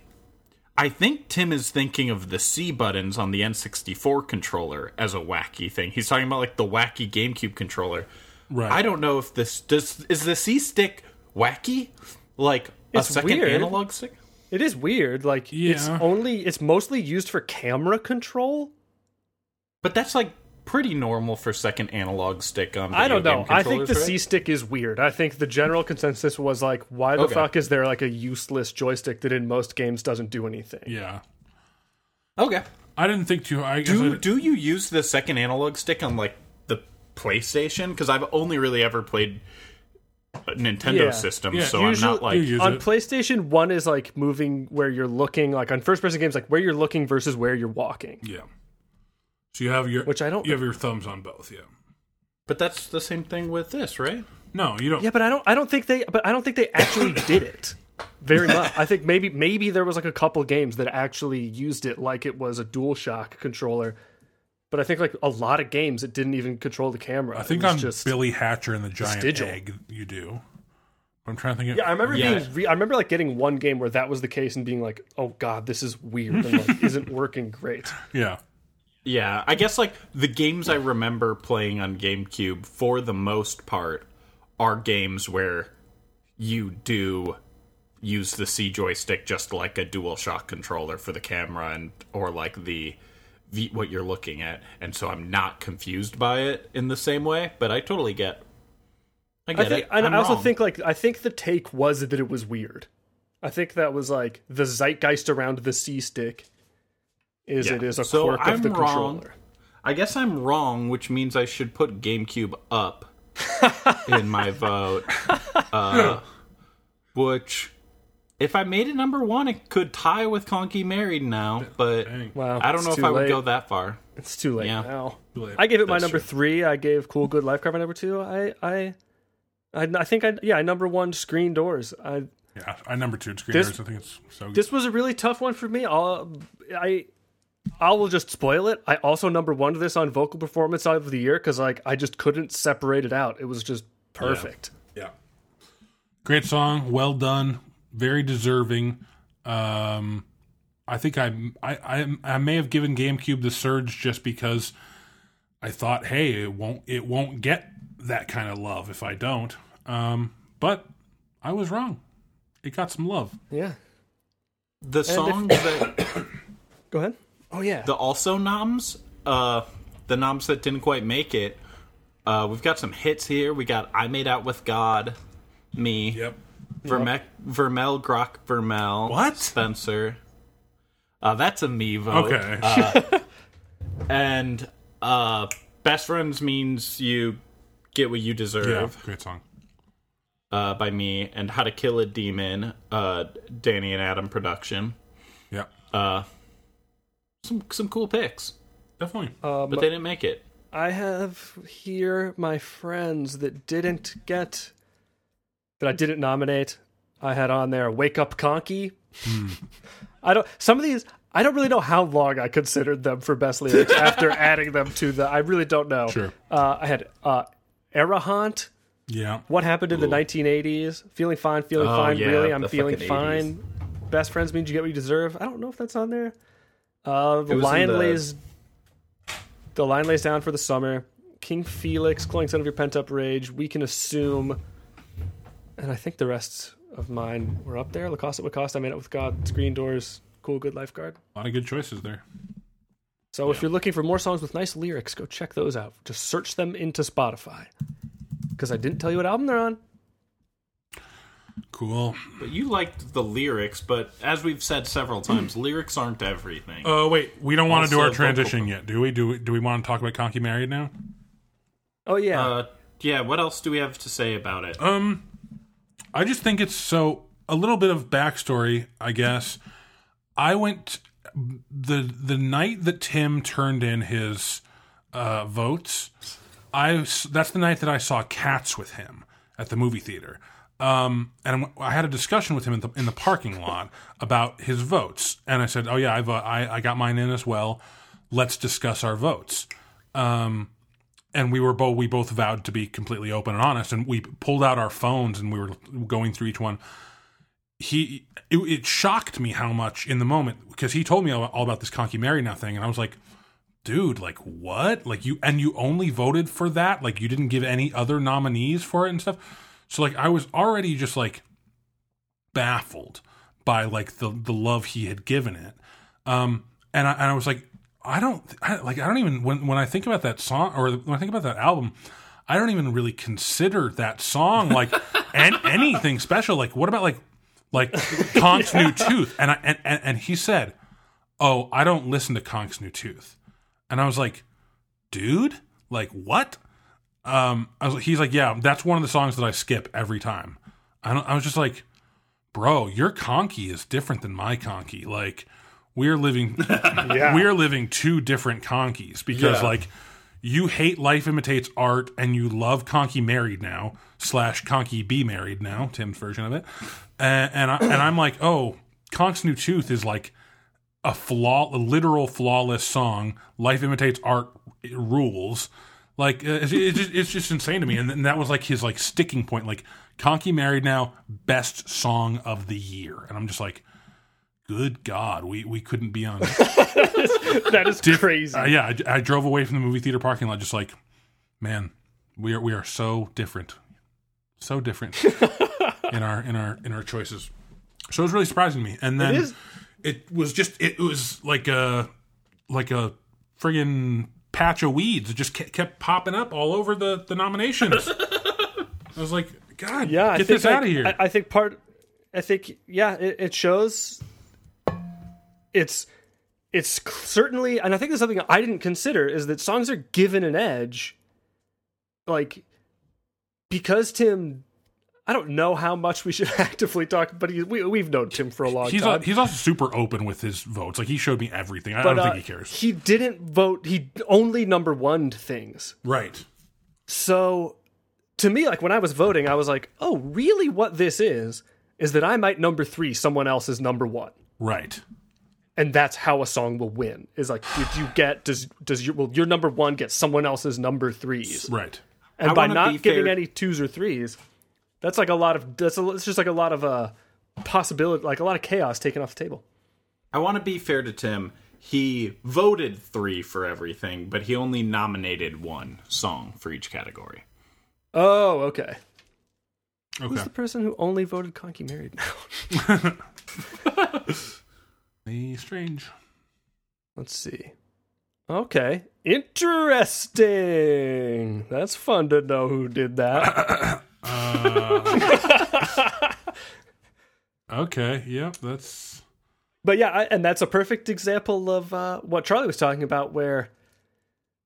[0.77, 5.19] I think Tim is thinking of the C buttons on the N64 controller as a
[5.19, 5.91] wacky thing.
[5.91, 8.05] He's talking about like the wacky GameCube controller.
[8.49, 8.71] Right.
[8.71, 11.03] I don't know if this does is the C stick
[11.35, 11.89] wacky?
[12.37, 13.51] Like a It's second weird.
[13.51, 14.13] analog stick?
[14.51, 15.25] it is weird.
[15.25, 18.71] Like it's only it's mostly used for camera control.
[19.83, 20.31] But that's like
[20.67, 23.43] pretty normal for second analog stick on I don't know.
[23.43, 24.99] game I think the controllers, C stick is weird.
[24.99, 27.33] I think the general consensus was like, why the Okay.
[27.33, 30.83] fuck is there like a useless joystick that in most games doesn't do anything?
[30.85, 31.21] Yeah,
[32.37, 32.61] Okay.
[32.97, 33.63] I didn't think too.
[33.63, 36.35] I guess Do I- do you use the second analog stick on like
[36.67, 36.81] the
[37.15, 37.89] PlayStation?
[37.89, 39.39] Because I've only really ever played
[40.49, 41.11] Nintendo Yeah.
[41.11, 42.81] system, Yeah, so I'm not like you on it.
[42.81, 46.59] PlayStation, one is like moving where you're looking, like on first person games, like where
[46.61, 48.19] you're looking versus where you're walking.
[48.21, 48.41] yeah.
[49.57, 51.51] So you have your Which I don't- You have your thumbs on both.
[51.51, 51.61] Yeah.
[52.45, 54.23] But that's the same thing with this, right?
[54.53, 55.01] No, you don't.
[55.01, 55.41] Yeah, but I don't.
[55.47, 56.03] I don't think they.
[56.11, 57.73] But I don't think they actually did it
[58.21, 58.71] very much.
[58.77, 62.27] I think maybe maybe there was like a couple games that actually used it like
[62.27, 63.95] it was a DualShock controller.
[64.69, 67.39] But I think like a lot of games it didn't even control the camera.
[67.39, 69.47] I think on just Billy Hatcher and the Giant vestigial.
[69.47, 70.39] Egg, you do.
[71.25, 71.71] I'm trying to think.
[71.71, 72.37] Of, Yeah, I remember Yeah.
[72.39, 72.53] being.
[72.53, 75.01] Re- I remember like getting one game where that was the case and being like,
[75.17, 78.37] "Oh God, this is weird and like isn't working great." yeah.
[79.07, 84.03] Yeah, I guess like the games I remember playing on GameCube for the most part
[84.59, 85.69] are games where
[86.37, 87.37] you do
[88.01, 92.61] use the C joystick just like a DualShock controller for the camera and or like
[92.65, 92.95] the,
[93.49, 97.23] the what you're looking at, and so I'm not confused by it in the same
[97.23, 97.53] way.
[97.59, 98.43] But I totally get.
[99.47, 99.83] I I get think.
[99.85, 99.89] it.
[99.89, 100.43] I'm I also wrong.
[100.43, 102.87] think like I think the take was that it was weird.
[103.41, 106.43] I think that was like the zeitgeist around the C stick.
[107.47, 107.75] Is Yeah.
[107.77, 109.19] it is a So quirk I'm of the wrong.
[109.19, 109.35] controller.
[109.83, 113.05] I guess I'm wrong, which means I should put GameCube up
[114.09, 115.05] in my vote.
[115.71, 116.19] Uh,
[117.13, 117.71] which,
[118.39, 122.31] if I made it number one, it could tie with Conky Married now, but Dang.
[122.35, 123.29] Wow, I don't know if too I would late.
[123.29, 123.97] go that far.
[124.17, 124.81] It's too late Yeah.
[124.81, 125.17] now.
[125.33, 125.55] Too late.
[125.57, 126.27] I gave it my number true.
[126.27, 126.63] three.
[126.63, 128.19] I gave Cool Good Lifeguard number two.
[128.21, 128.93] I I
[129.73, 131.93] I, I think I yeah I number one Screen Doors.
[132.03, 132.23] I
[132.55, 133.37] Yeah, I number two.
[133.37, 134.55] Screen This- Doors, I think it's so good.
[134.55, 135.85] this was a really tough one for me.
[135.85, 136.31] I'll,
[136.75, 137.05] I
[137.79, 138.81] I will just spoil it.
[138.87, 141.95] I also number one to this on vocal performance of the year because like I
[141.95, 143.37] just couldn't separate it out.
[143.39, 144.71] It was just perfect.
[144.95, 145.09] Yeah.
[146.23, 147.59] Great song, well done,
[147.93, 148.99] very deserving.
[149.45, 150.25] Um,
[150.87, 154.73] I think I, I I I may have given GameCube the surge just because
[155.61, 159.55] I thought, hey, it won't it won't get that kind of love if I don't.
[159.85, 160.85] Um, but
[161.41, 161.99] I was wrong.
[162.63, 163.33] It got some love.
[163.49, 163.73] Yeah.
[164.81, 166.27] The songs that
[166.89, 167.15] Go ahead.
[167.51, 167.81] Oh yeah.
[167.83, 169.61] the also noms, uh,
[170.07, 171.57] the noms that didn't quite make it.
[172.25, 173.53] Uh, we've got some hits here.
[173.53, 175.13] We got "I Made Out with God,"
[175.73, 176.35] me, Yep.
[176.83, 179.37] Verme- Vermel, Grok, Vermel, What?
[179.37, 180.17] Spencer.
[181.21, 182.31] Uh, that's a me vote.
[182.31, 183.19] Okay.
[184.09, 184.67] And
[185.01, 185.47] uh,
[185.83, 187.37] best friends means you
[187.95, 188.67] get what you deserve.
[188.67, 188.73] yeah.
[188.81, 189.03] deserve.
[189.03, 189.41] Great song.
[190.51, 193.25] uh, by me, and How to Kill a Demon, uh,
[193.61, 194.93] Danny and Adam production.
[195.51, 196.23] Yeah, Uh,
[197.47, 198.53] some some cool picks,
[198.99, 199.35] definitely.
[199.43, 200.43] Um, but they didn't make it.
[200.73, 204.71] I have here my friends that didn't get
[205.79, 206.77] that I didn't nominate.
[207.21, 208.91] I had on there "Wake Up Conky."
[210.23, 210.45] I don't.
[210.59, 213.91] Some of these I don't really know how long I considered them for best lyrics
[213.97, 215.27] after adding them to the.
[215.27, 216.07] I really don't know.
[216.09, 216.33] Sure.
[216.51, 217.43] Uh, I had uh,
[217.95, 218.69] Arahant.
[219.07, 221.03] yeah, What happened in the 1980s?
[221.13, 222.17] Feeling fine, feeling Oh, fine.
[222.17, 223.63] yeah, really, I'm feeling fucking fine.
[224.11, 225.35] Best friends means you get what you deserve.
[225.39, 226.33] I don't know if that's on there.
[227.07, 228.35] Uh, the lion the- lays.
[229.75, 231.05] The line lays down for the summer.
[231.39, 233.49] King Felix, cloying son of your pent up rage.
[233.51, 234.59] We can assume,
[235.77, 238.09] and I think the rest of mine were up there.
[238.09, 238.75] Lacoste at what cost?
[238.75, 239.47] I made it with God.
[239.47, 240.19] Screen doors.
[240.41, 241.15] Cool, good lifeguard.
[241.35, 242.23] a lot of good choices there.
[243.33, 245.93] So if you're looking for more songs with nice lyrics, go check those out.
[246.05, 247.67] Just search them into Spotify.
[248.49, 249.77] Because I didn't tell you what album they're on.
[251.77, 252.15] Cool.
[252.39, 256.81] But you liked the lyrics, but as we've said several times, lyrics aren't everything.
[256.85, 259.11] Oh wait, we don't want to do Also our transition per- yet, do we?
[259.11, 259.37] Do we?
[259.37, 260.89] Do we want to talk about Conky Married now?
[262.07, 262.43] Oh yeah.
[262.45, 262.65] Uh,
[263.01, 264.81] yeah, what else do we have to say about it?
[264.81, 265.23] Um,
[266.15, 269.59] I just think it's so a little bit of backstory, I guess.
[270.35, 270.97] I went
[271.35, 274.61] the the night that Tim turned in his
[275.13, 276.09] uh, votes.
[276.73, 279.25] I s- that's the night that I saw Cats with him
[279.59, 280.39] at the movie theater.
[280.79, 283.89] Um, and I had a discussion with him in the in the parking lot
[284.19, 287.29] about his votes, and I said, "Oh yeah, I, vo- I I got mine in
[287.29, 287.81] as well.
[288.31, 289.67] Let's discuss our votes."
[290.13, 290.69] Um,
[291.33, 293.93] and we were both we both vowed to be completely open and honest.
[293.93, 295.71] And we pulled out our phones and we were
[296.07, 296.79] going through each one.
[297.79, 301.45] He it, it shocked me how much in the moment because he told me all,
[301.45, 302.75] all about this conky married now thing.
[302.75, 303.17] And i was like
[303.83, 305.05] dude like what?
[305.05, 307.03] Like you and you only voted for that?
[307.03, 309.37] Like you didn't give any other nominees for it and stuff
[309.87, 311.41] so like i was already just like
[312.53, 313.21] baffled
[313.65, 315.73] by like the the love he had given it.
[316.25, 317.67] Um and i, and I was like
[318.03, 320.91] i don't I, like i don't even when when i think about that song or
[320.91, 321.91] when i think about that album
[322.47, 324.93] i don't even really consider that song like
[325.33, 326.57] and anything special.
[326.57, 327.17] Like what about like
[327.71, 327.93] like
[328.33, 329.35] conk's new tooth?
[329.39, 330.73] And i and, and and he said
[331.39, 333.37] oh i don't listen to conk's new tooth.
[333.89, 334.43] And i was like
[335.11, 335.55] dude?
[335.89, 336.57] Like what
[337.27, 340.19] um I was, he's like yeah that's one of the songs that i skip every
[340.19, 340.57] time.
[341.03, 341.83] I don't i was just like
[342.53, 345.05] bro your conky is different than my conky.
[345.05, 345.45] Like
[345.95, 347.33] we're living yeah.
[347.35, 349.67] we're living two different conkies because Yeah.
[349.67, 349.87] like
[350.41, 355.61] you hate life imitates art and you love conky married now slash conky be married
[355.61, 356.63] now tim's version of it.
[357.19, 358.77] And and, I, and i'm like oh
[359.11, 360.33] conk's new tooth is like
[361.03, 363.39] a flaw a literal flawless song.
[363.57, 364.49] Life imitates art
[364.91, 365.69] rules
[366.17, 368.63] like uh, it's, it's, just, it's just insane to me and, then that was like
[368.63, 369.83] his like sticking point like
[370.17, 373.83] conky married now best song of the year and i'm just like
[374.67, 376.39] good god we we couldn't be on
[377.71, 378.55] that is crazy.
[378.57, 380.91] uh, yeah, I, I drove away from the movie theater parking lot, just like,
[381.61, 381.91] man,
[382.37, 383.75] we are we are so different,
[384.59, 385.23] so different
[386.13, 387.49] in our in our in our choices.
[388.11, 389.53] So it was really surprising to me, and then It is.
[390.03, 392.09] it was just it was like a
[392.69, 393.13] like a
[393.61, 395.33] friggin' patch of weeds.
[395.33, 398.09] Just kept popping up all over the the nominations.
[398.09, 398.85] I
[399.19, 401.07] was like, God, yeah, get this out of here.
[401.07, 401.79] I, I think part.
[402.33, 404.21] I think yeah, it, it shows.
[405.73, 406.07] It's
[406.73, 410.43] it's certainly, and I think there's something I didn't consider is that songs are given
[410.43, 411.17] an edge,
[412.25, 412.63] like
[413.69, 414.63] because Tim.
[415.29, 418.49] I don't know how much we should actively talk, but he, we, we've known Tim
[418.49, 419.15] for a long he's time.
[419.15, 420.97] al- he's also super open with his votes.
[420.99, 421.93] Like he showed me everything.
[421.95, 422.71] I, I don't uh, think he cares.
[422.79, 423.85] He didn't vote.
[423.85, 425.95] He only number one things.
[426.03, 426.45] right.
[427.07, 427.77] So
[428.37, 430.69] to me, like when I was voting, I was like, oh, really?
[430.69, 431.63] What this is
[431.97, 434.99] is that I might number three someone else's number one, Right.
[435.75, 437.27] and that's how a song will win.
[437.35, 440.77] Is like, did you get does does your will your number one get someone else's
[440.77, 441.67] number threes?
[441.71, 441.99] Right.
[442.37, 444.37] And I by not giving fair- any twos or threes,
[445.01, 447.11] that's like a lot of that's a, it's just like a lot of uh
[447.63, 449.63] possibility, like a lot of chaos taken off the table.
[450.33, 451.51] I want to be fair to Tim.
[451.79, 457.43] He voted three for everything, but he only nominated one song for each category.
[458.13, 458.97] Oh, okay.
[460.19, 463.13] Who's the person who only voted Conky Married now?
[465.25, 466.09] Be strange.
[467.15, 467.73] Let's see.
[468.49, 469.03] Okay.
[469.23, 470.45] Interesting.
[471.69, 474.01] That's fun to know who did that.
[477.69, 478.23] Okay.
[478.25, 478.57] Yep.
[478.57, 479.21] That's
[479.83, 483.33] but yeah, I, and that's a perfect example of uh, what Charlie was talking about,
[483.33, 483.69] where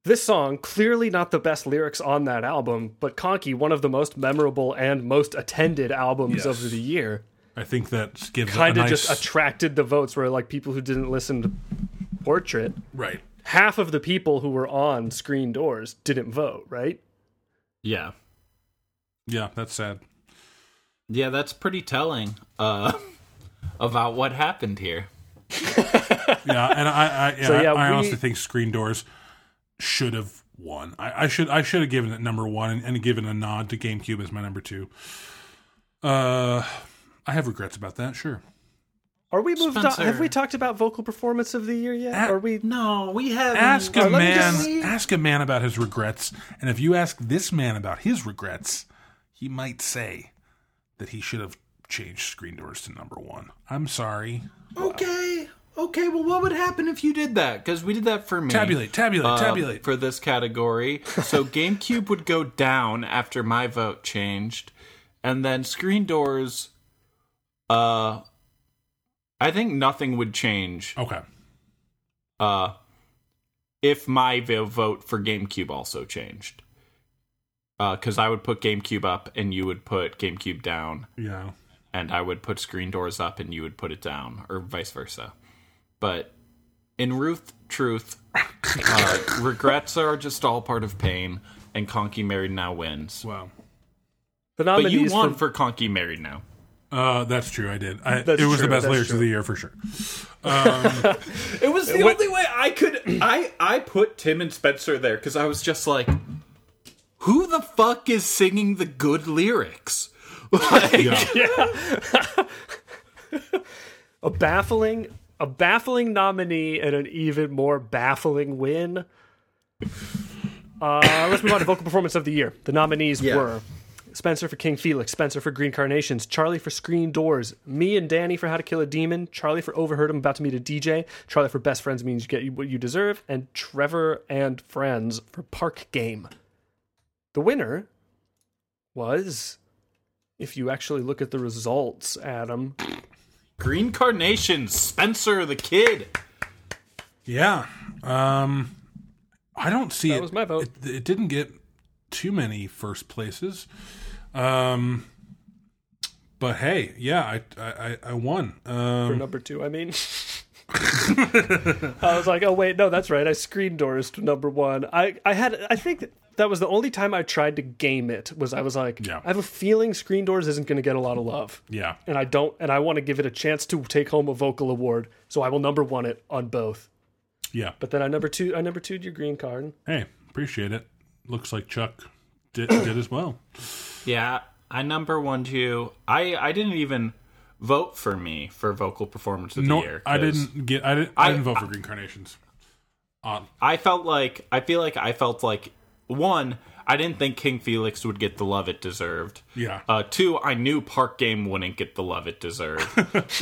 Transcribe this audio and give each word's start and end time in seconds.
This 0.03 0.23
song, 0.23 0.57
clearly 0.57 1.09
not 1.09 1.31
the 1.31 1.39
best 1.39 1.67
lyrics 1.67 2.01
on 2.01 2.25
that 2.25 2.43
album, 2.43 2.95
but 2.99 3.15
Conky, 3.15 3.53
one 3.53 3.71
of 3.71 3.81
the 3.81 3.89
most 3.89 4.17
memorable 4.17 4.73
and 4.73 5.03
most 5.03 5.35
attended 5.35 5.91
albums 5.91 6.45
Yes. 6.45 6.63
of 6.63 6.71
the 6.71 6.79
year, 6.79 7.23
I 7.55 7.63
think 7.63 7.89
that 7.89 8.29
gives 8.33 8.53
kind 8.53 8.77
of 8.77 8.83
nice, 8.83 8.89
just 8.89 9.11
attracted 9.19 9.75
the 9.75 9.83
votes 9.83 10.15
where 10.15 10.29
like 10.29 10.47
people 10.47 10.73
who 10.73 10.81
didn't 10.81 11.09
listen 11.11 11.41
to 11.41 11.51
Portrait, 12.23 12.73
right. 12.93 13.19
half 13.45 13.77
of 13.79 13.91
the 13.91 13.99
people 13.99 14.41
who 14.41 14.49
were 14.51 14.67
on 14.67 15.09
Screen 15.11 15.51
Doors 15.51 15.95
didn't 16.03 16.31
vote, 16.31 16.65
right? 16.69 16.99
Yeah. 17.83 18.11
Yeah, 19.27 19.49
that's 19.55 19.73
sad. 19.73 19.99
Yeah, 21.09 21.29
that's 21.29 21.53
pretty 21.53 21.81
telling 21.81 22.35
uh, 22.57 22.93
about 23.79 24.13
what 24.15 24.31
happened 24.31 24.79
here. 24.79 25.07
Yeah, 25.49 26.73
and 26.75 26.87
I, 26.87 27.29
I, 27.29 27.35
yeah, 27.39 27.47
So, 27.47 27.61
yeah, 27.61 27.73
I, 27.73 27.87
I 27.87 27.89
we- 27.91 27.95
honestly 27.97 28.17
think 28.17 28.37
Screen 28.37 28.71
Doors 28.71 29.03
should 29.79 30.13
have 30.13 30.41
won. 30.57 30.95
I, 30.97 31.23
I 31.23 31.27
should, 31.27 31.49
I 31.49 31.61
should 31.61 31.81
have 31.81 31.89
given 31.89 32.11
it 32.11 32.21
number 32.21 32.47
one 32.47 32.69
and, 32.71 32.83
and 32.85 33.01
given 33.03 33.25
a 33.25 33.33
nod 33.33 33.69
to 33.71 33.77
GameCube 33.77 34.21
as 34.21 34.31
my 34.31 34.41
number 34.41 34.61
two. 34.61 34.89
Uh, 36.03 36.63
I 37.27 37.31
have 37.33 37.47
regrets 37.47 37.75
about 37.75 37.95
that. 37.95 38.15
Sure. 38.15 38.41
Are 39.33 39.41
we 39.41 39.55
moved 39.55 39.77
on? 39.77 39.85
Have 39.85 40.19
we 40.19 40.27
talked 40.27 40.53
about 40.53 40.75
vocal 40.77 41.03
performance 41.03 41.53
of 41.53 41.65
the 41.65 41.75
year 41.75 41.93
yet? 41.93 42.13
Ah, 42.15 42.33
Are 42.33 42.39
we? 42.39 42.59
No, 42.63 43.11
we 43.11 43.31
have 43.31 43.55
Ask 43.55 43.95
a 43.95 44.01
let 44.01 44.11
man, 44.11 44.83
ask 44.83 45.09
a 45.11 45.17
man 45.17 45.41
about 45.41 45.61
his 45.61 45.77
regrets, 45.77 46.33
and 46.59 46.69
if 46.69 46.81
you 46.81 46.95
ask 46.95 47.17
this 47.17 47.49
man 47.51 47.77
about 47.77 47.99
his 47.99 48.25
regrets, 48.25 48.85
he 49.41 49.49
might 49.49 49.81
say 49.81 50.29
that 50.99 51.09
he 51.09 51.19
should 51.19 51.39
have 51.41 51.57
changed 51.89 52.29
Screen 52.29 52.55
Doors 52.57 52.81
to 52.83 52.93
number 52.93 53.15
one. 53.15 53.49
I'm 53.71 53.87
sorry. 53.87 54.43
Okay. 54.77 55.49
Okay, 55.75 56.07
well, 56.09 56.23
what 56.23 56.43
would 56.43 56.51
happen 56.51 56.87
if 56.87 57.03
you 57.03 57.11
did 57.11 57.33
that? 57.35 57.65
Because 57.65 57.83
we 57.83 57.95
did 57.95 58.03
that 58.05 58.27
for 58.27 58.39
me. 58.39 58.51
Tabulate, 58.51 58.93
tabulate, 58.93 59.25
uh, 59.25 59.37
tabulate. 59.39 59.83
For 59.83 59.95
this 59.95 60.19
category. 60.19 61.01
So 61.23 61.43
GameCube 61.59 62.07
would 62.09 62.25
go 62.27 62.43
down 62.43 63.03
after 63.03 63.41
my 63.41 63.65
vote 63.65 64.03
changed. 64.03 64.71
And 65.23 65.43
then 65.43 65.63
Screen 65.63 66.05
Doors, 66.05 66.69
uh, 67.67 68.21
I 69.39 69.49
think 69.49 69.73
nothing 69.73 70.17
would 70.17 70.35
change 70.35 70.93
Okay. 70.99 71.21
uh, 72.39 72.73
if 73.81 74.07
my 74.07 74.39
vote 74.41 75.03
for 75.03 75.19
GameCube 75.19 75.71
also 75.71 76.05
changed. 76.05 76.61
Because 77.91 78.17
I 78.17 78.29
would 78.29 78.43
put 78.43 78.61
GameCube 78.61 79.05
up 79.05 79.29
and 79.35 79.53
you 79.53 79.65
would 79.65 79.85
put 79.85 80.17
GameCube 80.19 80.61
down 80.61 81.07
Yeah. 81.17 81.51
and 81.93 82.11
I 82.11 82.21
would 82.21 82.41
put 82.41 82.59
screen 82.59 82.91
doors 82.91 83.19
up 83.19 83.39
and 83.39 83.53
you 83.53 83.61
would 83.63 83.77
put 83.77 83.91
it 83.91 84.01
down, 84.01 84.45
or 84.49 84.59
vice 84.59 84.91
versa. 84.91 85.33
But 85.99 86.31
in 86.97 87.13
Ruth 87.13 87.53
truth, 87.69 88.17
uh, 88.35 89.17
regrets 89.41 89.97
are 89.97 90.17
just 90.17 90.43
all 90.45 90.61
part 90.61 90.83
of 90.83 90.97
pain, 90.97 91.39
and 91.73 91.87
Conky 91.87 92.21
Married 92.23 92.51
Now 92.51 92.73
wins. 92.73 93.23
Wow. 93.25 93.49
The 94.57 94.63
But 94.65 94.83
you 94.91 94.97
nominees 94.99 95.11
won 95.13 95.31
for, 95.33 95.37
for 95.37 95.49
Conky 95.51 95.87
Married 95.87 96.19
Now. 96.19 96.41
Uh, 96.91 97.23
that's 97.23 97.49
true. 97.49 97.71
I 97.71 97.77
did. 97.77 97.99
I, 98.03 98.17
it 98.19 98.27
was 98.27 98.37
true, 98.37 98.57
the 98.57 98.67
best 98.67 98.83
that's 98.83 98.91
lyrics 98.91 99.11
of 99.11 99.19
the 99.19 99.25
year 99.27 99.43
for 99.43 99.55
sure. 99.55 99.71
It 100.43 101.71
was 101.73 101.87
the 101.87 102.01
only 102.03 102.27
way 102.27 102.43
I 102.53 102.71
could. 102.71 102.99
I 103.21 103.51
I 103.59 103.79
put 103.79 104.17
Tim 104.17 104.41
and 104.41 104.51
Spencer 104.53 104.97
there 104.97 105.15
because 105.15 105.35
I 105.35 105.45
was 105.45 105.61
just 105.61 105.87
like, 105.87 106.07
who 107.21 107.47
the 107.47 107.61
fuck 107.61 108.09
is 108.09 108.23
singing 108.25 108.75
the 108.75 108.85
good 108.85 109.27
lyrics? 109.27 110.09
Like, 110.51 110.91
Yeah. 111.33 112.45
a 114.21 114.29
baffling, 114.29 115.07
a 115.39 115.47
baffling 115.47 116.11
nominee 116.13 116.79
and 116.81 116.93
an 116.93 117.07
even 117.07 117.51
more 117.51 117.79
baffling 117.79 118.57
win. 118.57 119.05
Uh, 120.81 121.27
let's 121.29 121.41
move 121.43 121.53
on 121.53 121.59
to 121.59 121.65
vocal 121.65 121.83
performance 121.85 122.15
of 122.15 122.25
the 122.25 122.31
year. 122.33 122.53
The 122.65 122.71
nominees 122.71 123.21
Yeah. 123.21 123.35
were 123.37 123.61
Spencer 124.13 124.49
for 124.49 124.57
King 124.57 124.75
Felix, 124.75 125.11
Spencer 125.11 125.39
for 125.39 125.51
Green 125.51 125.71
Carnations, 125.71 126.25
Charlie 126.25 126.59
for 126.59 126.69
Screen 126.69 127.11
Doors, 127.13 127.55
me 127.65 127.95
and 127.95 128.09
Danny 128.09 128.35
for 128.35 128.49
How 128.49 128.57
to 128.57 128.63
Kill 128.63 128.81
a 128.81 128.85
Demon, 128.85 129.29
Charlie 129.31 129.61
for 129.61 129.73
Overheard 129.77 130.09
I'm 130.09 130.17
About 130.17 130.35
to 130.35 130.43
Meet 130.43 130.53
a 130.55 130.59
DJ, 130.59 131.05
Charlie 131.27 131.47
for 131.49 131.59
Best 131.59 131.81
Friends 131.81 132.03
Means 132.03 132.23
You 132.23 132.27
Get 132.27 132.53
What 132.53 132.67
You 132.67 132.77
Deserve, 132.77 133.23
and 133.29 133.47
Trevor 133.53 134.21
and 134.27 134.59
Friends 134.61 135.21
for 135.31 135.43
Park 135.43 135.87
Game. 135.93 136.27
The 137.33 137.41
winner 137.41 137.87
was, 138.93 139.57
if 140.39 140.57
you 140.57 140.69
actually 140.69 141.01
look 141.01 141.21
at 141.21 141.31
the 141.31 141.39
results, 141.39 142.17
Adam, 142.17 142.75
Green 143.59 143.91
Carnation, 143.91 144.67
Spencer 144.67 145.45
the 145.45 145.55
Kid. 145.55 146.09
Yeah. 147.23 147.67
Um, 148.03 148.75
I 149.55 149.69
don't 149.69 149.93
see 149.93 150.09
That 150.09 150.17
it. 150.17 150.21
was 150.21 150.31
my 150.33 150.45
vote. 150.45 150.67
It, 150.83 150.89
it 150.89 151.03
didn't 151.03 151.27
get 151.29 151.53
too 152.09 152.31
many 152.31 152.67
first 152.67 153.07
places. 153.07 153.67
Um, 154.33 155.05
but 156.39 156.57
hey, 156.57 156.93
yeah, 156.97 157.21
I 157.21 157.41
I, 157.61 157.71
I- 157.91 157.97
I 158.07 158.13
won. 158.13 158.55
for 158.65 158.71
Um, 158.71 159.17
number 159.19 159.39
two, 159.39 159.63
I 159.63 159.69
mean. 159.69 159.93
I 160.73 161.93
was 162.17 162.27
like, 162.27 162.43
oh 162.43 162.53
wait, 162.53 162.77
no, 162.77 162.89
that's 162.89 163.09
right. 163.09 163.27
I 163.27 163.33
screen 163.33 163.77
doors 163.77 164.09
to 164.11 164.21
number 164.21 164.49
one. 164.49 164.85
I, 164.91 165.15
I 165.25 165.33
had 165.33 165.65
I 165.69 165.75
think 165.75 166.05
that 166.41 166.49
was 166.49 166.59
the 166.59 166.67
only 166.67 166.91
time 166.91 167.13
I 167.13 167.23
tried 167.23 167.55
to 167.55 167.61
game 167.61 168.09
it 168.09 168.33
was 168.37 168.53
I 168.53 168.61
was 168.61 168.75
like, 168.75 169.05
Yeah. 169.05 169.21
I 169.23 169.27
have 169.27 169.37
a 169.37 169.43
feeling 169.43 169.93
screen 169.93 170.25
doors 170.25 170.47
isn't 170.47 170.67
going 170.67 170.75
to 170.77 170.81
get 170.81 170.95
a 170.95 170.99
lot 170.99 171.17
of 171.17 171.25
love, 171.25 171.61
yeah. 171.69 171.95
and 172.07 172.17
I 172.17 172.25
don't, 172.25 172.53
and 172.59 172.71
I 172.71 172.79
want 172.79 172.97
to 172.97 173.01
give 173.01 173.19
it 173.19 173.25
a 173.25 173.31
chance 173.31 173.65
to 173.67 173.81
take 173.83 174.09
home 174.09 174.27
a 174.27 174.33
vocal 174.33 174.69
award, 174.69 175.07
so 175.29 175.41
I 175.41 175.49
will 175.49 175.59
number 175.59 175.83
one 175.83 176.05
it 176.05 176.23
on 176.29 176.47
both. 176.47 176.89
Yeah. 177.53 177.71
But 177.79 177.91
then 177.91 178.01
I 178.01 178.07
number 178.07 178.27
two, 178.27 178.55
I 178.55 178.61
number 178.61 178.79
two 178.79 178.95
your 178.95 179.13
green 179.13 179.37
card. 179.37 179.73
Hey, 179.85 180.05
appreciate 180.29 180.71
it. 180.71 180.87
Looks 181.27 181.51
like 181.53 181.67
Chuck 181.67 182.09
did, 182.53 182.69
did 182.69 182.97
as 182.97 183.09
well. 183.11 183.37
Yeah, 184.05 184.41
I 184.69 184.81
number 184.83 185.19
one 185.19 185.43
too. 185.43 185.91
I 186.07 186.35
I 186.35 186.51
didn't 186.53 186.73
even 186.73 187.13
vote 187.59 187.97
for 187.97 188.15
me 188.17 188.47
for 188.51 188.73
vocal 188.73 189.05
performance 189.05 189.55
of 189.57 189.65
the 189.67 189.75
year. 189.77 190.01
I 190.05 190.17
didn't 190.17 190.65
get. 190.65 190.83
I 190.85 190.95
didn't. 190.95 191.11
I, 191.17 191.25
I- 191.25 191.31
didn't 191.31 191.43
vote 191.43 191.59
for 191.59 191.67
Green 191.67 191.83
Carnations. 191.83 192.37
Odd. 193.23 193.45
I 193.61 193.77
felt 193.77 194.03
like 194.05 194.47
I 194.51 194.61
feel 194.61 194.79
like 194.79 194.97
I 194.97 195.11
felt 195.13 195.43
like 195.43 195.71
one. 196.11 196.57
I 196.87 196.97
didn't 196.97 197.19
think 197.19 197.37
King 197.37 197.59
Felix 197.59 198.05
would 198.05 198.19
get 198.19 198.37
the 198.37 198.45
love 198.45 198.67
it 198.67 198.81
deserved. 198.81 199.41
Yeah. 199.55 199.81
Uh, 199.87 200.03
two, 200.03 200.39
I 200.39 200.55
knew 200.55 200.81
Park 200.81 201.17
Game 201.17 201.45
wouldn't 201.45 201.77
get 201.77 201.95
the 201.95 202.03
love 202.03 202.27
it 202.27 202.39
deserved. 202.39 202.87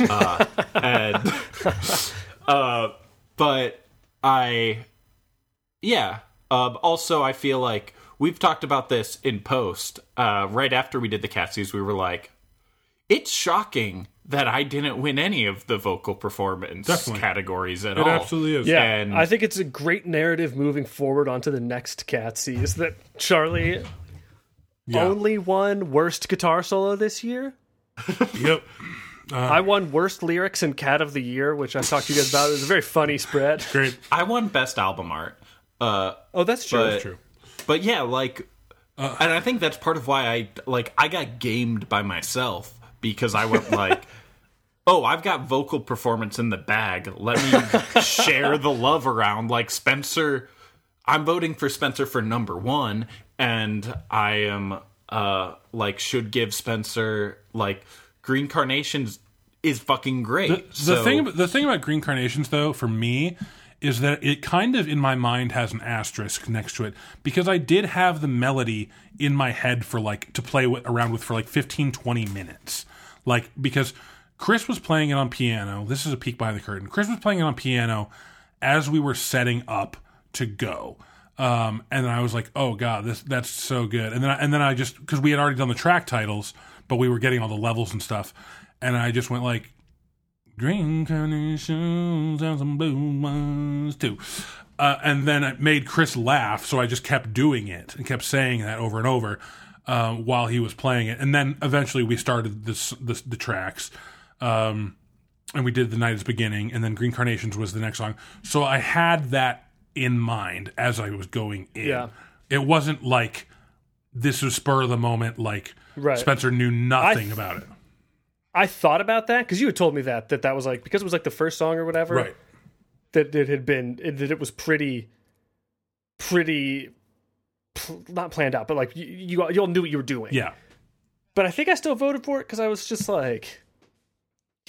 uh, 0.08 0.44
and 0.74 1.34
uh, 2.48 2.88
but 3.36 3.84
I, 4.22 4.84
yeah. 5.82 6.20
Um, 6.50 6.78
also, 6.82 7.22
I 7.22 7.32
feel 7.32 7.60
like 7.60 7.94
we've 8.18 8.38
talked 8.38 8.64
about 8.64 8.88
this 8.88 9.18
in 9.22 9.40
post. 9.40 10.00
Uh, 10.16 10.46
right 10.50 10.72
after 10.72 11.00
we 11.00 11.08
did 11.08 11.22
the 11.22 11.28
Catsies, 11.28 11.72
we 11.72 11.80
were 11.80 11.94
like, 11.94 12.32
it's 13.08 13.30
shocking 13.30 14.06
that 14.30 14.48
I 14.48 14.62
didn't 14.64 15.00
win 15.00 15.18
any 15.18 15.46
of 15.46 15.66
the 15.66 15.76
vocal 15.78 16.14
performance 16.14 16.86
Definitely. 16.86 17.20
categories 17.20 17.84
at 17.84 17.98
It 17.98 18.02
all. 18.02 18.08
absolutely 18.08 18.56
is. 18.56 18.66
Yeah, 18.66 18.82
And- 18.82 19.14
I 19.14 19.26
think 19.26 19.42
it's 19.42 19.58
a 19.58 19.64
great 19.64 20.06
narrative 20.06 20.56
moving 20.56 20.84
forward 20.86 21.28
onto 21.28 21.50
the 21.50 21.60
next 21.60 22.06
Catsies 22.08 22.76
that 22.76 22.94
Charlie 23.18 23.84
Yeah. 24.86 25.02
only 25.04 25.38
won 25.38 25.90
worst 25.92 26.28
guitar 26.28 26.62
solo 26.62 26.96
this 26.96 27.22
year. 27.22 27.54
Yep. 28.40 28.62
I 29.32 29.60
won 29.60 29.92
worst 29.92 30.24
lyrics 30.24 30.62
and 30.64 30.76
cat 30.76 31.00
of 31.00 31.12
the 31.12 31.22
year, 31.22 31.54
which 31.54 31.76
I 31.76 31.82
talked 31.82 32.08
to 32.08 32.12
you 32.12 32.18
guys 32.18 32.30
about. 32.30 32.48
It 32.48 32.52
was 32.52 32.64
a 32.64 32.66
very 32.66 32.80
funny 32.82 33.16
spread. 33.16 33.64
Great. 33.72 33.96
I 34.10 34.24
won 34.24 34.48
best 34.48 34.76
album 34.78 35.12
art. 35.12 35.38
Uh, 35.80 36.14
Oh, 36.34 36.42
that's 36.44 36.68
true. 36.68 36.78
But- 36.80 37.00
True. 37.00 37.18
But 37.66 37.82
yeah, 37.84 38.00
like, 38.02 38.48
and 38.98 39.32
I 39.32 39.38
think 39.40 39.60
that's 39.60 39.76
part 39.76 39.96
of 39.96 40.08
why 40.08 40.26
I 40.26 40.48
like 40.66 40.92
I 40.98 41.06
got 41.08 41.38
gamed 41.38 41.88
by 41.88 42.02
myself 42.02 42.74
because 43.00 43.34
I 43.36 43.44
went 43.44 43.70
like, 43.70 44.02
oh, 44.86 45.04
I've 45.04 45.22
got 45.22 45.46
vocal 45.46 45.80
performance 45.80 46.38
in 46.38 46.48
the 46.48 46.56
bag. 46.56 47.12
Let 47.16 47.36
me 47.42 48.00
share 48.02 48.58
the 48.58 48.70
love 48.70 49.06
around. 49.06 49.50
Like 49.50 49.70
Spencer, 49.70 50.48
I'm 51.06 51.24
voting 51.24 51.54
for 51.54 51.68
Spencer 51.68 52.06
for 52.06 52.22
number 52.22 52.56
one, 52.56 53.06
and 53.38 53.94
I 54.10 54.32
am 54.46 54.78
uh 55.08 55.54
like 55.72 55.98
should 55.98 56.30
give 56.30 56.54
Spencer 56.54 57.38
like 57.52 57.84
Green 58.22 58.48
Carnations 58.48 59.18
is 59.62 59.78
fucking 59.78 60.22
great. 60.22 60.70
The 60.70 60.74
So- 60.74 61.04
thing, 61.04 61.24
the 61.24 61.48
thing 61.48 61.64
about 61.64 61.80
Green 61.82 62.00
Carnations, 62.00 62.48
though, 62.48 62.72
for 62.72 62.88
me, 62.88 63.36
is 63.80 64.00
that 64.00 64.22
it 64.24 64.40
kind 64.42 64.74
of 64.76 64.88
in 64.88 64.98
my 64.98 65.14
mind 65.14 65.52
has 65.52 65.72
an 65.72 65.80
asterisk 65.82 66.48
next 66.48 66.76
to 66.76 66.84
it 66.84 66.94
because 67.22 67.48
I 67.48 67.58
did 67.58 67.86
have 67.86 68.20
the 68.20 68.28
melody 68.28 68.90
in 69.18 69.34
my 69.34 69.50
head 69.52 69.84
for 69.84 70.00
like 70.00 70.32
to 70.34 70.42
play 70.42 70.64
around 70.64 71.12
with 71.12 71.22
for 71.22 71.34
like 71.34 71.48
15, 71.48 71.92
20 71.92 72.26
minutes. 72.26 72.86
Like, 73.26 73.50
because 73.60 73.92
Chris 74.40 74.66
was 74.66 74.78
playing 74.78 75.10
it 75.10 75.14
on 75.14 75.28
piano. 75.28 75.84
This 75.84 76.06
is 76.06 76.14
a 76.14 76.16
peek 76.16 76.38
behind 76.38 76.56
the 76.56 76.62
curtain. 76.62 76.88
Chris 76.88 77.08
was 77.08 77.18
playing 77.20 77.40
it 77.40 77.42
on 77.42 77.54
piano 77.54 78.10
as 78.62 78.88
we 78.88 78.98
were 78.98 79.14
setting 79.14 79.62
up 79.68 79.98
to 80.32 80.46
go. 80.46 80.96
Um, 81.36 81.84
and 81.90 82.06
then 82.06 82.12
I 82.12 82.22
was 82.22 82.32
like, 82.32 82.50
"Oh 82.56 82.74
God, 82.74 83.04
this 83.04 83.20
that's 83.20 83.50
so 83.50 83.86
good." 83.86 84.14
And 84.14 84.24
then 84.24 84.30
I, 84.30 84.34
and 84.34 84.52
then 84.52 84.62
I 84.62 84.72
just 84.72 84.98
because 84.98 85.20
we 85.20 85.30
had 85.30 85.38
already 85.38 85.56
done 85.56 85.68
the 85.68 85.74
track 85.74 86.06
titles, 86.06 86.54
but 86.88 86.96
we 86.96 87.08
were 87.08 87.18
getting 87.18 87.40
all 87.40 87.48
the 87.48 87.54
levels 87.54 87.92
and 87.92 88.02
stuff, 88.02 88.32
and 88.80 88.96
I 88.96 89.10
just 89.10 89.28
went 89.28 89.44
like, 89.44 89.74
green 90.58 91.04
carnations 91.06 92.42
and 92.42 92.58
some 92.58 92.78
blue 92.78 93.20
ones 93.20 93.96
too. 93.96 94.18
Uh, 94.78 94.96
and 95.04 95.28
then 95.28 95.44
it 95.44 95.60
made 95.60 95.86
Chris 95.86 96.16
laugh, 96.16 96.64
so 96.64 96.80
I 96.80 96.86
just 96.86 97.04
kept 97.04 97.34
doing 97.34 97.68
it 97.68 97.94
and 97.94 98.06
kept 98.06 98.22
saying 98.22 98.60
that 98.62 98.78
over 98.78 98.96
and 98.96 99.06
over 99.06 99.38
uh, 99.86 100.14
while 100.14 100.46
he 100.46 100.60
was 100.60 100.72
playing 100.72 101.08
it. 101.08 101.18
And 101.18 101.34
then 101.34 101.58
eventually 101.60 102.02
we 102.02 102.16
started 102.16 102.64
this, 102.64 102.90
this 103.00 103.20
the 103.20 103.36
tracks, 103.36 103.90
um, 104.40 104.96
and 105.54 105.64
we 105.64 105.70
did 105.70 105.90
"The 105.90 105.98
Night 105.98 106.14
Is 106.14 106.22
Beginning," 106.22 106.72
and 106.72 106.82
then 106.84 106.94
"Green 106.94 107.12
Carnations" 107.12 107.56
was 107.56 107.72
the 107.72 107.80
next 107.80 107.98
song. 107.98 108.14
So 108.42 108.62
I 108.64 108.78
had 108.78 109.30
that 109.30 109.68
in 109.94 110.18
mind 110.18 110.72
as 110.78 111.00
I 111.00 111.10
was 111.10 111.26
going 111.26 111.68
in. 111.74 111.86
Yeah. 111.88 112.08
It 112.48 112.64
wasn't 112.64 113.02
like 113.04 113.48
this 114.12 114.42
was 114.42 114.54
spur 114.54 114.82
of 114.82 114.88
the 114.88 114.96
moment, 114.96 115.38
like 115.38 115.74
Right. 115.96 116.18
Spencer 116.18 116.50
knew 116.50 116.70
nothing 116.70 117.30
I- 117.30 117.32
about 117.32 117.56
it. 117.58 117.64
I 118.52 118.66
thought 118.66 119.00
about 119.00 119.28
that 119.28 119.40
because 119.46 119.60
you 119.60 119.66
had 119.68 119.76
told 119.76 119.94
me 119.94 120.02
that 120.02 120.28
that 120.30 120.42
that 120.42 120.56
was 120.56 120.66
like 120.66 120.82
because 120.82 121.02
it 121.02 121.04
was 121.04 121.12
like 121.12 121.22
the 121.24 121.30
first 121.30 121.56
song 121.58 121.76
or 121.76 121.84
whatever. 121.84 122.14
Right. 122.16 122.36
That 123.12 123.32
it 123.34 123.48
had 123.48 123.64
been 123.66 123.96
that 124.02 124.30
it 124.30 124.40
was 124.40 124.50
pretty, 124.50 125.08
pretty, 126.18 126.90
not 128.08 128.30
planned 128.30 128.54
out, 128.54 128.66
but 128.68 128.76
like 128.76 128.96
you 128.96 129.04
you, 129.06 129.50
you 129.50 129.60
all 129.60 129.66
knew 129.66 129.82
what 129.82 129.90
you 129.90 129.96
were 129.96 130.02
doing. 130.02 130.32
Yeah. 130.34 130.52
But 131.34 131.46
I 131.46 131.50
think 131.50 131.68
I 131.68 131.74
still 131.74 131.94
voted 131.94 132.24
for 132.24 132.40
it 132.40 132.44
because 132.46 132.58
I 132.60 132.66
was 132.66 132.86
just 132.86 133.08
like, 133.08 133.62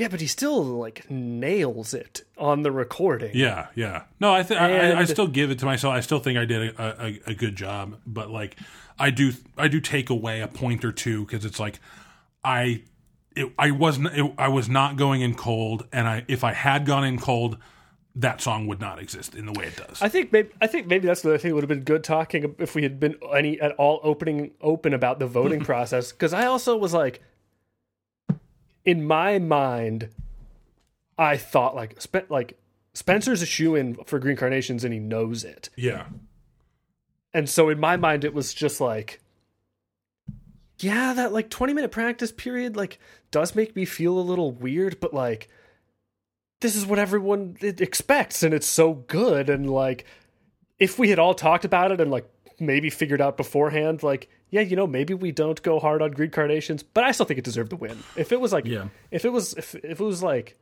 yeah, 0.02 0.07
but 0.07 0.19
he 0.19 0.26
still 0.26 0.64
like 0.64 1.07
nails 1.11 1.94
it 1.94 2.23
on 2.36 2.64
the 2.64 2.72
recording. 2.72 3.30
Yeah, 3.36 3.68
yeah. 3.76 4.06
No, 4.19 4.34
I 4.34 4.41
think 4.41 4.60
I, 4.60 4.99
I 4.99 5.06
still 5.06 5.28
give 5.28 5.52
it 5.52 5.60
to 5.60 5.65
myself. 5.65 5.94
I 5.94 5.99
still 5.99 6.18
think 6.18 6.40
I 6.40 6.45
did 6.45 6.76
a, 6.76 7.06
a, 7.06 7.19
a 7.28 7.34
good 7.36 7.56
job, 7.56 7.99
but 8.07 8.32
like 8.32 8.57
I 8.98 9.11
do, 9.11 9.34
I 9.60 9.68
do 9.68 9.80
take 9.80 10.10
away 10.10 10.41
a 10.41 10.48
point 10.48 10.84
or 10.84 10.91
two 10.91 11.23
because 11.23 11.45
it's 11.45 11.60
like 11.60 11.80
I, 12.44 12.82
it, 13.36 13.52
I 13.60 13.69
wasn't, 13.69 14.07
it, 14.07 14.34
I 14.40 14.48
was 14.48 14.68
not 14.68 14.95
going 14.95 15.22
in 15.22 15.36
cold, 15.36 15.86
and 15.94 16.07
I 16.07 16.26
if 16.28 16.44
I 16.44 16.53
had 16.53 16.88
gone 16.88 17.03
in 17.03 17.19
cold, 17.19 17.60
that 18.15 18.41
song 18.41 18.65
would 18.65 18.82
not 18.82 18.98
exist 18.98 19.36
in 19.36 19.45
the 19.45 19.52
way 19.52 19.65
it 19.65 19.76
does. 19.76 20.02
I 20.02 20.10
think 20.10 20.32
maybe 20.32 20.49
I 20.60 20.65
think 20.65 20.88
maybe 20.88 21.06
that's 21.06 21.22
the 21.22 21.30
other 21.30 21.38
thing. 21.38 21.52
It 21.52 21.53
would 21.53 21.64
have 21.64 21.69
been 21.69 21.84
good 21.84 22.03
talking 22.03 22.56
if 22.57 22.73
we 22.73 22.82
had 22.82 22.99
been 22.99 23.18
any 23.36 23.61
at 23.61 23.73
all 23.73 23.99
opening 24.02 24.49
open 24.61 24.95
about 24.95 25.19
the 25.19 25.28
voting 25.28 25.60
process. 25.64 26.11
Because 26.11 26.34
I 26.34 26.48
also 26.48 26.76
was 26.76 26.91
like, 26.91 27.22
in 28.86 29.06
my 29.06 29.40
mind, 29.40 30.10
I 31.18 31.38
thought 31.38 31.76
like 31.76 31.98
like 32.30 32.58
Spencer's 32.94 33.41
a 33.41 33.45
shoe 33.45 33.76
in 33.76 33.95
for 34.06 34.20
Green 34.20 34.36
Carnations 34.36 34.84
and 34.84 34.94
he 34.94 34.99
knows 34.99 35.44
it. 35.44 35.70
yeah, 35.76 36.08
And 37.34 37.49
so 37.49 37.70
in 37.70 37.80
my 37.80 37.95
mind, 37.98 38.26
it 38.26 38.34
was 38.34 38.53
just 38.53 38.82
like, 38.82 39.22
yeah, 40.80 41.14
that 41.14 41.32
like 41.32 41.49
20 41.49 41.74
minute 41.74 41.91
practice 41.91 42.32
period 42.32 42.76
like 42.76 42.99
does 43.30 43.56
make 43.56 43.76
me 43.76 43.86
feel 43.86 44.18
a 44.18 44.22
little 44.22 44.52
weird, 44.52 44.99
but 44.99 45.14
like 45.14 45.48
this 46.60 46.76
is 46.76 46.86
what 46.86 46.99
everyone 46.99 47.58
expects 47.62 48.44
and 48.44 48.53
it's 48.53 48.68
so 48.68 48.94
good. 48.94 49.49
And 49.49 49.70
like 49.70 50.06
if 50.80 50.98
we 50.98 51.10
had 51.10 51.20
all 51.20 51.34
talked 51.34 51.66
about 51.66 51.91
it 51.91 52.02
and 52.02 52.12
like 52.12 52.28
maybe 52.60 52.90
figured 52.90 53.22
out 53.22 53.38
beforehand, 53.38 54.03
like, 54.03 54.30
yeah, 54.52 54.61
you 54.61 54.76
know, 54.76 54.86
maybe 54.86 55.14
we 55.15 55.32
don't 55.32 55.61
go 55.64 55.80
hard 55.80 56.02
on 56.03 56.11
Green 56.11 56.30
Carnations, 56.30 56.84
but 56.84 57.03
I 57.03 57.11
still 57.11 57.26
think 57.26 57.40
it 57.40 57.44
deserved 57.45 57.72
the 57.72 57.76
win. 57.78 57.98
If 58.15 58.32
it 58.32 58.40
was 58.40 58.53
like, 58.53 58.65
Yeah. 58.65 58.90
if 59.10 59.26
it 59.26 59.30
was, 59.30 59.53
if, 59.53 59.73
if 59.76 59.99
it 59.99 60.03
was 60.03 60.22
like, 60.22 60.57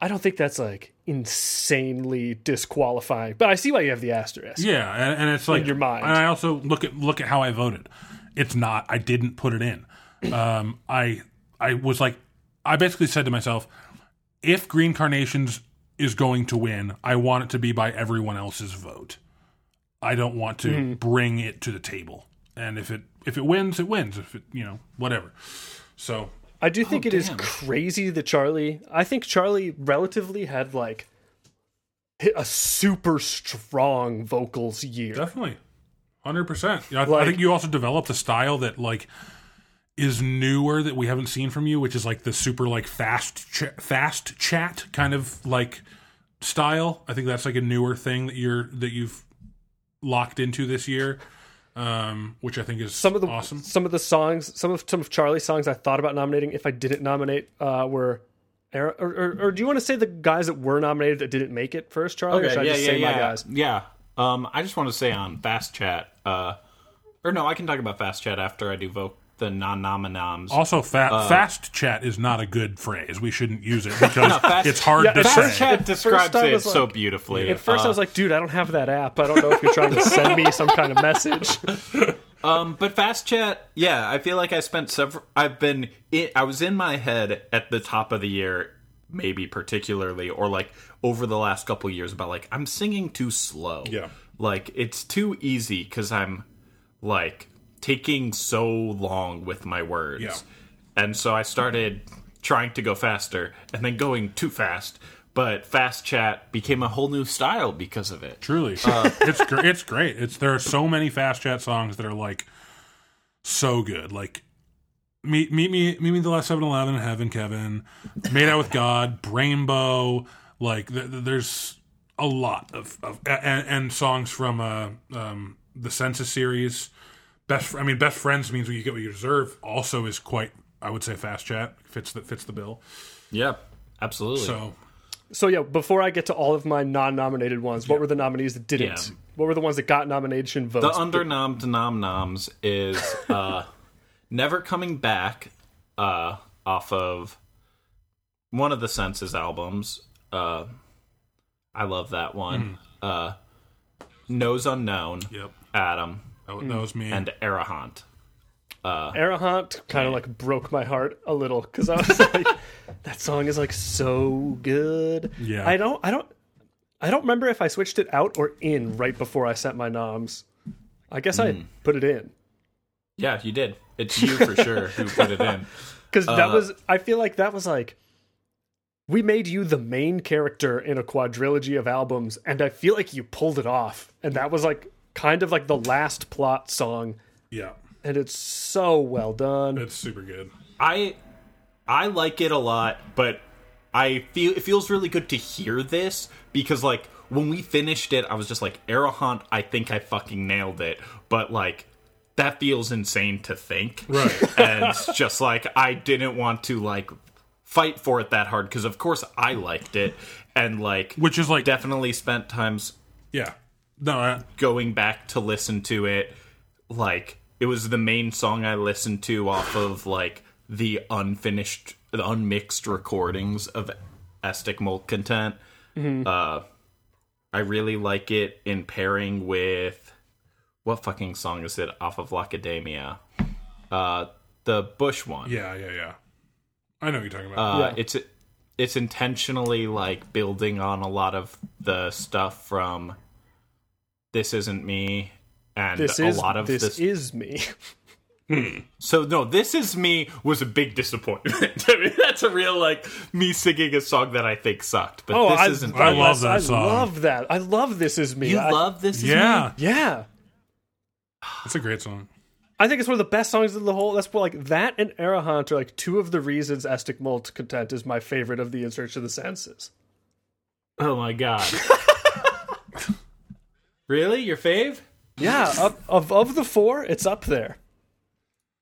I 0.00 0.08
don't 0.08 0.20
think 0.20 0.36
that's 0.36 0.58
like 0.58 0.92
insanely 1.06 2.34
disqualifying, 2.34 3.34
but 3.38 3.48
I 3.48 3.54
see 3.54 3.72
why 3.72 3.80
you 3.80 3.90
have 3.90 4.00
the 4.02 4.12
asterisk. 4.12 4.62
yeah, 4.62 4.92
and, 4.94 5.22
and 5.22 5.30
it's 5.30 5.48
like 5.48 5.66
your 5.66 5.76
mind. 5.76 6.04
And 6.04 6.12
I 6.12 6.26
also 6.26 6.54
look 6.60 6.84
at 6.84 6.94
look 6.96 7.20
at 7.20 7.28
how 7.28 7.40
I 7.42 7.50
voted. 7.50 7.88
It's 8.36 8.54
not. 8.54 8.84
I 8.90 8.98
didn't 8.98 9.36
put 9.36 9.54
it 9.54 9.62
in. 9.62 9.86
Um, 10.32 10.80
I 10.88 11.22
I 11.58 11.74
was 11.74 11.98
like, 12.00 12.16
I 12.64 12.76
basically 12.76 13.06
said 13.06 13.24
to 13.24 13.30
myself, 13.30 13.66
if 14.42 14.68
Green 14.68 14.92
Carnations 14.92 15.60
is 15.96 16.14
going 16.14 16.44
to 16.46 16.58
win, 16.58 16.94
I 17.02 17.16
want 17.16 17.44
it 17.44 17.50
to 17.50 17.58
be 17.58 17.72
by 17.72 17.90
everyone 17.90 18.36
else's 18.36 18.72
vote. 18.74 19.16
I 20.06 20.14
don't 20.14 20.34
want 20.36 20.58
to 20.60 20.68
Mm-hmm. 20.68 20.92
bring 20.94 21.38
it 21.40 21.60
to 21.62 21.72
the 21.72 21.78
table. 21.78 22.26
And 22.56 22.78
if 22.78 22.90
it 22.90 23.02
if 23.26 23.36
it 23.36 23.44
wins, 23.44 23.78
it 23.80 23.88
wins. 23.88 24.16
If 24.18 24.34
it 24.34 24.42
you 24.52 24.64
know 24.64 24.78
whatever. 24.96 25.32
So 25.96 26.30
I 26.62 26.68
do 26.70 26.84
think 26.84 27.04
it 27.06 27.12
is 27.14 27.28
damn. 27.28 27.36
crazy 27.38 28.08
that 28.10 28.22
Charlie. 28.24 28.80
I 28.90 29.04
think 29.04 29.24
Charlie 29.24 29.74
relatively 29.76 30.46
had 30.46 30.72
like 30.74 31.06
hit 32.18 32.32
a 32.36 32.44
super 32.46 33.18
strong 33.18 34.24
vocals 34.24 34.82
year. 34.84 35.14
definitely, 35.14 35.58
hundred 36.24 36.44
percent. 36.46 36.82
I, 36.92 37.02
I 37.02 37.04
Like- 37.04 37.26
think 37.26 37.38
you 37.40 37.52
also 37.52 37.68
developed 37.68 38.08
a 38.10 38.14
style 38.14 38.56
that 38.58 38.78
like 38.78 39.06
is 39.98 40.20
newer 40.22 40.82
that 40.82 40.96
we 40.96 41.06
haven't 41.08 41.26
seen 41.28 41.50
from 41.50 41.66
you, 41.66 41.78
which 41.80 41.94
is 41.94 42.04
like 42.06 42.22
the 42.22 42.32
super 42.32 42.66
like 42.68 42.86
fast 42.86 43.50
ch- 43.52 43.74
fast 43.80 44.38
chat 44.38 44.86
kind 44.92 45.12
of 45.14 45.44
like 45.46 45.82
style. 46.40 47.02
I 47.08 47.12
think 47.14 47.26
that's 47.26 47.44
like 47.44 47.56
a 47.56 47.60
newer 47.60 47.94
thing 47.96 48.26
that 48.28 48.36
you're 48.36 48.64
that 48.72 48.92
you've 48.92 49.24
locked 50.02 50.40
into 50.40 50.66
this 50.66 50.88
year, 50.88 51.18
um, 51.74 52.36
which 52.40 52.58
I 52.58 52.62
think 52.62 52.80
is 52.80 52.94
Some 52.94 53.14
of 53.14 53.20
the 53.20 53.26
awesome. 53.26 53.60
some 53.60 53.84
of 53.84 53.92
the 53.92 53.98
songs, 53.98 54.58
some 54.58 54.70
of 54.70 54.84
some 54.86 55.00
of 55.00 55.10
Charlie's 55.10 55.44
songs, 55.44 55.68
I 55.68 55.74
thought 55.74 56.00
about 56.00 56.14
nominating. 56.14 56.52
If 56.52 56.66
I 56.66 56.70
didn't 56.70 57.02
nominate, 57.02 57.48
uh, 57.60 57.86
were. 57.88 58.22
Or, 58.74 58.88
or, 58.98 59.36
or 59.40 59.52
do 59.52 59.62
you 59.62 59.66
want 59.66 59.78
to 59.78 59.84
say 59.84 59.96
the 59.96 60.06
guys 60.06 60.48
that 60.48 60.58
were 60.58 60.78
nominated 60.80 61.20
that 61.20 61.30
didn't 61.30 61.54
make 61.54 61.74
it 61.74 61.90
first, 61.90 62.18
Charlie? 62.18 62.44
or 62.44 62.50
should 62.50 62.58
I 62.58 62.62
yeah, 62.64 62.72
just 62.72 62.82
yeah, 62.82 62.90
say 62.90 62.98
yeah, 62.98 63.12
my 63.12 63.18
guys? 63.18 63.44
yeah. 63.48 63.82
Um, 64.18 64.48
I 64.52 64.62
just 64.62 64.76
want 64.76 64.88
to 64.90 64.92
say 64.92 65.12
on 65.12 65.38
Fast 65.38 65.72
Chat, 65.74 66.12
uh, 66.26 66.56
or 67.24 67.32
no, 67.32 67.46
I 67.46 67.54
can 67.54 67.66
talk 67.66 67.78
about 67.78 67.96
Fast 67.96 68.22
Chat 68.22 68.38
after 68.38 68.70
I 68.70 68.76
do 68.76 68.90
vote 68.90 69.16
the 69.38 69.50
non-nominums. 69.50 70.50
Also, 70.50 70.80
fa- 70.82 71.10
Uh, 71.12 71.28
fast 71.28 71.72
chat 71.72 72.04
is 72.04 72.18
not 72.18 72.40
a 72.40 72.46
good 72.46 72.78
phrase. 72.78 73.20
We 73.20 73.30
shouldn't 73.30 73.62
use 73.62 73.84
it 73.86 73.90
because 74.00 74.32
fast- 74.40 74.66
it's 74.66 74.80
hard 74.80 75.04
Yeah, 75.04 75.12
to 75.12 75.24
fast 75.24 75.52
say. 75.52 75.58
Chat 75.58 75.84
describes 75.84 76.34
it 76.34 76.52
was 76.52 76.64
so 76.64 76.86
beautifully. 76.86 77.50
At 77.50 77.60
first, 77.60 77.82
I 77.82 77.84
Uh, 77.86 77.88
was 77.88 77.98
like, 77.98 78.14
dude, 78.14 78.32
I 78.32 78.38
don't 78.38 78.50
have 78.50 78.72
that 78.72 78.88
app. 78.88 79.18
I 79.20 79.26
don't 79.26 79.42
know 79.42 79.50
if 79.52 79.62
you're 79.62 79.72
trying 79.74 79.92
to 79.94 80.02
send 80.02 80.36
me 80.42 80.50
some 80.50 80.68
kind 80.68 80.92
of 80.92 81.02
message. 81.02 81.58
Um, 82.44 82.76
but 82.78 82.92
fast 82.92 83.26
chat, 83.26 83.70
yeah, 83.74 84.08
I 84.08 84.18
feel 84.18 84.36
like 84.36 84.52
I 84.52 84.60
spent 84.60 84.88
several. 84.90 85.24
I've 85.34 85.58
been, 85.58 85.88
i 86.12 86.30
I 86.36 86.44
was 86.44 86.62
in 86.62 86.76
my 86.76 86.96
head 86.96 87.42
at 87.52 87.70
the 87.70 87.80
top 87.80 88.12
of 88.12 88.20
the 88.20 88.28
year, 88.28 88.70
maybe 89.10 89.48
particularly, 89.48 90.30
or 90.30 90.46
like 90.48 90.70
over 91.02 91.26
the 91.26 91.38
last 91.38 91.66
couple 91.66 91.90
years 91.90 92.12
about 92.12 92.28
like 92.28 92.46
I'm 92.52 92.64
singing 92.66 93.08
too 93.10 93.32
slow. 93.32 93.82
Yeah. 93.90 94.10
like 94.38 94.70
it's 94.76 95.02
too 95.02 95.36
easy 95.40 95.82
because 95.82 96.12
I'm 96.12 96.44
like 97.02 97.48
taking 97.80 98.32
so 98.32 98.68
long 98.68 99.44
with 99.44 99.64
my 99.66 99.82
words. 99.82 100.22
Yeah. 100.22 100.34
and 100.96 101.16
so 101.16 101.34
I 101.34 101.42
started 101.42 102.02
trying 102.42 102.72
to 102.74 102.82
go 102.82 102.94
faster 102.94 103.54
and 103.74 103.84
then 103.84 103.96
going 103.96 104.32
too 104.34 104.50
fast. 104.50 104.98
But 105.34 105.66
fast 105.66 106.04
chat 106.04 106.50
became 106.50 106.82
a 106.82 106.88
whole 106.88 107.08
new 107.08 107.26
style 107.26 107.70
because 107.70 108.10
of 108.10 108.22
it. 108.22 108.40
Truly, 108.40 108.78
Uh, 108.86 109.10
it's 109.20 109.44
gr- 109.44 109.60
it's 109.66 109.82
great. 109.82 110.16
It's 110.16 110.38
there 110.38 110.54
are 110.54 110.58
so 110.58 110.88
many 110.88 111.10
fast 111.10 111.42
chat 111.42 111.60
songs 111.60 111.98
that 111.98 112.06
are 112.06 112.14
like 112.14 112.46
so 113.44 113.82
good. 113.82 114.12
Like 114.12 114.42
meet 115.22 115.52
meet 115.52 115.70
me 115.70 115.98
meet 116.00 116.10
me 116.12 116.20
the 116.20 116.30
last 116.30 116.50
7-Eleven, 116.50 116.94
Heaven 116.96 117.28
Kevin, 117.28 117.84
Made 118.32 118.48
Out 118.48 118.58
with 118.58 118.70
God, 118.70 119.18
Rainbow. 119.26 120.24
Like 120.58 120.90
th- 120.90 121.10
th- 121.10 121.24
there's 121.24 121.76
a 122.18 122.26
lot 122.26 122.70
of, 122.72 122.96
of 123.02 123.20
and, 123.26 123.68
and 123.68 123.92
songs 123.92 124.30
from 124.30 124.58
uh, 124.60 124.88
um, 125.12 125.58
the 125.74 125.90
Senses 125.90 126.30
series. 126.32 126.88
Best 127.48 127.74
I 127.74 127.82
mean, 127.82 127.98
best 127.98 128.18
friends 128.18 128.52
means 128.52 128.68
what 128.68 128.76
you 128.76 128.82
get 128.82 128.92
what 128.92 129.02
you 129.02 129.12
deserve. 129.12 129.56
Also 129.62 130.06
is 130.06 130.18
quite 130.18 130.50
I 130.82 130.90
would 130.90 131.04
say 131.04 131.14
fast 131.14 131.46
chat 131.46 131.76
fits 131.84 132.12
the 132.12 132.20
fits 132.22 132.44
the 132.44 132.52
bill. 132.52 132.80
Yeah, 133.30 133.54
absolutely. 134.00 134.44
So 134.44 134.74
So 135.32 135.48
yeah, 135.48 135.62
before 135.62 136.02
I 136.02 136.10
get 136.10 136.26
to 136.26 136.34
all 136.34 136.54
of 136.54 136.64
my 136.64 136.82
non-nominated 136.82 137.60
ones, 137.60 137.88
what 137.88 138.00
were 138.00 138.06
the 138.06 138.14
nominees 138.16 138.54
that 138.54 138.66
didn't? 138.66 139.08
Yeah. 139.08 139.14
What 139.36 139.46
were 139.46 139.54
the 139.54 139.60
ones 139.60 139.76
that 139.76 139.86
got 139.86 140.08
nomination 140.08 140.68
votes? 140.68 140.86
The 140.86 141.00
under 141.00 141.24
nom 141.24 141.58
to 141.58 141.66
nom 141.66 142.00
noms 142.00 142.48
is 142.62 143.00
uh, 143.28 143.64
Never 144.30 144.60
Coming 144.60 144.96
Back 144.96 145.50
uh, 145.98 146.36
off 146.64 146.92
of 146.92 147.36
one 148.50 148.72
of 148.72 148.80
the 148.80 148.88
Senses 148.88 149.34
albums. 149.34 150.00
Uh, 150.32 150.64
I 151.74 151.84
love 151.84 152.10
that 152.10 152.34
one. 152.34 152.78
Uh, 153.02 153.34
Nose 154.28 154.66
Unknown, 154.66 155.20
yep, 155.30 155.52
Adam, 155.74 156.22
that, 156.46 156.58
that 156.58 156.64
mm. 156.64 156.80
was 156.80 156.94
me. 156.94 157.10
and 157.10 157.30
Arahant. 157.42 158.02
Uh, 158.84 159.12
Arahant 159.12 159.80
kind 159.88 160.06
of 160.06 160.12
like 160.12 160.38
broke 160.38 160.70
my 160.70 160.84
heart 160.84 161.18
a 161.26 161.34
little 161.34 161.60
because 161.60 161.88
I 161.88 161.96
was 161.96 162.20
like, 162.34 162.46
that 163.02 163.20
song 163.20 163.46
is 163.46 163.58
like 163.58 163.72
so 163.72 164.58
good. 164.62 165.32
Yeah. 165.40 165.68
I 165.68 165.76
don't, 165.76 165.98
I 166.04 166.10
don't, 166.10 166.26
I 167.00 167.10
don't 167.10 167.22
remember 167.22 167.48
if 167.48 167.60
I 167.60 167.68
switched 167.68 167.98
it 167.98 168.12
out 168.14 168.38
or 168.38 168.52
in 168.60 168.96
right 168.96 169.16
before 169.16 169.46
I 169.46 169.54
sent 169.54 169.76
my 169.76 169.88
noms. 169.88 170.44
I 171.10 171.20
guess 171.20 171.38
I 171.38 171.52
hmm. 171.52 171.62
put 171.84 171.96
it 171.96 172.04
in 172.04 172.30
Yeah, 173.16 173.40
you 173.42 173.52
did. 173.52 173.76
It's 173.98 174.20
you 174.20 174.36
for 174.36 174.54
sure 174.56 174.88
who 174.88 175.04
put 175.06 175.30
it 175.30 175.40
in. 175.40 175.66
because 176.10 176.26
that 176.26 176.50
uh, 176.50 176.52
was. 176.52 176.72
I 176.88 176.98
feel 176.98 177.18
like 177.18 177.36
that 177.36 177.52
was 177.52 177.66
like. 177.66 177.96
We 179.08 179.22
made 179.22 179.46
you 179.46 179.62
the 179.62 179.78
main 179.78 180.18
character 180.18 180.80
in 180.80 180.98
a 180.98 181.02
quadrilogy 181.02 181.78
of 181.78 181.86
albums, 181.86 182.38
and 182.44 182.60
I 182.60 182.70
feel 182.70 182.94
like 182.94 183.14
you 183.14 183.22
pulled 183.22 183.58
it 183.58 183.66
off. 183.66 184.12
And 184.22 184.34
that 184.34 184.50
was 184.50 184.64
like 184.64 184.92
kind 185.16 185.42
of 185.42 185.50
like 185.50 185.66
the 185.66 185.76
last 185.76 186.30
plot 186.30 186.70
song, 186.70 187.16
yeah, 187.50 187.70
and 188.04 188.16
it's 188.16 188.38
so 188.38 189.00
well 189.00 189.32
done. 189.32 189.78
it's 189.78 189.96
super 189.96 190.22
good. 190.22 190.50
I 190.78 191.16
I 191.88 192.06
like 192.06 192.40
it 192.40 192.52
a 192.52 192.58
lot, 192.58 192.98
but 193.16 193.40
I 193.92 194.26
feel 194.32 194.52
it 194.52 194.62
feels 194.62 194.90
really 194.90 195.08
good 195.08 195.28
to 195.30 195.36
hear 195.36 195.82
this 195.82 196.28
because 196.52 196.84
like 196.84 197.06
when 197.28 197.48
we 197.48 197.62
finished 197.62 198.12
it, 198.12 198.24
I 198.30 198.34
was 198.34 198.46
just 198.46 198.62
like, 198.62 198.84
Arahant, 198.86 199.42
I 199.50 199.62
think 199.62 199.90
I 199.90 199.98
fucking 199.98 200.46
nailed 200.46 200.80
it. 200.80 201.00
But 201.28 201.52
like 201.52 201.86
that 202.36 202.60
feels 202.60 202.92
insane 202.92 203.40
to 203.44 203.56
think. 203.56 204.04
Right. 204.08 204.58
and 204.58 204.84
it's 204.84 205.06
just 205.16 205.40
like 205.40 205.66
I 205.74 205.94
didn't 205.94 206.36
want 206.36 206.64
to 206.64 206.78
like 206.78 207.10
fight 207.64 207.98
for 207.98 208.20
it 208.20 208.30
that 208.30 208.46
hard 208.46 208.68
because 208.68 208.84
of 208.84 208.98
course 208.98 209.24
I 209.36 209.54
liked 209.54 209.96
it 209.96 210.14
and 210.54 210.80
like 210.80 211.14
Which 211.14 211.38
is 211.38 211.50
like, 211.50 211.64
definitely 211.64 212.12
spent 212.12 212.48
times 212.48 212.92
yeah. 213.32 213.54
No, 214.00 214.18
I, 214.18 214.42
going 214.58 214.92
back 214.92 215.28
to 215.28 215.40
listen 215.40 215.82
to 215.84 216.04
it 216.06 216.34
like 216.88 217.38
it 217.58 217.66
was 217.66 217.88
the 217.88 217.98
main 217.98 218.30
song 218.32 218.64
I 218.64 218.74
listened 218.74 219.22
to 219.24 219.48
off 219.48 219.74
of 219.74 220.06
like 220.06 220.42
the 220.68 221.00
unfinished 221.10 221.94
the 222.10 222.26
unmixed 222.28 222.86
recordings 222.86 223.66
of 223.68 223.90
Estic 224.44 224.80
Molt 224.80 225.06
Content. 225.08 225.54
Uh 225.96 226.60
I 227.52 227.60
really 227.60 227.96
like 227.96 228.30
it 228.30 228.60
in 228.66 228.84
pairing 228.84 229.46
with 229.46 230.12
what 230.84 231.02
fucking 231.02 231.34
song 231.36 231.64
is 231.64 231.78
it 231.78 231.88
off 232.00 232.18
of 232.18 232.30
Lacademia? 232.30 233.18
Uh 233.90 234.26
the 234.64 234.82
Bush 234.98 235.26
one. 235.26 235.48
yeah, 235.50 235.74
yeah, 235.74 235.92
yeah. 235.92 236.12
I 237.00 237.10
know 237.10 237.18
what 237.18 237.22
you're 237.22 237.30
talking 237.30 237.52
about. 237.52 237.76
Uh, 237.76 237.78
Yeah. 237.78 237.94
It's 237.96 238.16
it's 238.76 238.96
intentionally 238.96 239.86
like 239.86 240.32
building 240.34 240.80
on 240.80 241.00
a 241.00 241.08
lot 241.08 241.34
of 241.34 241.56
the 241.80 242.10
stuff 242.10 242.66
from 242.66 243.14
This 244.36 244.52
Isn't 244.52 244.84
Me 244.84 245.32
and 245.74 245.98
This 245.98 246.18
a 246.18 246.26
is 246.26 246.36
lot 246.36 246.58
of 246.58 246.66
this, 246.66 246.82
this. 246.82 246.98
is 246.98 247.32
me. 247.32 247.58
Hmm. 248.48 248.78
so 249.00 249.24
no, 249.24 249.44
This 249.44 249.74
Is 249.74 249.96
Me 249.96 250.28
was 250.44 250.62
a 250.62 250.66
big 250.66 250.94
disappointment. 250.94 251.84
I 251.88 251.96
mean, 251.96 252.12
that's 252.16 252.44
a 252.44 252.48
real 252.50 252.78
like 252.78 253.04
me 253.32 253.52
singing 253.52 253.92
a 253.96 254.00
song 254.00 254.34
that 254.34 254.46
I 254.46 254.54
think 254.54 254.84
sucked. 254.84 255.26
But 255.26 255.34
Oh, 255.36 255.48
this 255.48 255.58
I, 255.58 255.68
isn't. 255.68 255.96
I 255.96 256.12
me. 256.12 256.18
love 256.20 256.40
that 256.42 256.62
song. 256.62 256.80
I 256.80 256.86
love 256.86 257.20
that. 257.22 257.46
I 257.50 257.58
love 257.58 257.98
this 257.98 258.18
is 258.18 258.36
me. 258.36 258.50
You 258.50 258.58
I, 258.58 258.70
love 258.70 259.00
This 259.00 259.16
Is 259.16 259.24
yeah. 259.30 259.72
Me. 259.76 259.84
Yeah. 259.84 260.24
It's 261.64 261.74
a 261.74 261.80
great 261.80 262.02
song. 262.02 262.28
I 262.78 262.86
think 262.86 263.00
it's 263.00 263.08
one 263.08 263.14
of 263.14 263.18
the 263.18 263.24
best 263.24 263.50
songs 263.50 263.74
of 263.74 263.82
the 263.82 263.92
whole. 263.94 264.12
That's 264.12 264.32
what, 264.32 264.42
like 264.42 264.64
that 264.66 264.94
and 264.98 265.10
Arahant 265.18 265.72
are 265.72 265.76
like 265.76 265.96
two 265.96 266.20
of 266.20 266.30
the 266.30 266.40
reasons 266.40 266.84
Estic 266.84 267.18
Molt 267.18 267.52
Content 267.54 267.92
is 267.92 268.06
my 268.06 268.20
favorite 268.20 268.60
of 268.60 268.70
the 268.70 268.84
In 268.84 268.92
Search 268.92 269.16
of 269.16 269.24
the 269.24 269.28
Senses. 269.30 269.90
Oh 271.00 271.16
my 271.16 271.32
god. 271.32 271.66
really, 274.08 274.42
your 274.42 274.56
fave? 274.56 275.00
Yeah, 275.38 275.72
up, 275.78 276.00
of 276.08 276.32
of 276.32 276.54
the 276.54 276.64
four, 276.64 277.04
it's 277.04 277.26
up 277.26 277.44
there. 277.44 277.76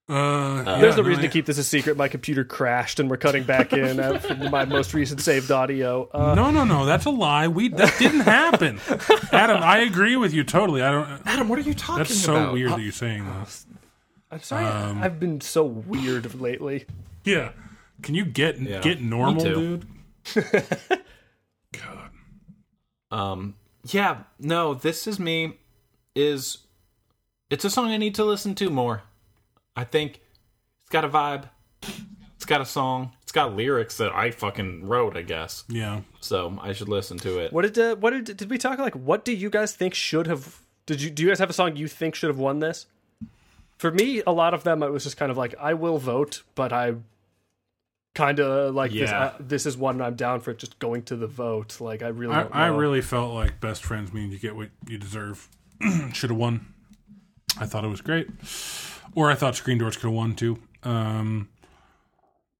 Uh, 0.07 0.63
There's 0.81 0.97
yeah, 0.97 1.03
no 1.03 1.09
reason 1.09 1.25
I- 1.25 1.27
to 1.29 1.33
keep 1.33 1.47
this 1.47 1.57
a 1.57 1.65
secret. 1.65 1.97
My 1.97 2.09
computer 2.09 2.45
crashed, 2.45 3.01
and 3.01 3.09
we're 3.09 3.17
cutting 3.17 3.43
back 3.45 3.73
in 3.73 3.99
uh, 3.99 4.19
from 4.19 4.51
my 4.51 4.67
most 4.67 4.93
recent 4.93 5.21
saved 5.23 5.51
audio. 5.51 6.09
Uh, 6.13 6.35
No, 6.35 6.51
no, 6.51 6.63
no. 6.65 6.85
That's 6.85 7.07
a 7.07 7.11
lie. 7.11 7.49
We 7.49 7.69
that 7.71 7.95
didn't 7.99 8.21
happen. 8.21 8.79
Adam, 9.33 9.63
I 9.63 9.79
agree 9.79 10.17
with 10.17 10.35
you 10.35 10.45
totally. 10.45 10.83
I 10.83 10.91
don't. 10.93 11.27
Adam, 11.27 11.49
what 11.49 11.59
are 11.59 11.63
you 11.63 11.73
talking 11.73 11.95
about? 12.03 12.09
That's 12.09 12.21
so 12.21 12.37
about? 12.37 12.53
weird 12.53 12.73
that 12.73 12.81
you're 12.81 12.93
saying 12.93 13.25
that. 13.25 13.65
I'm 14.31 14.41
sorry, 14.43 14.67
Um, 14.67 15.03
I've 15.03 15.19
been 15.19 15.41
so 15.41 15.65
weird 15.65 16.35
lately. 16.39 16.85
Yeah. 17.25 17.53
Can 18.03 18.15
you 18.15 18.25
get 18.27 18.61
Yeah, 18.61 18.81
get 18.81 19.01
normal, 19.01 19.43
me 19.43 19.51
too. 19.51 19.81
dude? 20.35 20.57
God. 21.73 22.11
Um, 23.11 23.55
yeah, 23.85 24.25
no, 24.39 24.75
this 24.75 25.07
is 25.07 25.19
me. 25.19 25.59
Is 26.15 26.59
it's 27.51 27.65
a 27.65 27.71
song 27.71 27.91
I 27.91 27.97
need 27.97 28.15
to 28.17 28.25
listen 28.25 28.55
to 28.57 28.71
more. 28.71 29.03
I 29.77 29.85
think 29.85 30.21
it's 30.83 30.91
got 30.91 31.05
a 31.05 31.09
vibe. 31.09 31.49
It's 32.37 32.45
got 32.45 32.61
a 32.61 32.67
song. 32.67 33.13
It's 33.23 33.33
got 33.33 33.57
lyrics 33.57 33.97
that 33.97 34.15
I 34.15 34.31
fucking 34.31 34.87
wrote, 34.87 35.17
I 35.17 35.23
guess. 35.23 35.65
Yeah. 35.69 36.03
So 36.21 36.59
I 36.61 36.73
should 36.73 36.89
listen 36.89 37.19
to 37.19 37.39
it. 37.39 37.53
What 37.53 37.63
did 37.63 37.79
uh, 37.79 37.97
what 37.97 38.11
did 38.11 38.37
did 38.37 38.51
we 38.51 38.59
talk 38.59 38.79
like? 38.79 38.95
What 38.95 39.25
do 39.25 39.33
you 39.33 39.51
guys 39.51 39.75
think 39.75 39.95
should 39.95 40.27
have? 40.27 40.61
Did 40.87 41.01
you 41.01 41.11
do 41.11 41.23
you 41.23 41.29
guys 41.29 41.39
have 41.39 41.51
a 41.51 41.55
song 41.55 41.77
you 41.77 41.89
think 41.89 42.15
should 42.15 42.29
have 42.29 42.39
won 42.39 42.61
this? 42.61 42.87
For 43.79 43.91
me, 43.91 44.23
a 44.27 44.33
lot 44.33 44.55
of 44.55 44.63
them 44.63 44.83
it 44.83 44.93
was 44.93 45.05
just 45.05 45.17
kind 45.17 45.33
of 45.33 45.37
like 45.37 45.55
I 45.59 45.75
will 45.75 45.99
vote, 45.99 46.43
but 46.55 46.73
I 46.73 46.95
kind 48.15 48.41
of 48.41 48.75
like 48.75 48.93
this. 48.93 49.11
Yeah. 49.11 49.25
Uh, 49.25 49.33
this 49.41 49.67
is 49.67 49.77
one 49.77 50.01
I'm 50.01 50.15
down 50.15 50.41
for 50.41 50.55
just 50.55 50.79
going 50.79 51.03
to 51.05 51.17
the 51.17 51.27
vote. 51.27 51.81
Like 51.81 52.03
I 52.03 52.09
really, 52.09 52.35
I, 52.35 52.43
don't 52.43 52.55
I 52.55 52.67
really 52.69 53.01
felt 53.01 53.35
like 53.35 53.61
best 53.61 53.85
friends 53.85 54.13
mean 54.13 54.31
you 54.31 54.39
get 54.39 54.57
what 54.57 54.71
you 54.87 54.99
deserve. 54.99 55.49
Should 56.13 56.31
have 56.31 56.39
won. 56.39 56.67
I 57.59 57.67
thought 57.67 57.85
it 57.85 57.89
was 57.89 58.01
great. 58.01 58.29
Or 59.15 59.31
I 59.31 59.35
thought 59.35 59.55
Screen 59.55 59.79
Doors 59.79 59.97
could 59.97 60.09
have 60.09 60.15
won 60.15 60.35
too. 60.35 60.59
Um, 60.83 61.49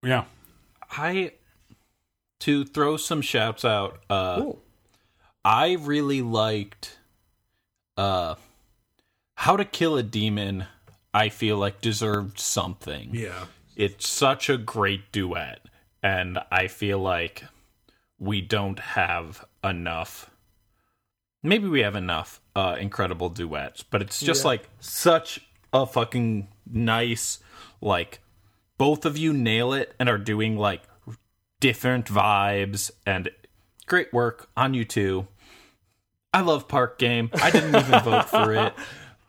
yeah. 0.05 0.25
I 0.91 1.33
to 2.41 2.65
throw 2.65 2.97
some 2.97 3.21
shouts 3.23 3.65
out. 3.65 4.01
Uh, 4.11 4.41
Cool. 4.41 4.61
I 5.45 5.73
really 5.75 6.23
liked 6.23 6.99
uh, 7.97 8.37
How 9.35 9.57
to 9.57 9.65
Kill 9.65 9.97
a 9.97 10.03
Demon. 10.03 10.65
I 11.13 11.29
feel 11.29 11.59
like 11.59 11.81
deserved 11.81 12.39
something. 12.41 13.11
Yeah. 13.13 13.45
It's 13.77 14.09
such 14.09 14.49
a 14.49 14.57
great 14.57 15.11
duet 15.13 15.61
and 16.03 16.39
i 16.51 16.67
feel 16.67 16.99
like 16.99 17.45
we 18.19 18.41
don't 18.41 18.79
have 18.79 19.45
enough. 19.65 20.31
Maybe 21.43 21.69
we 21.69 21.81
have 21.81 21.97
enough 21.97 22.41
uh 22.57 22.77
incredible 22.79 23.29
duets 23.29 23.83
but 23.83 24.01
it's 24.03 24.21
just 24.21 24.45
Yeah. 24.45 24.49
like 24.49 24.69
such 24.81 25.41
a 25.73 25.85
fucking 25.87 26.49
nice 26.71 27.41
like 27.81 28.21
both 28.79 29.05
of 29.05 29.19
you 29.19 29.33
nail 29.33 29.73
it 29.73 29.95
and 29.99 30.09
are 30.09 30.19
doing 30.19 30.57
like 30.57 30.83
different 31.61 32.07
vibes 32.07 32.91
and 33.07 33.29
great 33.87 34.13
work 34.13 34.49
on 34.57 34.73
you 34.75 34.85
too 34.85 35.27
i 36.33 36.41
love 36.41 36.67
park 36.69 36.99
game. 36.99 37.31
I 37.35 37.51
didn't 37.51 37.75
even 37.77 38.01
vote 38.03 38.29
for 38.31 38.53
it. 38.55 38.73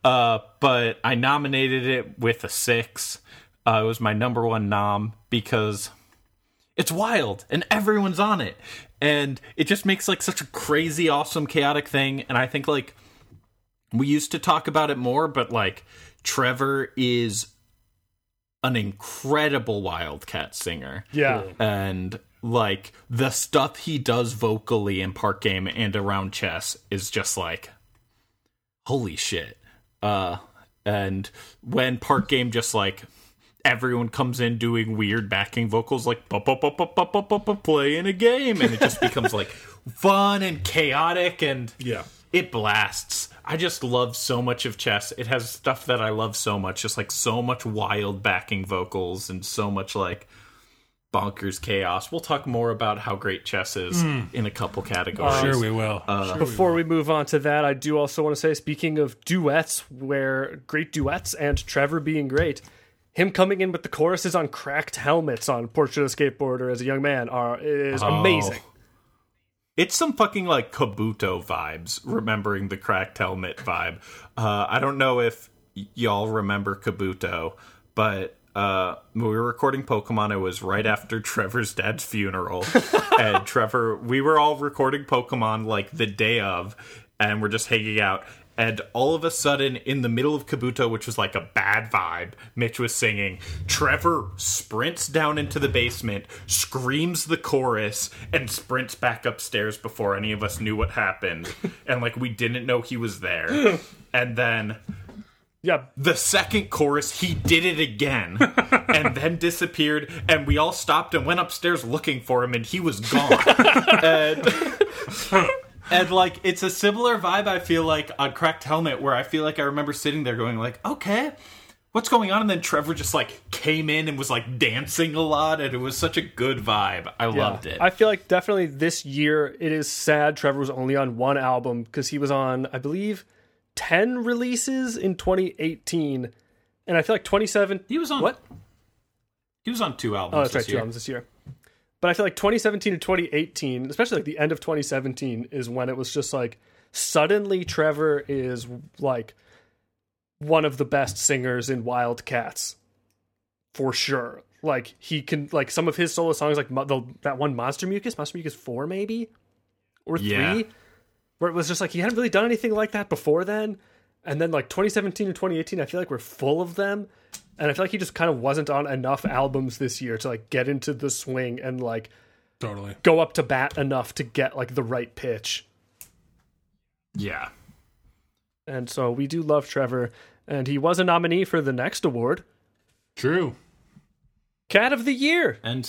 Uh 0.06 0.38
but 0.60 1.00
i 1.04 1.16
nominated 1.16 1.88
it 1.88 2.20
with 2.20 2.44
a 2.44 2.50
six 2.50 3.22
uh, 3.66 3.82
it 3.84 3.86
was 3.86 4.00
my 4.00 4.14
number 4.14 4.46
one 4.46 4.70
nom 4.70 5.14
because 5.30 5.90
it's 6.76 6.92
wild 6.92 7.46
and 7.50 7.66
everyone's 7.72 8.20
on 8.20 8.42
it. 8.42 8.58
And 9.02 9.40
it 9.56 9.66
just 9.66 9.86
makes 9.86 10.08
like 10.08 10.22
such 10.22 10.42
a 10.42 10.46
crazy 10.48 11.10
awesome 11.10 11.48
chaotic 11.48 11.88
thing. 11.88 12.26
And 12.28 12.38
i 12.38 12.48
think 12.48 12.68
like 12.68 12.96
we 13.94 14.08
used 14.08 14.32
to 14.32 14.40
talk 14.40 14.68
about 14.68 14.92
it 14.92 14.98
more 14.98 15.28
but 15.28 15.52
like 15.52 15.86
trevor 16.24 16.92
is 16.98 17.48
an 18.64 18.76
incredible 18.76 19.84
wildcat 19.84 20.56
singer. 20.56 21.06
Yeah, 21.12 21.44
and 21.60 22.20
like 22.42 22.94
the 23.10 23.30
stuff 23.30 23.78
he 23.78 24.00
does 24.00 24.34
vocally 24.34 25.02
in 25.02 25.14
park 25.14 25.40
game 25.42 25.68
and 25.68 25.96
around 25.96 26.34
chess 26.34 26.76
is 26.90 27.12
just 27.12 27.38
like 27.38 27.70
holy 28.88 29.16
shit. 29.16 29.58
Uh 30.02 30.38
and 30.84 31.30
when 31.62 31.98
park 31.98 32.28
game 32.28 32.50
just 32.52 32.74
like 32.74 33.04
everyone 33.66 34.08
comes 34.08 34.40
in 34.40 34.58
doing 34.58 34.96
weird 34.96 35.28
backing 35.28 35.68
vocals 35.68 36.08
like 36.08 36.30
"Ba, 36.30 36.40
ba, 36.40 36.56
ba, 36.56 36.72
ba, 36.72 36.88
ba, 36.96 37.06
ba, 37.12 37.22
ba, 37.22 37.40
ba, 37.40 37.56
playing 37.56 38.06
a 38.06 38.14
game 38.14 38.62
and 38.62 38.74
it 38.74 38.80
just 38.80 39.02
becomes 39.02 39.34
like 39.34 39.48
fun 39.94 40.42
and 40.44 40.64
chaotic 40.64 41.42
and 41.42 41.74
Yeah. 41.80 42.04
it 42.32 42.52
blasts. 42.52 43.30
I 43.44 43.58
just 43.58 43.84
love 43.84 44.16
so 44.16 44.42
much 44.42 44.66
of 44.66 44.78
chess. 44.78 45.12
It 45.18 45.28
has 45.28 45.50
stuff 45.50 45.86
that 45.88 46.02
I 46.02 46.10
love 46.10 46.36
so 46.36 46.58
much, 46.58 46.82
just 46.82 46.98
like 46.98 47.12
so 47.12 47.42
much 47.42 47.66
wild 47.66 48.24
backing 48.24 48.66
vocals 48.66 49.30
and 49.30 49.46
so 49.46 49.70
much 49.70 49.96
like 49.96 50.28
bonkers 51.14 51.62
chaos. 51.62 52.12
We'll 52.12 52.20
talk 52.22 52.46
more 52.46 52.72
about 52.72 52.98
how 53.00 53.16
great 53.16 53.46
chess 53.46 53.78
is 53.78 54.02
in 54.04 54.46
a 54.46 54.52
couple 54.52 54.82
categories. 54.84 55.40
Sure, 55.40 55.58
we 55.60 55.72
will. 55.72 56.04
Uh, 56.08 56.38
Before 56.38 56.74
we 56.74 56.84
move 56.84 57.10
on 57.10 57.26
to 57.28 57.40
that, 57.40 57.64
I 57.64 57.74
do 57.74 57.98
also 57.98 58.22
want 58.24 58.36
to 58.36 58.40
say, 58.40 58.54
speaking 58.54 58.98
of 59.00 59.20
duets, 59.24 59.90
where 59.90 60.58
great 60.68 60.92
duets 60.92 61.34
and 61.34 61.58
Trevor 61.66 62.00
being 62.02 62.28
great, 62.28 62.62
him 63.16 63.32
coming 63.32 63.62
in 63.62 63.72
with 63.72 63.82
the 63.84 63.90
choruses 63.90 64.36
on 64.36 64.48
cracked 64.50 64.98
helmets 64.98 65.50
on 65.50 65.68
Portrait 65.70 66.04
of 66.06 66.12
a 66.14 66.16
Skateboarder 66.16 66.72
as 66.72 66.82
a 66.82 66.86
young 66.86 67.02
man 67.02 67.30
are 67.30 67.58
is 67.60 68.04
Oh. 68.04 68.08
amazing. 68.20 68.60
It's 69.78 69.96
some 69.96 70.14
fucking 70.14 70.46
like 70.46 70.72
Kabuto 70.72 71.44
vibes, 71.46 72.00
remembering 72.06 72.70
the 72.70 72.78
cracked 72.78 73.18
helmet 73.18 73.58
vibe. 73.58 74.00
Uh, 74.38 74.66
I 74.70 74.80
don't 74.80 74.98
know 74.98 75.20
if 75.20 75.50
y- 75.76 75.88
y'all 75.96 76.30
remember 76.30 76.76
Kabuto, 76.78 77.56
but 77.94 78.38
uh, 78.56 78.96
when 79.12 79.26
we 79.26 79.32
were 79.36 79.44
recording 79.44 79.84
Pokemon, 79.84 80.32
it 80.32 80.38
was 80.38 80.62
right 80.62 80.86
after 80.86 81.20
Trevor's 81.22 81.74
dad's 81.74 82.06
funeral. 82.06 82.64
and 83.20 83.46
Trevor, 83.46 83.98
we 83.98 84.22
were 84.22 84.40
all 84.40 84.56
recording 84.56 85.04
Pokemon 85.04 85.66
like 85.66 85.92
the 85.92 86.06
day 86.06 86.40
of, 86.40 86.74
and 87.20 87.42
we're 87.42 87.50
just 87.50 87.68
hanging 87.68 88.00
out. 88.00 88.24
And 88.58 88.82
all 88.94 89.16
of 89.16 89.24
a 89.24 89.32
sudden, 89.32 89.76
in 89.76 90.02
the 90.02 90.10
middle 90.10 90.36
of 90.36 90.46
Kabuto, 90.46 90.90
which 90.90 91.06
was 91.06 91.18
like 91.18 91.36
a 91.36 91.50
bad 91.54 91.92
vibe, 91.92 92.32
Mitch 92.56 92.80
was 92.80 92.96
singing. 92.96 93.40
Trevor 93.68 94.30
sprints 94.38 95.08
down 95.08 95.38
into 95.38 95.60
the 95.60 95.68
basement, 95.68 96.26
screams 96.48 97.26
the 97.26 97.38
chorus, 97.38 98.10
and 98.32 98.50
sprints 98.50 98.96
back 98.96 99.26
upstairs 99.26 99.78
before 99.78 100.16
any 100.16 100.32
of 100.32 100.42
us 100.44 100.60
knew 100.62 100.76
what 100.76 100.92
happened. 100.92 101.54
and 101.88 102.02
like 102.02 102.16
we 102.16 102.30
didn't 102.30 102.66
know 102.66 102.82
he 102.82 102.98
was 102.98 103.20
there. 103.20 103.80
And 104.14 104.38
then 104.38 104.78
Yeah, 105.62 105.88
The 105.98 106.16
second 106.16 106.70
chorus, 106.70 107.20
he 107.20 107.34
did 107.34 107.66
it 107.66 107.82
again 107.82 108.38
and 108.88 109.14
then 109.14 109.38
disappeared, 109.38 110.10
and 110.30 110.48
we 110.48 110.58
all 110.58 110.72
stopped 110.72 111.14
and 111.14 111.26
went 111.26 111.42
upstairs 111.42 111.84
looking 111.84 112.22
for 112.22 112.42
him, 112.42 112.54
and 112.54 112.66
he 112.66 112.80
was 112.80 113.02
gone. 113.02 113.34
and, 114.02 114.48
and 115.92 116.12
like, 116.12 116.40
it's 116.44 116.64
a 116.64 116.70
similar 116.70 117.18
vibe, 117.18 117.48
I 117.48 117.60
feel 117.60 117.84
like, 117.84 118.12
on 118.18 118.34
Cracked 118.34 118.64
Helmet, 118.64 119.02
where 119.02 119.14
I 119.14 119.24
feel 119.24 119.44
like 119.44 119.60
I 119.60 119.64
remember 119.64 119.94
sitting 119.94 120.24
there 120.24 120.36
going, 120.36 120.58
like, 120.58 120.80
okay. 120.86 121.34
What's 121.92 122.10
going 122.10 122.30
on? 122.30 122.42
And 122.42 122.50
then 122.50 122.60
Trevor 122.60 122.94
just 122.94 123.14
like 123.14 123.42
came 123.52 123.90
in 123.90 124.10
and 124.10 124.18
was 124.18 124.30
like 124.30 124.60
dancing 124.60 125.16
a 125.16 125.22
lot, 125.22 125.62
and 125.62 125.74
it 125.74 125.78
was 125.78 125.98
such 125.98 126.18
a 126.18 126.22
good 126.22 126.58
vibe. 126.58 127.10
I 127.18 127.28
loved 127.28 127.66
it. 127.66 127.80
I 127.80 127.90
feel 127.90 128.10
like 128.10 128.28
definitely 128.28 128.66
this 128.66 129.06
year 129.06 129.56
it 129.62 129.72
is 129.72 129.90
sad 129.90 130.36
Trevor 130.36 130.60
was 130.60 130.70
only 130.70 130.98
on 130.98 131.16
one 131.16 131.38
album 131.38 131.84
because 131.84 132.10
he 132.10 132.18
was 132.18 132.32
on, 132.32 132.68
I 132.74 132.80
believe, 132.80 133.24
10 133.76 134.26
releases 134.26 134.98
in 134.98 135.16
2018. 135.16 136.34
And 136.86 136.98
I 136.98 137.02
feel 137.02 137.14
like 137.14 137.24
27. 137.24 137.86
he 137.88 137.98
was 137.98 138.12
on 138.12 138.22
What? 138.22 138.42
He 139.64 139.72
was 139.72 139.80
on 139.80 139.96
two 139.96 140.18
albums. 140.18 140.38
Oh, 140.38 140.42
that's 140.44 140.54
right, 140.54 140.66
two 140.66 140.78
albums 140.78 140.96
this 140.96 141.08
year. 141.08 141.26
But 142.02 142.10
I 142.10 142.14
feel 142.14 142.26
like 142.26 142.36
2017 142.36 142.94
and 142.94 143.02
2018, 143.02 143.90
especially 143.90 144.18
like 144.18 144.26
the 144.26 144.38
end 144.38 144.52
of 144.52 144.60
2017, 144.60 145.48
is 145.52 145.70
when 145.70 145.90
it 145.90 145.98
was 145.98 146.14
just 146.14 146.34
like 146.34 146.60
suddenly 146.92 147.64
Trevor 147.66 148.24
is 148.28 148.68
like 149.00 149.34
one 150.40 150.66
of 150.66 150.78
the 150.78 150.86
best 150.86 151.18
singers 151.18 151.70
in 151.70 151.84
Wildcats 151.84 152.76
for 153.74 153.92
sure. 153.94 154.44
Like 154.62 154.96
he 155.00 155.22
can 155.22 155.50
like 155.52 155.72
some 155.72 155.88
of 155.88 155.96
his 155.96 156.14
solo 156.14 156.34
songs, 156.34 156.58
like 156.58 156.70
the, 156.70 157.04
that 157.22 157.38
one 157.38 157.56
Monster 157.56 157.88
Mucus, 157.88 158.18
Monster 158.18 158.38
Mucus 158.38 158.56
four 158.56 158.88
maybe 158.88 159.30
or 160.06 160.18
three, 160.18 160.28
Yeah. 160.30 160.62
where 161.40 161.50
it 161.50 161.54
was 161.54 161.68
just 161.68 161.82
like 161.82 161.92
he 161.92 162.00
hadn't 162.00 162.16
really 162.16 162.30
done 162.30 162.46
anything 162.46 162.72
like 162.74 162.92
that 162.92 163.10
before 163.10 163.44
then. 163.46 163.78
And 164.24 164.42
then 164.42 164.52
like 164.52 164.70
2017 164.70 165.28
and 165.28 165.36
2018, 165.36 165.80
I 165.80 165.86
feel 165.86 166.00
like 166.02 166.10
we're 166.10 166.18
full 166.20 166.62
of 166.62 166.76
them. 166.76 167.08
And 167.58 167.72
I 167.72 167.74
feel 167.74 167.84
like 167.84 167.92
he 167.92 167.98
just 167.98 168.14
kind 168.16 168.30
of 168.30 168.40
wasn't 168.40 168.70
on 168.70 168.86
enough 168.88 169.26
albums 169.26 169.78
this 169.78 170.02
year 170.02 170.18
to 170.18 170.28
like 170.28 170.50
get 170.50 170.68
into 170.68 170.94
the 170.94 171.10
swing 171.10 171.60
and 171.60 171.82
like 171.82 172.10
Totally. 172.60 172.96
go 173.04 173.20
up 173.20 173.34
to 173.34 173.44
bat 173.44 173.78
enough 173.78 174.14
to 174.16 174.24
get 174.24 174.58
like 174.58 174.76
the 174.76 174.84
right 174.84 175.14
pitch. 175.16 175.66
Yeah. 177.16 177.50
And 178.68 178.90
so 178.90 179.12
we 179.12 179.28
do 179.28 179.42
love 179.42 179.70
Trevor, 179.70 180.12
and 180.48 180.68
he 180.68 180.78
was 180.78 181.00
a 181.00 181.04
nominee 181.04 181.46
for 181.46 181.62
the 181.62 181.72
next 181.74 182.04
award, 182.04 182.44
True. 183.16 183.56
Cat 184.70 184.92
of 184.92 185.06
the 185.06 185.14
Year. 185.14 185.60
And 185.64 185.88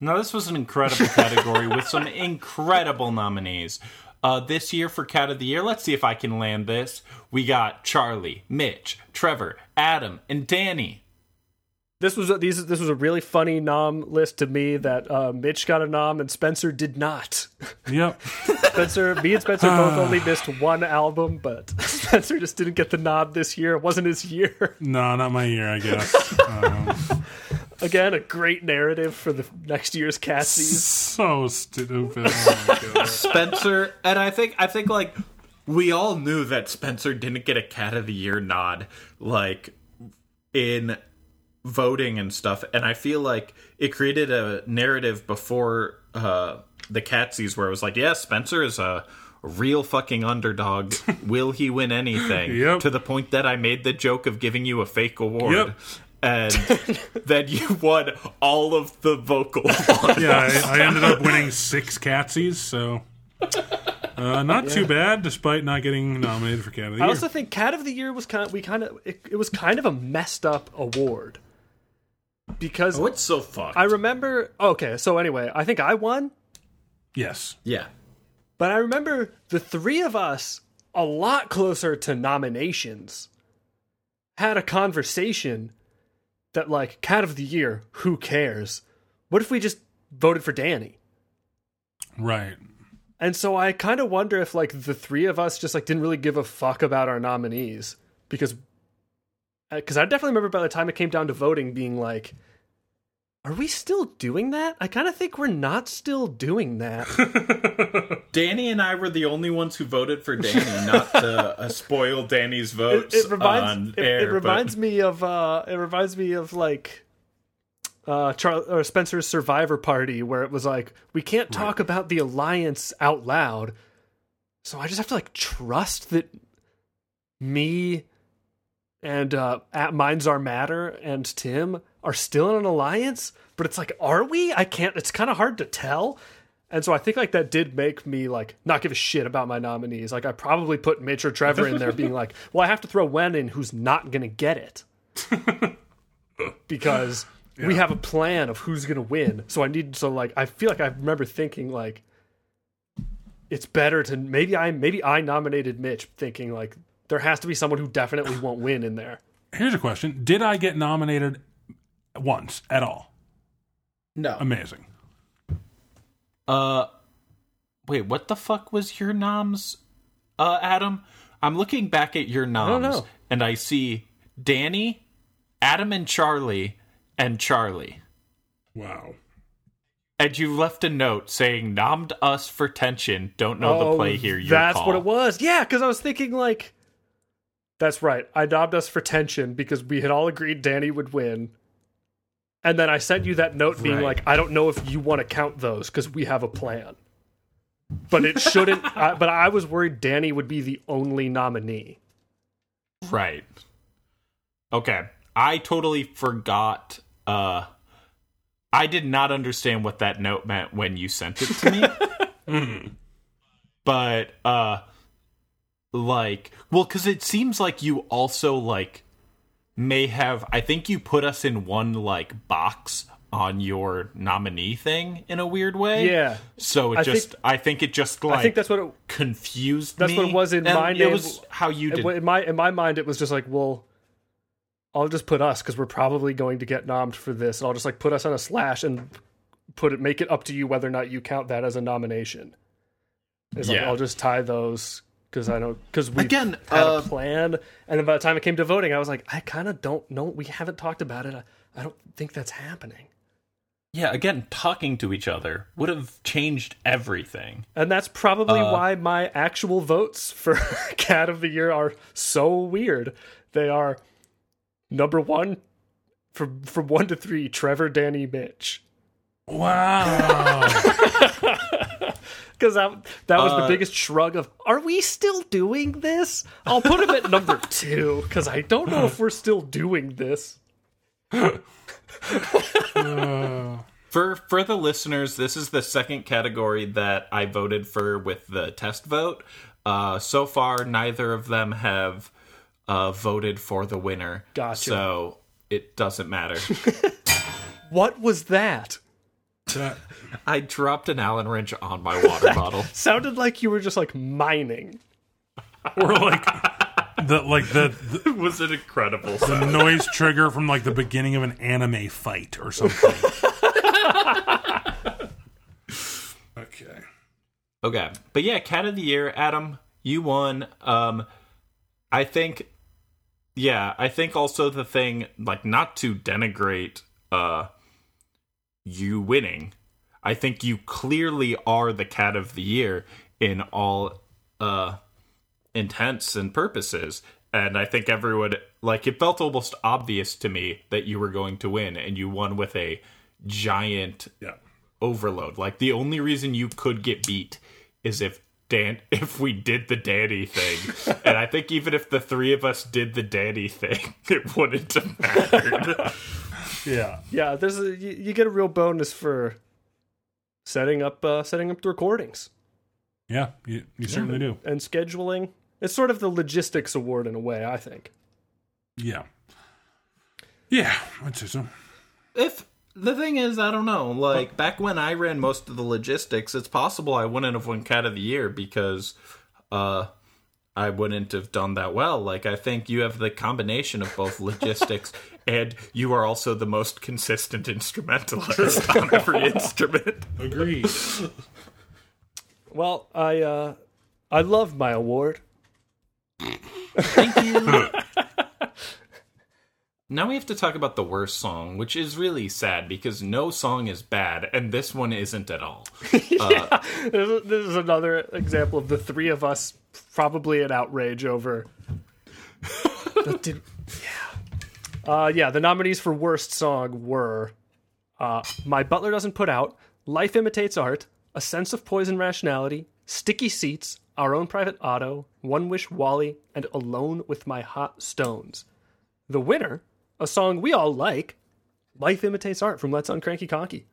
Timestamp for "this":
0.16-0.32, 4.40-4.72, 6.66-7.02, 12.00-12.16, 12.64-12.80, 23.34-23.58, 237.32-237.60, 276.00-276.44, 280.16-280.58, 285.36-285.56, 404.72-404.94, 406.10-406.30, 407.44-407.66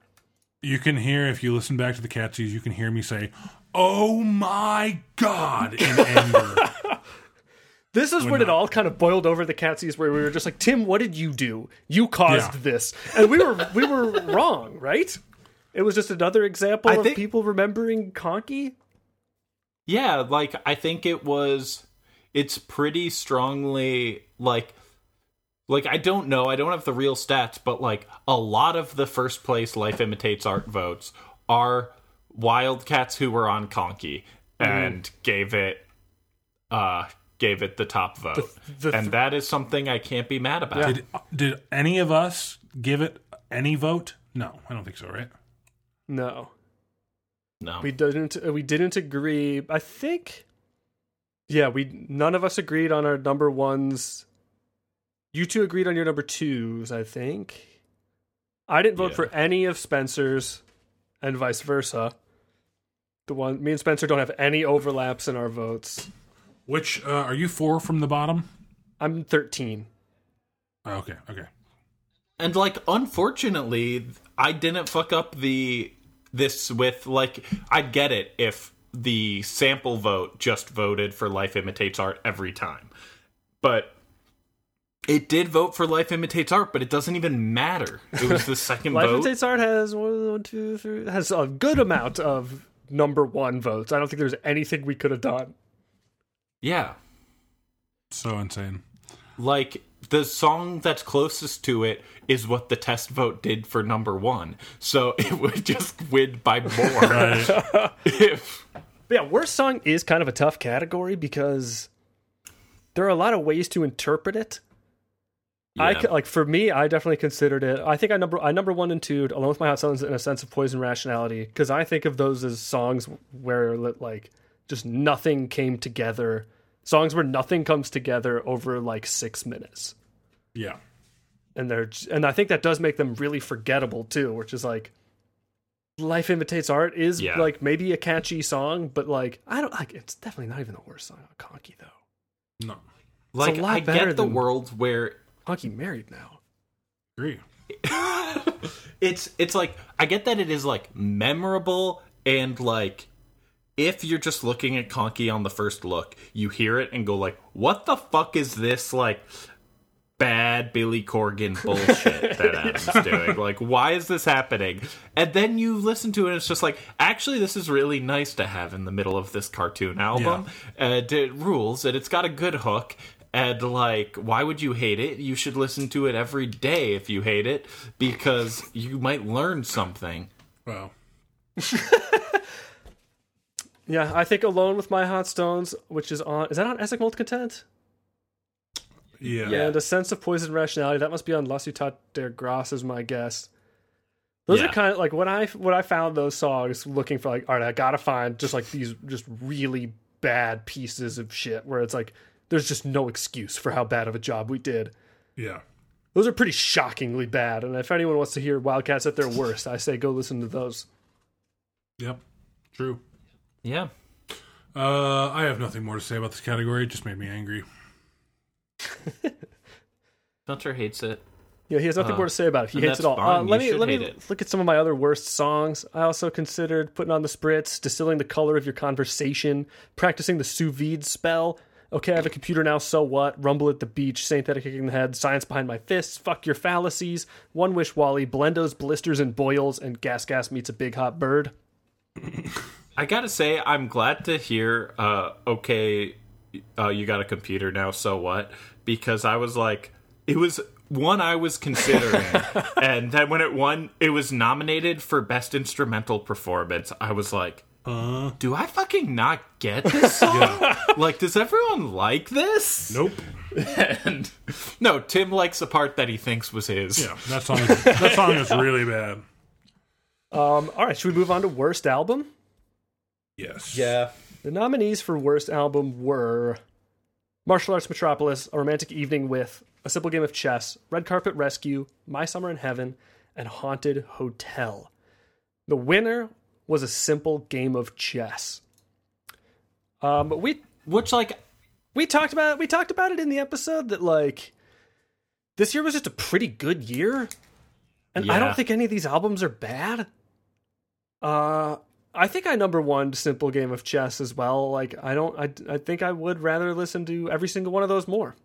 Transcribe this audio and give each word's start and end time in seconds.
You 0.61 0.79
can 0.79 0.97
hear 0.97 1.27
if 1.27 1.41
you 1.43 1.53
listen 1.53 1.77
back 1.77 1.95
to 1.95 2.01
the 2.01 2.07
Catsies, 2.07 2.49
you 2.49 2.59
can 2.59 2.71
hear 2.71 2.89
me 2.91 3.01
say, 3.01 3.31
"Oh 3.73 4.23
my 4.23 4.99
god!" 5.15 5.73
in 5.75 5.99
anger. 5.99 6.55
This 7.93 8.11
is 8.13 8.25
when 8.25 8.41
it 8.41 8.49
all 8.49 8.67
kind 8.67 8.85
of 8.87 8.97
boiled 8.99 9.25
over 9.25 9.43
the 9.45 9.53
catsies 9.55 9.97
where 9.97 10.11
we 10.11 10.21
were 10.21 10.29
just 10.29 10.45
like, 10.45 10.59
Tim, 10.59 10.85
what 10.85 10.99
did 10.99 11.15
you 11.15 11.31
do? 11.33 11.67
You 11.87 12.07
caused 12.07 12.53
Yeah. 12.53 12.59
this. 12.61 12.93
And 13.15 13.29
we 13.31 13.39
were 13.39 13.67
we 13.73 13.87
were 13.87 14.11
wrong, 14.25 14.77
right? 14.79 15.17
It 15.73 15.81
was 15.81 15.95
just 15.95 16.11
another 16.11 16.43
example 16.43 16.91
I 16.91 16.95
of 16.95 17.03
think- 17.03 17.15
people 17.15 17.43
remembering 17.43 18.11
Conky. 18.11 18.75
Yeah, 19.87 20.17
like 20.17 20.53
I 20.65 20.75
think 20.75 21.05
it 21.05 21.23
was 21.23 21.87
it's 22.33 22.57
pretty 22.57 23.09
strongly 23.09 24.23
like 24.37 24.73
like 25.67 25.85
I 25.85 25.97
don't 25.97 26.27
know, 26.27 26.45
I 26.45 26.55
don't 26.55 26.71
have 26.71 26.85
the 26.85 26.93
real 26.93 27.15
stats, 27.15 27.57
but 27.63 27.81
like 27.81 28.07
a 28.27 28.37
lot 28.37 28.75
of 28.75 28.95
the 28.95 29.07
first 29.07 29.43
place 29.43 29.75
life 29.75 29.99
imitates 29.99 30.45
art 30.45 30.67
votes 30.67 31.13
are 31.49 31.91
wildcats 32.29 33.17
who 33.17 33.31
were 33.31 33.49
on 33.49 33.67
Conky 33.67 34.25
and 34.59 35.09
gave 35.23 35.53
it 35.53 35.85
uh 36.71 37.05
gave 37.37 37.61
it 37.61 37.77
the 37.77 37.85
top 37.85 38.17
vote. 38.17 38.49
the 38.79 38.95
and 38.95 39.11
that 39.11 39.33
is 39.33 39.47
something 39.47 39.87
I 39.87 39.99
can't 39.99 40.27
be 40.27 40.39
mad 40.39 40.63
about. 40.63 40.93
Did 40.93 41.05
did 41.35 41.61
any 41.71 41.99
of 41.99 42.11
us 42.11 42.57
give 42.81 43.01
it 43.01 43.21
any 43.51 43.75
vote? 43.75 44.15
No, 44.33 44.59
I 44.69 44.73
don't 44.73 44.83
think 44.83 44.97
so. 44.97 45.07
Right? 45.07 45.29
No. 46.07 46.51
No. 47.59 47.79
We 47.81 47.91
didn't 47.91 48.37
we 48.53 48.61
didn't 48.61 48.95
agree. 48.95 49.63
I 49.69 49.79
think 49.79 50.45
Yeah, 51.49 51.69
we 51.69 52.05
none 52.07 52.35
of 52.35 52.43
us 52.43 52.57
agreed 52.57 52.91
on 52.91 53.05
our 53.05 53.17
number 53.17 53.49
ones. 53.49 54.26
You 55.33 55.45
two 55.45 55.61
agreed 55.63 55.87
on 55.87 55.95
your 55.95 56.05
number 56.05 56.21
twos, 56.21 56.91
I 56.91 57.03
think. 57.03 57.65
I 58.67 58.81
didn't 58.81 58.97
vote 58.97 59.11
Yeah. 59.11 59.15
for 59.15 59.33
any 59.33 59.65
of 59.65 59.77
Spencer's 59.77 60.61
and 61.21 61.37
vice 61.37 61.61
versa. 61.61 62.13
The 63.27 63.33
one 63.33 63.61
me 63.63 63.71
and 63.71 63.79
Spencer 63.79 64.07
don't 64.07 64.19
have 64.19 64.31
any 64.37 64.63
overlaps 64.63 65.27
in 65.27 65.35
our 65.35 65.49
votes. 65.49 66.09
Which 66.65 67.03
uh, 67.05 67.09
are 67.09 67.33
you 67.33 67.47
four 67.47 67.79
from 67.79 67.99
the 67.99 68.07
bottom? 68.07 68.47
I'm 68.99 69.23
13. 69.23 69.85
Oh, 70.85 70.93
okay, 70.95 71.15
okay. 71.29 71.45
And 72.39 72.55
like 72.55 72.77
unfortunately, 72.87 74.07
I 74.37 74.51
didn't 74.53 74.89
fuck 74.89 75.11
up 75.11 75.35
the 75.35 75.91
this 76.33 76.71
with 76.71 77.05
like 77.07 77.43
I'd 77.69 77.91
get 77.91 78.11
it 78.11 78.33
if 78.37 78.73
the 78.93 79.41
sample 79.43 79.97
vote 79.97 80.39
just 80.39 80.69
voted 80.69 81.13
for 81.13 81.29
Life 81.29 81.55
Imitates 81.55 81.99
Art 81.99 82.19
every 82.23 82.51
time. 82.53 82.89
But 83.61 83.93
it 85.07 85.29
did 85.29 85.47
vote 85.49 85.75
for 85.75 85.87
Life 85.87 86.11
Imitates 86.11 86.51
Art, 86.51 86.73
but 86.73 86.81
it 86.81 86.89
doesn't 86.89 87.15
even 87.15 87.53
matter. 87.53 88.01
It 88.11 88.29
was 88.29 88.45
the 88.45 88.55
second 88.55 88.93
Life 88.95 89.09
vote. 89.09 89.15
Imitates 89.15 89.43
Art 89.43 89.59
has 89.59 89.95
one, 89.95 90.31
one, 90.31 90.43
two, 90.43 90.77
three, 90.77 91.05
has 91.09 91.31
a 91.31 91.47
good 91.47 91.79
amount 91.79 92.19
of 92.19 92.65
number 92.89 93.25
one 93.25 93.61
votes. 93.61 93.91
I 93.91 93.99
don't 93.99 94.07
think 94.07 94.19
there's 94.19 94.35
anything 94.43 94.85
we 94.85 94.95
could 94.95 95.11
have 95.11 95.21
done. 95.21 95.53
yeah. 96.61 96.93
So 98.11 98.37
insane. 98.39 98.83
Like 99.37 99.83
the 100.09 100.23
song 100.23 100.79
that's 100.79 101.03
closest 101.03 101.63
to 101.65 101.83
it 101.83 102.01
is 102.29 102.47
what 102.47 102.69
the 102.69 102.77
test 102.77 103.09
vote 103.09 103.43
did 103.43 103.67
for 103.67 103.83
number 103.83 104.15
one. 104.15 104.55
So 104.79 105.13
it 105.19 105.33
would 105.33 105.65
just 105.65 106.09
win 106.11 106.39
by 106.43 106.61
more. 106.61 106.69
Right. 107.01 107.91
if 108.05 108.65
yeah, 109.09 109.23
worst 109.25 109.55
song 109.55 109.81
is 109.83 110.03
kind 110.03 110.21
of 110.21 110.27
a 110.27 110.31
tough 110.31 110.57
category 110.59 111.15
because 111.15 111.89
there 112.93 113.05
are 113.05 113.09
a 113.09 113.15
lot 113.15 113.33
of 113.33 113.41
ways 113.41 113.67
to 113.69 113.83
interpret 113.83 114.35
it. 114.35 114.59
I 115.79 115.91
Yeah. 115.91 116.11
like 116.11 116.25
for 116.25 116.45
me, 116.45 116.71
I 116.71 116.87
definitely 116.87 117.17
considered 117.17 117.63
it. 117.63 117.79
I 117.79 117.97
think 117.97 118.11
I 118.11 118.17
number 118.17 118.39
I 118.41 118.51
number 118.51 118.71
one 118.73 118.91
and 118.91 119.01
two 119.01 119.27
along 119.33 119.49
with 119.49 119.59
my 119.59 119.67
hot 119.67 119.79
songs 119.79 120.01
and 120.03 120.13
a 120.15 120.19
sense 120.19 120.43
of 120.43 120.49
poison 120.49 120.79
rationality 120.79 121.45
because 121.45 121.69
I 121.69 121.83
think 121.83 122.05
of 122.05 122.17
those 122.17 122.43
as 122.43 122.59
songs 122.59 123.07
where 123.31 123.75
like 123.77 124.31
just 124.67 124.85
nothing 124.85 125.47
came 125.47 125.77
together. 125.77 126.47
Songs 126.83 127.13
where 127.13 127.23
nothing 127.23 127.63
comes 127.63 127.89
together 127.89 128.41
over 128.47 128.79
like 128.79 129.05
six 129.05 129.45
minutes, 129.45 129.93
Yeah. 130.53 130.77
and 131.55 131.69
they're 131.69 131.89
and 132.09 132.25
I 132.25 132.31
think 132.31 132.49
that 132.49 132.61
does 132.61 132.79
make 132.79 132.95
them 132.97 133.13
really 133.15 133.39
forgettable 133.41 134.05
too. 134.05 134.33
Which 134.33 134.53
is 134.53 134.63
like, 134.63 134.91
life 135.97 136.29
imitates 136.29 136.69
art 136.69 136.95
is 136.95 137.19
Yeah. 137.21 137.37
like 137.39 137.61
maybe 137.61 137.91
a 137.91 137.97
catchy 137.97 138.41
song, 138.41 138.87
but 138.87 139.07
like 139.07 139.41
I 139.47 139.61
don't 139.61 139.73
like 139.73 139.93
it's 139.93 140.15
definitely 140.15 140.47
not 140.47 140.59
even 140.61 140.75
the 140.75 140.81
worst 140.85 141.07
song 141.07 141.17
on 141.19 141.27
Conky 141.37 141.75
though. 141.79 142.67
No. 142.67 142.77
like 143.33 143.57
lot 143.57 143.75
I 143.75 143.79
get 143.81 144.07
the 144.15 144.23
than- 144.23 144.33
world 144.33 144.69
where 144.77 145.15
Conky 145.47 145.69
married 145.69 146.11
now. 146.11 146.39
Agree. 147.17 147.39
it's 148.99 149.29
it's 149.37 149.55
like 149.55 149.77
I 149.97 150.05
get 150.05 150.25
that 150.25 150.41
it 150.41 150.49
is 150.49 150.65
like 150.65 150.93
memorable 150.93 152.01
and 152.25 152.59
like 152.59 153.07
if 153.77 154.03
you're 154.03 154.19
just 154.19 154.43
looking 154.43 154.75
at 154.75 154.89
Conky 154.89 155.29
on 155.29 155.43
the 155.43 155.49
first 155.49 155.85
look, 155.85 156.17
you 156.33 156.49
hear 156.49 156.81
it 156.81 156.89
and 156.91 157.07
go 157.07 157.15
like, 157.15 157.39
"What 157.53 157.85
the 157.85 157.95
fuck 157.95 158.35
is 158.35 158.55
this 158.55 158.91
like 158.91 159.21
bad 160.17 160.73
Billy 160.73 161.03
Corgan 161.03 161.63
bullshit 161.63 162.37
that 162.39 162.55
Adam's 162.85 163.05
doing? 163.05 163.37
Like, 163.37 163.59
why 163.59 163.93
is 163.93 164.09
this 164.09 164.25
happening?" 164.25 164.81
And 165.15 165.31
then 165.31 165.57
you 165.57 165.77
listen 165.77 166.11
to 166.13 166.25
it, 166.25 166.31
and 166.31 166.37
it's 166.37 166.47
just 166.47 166.63
like, 166.63 166.77
actually, 166.99 167.39
this 167.39 167.55
is 167.55 167.69
really 167.69 168.01
nice 168.01 168.33
to 168.33 168.47
have 168.47 168.73
in 168.73 168.83
the 168.83 168.91
middle 168.91 169.15
of 169.15 169.31
this 169.31 169.47
cartoon 169.47 170.01
album. 170.01 170.47
And 170.75 171.13
uh, 171.13 171.15
it 171.15 171.33
rules, 171.35 171.85
and 171.85 171.95
it's 171.95 172.09
got 172.09 172.25
a 172.25 172.29
good 172.29 172.55
hook. 172.55 172.97
And 173.37 173.61
like, 173.61 174.15
why 174.15 174.41
would 174.43 174.61
you 174.61 174.73
hate 174.73 174.99
it? 174.99 175.19
You 175.19 175.35
should 175.35 175.55
listen 175.55 175.89
to 175.89 176.07
it 176.07 176.15
every 176.15 176.47
day 176.47 176.93
if 176.95 177.09
you 177.09 177.21
hate 177.21 177.45
it, 177.45 177.67
because 177.99 178.63
you 178.73 178.97
might 178.99 179.25
learn 179.27 179.63
something. 179.63 180.29
Wow. 180.65 180.91
Yeah, 183.89 184.11
I 184.13 184.25
think 184.25 184.43
Alone 184.43 184.75
with 184.75 184.91
My 184.91 185.05
Hot 185.05 185.27
Stones, 185.27 185.73
which 185.87 186.11
is 186.11 186.21
on 186.21 186.47
is 186.51 186.57
that 186.57 186.67
on 186.67 186.77
Essex 186.79 186.99
Content? 186.99 187.63
Yeah. 189.21 189.49
Yeah. 189.49 189.67
And 189.67 189.75
a 189.75 189.81
sense 189.81 190.11
of 190.11 190.19
poison 190.19 190.51
rationality 190.51 190.99
that 190.99 191.09
must 191.09 191.25
be 191.25 191.33
on 191.33 191.45
La 191.45 191.57
Ciutat 191.57 191.93
del 192.13 192.29
Gras 192.29 192.73
is 192.73 192.83
my 192.83 193.01
guess. 193.01 193.47
Those 194.45 194.59
Yeah. 194.59 194.65
are 194.65 194.73
kind 194.73 194.91
of 194.91 194.97
like 194.97 195.13
when 195.13 195.29
I 195.29 195.45
when 195.47 195.73
I 195.73 195.83
found 195.83 196.17
those 196.17 196.35
songs 196.35 196.85
looking 196.85 197.17
for 197.17 197.29
like 197.29 197.45
all 197.47 197.55
right 197.55 197.67
I 197.67 197.71
gotta 197.71 197.97
find 197.97 198.37
just 198.37 198.53
like 198.53 198.69
these 198.71 198.93
just 199.05 199.23
really 199.41 199.93
bad 200.19 200.65
pieces 200.65 201.17
of 201.17 201.33
shit 201.33 201.65
where 201.65 201.81
it's 201.81 201.93
like 201.93 202.11
there's 202.49 202.67
just 202.67 202.85
no 202.85 203.07
excuse 203.07 203.57
for 203.57 203.71
how 203.71 203.83
bad 203.83 204.07
of 204.07 204.15
a 204.15 204.19
job 204.19 204.49
we 204.49 204.59
did. 204.59 204.91
Yeah. 205.35 205.59
Those 206.13 206.27
are 206.27 206.31
pretty 206.31 206.51
shockingly 206.51 207.25
bad, 207.27 207.63
and 207.63 207.75
if 207.75 207.91
anyone 207.91 208.17
wants 208.17 208.33
to 208.33 208.39
hear 208.41 208.57
Wildcats 208.57 209.05
at 209.05 209.15
their 209.15 209.27
worst, 209.29 209.67
I 209.67 209.77
say 209.77 209.97
go 209.97 210.09
listen 210.11 210.41
to 210.41 210.47
those. 210.47 210.85
Yep. 211.99 212.19
True. 212.73 212.99
Yeah. 213.61 213.89
Uh, 214.75 215.29
I 215.31 215.43
have 215.43 215.59
nothing 215.59 215.83
more 215.83 215.95
to 215.95 216.01
say 216.01 216.15
about 216.17 216.31
this 216.31 216.41
category. 216.41 216.83
It 216.83 216.87
just 216.87 217.05
made 217.05 217.17
me 217.17 217.27
angry. 217.27 217.63
Hunter 220.47 220.73
hates 220.73 221.03
it. 221.03 221.21
Yeah, 221.69 221.79
he 221.79 221.85
has 221.87 221.97
nothing 221.97 222.13
Uh, 222.13 222.17
more 222.17 222.25
to 222.27 222.29
say 222.33 222.47
about 222.47 222.65
it. 222.65 222.69
He 222.69 222.79
hates 222.79 222.99
it 222.99 223.05
all. 223.05 223.19
Uh, 223.19 223.43
let 223.43 223.59
me 223.59 223.73
let 223.73 223.87
me 223.87 223.95
it. 223.95 224.29
look 224.29 224.41
at 224.41 224.47
some 224.47 224.61
of 224.61 224.65
my 224.65 224.77
other 224.77 224.95
worst 224.95 225.27
songs. 225.27 225.85
I 225.93 226.03
also 226.03 226.29
considered 226.29 226.95
putting 226.95 227.11
on 227.11 227.23
the 227.23 227.27
spritz, 227.27 227.81
distilling 227.81 228.19
the 228.19 228.23
color 228.23 228.55
of 228.55 228.65
your 228.65 228.73
conversation, 228.73 229.65
practicing 229.97 230.37
the 230.37 230.45
sous 230.45 230.73
vide 230.73 231.03
spell. 231.03 231.59
Okay, 231.91 232.11
I 232.11 232.15
have 232.15 232.25
a 232.25 232.29
computer 232.29 232.63
now. 232.63 232.79
So 232.79 233.01
what? 233.01 233.41
Rumble 233.41 233.69
at 233.69 233.79
the 233.79 233.85
beach, 233.85 234.25
synthetic 234.25 234.63
kicking 234.63 234.87
the 234.87 234.91
head, 234.91 235.15
science 235.15 235.45
behind 235.45 235.67
my 235.67 235.77
fists. 235.77 236.17
Fuck 236.17 236.45
your 236.45 236.55
fallacies. 236.55 237.25
One 237.53 237.73
wish, 237.73 237.95
Wally. 237.95 238.25
Blendo's 238.25 238.73
blisters 238.73 239.19
and 239.19 239.35
boils, 239.35 239.79
and 239.79 239.99
gas 240.01 240.25
gas 240.25 240.51
meets 240.51 240.69
a 240.69 240.73
big 240.73 240.95
hot 240.95 241.17
bird. 241.17 241.51
I 242.97 243.05
gotta 243.05 243.29
say, 243.29 243.61
I'm 243.65 243.87
glad 243.87 244.25
to 244.25 244.37
hear. 244.37 244.93
Uh, 244.97 245.31
okay, 245.45 246.15
uh, 246.77 246.89
you 246.89 247.05
got 247.05 247.21
a 247.21 247.25
computer 247.25 247.71
now. 247.71 247.91
So 247.91 248.17
what? 248.17 248.51
Because 248.83 249.23
I 249.23 249.37
was 249.37 249.55
like, 249.55 249.93
it 250.25 250.37
was 250.37 250.59
one 250.89 251.21
I 251.21 251.35
was 251.35 251.57
considering, 251.57 252.25
and 252.81 253.11
then 253.11 253.29
when 253.29 253.39
it 253.39 253.53
won, 253.53 253.91
it 253.99 254.09
was 254.09 254.31
nominated 254.31 255.01
for 255.01 255.21
best 255.21 255.55
instrumental 255.55 256.19
performance. 256.19 256.91
I 256.99 257.11
was 257.11 257.31
like, 257.31 257.63
Uh, 257.87 258.31
do 258.37 258.53
I 258.53 258.65
fucking 258.65 259.15
not 259.15 259.41
get 259.59 259.85
this 259.85 260.15
song? 260.19 260.75
like, 260.97 261.19
does 261.19 261.37
everyone 261.37 261.93
like 261.93 262.29
this? 262.29 262.93
nope. 262.93 263.13
And 263.55 264.29
no, 264.79 264.99
Tim 264.99 265.31
likes 265.31 265.59
the 265.59 265.67
part 265.67 265.95
that 265.95 266.09
he 266.09 266.17
thinks 266.17 266.51
was 266.51 266.67
his. 266.67 266.99
Yeah, 266.99 267.17
that 267.29 267.43
song. 267.43 267.59
Is, 267.59 267.83
that 267.85 268.11
song 268.13 268.31
is 268.33 268.51
really 268.51 268.85
bad. 268.85 269.19
Um, 270.31 270.69
all 270.75 270.85
right, 270.85 270.97
should 270.97 271.13
we 271.13 271.17
move 271.17 271.31
on 271.31 271.41
to 271.41 271.47
worst 271.47 271.87
album? 271.87 272.27
Yes. 273.37 273.77
Yeah. 273.77 274.11
The 274.43 274.51
nominees 274.51 275.01
for 275.01 275.17
Worst 275.17 275.49
Album 275.49 276.03
were 276.03 276.57
Martial 277.45 277.73
Arts 277.73 277.89
Metropolis, 277.89 278.49
A 278.51 278.57
Romantic 278.57 278.91
Evening 278.91 279.29
with, 279.29 279.63
A 279.85 279.89
Simple 279.89 280.09
Game 280.11 280.23
of 280.23 280.33
Chess, 280.33 280.77
Red 280.89 281.05
Carpet 281.05 281.33
Rescue, 281.35 281.85
My 282.05 282.25
Summer 282.25 282.49
in 282.49 282.57
Heaven, 282.57 282.95
and 283.35 283.47
Haunted 283.47 284.05
Hotel. 284.07 284.91
The 285.67 285.75
winner 285.75 286.29
was 286.67 286.83
A 286.83 286.87
Simple 286.87 287.39
Game 287.49 287.75
of 287.75 287.95
Chess. 287.95 288.61
Um, 290.01 290.29
we 290.29 290.61
Which, 290.85 291.11
like, 291.11 291.39
we 291.97 292.05
talked 292.05 292.33
about 292.33 292.53
it, 292.53 292.59
we 292.59 292.67
talked 292.67 292.91
about 292.91 293.11
it 293.11 293.19
in 293.19 293.29
the 293.29 293.39
episode 293.39 293.89
that 293.89 294.03
like 294.03 294.53
this 295.55 295.73
year 295.73 295.83
was 295.83 295.93
just 295.93 296.05
a 296.05 296.11
pretty 296.11 296.47
good 296.47 296.83
year, 296.83 297.27
and 298.13 298.31
I 298.31 298.37
don't 298.37 298.55
think 298.55 298.69
any 298.69 298.85
of 298.85 298.91
these 298.91 299.05
albums 299.07 299.41
are 299.41 299.49
bad. 299.49 300.05
Uh, 301.21 301.77
I 302.13 302.27
think 302.27 302.45
I 302.45 302.55
number 302.55 302.79
one 302.79 303.13
Simple 303.13 303.49
Game 303.49 303.71
of 303.71 303.83
Chess 303.83 304.21
as 304.21 304.35
well. 304.35 304.69
Like 304.69 304.93
I 305.01 305.15
don't, 305.15 305.37
I 305.39 305.49
I 305.73 305.77
think 305.79 306.03
I 306.03 306.11
would 306.11 306.39
rather 306.39 306.75
listen 306.75 307.05
to 307.07 307.31
every 307.31 307.47
single 307.47 307.73
one 307.73 307.81
of 307.81 307.89
those 307.89 308.07
more. 308.07 308.35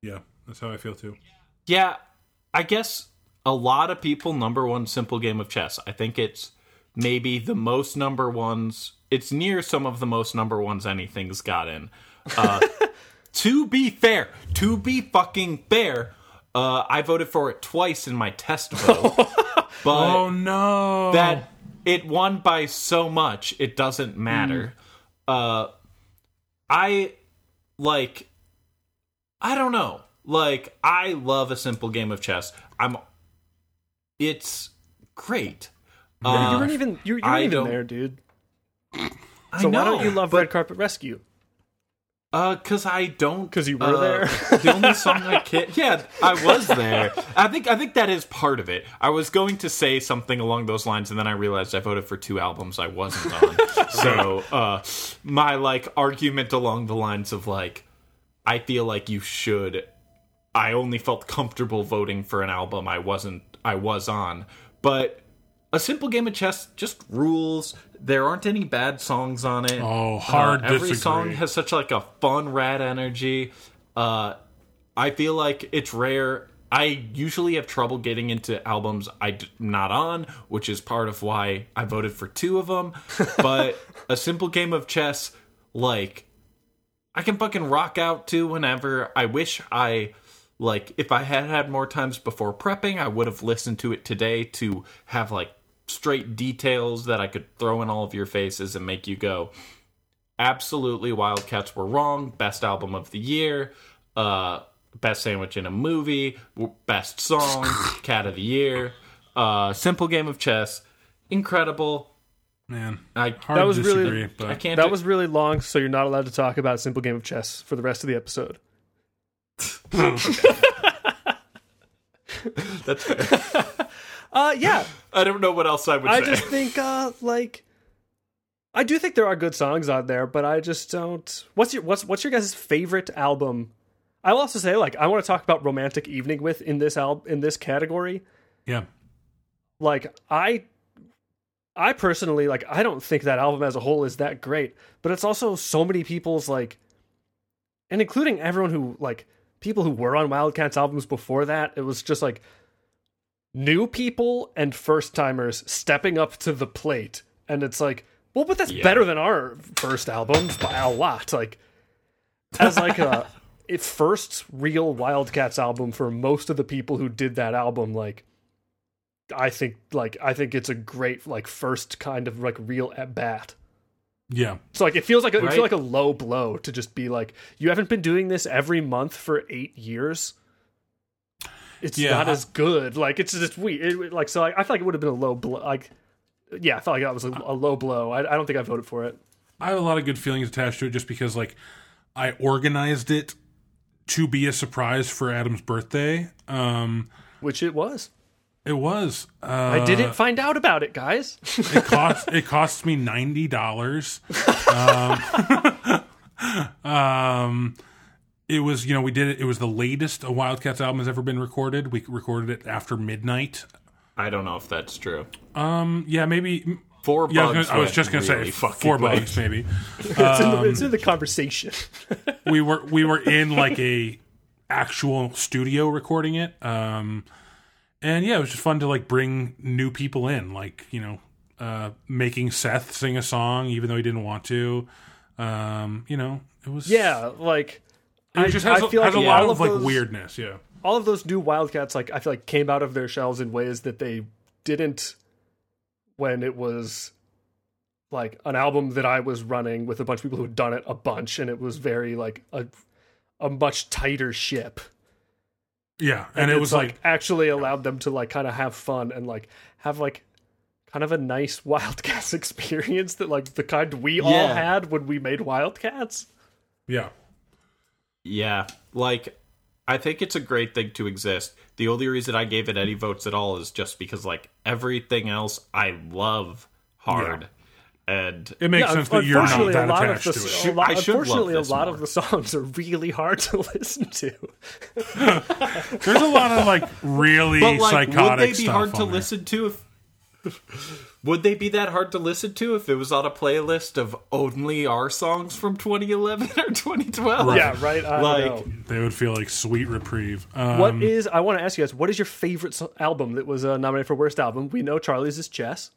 Yeah, 0.00 0.18
that's 0.46 0.60
how 0.60 0.70
I 0.70 0.76
feel 0.76 0.94
too. 0.94 1.16
Yeah, 1.66 1.96
I 2.54 2.62
guess 2.62 3.08
a 3.44 3.52
lot 3.52 3.90
of 3.90 4.00
people 4.00 4.32
number 4.32 4.66
one 4.66 4.86
simple 4.86 5.18
game 5.18 5.40
of 5.40 5.48
chess. 5.48 5.80
I 5.86 5.92
think 5.92 6.16
it's 6.16 6.52
maybe 6.98 7.38
the 7.38 7.54
most 7.54 7.96
number 7.96 8.28
ones. 8.28 8.92
It's 9.10 9.32
near 9.32 9.62
some 9.62 9.86
of 9.86 10.00
the 10.00 10.06
most 10.06 10.34
number 10.34 10.60
ones 10.60 10.84
anything's 10.84 11.40
gotten. 11.40 11.90
Uh, 12.36 12.60
to 13.32 13.66
be 13.66 13.88
fair, 13.88 14.28
to 14.54 14.76
be 14.76 15.00
fucking 15.00 15.64
fair, 15.70 16.14
uh, 16.54 16.82
I 16.90 17.00
voted 17.00 17.28
for 17.28 17.48
it 17.50 17.62
twice 17.62 18.06
in 18.06 18.14
my 18.14 18.30
test 18.30 18.72
vote, 18.72 19.14
but 19.84 20.16
Oh 20.16 20.28
no. 20.28 21.12
that 21.12 21.52
it 21.84 22.06
won 22.06 22.38
by 22.38 22.66
so 22.66 23.08
much 23.08 23.54
it 23.58 23.74
doesn't 23.76 24.14
matter 24.16 24.74
uh 25.26 25.68
i 26.68 27.12
like 27.78 28.28
i 29.40 29.54
don't 29.54 29.72
know 29.72 30.02
like 30.24 30.76
i 30.84 31.12
love 31.14 31.50
a 31.50 31.56
simple 31.56 31.88
game 31.88 32.10
of 32.12 32.20
chess 32.20 32.52
i'm 32.78 32.96
it's 34.18 34.70
great 35.14 35.70
you 36.24 36.30
uh, 36.30 36.58
weren't 36.58 36.72
even 36.72 36.98
you, 37.04 37.16
you 37.16 37.20
weren't 37.22 37.38
even 37.44 37.50
don't- 37.50 37.68
there, 37.68 37.84
dude. 37.84 38.18
I 38.94 39.62
So 39.62 39.68
why 39.68 39.84
don't 39.84 40.04
you 40.04 40.10
love 40.10 40.30
but- 40.30 40.38
Red 40.38 40.50
Carpet 40.50 40.76
Rescue? 40.76 41.20
Uh, 42.30 42.56
cause 42.56 42.84
I 42.84 43.06
don't. 43.06 43.50
Cause 43.52 43.68
you 43.68 43.78
were 43.78 43.86
uh, 43.86 44.00
there? 44.00 44.24
the 44.58 44.74
only 44.74 44.92
song 44.92 45.22
I 45.22 45.40
can. 45.40 45.68
Yeah, 45.74 46.02
I 46.22 46.34
was 46.44 46.66
there. 46.66 47.10
I 47.34 47.48
think. 47.48 47.66
I 47.66 47.74
think 47.74 47.94
that 47.94 48.10
is 48.10 48.26
part 48.26 48.60
of 48.60 48.68
it. 48.68 48.84
I 49.00 49.08
was 49.08 49.30
going 49.30 49.56
to 49.58 49.70
say 49.70 49.98
something 49.98 50.38
along 50.38 50.66
those 50.66 50.84
lines, 50.84 51.08
and 51.08 51.18
then 51.18 51.26
I 51.26 51.30
realized 51.30 51.74
I 51.74 51.80
voted 51.80 52.04
for 52.04 52.18
two 52.18 52.38
albums 52.38 52.78
I 52.78 52.88
wasn't 52.88 53.42
on. 53.42 53.88
so, 53.90 54.44
uh, 54.52 54.82
my 55.24 55.54
like 55.54 55.88
argument 55.96 56.52
along 56.52 56.84
the 56.84 56.94
lines 56.94 57.32
of 57.32 57.46
like, 57.46 57.86
I 58.44 58.58
feel 58.58 58.84
like 58.84 59.08
you 59.08 59.20
should. 59.20 59.88
I 60.54 60.72
only 60.72 60.98
felt 60.98 61.28
comfortable 61.28 61.82
voting 61.82 62.24
for 62.24 62.42
an 62.42 62.50
album 62.50 62.88
I 62.88 62.98
wasn't. 62.98 63.42
I 63.64 63.76
was 63.76 64.06
on, 64.06 64.44
but 64.82 65.22
a 65.72 65.78
simple 65.80 66.08
game 66.08 66.26
of 66.26 66.34
chess 66.34 66.68
just 66.76 67.02
rules. 67.08 67.74
There 68.00 68.26
aren't 68.26 68.46
any 68.46 68.64
bad 68.64 69.00
songs 69.00 69.44
on 69.44 69.64
it. 69.64 69.80
Oh, 69.82 70.18
hard 70.18 70.62
Uh, 70.62 70.66
every 70.66 70.90
disagree. 70.90 70.96
song 70.96 71.30
has 71.32 71.52
such 71.52 71.72
like 71.72 71.90
a 71.90 72.02
fun, 72.20 72.50
rad 72.52 72.80
energy. 72.80 73.52
Uh, 73.96 74.34
I 74.96 75.10
feel 75.10 75.34
like 75.34 75.68
it's 75.72 75.92
rare. 75.92 76.48
I 76.70 76.84
usually 77.14 77.54
have 77.54 77.66
trouble 77.66 77.98
getting 77.98 78.28
into 78.30 78.66
albums 78.66 79.08
I'm 79.20 79.38
not 79.58 79.90
on, 79.90 80.26
which 80.48 80.68
is 80.68 80.80
part 80.80 81.08
of 81.08 81.22
why 81.22 81.66
I 81.74 81.84
voted 81.86 82.12
for 82.12 82.28
two 82.28 82.58
of 82.58 82.66
them. 82.66 82.92
But 83.38 83.76
a 84.08 84.16
simple 84.16 84.48
game 84.48 84.72
of 84.72 84.86
chess, 84.86 85.32
like 85.72 86.26
I 87.14 87.22
can 87.22 87.36
fucking 87.36 87.64
rock 87.64 87.98
out 87.98 88.26
to 88.28 88.46
whenever. 88.46 89.10
I 89.16 89.26
wish 89.26 89.60
I 89.72 90.12
like 90.58 90.92
if 90.98 91.10
I 91.10 91.22
had 91.22 91.44
had 91.46 91.70
more 91.70 91.86
times 91.86 92.18
before 92.18 92.52
prepping, 92.52 92.98
I 92.98 93.08
would 93.08 93.26
have 93.26 93.42
listened 93.42 93.78
to 93.80 93.92
it 93.92 94.04
today 94.04 94.44
to 94.44 94.84
have 95.06 95.30
like 95.32 95.50
straight 95.88 96.36
details 96.36 97.06
that 97.06 97.20
I 97.20 97.26
could 97.26 97.56
throw 97.58 97.82
in 97.82 97.90
all 97.90 98.04
of 98.04 98.14
your 98.14 98.26
faces 98.26 98.76
and 98.76 98.86
make 98.86 99.06
you 99.06 99.16
go, 99.16 99.50
absolutely 100.38 101.12
Wildcats 101.12 101.74
were 101.74 101.86
wrong. 101.86 102.30
Best 102.36 102.64
album 102.64 102.94
of 102.94 103.10
the 103.10 103.18
year. 103.18 103.72
Uh 104.16 104.60
best 105.00 105.22
sandwich 105.22 105.56
in 105.56 105.66
a 105.66 105.70
movie, 105.70 106.38
best 106.86 107.20
song, 107.20 107.66
cat 108.02 108.26
of 108.26 108.34
the 108.36 108.42
year. 108.42 108.92
Uh 109.36 109.72
simple 109.72 110.08
game 110.08 110.26
of 110.28 110.38
chess. 110.38 110.82
Incredible. 111.30 112.14
Man, 112.70 112.98
I 113.16 113.30
hard 113.30 113.58
That 113.58 113.66
was 113.66 113.76
to 113.78 113.82
really- 113.82 114.26
disagree, 114.26 114.46
I 114.48 114.54
can't 114.54 114.76
That 114.76 114.84
do- 114.86 114.90
was 114.90 115.02
really 115.02 115.26
long, 115.26 115.62
so 115.62 115.78
you're 115.78 115.88
not 115.88 116.04
allowed 116.06 116.26
to 116.26 116.32
talk 116.32 116.58
about 116.58 116.80
simple 116.80 117.00
game 117.00 117.16
of 117.16 117.22
chess 117.22 117.62
for 117.62 117.76
the 117.76 117.82
rest 117.82 118.04
of 118.04 118.08
the 118.08 118.14
episode. 118.14 118.58
that's 122.84 123.04
fair. 123.04 123.88
Uh, 124.32 124.54
yeah, 124.58 124.84
I 125.12 125.24
don't 125.24 125.40
know 125.40 125.52
what 125.52 125.66
else 125.66 125.88
I 125.88 125.96
would 125.96 126.10
I 126.10 126.20
say. 126.20 126.26
just 126.26 126.44
think 126.44 126.76
uh 126.78 127.12
like 127.22 127.64
I 128.74 128.84
do 128.84 128.98
think 128.98 129.14
there 129.14 129.26
are 129.26 129.36
good 129.36 129.54
songs 129.54 129.88
on 129.88 130.06
there, 130.06 130.26
but 130.26 130.44
I 130.44 130.60
just 130.60 130.90
don't. 130.90 131.44
What's 131.54 131.72
your 131.74 131.82
what's 131.82 132.04
what's 132.04 132.22
your 132.24 132.30
guys' 132.30 132.54
favorite 132.54 133.10
album? 133.16 133.70
I 134.22 134.32
will 134.32 134.40
also 134.40 134.58
say 134.58 134.76
like 134.76 134.94
I 134.96 135.06
want 135.06 135.24
to 135.24 135.26
talk 135.26 135.42
about 135.42 135.64
Romantic 135.64 136.06
Evening 136.08 136.42
with 136.42 136.60
in 136.62 136.78
this 136.78 136.96
al- 136.96 137.24
in 137.26 137.40
this 137.40 137.56
category. 137.56 138.22
yeah, 138.66 138.82
Like 139.80 140.14
I 140.28 140.64
I 141.74 141.92
personally 141.94 142.48
like 142.48 142.64
I 142.68 142.82
don't 142.82 143.02
think 143.02 143.22
that 143.22 143.38
album 143.38 143.62
as 143.62 143.76
a 143.76 143.80
whole 143.80 144.04
is 144.04 144.16
that 144.16 144.40
great, 144.40 144.74
but 145.02 145.12
it's 145.12 145.24
also 145.24 145.54
so 145.56 145.84
many 145.84 146.04
people's 146.04 146.48
like 146.48 146.78
and 147.90 148.02
including 148.02 148.40
everyone 148.40 148.70
who 148.72 148.96
like 149.00 149.26
people 149.60 149.82
who 149.82 149.90
were 149.90 150.14
on 150.14 150.28
Wildcats 150.28 150.76
albums 150.76 151.06
before 151.06 151.46
that, 151.46 151.72
it 151.76 151.80
was 151.80 152.02
just 152.02 152.20
like 152.20 152.42
new 153.54 153.86
people 153.86 154.52
and 154.56 154.74
first 154.74 155.14
timers 155.14 155.62
stepping 155.70 156.18
up 156.18 156.36
to 156.38 156.52
the 156.52 156.66
plate. 156.66 157.22
And 157.48 157.62
it's 157.62 157.80
like, 157.80 158.04
well, 158.34 158.44
but 158.44 158.58
that's 158.58 158.70
Yeah. 158.70 158.82
better 158.82 159.04
than 159.04 159.18
our 159.18 159.56
first 159.76 160.08
albums 160.08 160.56
by 160.58 160.76
a 160.78 160.90
lot. 160.90 161.32
Like 161.32 161.58
as 162.60 162.76
like 162.78 162.98
a 162.98 163.26
it 163.68 163.80
first 163.80 164.44
real 164.52 164.92
Wildcats 164.94 165.58
album 165.58 165.92
for 165.92 166.10
most 166.10 166.50
of 166.50 166.56
the 166.56 166.64
people 166.64 166.96
who 166.98 167.08
did 167.08 167.34
that 167.36 167.54
album, 167.54 167.94
like 167.94 168.24
I 169.34 169.50
think 169.50 169.76
like 169.92 170.16
I 170.22 170.34
think 170.34 170.54
it's 170.54 170.68
a 170.68 170.74
great 170.74 171.26
like 171.26 171.46
first 171.46 171.98
kind 171.98 172.28
of 172.28 172.38
like 172.40 172.56
real 172.58 172.92
at 172.96 173.14
bat. 173.14 173.54
yeah, 174.30 174.58
So 174.72 174.84
like 174.84 174.96
it 174.96 175.04
feels 175.04 175.24
like 175.24 175.34
a, 175.34 175.38
it 175.38 175.44
Right. 175.44 175.52
feel 175.54 175.62
like 175.62 175.72
a 175.72 175.76
low 175.76 176.12
blow 176.12 176.56
to 176.58 176.70
just 176.72 176.94
be 176.94 177.08
like 177.08 177.34
you 177.58 177.68
haven't 177.70 177.88
been 177.88 178.02
doing 178.02 178.28
this 178.28 178.46
every 178.46 178.80
month 178.80 179.14
for 179.16 179.44
eight 179.50 179.76
years. 179.76 180.34
It's 181.82 181.98
Yeah, 181.98 182.10
not 182.10 182.28
I- 182.28 182.32
as 182.32 182.44
good. 182.44 182.96
Like 182.96 183.18
it's 183.20 183.32
just 183.32 183.56
weird. 183.58 183.80
It, 183.92 184.12
like 184.12 184.28
so, 184.28 184.40
like, 184.40 184.54
I 184.56 184.62
feel 184.62 184.74
like 184.74 184.80
it 184.80 184.84
would 184.84 184.94
have 184.94 185.00
been 185.00 185.10
a 185.10 185.12
low 185.14 185.34
blow. 185.34 185.60
Like 185.60 185.90
yeah, 186.60 186.76
I 186.76 186.80
felt 186.80 186.94
like 186.94 187.02
that 187.02 187.14
was 187.14 187.24
a, 187.24 187.30
a 187.44 187.52
low 187.52 187.76
blow. 187.76 188.10
I, 188.10 188.20
I 188.20 188.36
don't 188.36 188.46
think 188.46 188.58
I 188.58 188.62
voted 188.62 188.86
for 188.86 189.04
it. 189.04 189.16
I 189.60 189.68
have 189.70 189.78
a 189.78 189.82
lot 189.82 189.98
of 189.98 190.04
good 190.04 190.18
feelings 190.18 190.48
attached 190.48 190.78
to 190.80 190.86
it 190.86 190.90
just 190.90 191.06
because 191.08 191.36
like 191.36 191.56
I 192.16 192.32
organized 192.32 193.10
it 193.10 193.34
to 194.08 194.26
be 194.26 194.46
a 194.46 194.52
surprise 194.52 195.10
for 195.10 195.30
Adam's 195.30 195.60
birthday. 195.60 196.30
Um 196.48 197.10
Which 197.40 197.62
it 197.62 197.74
was. 197.74 198.10
it 198.64 198.72
was. 198.72 199.26
Uh 199.42 199.46
I 199.80 199.84
didn't 199.84 200.14
find 200.14 200.38
out 200.38 200.56
about 200.56 200.82
it, 200.82 200.92
guys. 200.94 201.38
it 201.58 201.84
cost 201.86 202.28
it 202.32 202.46
cost 202.46 202.86
me 202.86 202.96
ninety 202.96 203.46
dollars. 203.48 204.20
Um, 204.68 205.18
um, 206.84 207.74
it 208.48 208.60
was 208.60 208.86
you 208.86 208.94
know 208.94 209.02
we 209.02 209.10
did 209.10 209.28
it. 209.28 209.40
It 209.40 209.44
was 209.44 209.58
the 209.58 209.66
latest 209.66 210.24
a 210.24 210.32
Wildcats 210.32 210.80
album 210.80 210.98
has 210.98 211.08
ever 211.08 211.22
been 211.22 211.38
recorded. 211.38 211.92
We 211.92 212.04
recorded 212.08 212.50
it 212.50 212.66
after 212.66 212.96
midnight. 212.96 213.66
I 214.16 214.30
don't 214.30 214.44
know 214.44 214.56
if 214.56 214.68
that's 214.68 214.98
true. 214.98 215.26
Um, 215.54 216.04
yeah, 216.08 216.26
maybe. 216.26 216.78
Four 217.04 217.28
Yeah, 217.30 217.44
I 217.44 217.52
was, 217.52 217.68
gonna, 217.68 217.78
I 217.78 217.80
was 217.80 217.92
just 217.92 218.10
gonna 218.10 218.26
really 218.26 218.46
say 218.46 218.50
fucking 218.50 218.76
four 218.76 218.98
late. 218.98 219.20
bugs, 219.20 219.36
maybe. 219.36 219.64
it's, 220.00 220.40
in 220.40 220.50
the, 220.50 220.62
it's 220.64 220.80
in 220.80 220.90
the 220.90 220.98
conversation. 220.98 221.72
we 222.46 222.60
were 222.60 222.84
we 222.86 223.04
were 223.04 223.20
in 223.20 223.50
like 223.50 223.78
a 223.78 224.18
actual 224.68 225.32
studio 225.32 225.88
recording 225.88 226.34
it 226.34 226.54
um 226.62 227.24
and 228.02 228.22
yeah 228.26 228.36
it 228.36 228.40
was 228.40 228.50
just 228.50 228.62
fun 228.62 228.78
to 228.78 228.86
like 228.86 229.08
bring 229.08 229.54
new 229.58 229.90
people 229.90 230.28
in 230.28 230.52
like 230.52 230.84
you 230.90 231.00
know 231.00 231.18
uh 231.58 231.88
making 232.06 232.50
seth 232.50 232.92
sing 232.92 233.16
a 233.16 233.22
song 233.22 233.68
even 233.68 233.88
though 233.88 233.96
he 233.96 234.02
didn't 234.02 234.24
want 234.24 234.44
to 234.44 234.86
um 235.38 236.04
you 236.06 236.18
know 236.18 236.42
it 236.66 236.70
was 236.70 236.90
yeah, 236.90 237.30
like 237.38 237.76
it 237.76 237.82
I, 238.46 238.48
just 238.50 238.64
has, 238.66 238.82
I 238.82 238.86
a- 238.86 238.88
feel 238.90 239.02
has 239.02 239.14
like 239.14 239.24
a 239.24 239.26
lot 239.26 239.42
all 239.42 239.50
of 239.50 239.60
like 239.60 239.70
those- 239.70 239.84
weirdness 239.84 240.38
yeah 240.38 240.56
all 240.84 240.96
of 240.96 241.04
those 241.04 241.26
new 241.26 241.40
Wildcats, 241.40 241.96
like 241.96 242.10
I 242.12 242.20
feel 242.20 242.32
like 242.34 242.46
came 242.46 242.70
out 242.70 242.82
of 242.84 242.94
their 242.94 243.08
shells 243.08 243.40
in 243.40 243.50
ways 243.50 243.80
that 243.80 243.98
they 243.98 244.24
didn't 244.62 245.16
when 246.16 246.44
it 246.44 246.56
was 246.56 247.10
like 248.12 248.40
an 248.44 248.54
album 248.54 248.90
that 248.94 249.04
I 249.04 249.18
was 249.20 249.42
running 249.42 249.86
with 249.86 249.98
a 249.98 250.04
bunch 250.04 250.20
of 250.20 250.22
people 250.22 250.36
who 250.38 250.44
had 250.44 250.54
done 250.54 250.72
it 250.72 250.84
a 250.86 250.94
bunch, 250.94 251.40
and 251.40 251.50
it 251.50 251.60
was 251.60 251.78
very 251.78 252.14
like 252.14 252.42
a 252.52 252.66
a 253.40 253.50
much 253.50 253.90
tighter 253.90 254.32
ship. 254.32 254.80
yeah 255.98 256.26
and, 256.36 256.48
it 256.50 256.60
was 256.60 256.72
like 256.72 256.94
actually 257.02 257.48
allowed 257.48 257.82
them 257.82 257.98
to 258.00 258.10
like 258.10 258.30
kind 258.30 258.46
of 258.46 258.54
have 258.54 258.74
fun 258.74 259.10
and 259.10 259.26
like 259.26 259.48
have 259.78 259.98
like 259.98 260.22
kind 260.92 261.02
of 261.02 261.10
a 261.10 261.18
nice 261.18 261.64
Wildcats 261.66 262.32
experience 262.32 263.14
that 263.16 263.28
like 263.28 263.54
the 263.54 263.64
kind 263.64 263.94
we 263.94 264.20
all 264.20 264.48
had 264.48 264.90
when 264.92 265.06
we 265.08 265.18
made 265.18 265.40
Wildcats. 265.40 266.26
yeah 266.86 267.08
Yeah, 268.28 268.66
like 268.92 269.38
I 269.86 269.98
think 269.98 270.22
it's 270.22 270.36
a 270.36 270.40
great 270.40 270.74
thing 270.74 270.90
to 270.92 271.06
exist. 271.06 271.54
The 271.76 271.88
only 271.88 272.08
reason 272.08 272.34
I 272.34 272.44
gave 272.44 272.68
it 272.68 272.76
any 272.76 272.94
votes 272.94 273.26
at 273.26 273.34
all 273.34 273.56
is 273.58 273.70
just 273.70 273.98
because 273.98 274.26
like 274.26 274.50
everything 274.66 275.28
else 275.28 275.60
I 275.72 275.98
love 276.10 276.68
hard. 276.98 277.48
And 278.06 278.54
it 278.58 278.70
makes 278.70 278.88
Yeah, 278.88 278.94
sense 278.94 279.08
that 279.10 279.24
you're 279.24 279.42
not 279.42 279.50
unfortunately, 279.52 279.72
that 279.74 279.88
a 279.90 279.92
attached 279.92 280.26
of 280.26 280.34
to 280.34 280.40
it 280.40 280.64
a 280.64 280.72
lot, 280.72 280.88
I 280.88 280.92
unfortunately, 280.94 281.54
a 281.54 281.60
lot 281.60 281.88
more. 281.88 281.94
of 281.94 282.00
the 282.00 282.06
songs 282.06 282.54
are 282.54 282.60
really 282.62 283.10
hard 283.10 283.38
to 283.40 283.58
listen 283.74 284.06
to. 284.10 284.32
there's 286.04 286.22
a 286.22 286.28
lot 286.28 286.52
of 286.52 286.66
like 286.66 286.84
really 287.02 287.60
but 287.60 287.76
like 287.76 288.08
would 288.08 288.14
psychotic 288.14 288.38
they 288.38 288.54
be 288.54 288.54
stuff 288.64 288.74
hard 288.74 288.94
to 288.94 289.02
on 289.02 289.08
there. 289.08 289.16
listen 289.16 289.44
to 289.46 289.66
if 289.66 289.84
Would 291.24 291.42
they 291.42 291.54
be 291.54 291.68
that 291.70 291.88
hard 291.90 292.12
to 292.12 292.18
listen 292.18 292.54
to 292.54 292.74
if 292.76 292.88
it 292.88 292.94
was 292.94 293.10
on 293.12 293.26
a 293.26 293.30
playlist 293.30 293.98
of 293.98 294.14
only 294.32 294.86
our 294.86 295.10
songs 295.10 295.56
from 295.56 295.76
2011 295.76 296.48
or 296.58 296.70
2012? 296.70 297.56
Yeah, 297.56 297.74
right. 297.80 298.04
I 298.04 298.20
Like- 298.20 298.44
don't 298.44 298.66
know. 298.66 298.72
they 298.86 298.98
would 299.00 299.14
feel 299.14 299.34
like 299.34 299.48
sweet 299.50 299.88
reprieve 299.88 300.46
um, 300.54 300.78
What 300.78 301.02
is? 301.02 301.26
I 301.26 301.40
want 301.40 301.58
to 301.58 301.64
ask 301.64 301.76
you 301.78 301.82
guys. 301.82 301.92
What 301.94 302.10
is 302.10 302.18
your 302.18 302.26
favorite 302.26 302.80
album 302.98 303.32
that 303.34 303.46
was 303.46 303.64
uh, 303.64 303.76
nominated 303.76 304.06
for 304.06 304.14
worst 304.14 304.38
album? 304.40 304.68
We 304.70 304.82
know 304.82 304.98
Charlie's 304.98 305.38
is 305.38 305.48
Chess. 305.48 305.90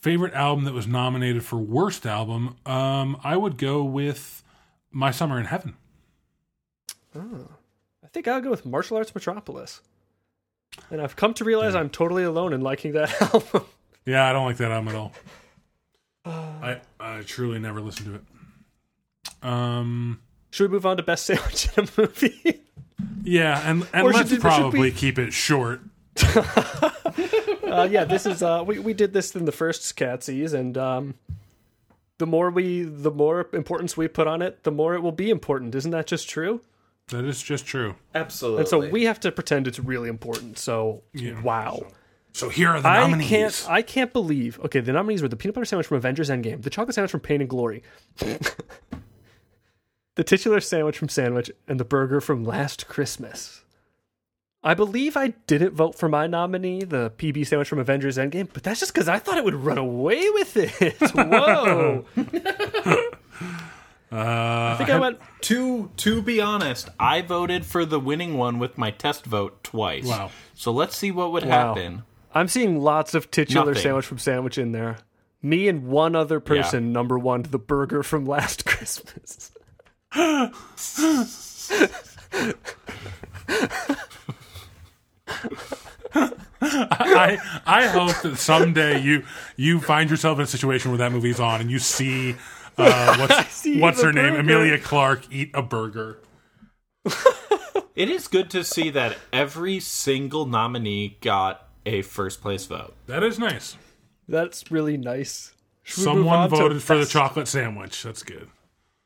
favorite 0.00 0.32
album 0.34 0.64
that 0.64 0.74
was 0.74 0.86
nominated 0.86 1.44
for 1.44 1.56
worst 1.56 2.06
album 2.06 2.54
um 2.64 3.18
i 3.24 3.36
would 3.36 3.58
go 3.58 3.82
with 3.82 4.44
my 4.92 5.10
summer 5.10 5.38
in 5.40 5.46
heaven 5.46 5.74
I 7.14 8.06
think 8.12 8.28
I'll 8.28 8.40
go 8.40 8.50
with 8.50 8.64
Martial 8.64 8.96
Arts 8.96 9.14
Metropolis. 9.14 9.80
And 10.90 11.00
I've 11.00 11.16
come 11.16 11.34
to 11.34 11.44
realize 11.44 11.74
I'm 11.74 11.90
totally 11.90 12.24
alone 12.24 12.52
in 12.52 12.60
liking 12.60 12.92
that 12.92 13.10
album. 13.34 13.64
yeah 14.06 14.28
i 14.28 14.32
don't 14.32 14.46
like 14.46 14.56
that 14.58 14.70
album 14.72 14.88
at 14.88 14.94
all 14.94 15.12
i 16.24 16.80
i 16.98 17.20
truly 17.22 17.58
never 17.58 17.80
listened 17.80 18.06
to 18.06 18.14
it 18.14 19.46
um 19.48 20.20
Should 20.50 20.70
we 20.70 20.74
move 20.76 20.86
on 20.86 20.96
to 20.96 21.02
best 21.02 21.26
sandwich 21.26 21.68
in 21.76 21.84
a 21.84 21.88
movie? 22.00 22.62
yeah 23.22 23.60
and 23.68 23.86
and 23.92 24.06
Or 24.06 24.12
let's 24.12 24.30
should 24.30 24.40
probably 24.40 24.80
we- 24.80 24.90
keep 24.92 25.18
it 25.18 25.32
short 25.32 25.80
uh, 26.34 27.86
yeah, 27.88 28.04
this 28.04 28.26
is 28.26 28.42
uh, 28.42 28.64
we 28.66 28.78
we 28.80 28.92
did 28.92 29.12
this 29.12 29.36
in 29.36 29.44
the 29.44 29.52
first 29.52 29.96
Catsies, 29.96 30.52
and 30.52 30.76
um, 30.76 31.14
the 32.18 32.26
more 32.26 32.50
we 32.50 32.82
the 32.82 33.10
more 33.12 33.48
importance 33.52 33.96
we 33.96 34.08
put 34.08 34.26
on 34.26 34.42
it, 34.42 34.64
the 34.64 34.72
more 34.72 34.94
it 34.94 35.00
will 35.00 35.12
be 35.12 35.30
important. 35.30 35.76
Isn't 35.76 35.92
that 35.92 36.08
just 36.08 36.28
true? 36.28 36.60
That 37.08 37.24
is 37.24 37.42
just 37.42 37.66
true 37.66 37.94
Absolutely. 38.14 38.60
And 38.60 38.68
so 38.68 38.78
we 38.88 39.04
have 39.04 39.20
to 39.20 39.32
pretend 39.32 39.66
it's 39.66 39.78
really 39.78 40.08
important. 40.08 40.58
So 40.58 41.02
wow. 41.42 41.80
so 42.32 42.48
here 42.48 42.70
are 42.70 42.80
the 42.80 42.88
I 42.88 43.00
nominees 43.00 43.28
can't. 43.28 43.66
I 43.68 43.82
can't 43.82 44.12
believe. 44.12 44.60
Okay, 44.60 44.80
the 44.80 44.92
nominees 44.92 45.22
were 45.22 45.28
the 45.28 45.36
peanut 45.36 45.54
butter 45.54 45.64
sandwich 45.64 45.86
from 45.86 45.96
Avengers 45.98 46.30
Endgame, 46.30 46.62
the 46.62 46.70
chocolate 46.70 46.94
sandwich 46.94 47.10
from 47.10 47.20
Pain 47.20 47.40
and 47.40 47.50
Glory, 47.50 47.82
the 50.14 50.24
titular 50.24 50.60
sandwich 50.60 50.98
from 50.98 51.08
Sandwich, 51.08 51.50
and 51.66 51.78
the 51.78 51.84
burger 51.84 52.20
from 52.20 52.44
Last 52.44 52.88
Christmas. 52.88 53.64
I 54.62 54.74
believe 54.74 55.16
I 55.16 55.28
didn't 55.46 55.74
vote 55.74 55.94
for 55.94 56.08
my 56.08 56.26
nominee, 56.26 56.82
the 56.82 57.10
PB 57.12 57.46
sandwich 57.46 57.68
from 57.68 57.78
Avengers 57.78 58.16
Endgame, 58.18 58.48
but 58.52 58.64
that's 58.64 58.80
just 58.80 58.92
because 58.92 59.08
I 59.08 59.18
thought 59.20 59.38
it 59.38 59.44
would 59.44 59.54
run 59.54 59.78
away 59.78 60.28
with 60.30 60.56
it. 60.56 60.96
Whoa! 61.14 62.04
Uh, 64.10 64.72
I 64.72 64.74
think 64.78 64.88
I 64.90 64.98
went. 64.98 65.18
To 65.42 65.90
to 65.98 66.22
be 66.22 66.40
honest, 66.40 66.88
I 66.98 67.20
voted 67.22 67.66
for 67.66 67.84
the 67.84 68.00
winning 68.00 68.38
one 68.38 68.58
with 68.58 68.78
my 68.78 68.90
test 68.90 69.26
vote 69.26 69.62
twice. 69.62 70.06
Wow. 70.06 70.30
So 70.54 70.72
let's 70.72 70.96
see 70.96 71.10
what 71.10 71.30
would 71.32 71.44
Wow. 71.44 71.74
happen. 71.74 72.02
I'm 72.34 72.48
seeing 72.48 72.80
lots 72.80 73.14
of 73.14 73.30
titular 73.30 73.66
Nothing. 73.72 73.82
sandwich 73.82 74.06
from 74.06 74.18
sandwich 74.18 74.56
in 74.58 74.72
there. 74.72 74.98
Me 75.42 75.68
and 75.68 75.86
one 75.86 76.16
other 76.16 76.40
person, 76.40 76.92
number 76.92 77.18
one, 77.18 77.42
the 77.42 77.58
burger 77.58 78.02
from 78.02 78.24
last 78.26 78.64
Christmas. 78.66 79.52
I 86.60 87.38
I 87.66 87.86
hope 87.86 88.20
that 88.22 88.36
someday 88.36 89.00
you 89.00 89.24
you 89.56 89.80
find 89.80 90.10
yourself 90.10 90.38
in 90.38 90.44
a 90.44 90.46
situation 90.46 90.90
where 90.90 90.98
that 90.98 91.12
movie's 91.12 91.38
on 91.40 91.60
and 91.60 91.70
you 91.70 91.78
see 91.78 92.34
uh, 92.78 93.16
what's 93.18 93.50
see 93.54 93.80
what's 93.80 94.02
her 94.02 94.12
name. 94.12 94.34
Emilia 94.34 94.78
Clarke 94.78 95.24
eat 95.30 95.50
a 95.54 95.62
burger. 95.62 96.18
It 97.98 98.08
is 98.08 98.28
good 98.28 98.48
to 98.50 98.62
see 98.62 98.90
that 98.90 99.18
every 99.32 99.80
single 99.80 100.46
nominee 100.46 101.18
got 101.20 101.66
a 101.84 102.02
first 102.02 102.40
place 102.40 102.64
vote. 102.64 102.94
That 103.08 103.24
is 103.24 103.40
nice. 103.40 103.76
That's 104.28 104.70
really 104.70 104.96
nice. 104.96 105.52
Should 105.82 106.04
Someone 106.04 106.48
voted 106.48 106.80
for 106.80 106.96
the 106.96 107.06
chocolate 107.06 107.48
sandwich. 107.48 108.04
That's 108.04 108.22
good. 108.22 108.50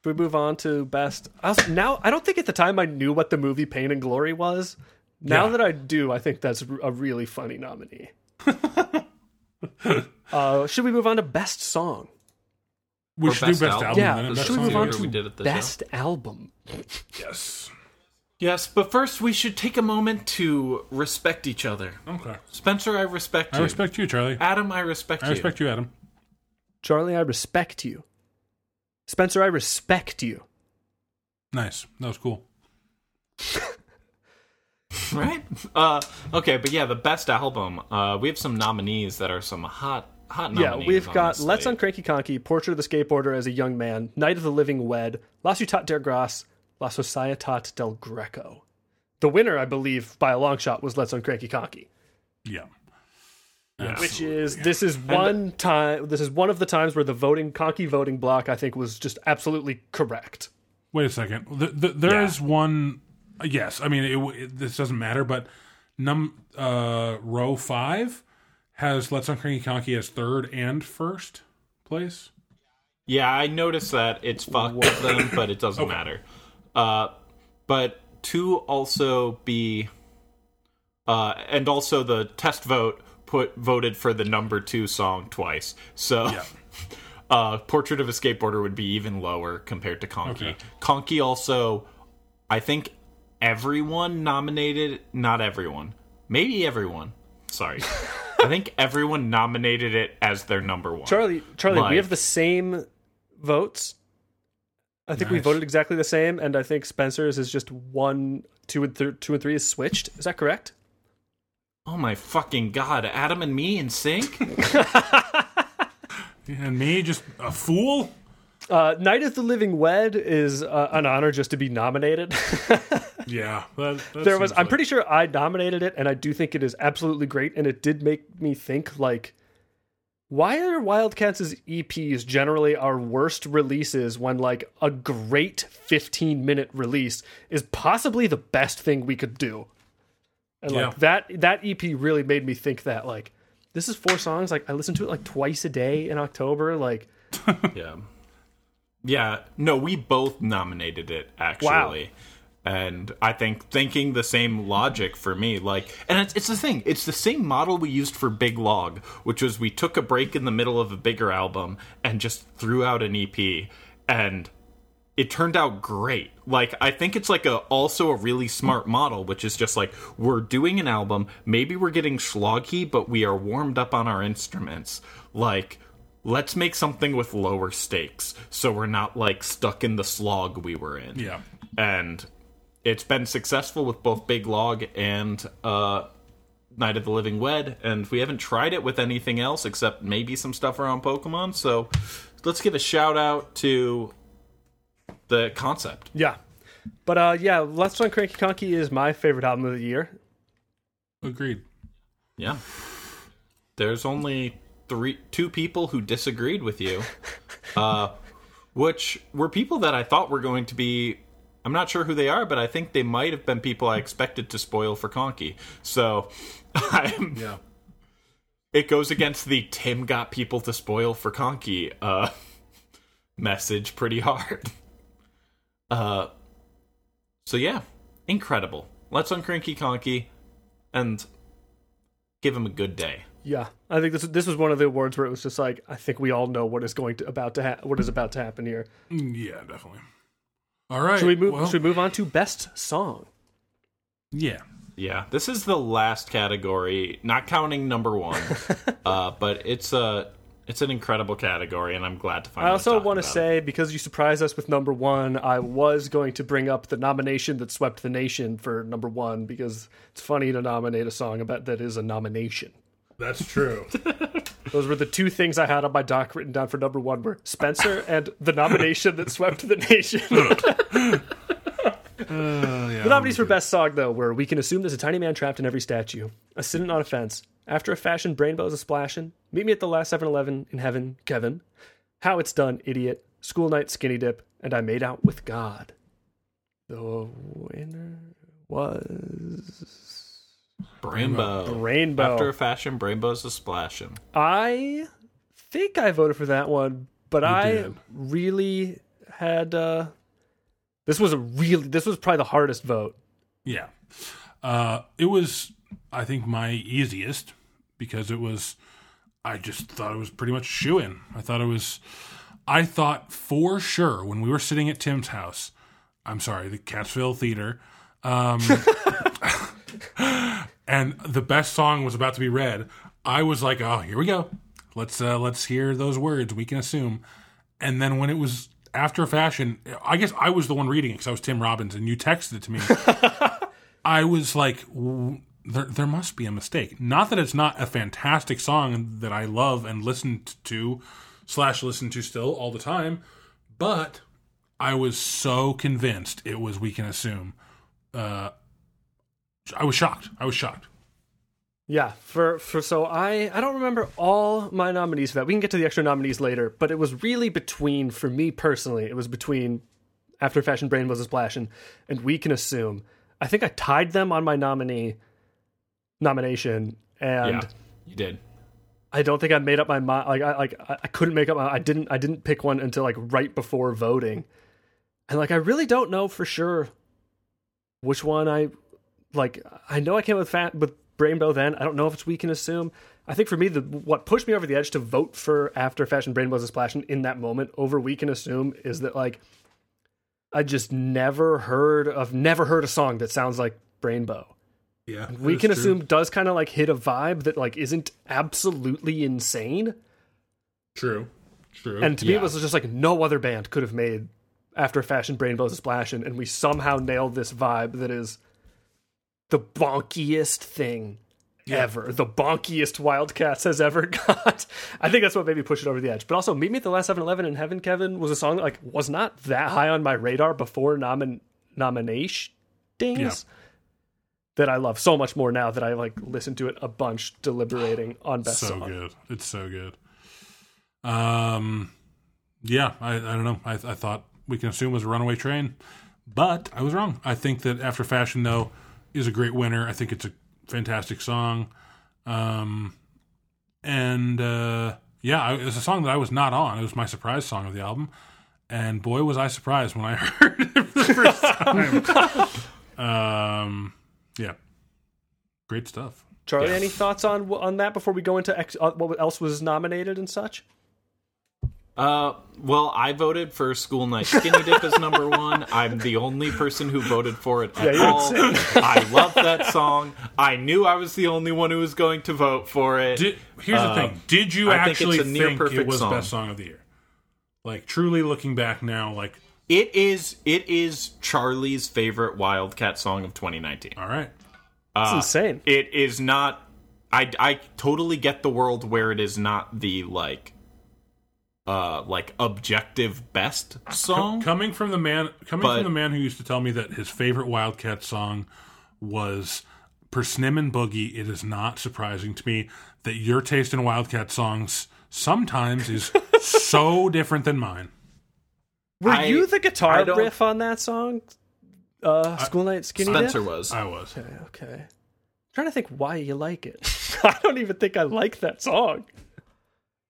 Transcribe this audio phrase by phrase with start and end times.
[0.05, 1.31] Should we move on to best?
[1.43, 4.03] I now I don't think at the time I knew what the movie Pain and
[4.03, 4.77] Glory was.
[5.23, 5.53] Now Yeah.
[5.53, 8.11] that I do, I think that's a really funny nominee.
[10.33, 12.09] uh, should we move on to best song?
[13.19, 13.87] We Or should best do best album.
[13.89, 14.03] album.
[14.03, 15.83] Yeah, and then that's best should we move on to we did at the best
[15.93, 16.53] album?
[17.19, 17.71] Yes.
[18.39, 21.95] Yes, but first we should take a moment to respect each other.
[22.09, 22.35] Okay.
[22.51, 23.63] Spencer, I respect I you.
[23.63, 24.37] I respect you, Charlie.
[24.41, 25.31] Adam, I respect I you.
[25.31, 25.93] I respect you, Adam.
[26.83, 28.03] Charlie, I respect you.
[29.07, 30.45] Spencer, I respect you.
[31.53, 31.87] Nice.
[32.01, 32.45] That was cool.
[35.13, 35.45] right?
[35.75, 36.01] Uh,
[36.35, 37.81] okay, but yeah, the best album.
[37.91, 41.61] Uh, we have some nominees that are some hot, hot Yeah, we've got on Let's
[41.65, 44.51] this on Cranky Conky, Portrait of the Skateboarder as a Young Man, Night of the
[44.53, 46.45] Living Wed, La Ciutat del Gras,
[46.81, 48.65] La Societat del Greco.
[49.21, 51.89] The winner, I believe, by a long shot, was Let's Uncranky Conky.
[52.45, 52.65] Yeah.
[53.99, 57.51] Which is this is one time this is one of the times where the voting
[57.51, 60.51] Conky voting block I think was just absolutely correct.
[60.93, 61.47] Wait a second.
[61.51, 62.47] The, the, there is Yeah.
[62.47, 63.01] one.
[63.45, 65.47] Yes, I mean it, it, this doesn't matter, but
[65.99, 68.23] num uh, row five
[68.83, 71.43] has Let's Uncranky Conky as third and first
[71.85, 72.31] place.
[73.07, 76.21] Yeah, I noticed that it's fucked with them, but it doesn't matter.
[76.75, 77.09] Uh,
[77.69, 79.89] but to also be,
[81.07, 85.75] uh, and also the test vote put voted for the number two song twice.
[85.95, 86.45] So, Yeah.
[87.31, 90.49] uh, Portrait of a Skateboarder would be even lower compared to Conky.
[90.49, 90.57] Okay.
[90.81, 91.87] Conky also,
[92.51, 92.91] I think
[93.41, 95.95] everyone nominated, not everyone,
[96.29, 97.13] maybe everyone.
[97.47, 97.81] Sorry.
[98.43, 101.07] I think everyone nominated it as their number one.
[101.07, 102.85] Charlie Charlie, Like- we have the same
[103.41, 103.95] votes.
[105.09, 108.85] I think we voted exactly the same, and I think Spencer's is just one, two,
[108.85, 110.09] and th- two and three is switched.
[110.17, 110.73] Is that correct?
[111.87, 114.39] Oh my fucking god, Adam and me in sync?
[116.49, 118.13] And me, just a fool.
[118.71, 122.35] Uh, Night of the Living Wed is uh, an honor just to be nominated.
[123.29, 126.57] Yeah, that, that there was i'm pretty sure i nominated it and i do think
[126.57, 129.33] it is absolutely great and it did make me think like
[130.29, 137.23] why are wildcats' eps generally our worst releases when like a great 15 minute release
[137.49, 139.67] is possibly the best thing we could do
[140.61, 140.93] and like Yeah.
[140.99, 143.31] that that ep really made me think that like
[143.73, 146.77] this is four songs like i listened to it like twice a day in october
[146.77, 147.07] like
[147.77, 147.95] yeah.
[149.05, 152.11] Yeah, no, we both nominated it actually.
[152.65, 156.85] And I think thinking the same logic for me, like, and it's, it's the thing,
[156.87, 160.37] it's the same model we used for Big Log, which was we took a break
[160.37, 163.69] in the middle of a bigger album and just threw out an EP,
[164.09, 164.49] and
[165.17, 166.31] it turned out great.
[166.47, 169.93] Like I think it's like a also a really smart model, which is just like
[170.17, 174.23] we're doing an album, maybe we're getting schloggy, but we are warmed up on our
[174.23, 175.03] instruments.
[175.35, 175.81] Like
[176.25, 180.77] let's make something with lower stakes, so we're not like stuck in the slog we
[180.77, 181.19] were in.
[181.19, 181.41] Yeah.
[181.77, 182.25] and
[182.85, 186.09] it's been successful with both Big Log and uh,
[186.77, 190.35] Night of the Living Wed, and we haven't tried it with anything else except maybe
[190.35, 191.55] some stuff around Pokemon.
[191.55, 191.89] So
[192.45, 194.13] let's give a shout out to
[195.29, 196.11] the concept.
[196.13, 196.37] yeah
[197.07, 200.11] but uh yeah let's run cranky conky is my favorite album of the year
[201.23, 201.63] Agreed.
[202.37, 202.57] Yeah.
[203.77, 204.57] There's only
[204.89, 207.03] three two people who disagreed with you.
[207.77, 208.09] Uh
[208.75, 211.19] which were people that I thought were going to be
[211.65, 213.99] I'm not sure who they are, but I think they might have been people I
[213.99, 215.57] expected to spoil for Conky.
[215.83, 216.29] So
[216.75, 217.59] I'm Yeah.
[218.73, 222.31] it goes against the Tim got people to spoil for Conky uh
[223.39, 224.71] message pretty hard.
[225.91, 226.27] Uh
[227.47, 227.83] so yeah,
[228.27, 228.89] incredible.
[229.11, 230.31] Let's uncranky Conky
[230.93, 231.25] and
[232.43, 233.23] give him a good day.
[233.45, 235.81] Yeah, I think this this was one of the awards where it was just like
[235.89, 238.33] I think we all know what is going to about to ha- what is about
[238.33, 238.87] to happen here.
[239.11, 240.01] Mm, Yeah, definitely.
[240.91, 241.19] All right.
[241.19, 241.53] Should we move?
[241.55, 243.27] well, should we move on to best song?
[244.31, 244.59] Yeah.
[244.95, 248.43] Yeah, this is the last category, not counting number one.
[249.07, 250.33] uh, but it's a
[250.67, 252.67] it's an incredible category, and I'm glad to find.
[252.67, 252.69] It.
[252.69, 256.35] I also want to say because you surprised us with number one, I was going
[256.35, 260.53] to bring up the nomination that swept the nation for number one because it's funny
[260.53, 262.73] to nominate a song about that is a nomination.
[263.23, 263.87] That's true.
[264.73, 267.23] Those were the two things I had on my doc written down for number one
[267.23, 270.21] were Spencer and the nomination that swept the nation.
[272.23, 275.35] Uh, the nominees for best song though were "We Can Assume There's a Tiny Man
[275.35, 279.33] Trapped in Every Statue," "A Sitting on a Fence," "After a Fashion," "Brainbows a Splashin',"
[279.51, 281.63] "Meet Me at the Last 7-Eleven in Heaven," Kevin,
[282.21, 285.93] "How It's Done," "Idiot," "School Night," "Skinny Dip," and "I Made Out with God."
[286.89, 288.19] The winner
[288.69, 290.12] was
[291.05, 291.75] Rainbow.
[291.75, 292.35] Rainbow.
[292.35, 294.19] After a fashion, Rainbow's a splashing.
[294.35, 295.07] I
[295.57, 297.95] think I voted for that one, but I did.
[298.13, 298.99] really
[299.35, 300.07] had uh
[301.07, 303.17] this was a really this was probably the hardest vote.
[303.65, 303.87] Yeah.
[304.63, 305.73] Uh, it was,
[306.13, 307.53] I think, my easiest
[307.99, 308.77] because it was,
[309.45, 311.21] I just thought it was pretty much shoe in.
[311.35, 311.99] I thought it was,
[312.67, 315.73] I thought for sure when we were sitting at Tim's house,
[316.25, 317.81] I'm sorry, the Catsville Theater,
[318.23, 318.61] um,
[320.87, 322.89] and the best song was about to be read,
[323.25, 324.51] I was like, oh, here we go.
[324.95, 326.53] Let's uh, let's hear those words.
[326.53, 327.23] We can assume.
[327.81, 331.13] And then when it was after a fashion, I guess I was the one reading
[331.13, 332.81] it because I was Tim Robbins, and you texted it to me.
[334.05, 334.85] I was like,
[335.65, 337.01] there, there must be a mistake.
[337.01, 341.01] Not that it's not a fantastic song that I love and listen to,
[341.47, 343.23] slash listen to still all the time,
[343.79, 344.21] but
[344.79, 347.55] I was so convinced it was We Can Assume.
[348.13, 348.51] Uh,
[349.77, 350.31] I was shocked.
[350.39, 350.87] I was shocked.
[351.89, 355.47] Yeah, for for so I I don't remember all my nominees for that.
[355.47, 358.51] We can get to the extra nominees later, but it was really between for me
[358.51, 359.83] personally, it was between
[360.41, 361.69] After Fashion Brain was a splashing
[362.09, 363.03] and We Can Assume.
[363.41, 365.17] I think I tied them on my nominee
[366.21, 367.69] nomination and yeah,
[368.07, 368.39] you did.
[369.13, 370.29] I don't think I made up my mind.
[370.29, 371.71] Like I like I I couldn't make up my.
[371.71, 374.45] I didn't I didn't pick one until like right before voting,
[375.29, 376.89] and like I really don't know for sure
[378.01, 378.71] which one I
[379.35, 379.63] like.
[379.89, 381.75] I know I came with fat with Brainbow then.
[381.75, 382.93] I don't know if it's we can assume.
[383.27, 386.07] I think for me, the what pushed me over the edge to vote for After
[386.07, 389.41] Fashion Brainbow's a Splashing in that moment over We Can Assume is that like
[390.53, 394.47] I just never heard of never heard a song that sounds like Brainbow
[395.07, 399.25] Yeah, we can assume does kind of like hit a vibe that like isn't absolutely
[399.25, 399.95] insane
[400.95, 401.29] true,
[401.73, 402.03] true.
[402.03, 404.29] and to me it was just like no other band could have made
[404.77, 408.39] after fashion brainbows a splashing and we somehow nailed this vibe that is
[409.53, 411.19] the bonkiest thing
[411.71, 414.67] ever the bonkiest wildcats has ever got
[415.01, 416.79] i think that's what made me push it over the edge but also meet me
[416.79, 419.71] at the last 7-eleven in heaven kevin was a song that like was not that
[419.71, 421.41] high on my radar before nomin-
[421.77, 422.51] nominations
[423.01, 423.31] Yeah.
[424.57, 427.35] that i love so much more now that i like listen to it a bunch
[427.43, 429.15] deliberating on best so song good.
[429.31, 429.97] It's so good.
[431.05, 431.93] Um,
[432.63, 433.61] yeah, I, I don't know.
[433.65, 435.75] I, I thought we can assume it was a runaway train,
[436.33, 437.21] but I was wrong.
[437.25, 438.71] I think that After Fashion though
[439.15, 439.87] is a great winner.
[439.89, 440.33] I think it's a
[440.67, 441.69] fantastic song.
[442.27, 442.95] Um,
[443.83, 446.79] and uh, yeah, I, it's a song that I was not on.
[446.79, 448.11] It was my surprise song of the album,
[448.71, 451.43] and boy was I surprised when I heard it for the first
[452.99, 453.67] time.
[453.67, 453.93] um,
[454.39, 454.53] yeah,
[455.69, 456.25] great stuff.
[456.47, 456.77] charlie Yeah.
[456.77, 460.19] any thoughts on on that before we go into ex- uh, what else was nominated
[460.19, 460.65] and such
[461.95, 465.67] Uh, well, I voted for School Night Skinny Dip as number one.
[465.71, 468.33] I'm the only person who voted for it at you're all.
[468.35, 470.15] I love that song.
[470.39, 473.19] I knew I was the only one who was going to vote for it.
[473.19, 476.11] Did, here's the thing: Did you I think actually it's a think it was song.
[476.13, 476.81] best song of the year?
[477.65, 479.39] Like truly looking back now, like
[479.69, 480.37] It is.
[480.47, 483.93] It is Charlie's favorite Wildcat song of 2019.
[483.99, 484.31] all right,
[484.97, 486.67] it's insane It is not.
[487.13, 490.52] I I totally get the world where it is not the like,
[491.67, 494.41] uh, like objective best song.
[494.43, 496.93] coming from the man, coming But- from the man who used to tell me that
[496.95, 498.47] his favorite Wildcat song
[499.01, 499.63] was
[500.11, 501.17] Persimmon Boogie.
[501.17, 502.69] It is not surprising to me
[503.05, 507.89] that your taste in Wildcat songs sometimes is so different than mine.
[509.01, 511.23] were I- you the guitar riff on that song
[512.03, 513.47] uh school night skinny Spencer Dip?
[513.49, 513.71] was.
[513.73, 514.17] I was.
[514.19, 514.85] okay okay
[515.55, 516.81] trying to think why you like it
[517.23, 519.05] i don't even think i like that song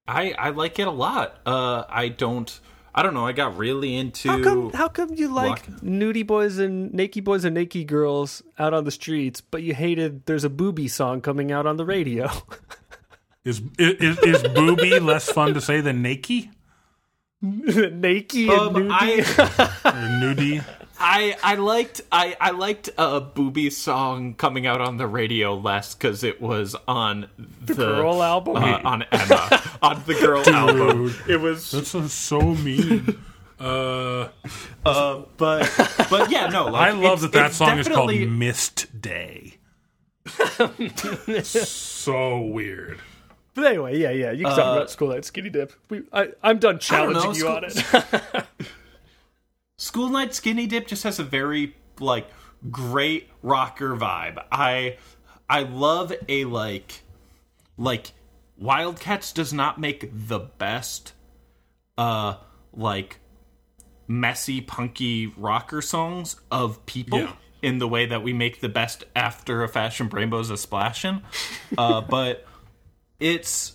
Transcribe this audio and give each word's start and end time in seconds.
I 0.06 0.32
I 0.32 0.50
like 0.50 0.78
it 0.78 0.86
a 0.89 0.90
lot. 0.90 1.39
Uh, 1.47 1.84
I 1.89 2.08
don't. 2.08 2.58
I 2.94 3.02
don't 3.02 3.14
know. 3.14 3.26
I 3.26 3.32
got 3.32 3.56
really 3.56 3.97
into. 3.97 4.28
How 4.28 4.42
come? 4.42 4.72
How 4.72 4.89
come 4.89 5.14
you 5.14 5.28
like 5.28 5.66
Rock. 5.68 5.81
nudie 5.81 6.26
boys 6.26 6.58
and 6.58 6.92
naked 6.92 7.24
boys 7.24 7.44
and 7.44 7.55
naked 7.55 7.86
girls 7.86 8.42
out 8.58 8.74
on 8.74 8.84
the 8.84 8.90
streets, 8.90 9.40
but 9.40 9.62
you 9.62 9.74
hated 9.74 10.26
there's 10.26 10.44
a 10.44 10.50
booby 10.50 10.89
song 10.89 11.20
coming 11.22 11.50
out 11.52 11.66
on 11.66 11.76
the 11.76 11.84
radio? 11.86 12.31
Is 13.44 13.60
is 13.76 14.18
is 14.20 14.42
booby 14.55 15.00
less 15.00 15.28
fun 15.28 15.55
to 15.55 15.60
say 15.60 15.81
than 15.81 16.00
naked? 16.00 16.48
Naked 17.42 18.48
Um, 18.50 18.72
nudie. 18.74 18.89
I, 19.84 19.90
nudie. 20.22 20.64
I 21.02 21.36
I 21.42 21.56
liked 21.56 22.00
I 22.12 22.36
I 22.40 22.50
liked 22.52 22.90
uh, 22.97 23.20
Booby's 23.20 23.76
song 23.76 24.34
coming 24.34 24.66
out 24.66 24.81
on 24.81 24.97
the 24.97 25.06
radio 25.06 25.55
less 25.55 25.94
because 25.94 26.22
it 26.22 26.40
was 26.40 26.76
on 26.86 27.28
the, 27.60 27.74
Girl 27.74 28.22
album? 28.22 28.56
uh, 28.56 28.81
on 28.84 29.02
Emma 29.10 29.62
on 29.82 30.02
the 30.06 30.14
girl 30.14 30.48
album. 30.48 31.14
It 31.28 31.40
was, 31.40 31.70
That's 31.72 31.90
so, 31.90 32.06
so 32.06 32.40
mean. 32.40 33.18
Uh, 33.60 34.28
uh, 34.84 35.22
but 35.36 35.70
but 36.10 36.32
yeah, 36.32 36.48
no. 36.48 36.64
Like, 36.66 36.90
I 36.90 36.90
love 36.90 37.20
that 37.20 37.31
that 37.31 37.47
it's 37.50 37.56
song 37.58 37.78
is 37.78 37.86
called 37.86 38.12
Mist 38.12 39.00
Day. 39.00 39.58
so 41.44 42.40
weird. 42.40 42.98
But 43.55 43.66
anyway, 43.66 43.98
yeah, 43.98 44.10
yeah. 44.10 44.32
You 44.32 44.44
can 44.47 44.56
talk 44.56 44.76
about 44.76 44.90
School 44.90 45.10
Night 45.10 45.24
Skinny 45.24 45.48
Dip. 45.50 45.72
We, 45.90 46.02
I, 46.12 46.31
I'm 46.42 46.58
done 46.58 46.74
know, 46.74 46.78
challenging 46.81 47.34
you 47.34 47.40
School- 47.40 47.52
on 47.52 47.64
it. 47.66 48.47
School 49.83 50.11
Night 50.11 50.33
Skinny 50.33 50.69
Dip 50.69 50.86
just 50.86 51.02
has 51.02 51.19
a 51.19 51.25
very 51.25 51.75
like 51.99 52.28
great 52.70 53.28
rocker 53.43 53.97
vibe. 53.97 54.41
I 54.52 54.97
I 55.51 55.65
love 55.65 56.12
a 56.28 56.44
like 56.44 57.02
like 57.77 58.12
Wildcats 58.57 59.33
does 59.33 59.52
not 59.52 59.81
make 59.81 60.09
the 60.12 60.39
best 60.39 61.15
uh 61.99 62.36
like 62.73 63.19
messy 64.07 64.61
punky 64.61 65.27
rocker 65.36 65.83
songs 65.83 66.36
of 66.52 66.86
people 66.86 67.19
Yeah. 67.19 67.33
in 67.61 67.78
the 67.78 67.89
way 67.89 68.07
that 68.07 68.23
we 68.23 68.33
make 68.33 68.61
the 68.61 68.69
best 68.69 69.02
after 69.17 69.65
a 69.65 69.69
fashion 69.69 70.09
rainbows 70.09 70.49
a 70.51 70.57
splashing. 70.57 71.23
Uh 71.77 72.01
but 72.09 72.47
it's 73.19 73.73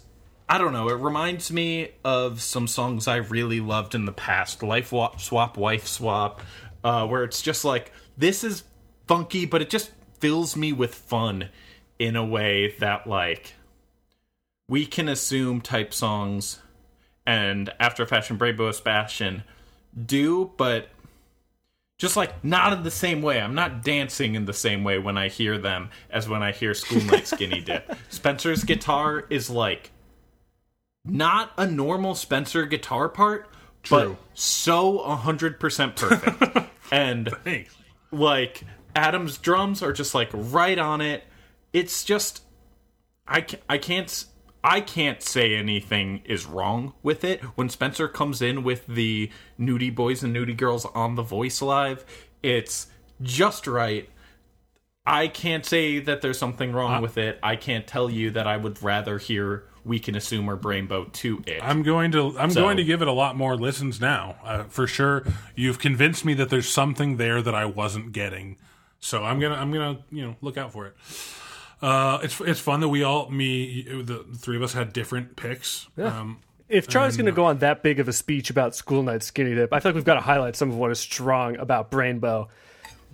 I 0.49 0.57
don't 0.57 0.71
know. 0.71 0.87
It 0.89 0.93
reminds 0.93 1.51
me 1.51 1.89
of 2.05 2.41
some 2.41 2.67
songs 2.67 3.07
I 3.07 3.17
really 3.17 3.59
loved 3.59 3.95
in 3.95 4.05
the 4.05 4.13
past, 4.13 4.63
Life 4.63 4.91
Wa- 4.91 5.17
Swap, 5.17 5.57
Wife 5.57 5.87
Swap, 5.87 6.41
uh, 6.83 7.05
where 7.05 7.23
it's 7.23 7.41
just 7.41 7.65
like 7.65 7.91
this 8.17 8.43
is 8.43 8.63
funky, 9.07 9.45
but 9.45 9.61
it 9.61 9.69
just 9.69 9.91
fills 10.19 10.55
me 10.55 10.71
with 10.71 10.95
fun 10.95 11.49
in 11.99 12.15
a 12.15 12.25
way 12.25 12.75
that 12.79 13.07
like 13.07 13.55
we 14.69 14.85
can 14.85 15.09
assume 15.09 15.61
type 15.61 15.93
songs 15.93 16.61
and 17.25 17.73
After 17.79 18.05
Fashion 18.05 18.37
Rainbow 18.37 18.71
Fashion 18.71 19.43
do, 20.05 20.51
but 20.55 20.87
just 21.97 22.15
like 22.15 22.43
not 22.43 22.71
in 22.71 22.83
the 22.83 22.91
same 22.91 23.21
way. 23.21 23.41
I'm 23.41 23.55
not 23.55 23.83
dancing 23.83 24.35
in 24.35 24.45
the 24.45 24.53
same 24.53 24.83
way 24.83 24.97
when 24.99 25.17
I 25.17 25.27
hear 25.27 25.57
them 25.57 25.89
as 26.09 26.29
when 26.29 26.41
I 26.41 26.51
hear 26.53 26.73
School 26.73 27.01
Night 27.01 27.27
Skinny 27.27 27.59
Dip. 27.59 27.95
Spencer's 28.09 28.63
guitar 28.63 29.25
is 29.29 29.49
like 29.49 29.91
not 31.07 31.51
a 31.57 31.65
normal 31.65 32.15
Spencer 32.15 32.65
guitar 32.65 33.09
part, 33.09 33.47
True. 33.83 34.17
but 34.17 34.17
so 34.33 34.99
100% 34.99 35.95
perfect. 35.95 36.69
and 36.91 37.29
Thanks. 37.43 37.75
like 38.11 38.63
Adam's 38.95 39.37
drums 39.37 39.81
are 39.83 39.93
just 39.93 40.13
like 40.15 40.29
right 40.33 40.77
on 40.77 41.01
it. 41.01 41.23
It's 41.73 42.03
just 42.03 42.43
I 43.27 43.41
ca- 43.41 43.59
I 43.69 43.77
can't 43.77 44.25
I 44.63 44.81
can't 44.81 45.21
say 45.21 45.55
anything 45.55 46.21
is 46.25 46.45
wrong 46.45 46.93
with 47.03 47.23
it. 47.23 47.41
When 47.55 47.69
Spencer 47.69 48.07
comes 48.07 48.41
in 48.41 48.63
with 48.63 48.87
the 48.87 49.29
nudie 49.59 49.93
boys 49.93 50.23
and 50.23 50.35
nudie 50.35 50.57
girls 50.57 50.85
on 50.85 51.15
the 51.15 51.21
voice 51.21 51.61
live, 51.61 52.05
it's 52.41 52.87
just 53.21 53.67
right. 53.67 54.09
I 55.05 55.29
can't 55.29 55.65
say 55.65 55.99
that 55.99 56.21
there's 56.21 56.37
something 56.37 56.73
wrong 56.73 56.95
uh, 56.95 57.01
with 57.01 57.17
it. 57.17 57.39
I 57.41 57.55
can't 57.55 57.87
tell 57.87 58.09
you 58.09 58.31
that 58.31 58.45
I 58.45 58.57
would 58.57 58.83
rather 58.83 59.17
hear 59.17 59.63
We 59.87 59.99
Can 59.99 60.15
Assume 60.15 60.49
or 60.49 60.57
Brainbow 60.57 61.11
to 61.13 61.41
it. 61.47 61.61
I'm 61.63 61.81
going 61.83 62.11
to 62.11 62.37
I'm 62.37 62.51
So- 62.51 62.61
going 62.61 62.77
to 62.77 62.83
give 62.83 63.01
it 63.01 63.07
a 63.07 63.11
lot 63.13 63.35
more 63.35 63.55
listens 63.55 63.99
now. 64.01 64.35
Uh, 64.43 64.63
for 64.65 64.85
sure, 64.87 65.25
you've 65.55 65.79
convinced 65.79 66.25
me 66.25 66.33
that 66.35 66.49
there's 66.49 66.69
something 66.69 67.17
there 67.17 67.41
that 67.41 67.55
I 67.55 67.65
wasn't 67.65 68.11
getting. 68.11 68.57
So 68.99 69.23
I'm 69.23 69.39
gonna 69.39 69.55
I'm 69.55 69.71
gonna 69.71 69.99
you 70.11 70.25
know 70.25 70.35
look 70.41 70.57
out 70.57 70.73
for 70.73 70.87
it. 70.87 70.95
Uh, 71.81 72.17
it's 72.23 72.41
it's 72.41 72.59
fun 72.59 72.79
that 72.79 72.89
we 72.89 73.03
all 73.03 73.29
me 73.29 73.83
the 73.83 74.25
three 74.35 74.55
of 74.57 74.63
us 74.63 74.73
had 74.73 74.91
different 74.93 75.35
picks. 75.35 75.87
Um, 75.97 76.39
if 76.67 76.87
Charlie's 76.87 77.15
going 77.15 77.27
to 77.27 77.31
go 77.31 77.45
on 77.45 77.59
that 77.59 77.81
big 77.83 77.99
of 77.99 78.07
a 78.07 78.13
speech 78.13 78.49
about 78.49 78.75
School 78.75 79.03
Night 79.03 79.23
Skinny 79.23 79.53
Dip, 79.55 79.71
I 79.71 79.79
feel 79.79 79.91
like 79.91 79.95
we've 79.95 80.03
got 80.03 80.15
to 80.15 80.19
highlight 80.21 80.55
some 80.55 80.69
of 80.69 80.75
what 80.75 80.91
is 80.91 80.99
strong 80.99 81.55
about 81.57 81.91
Brainbow. 81.91 82.47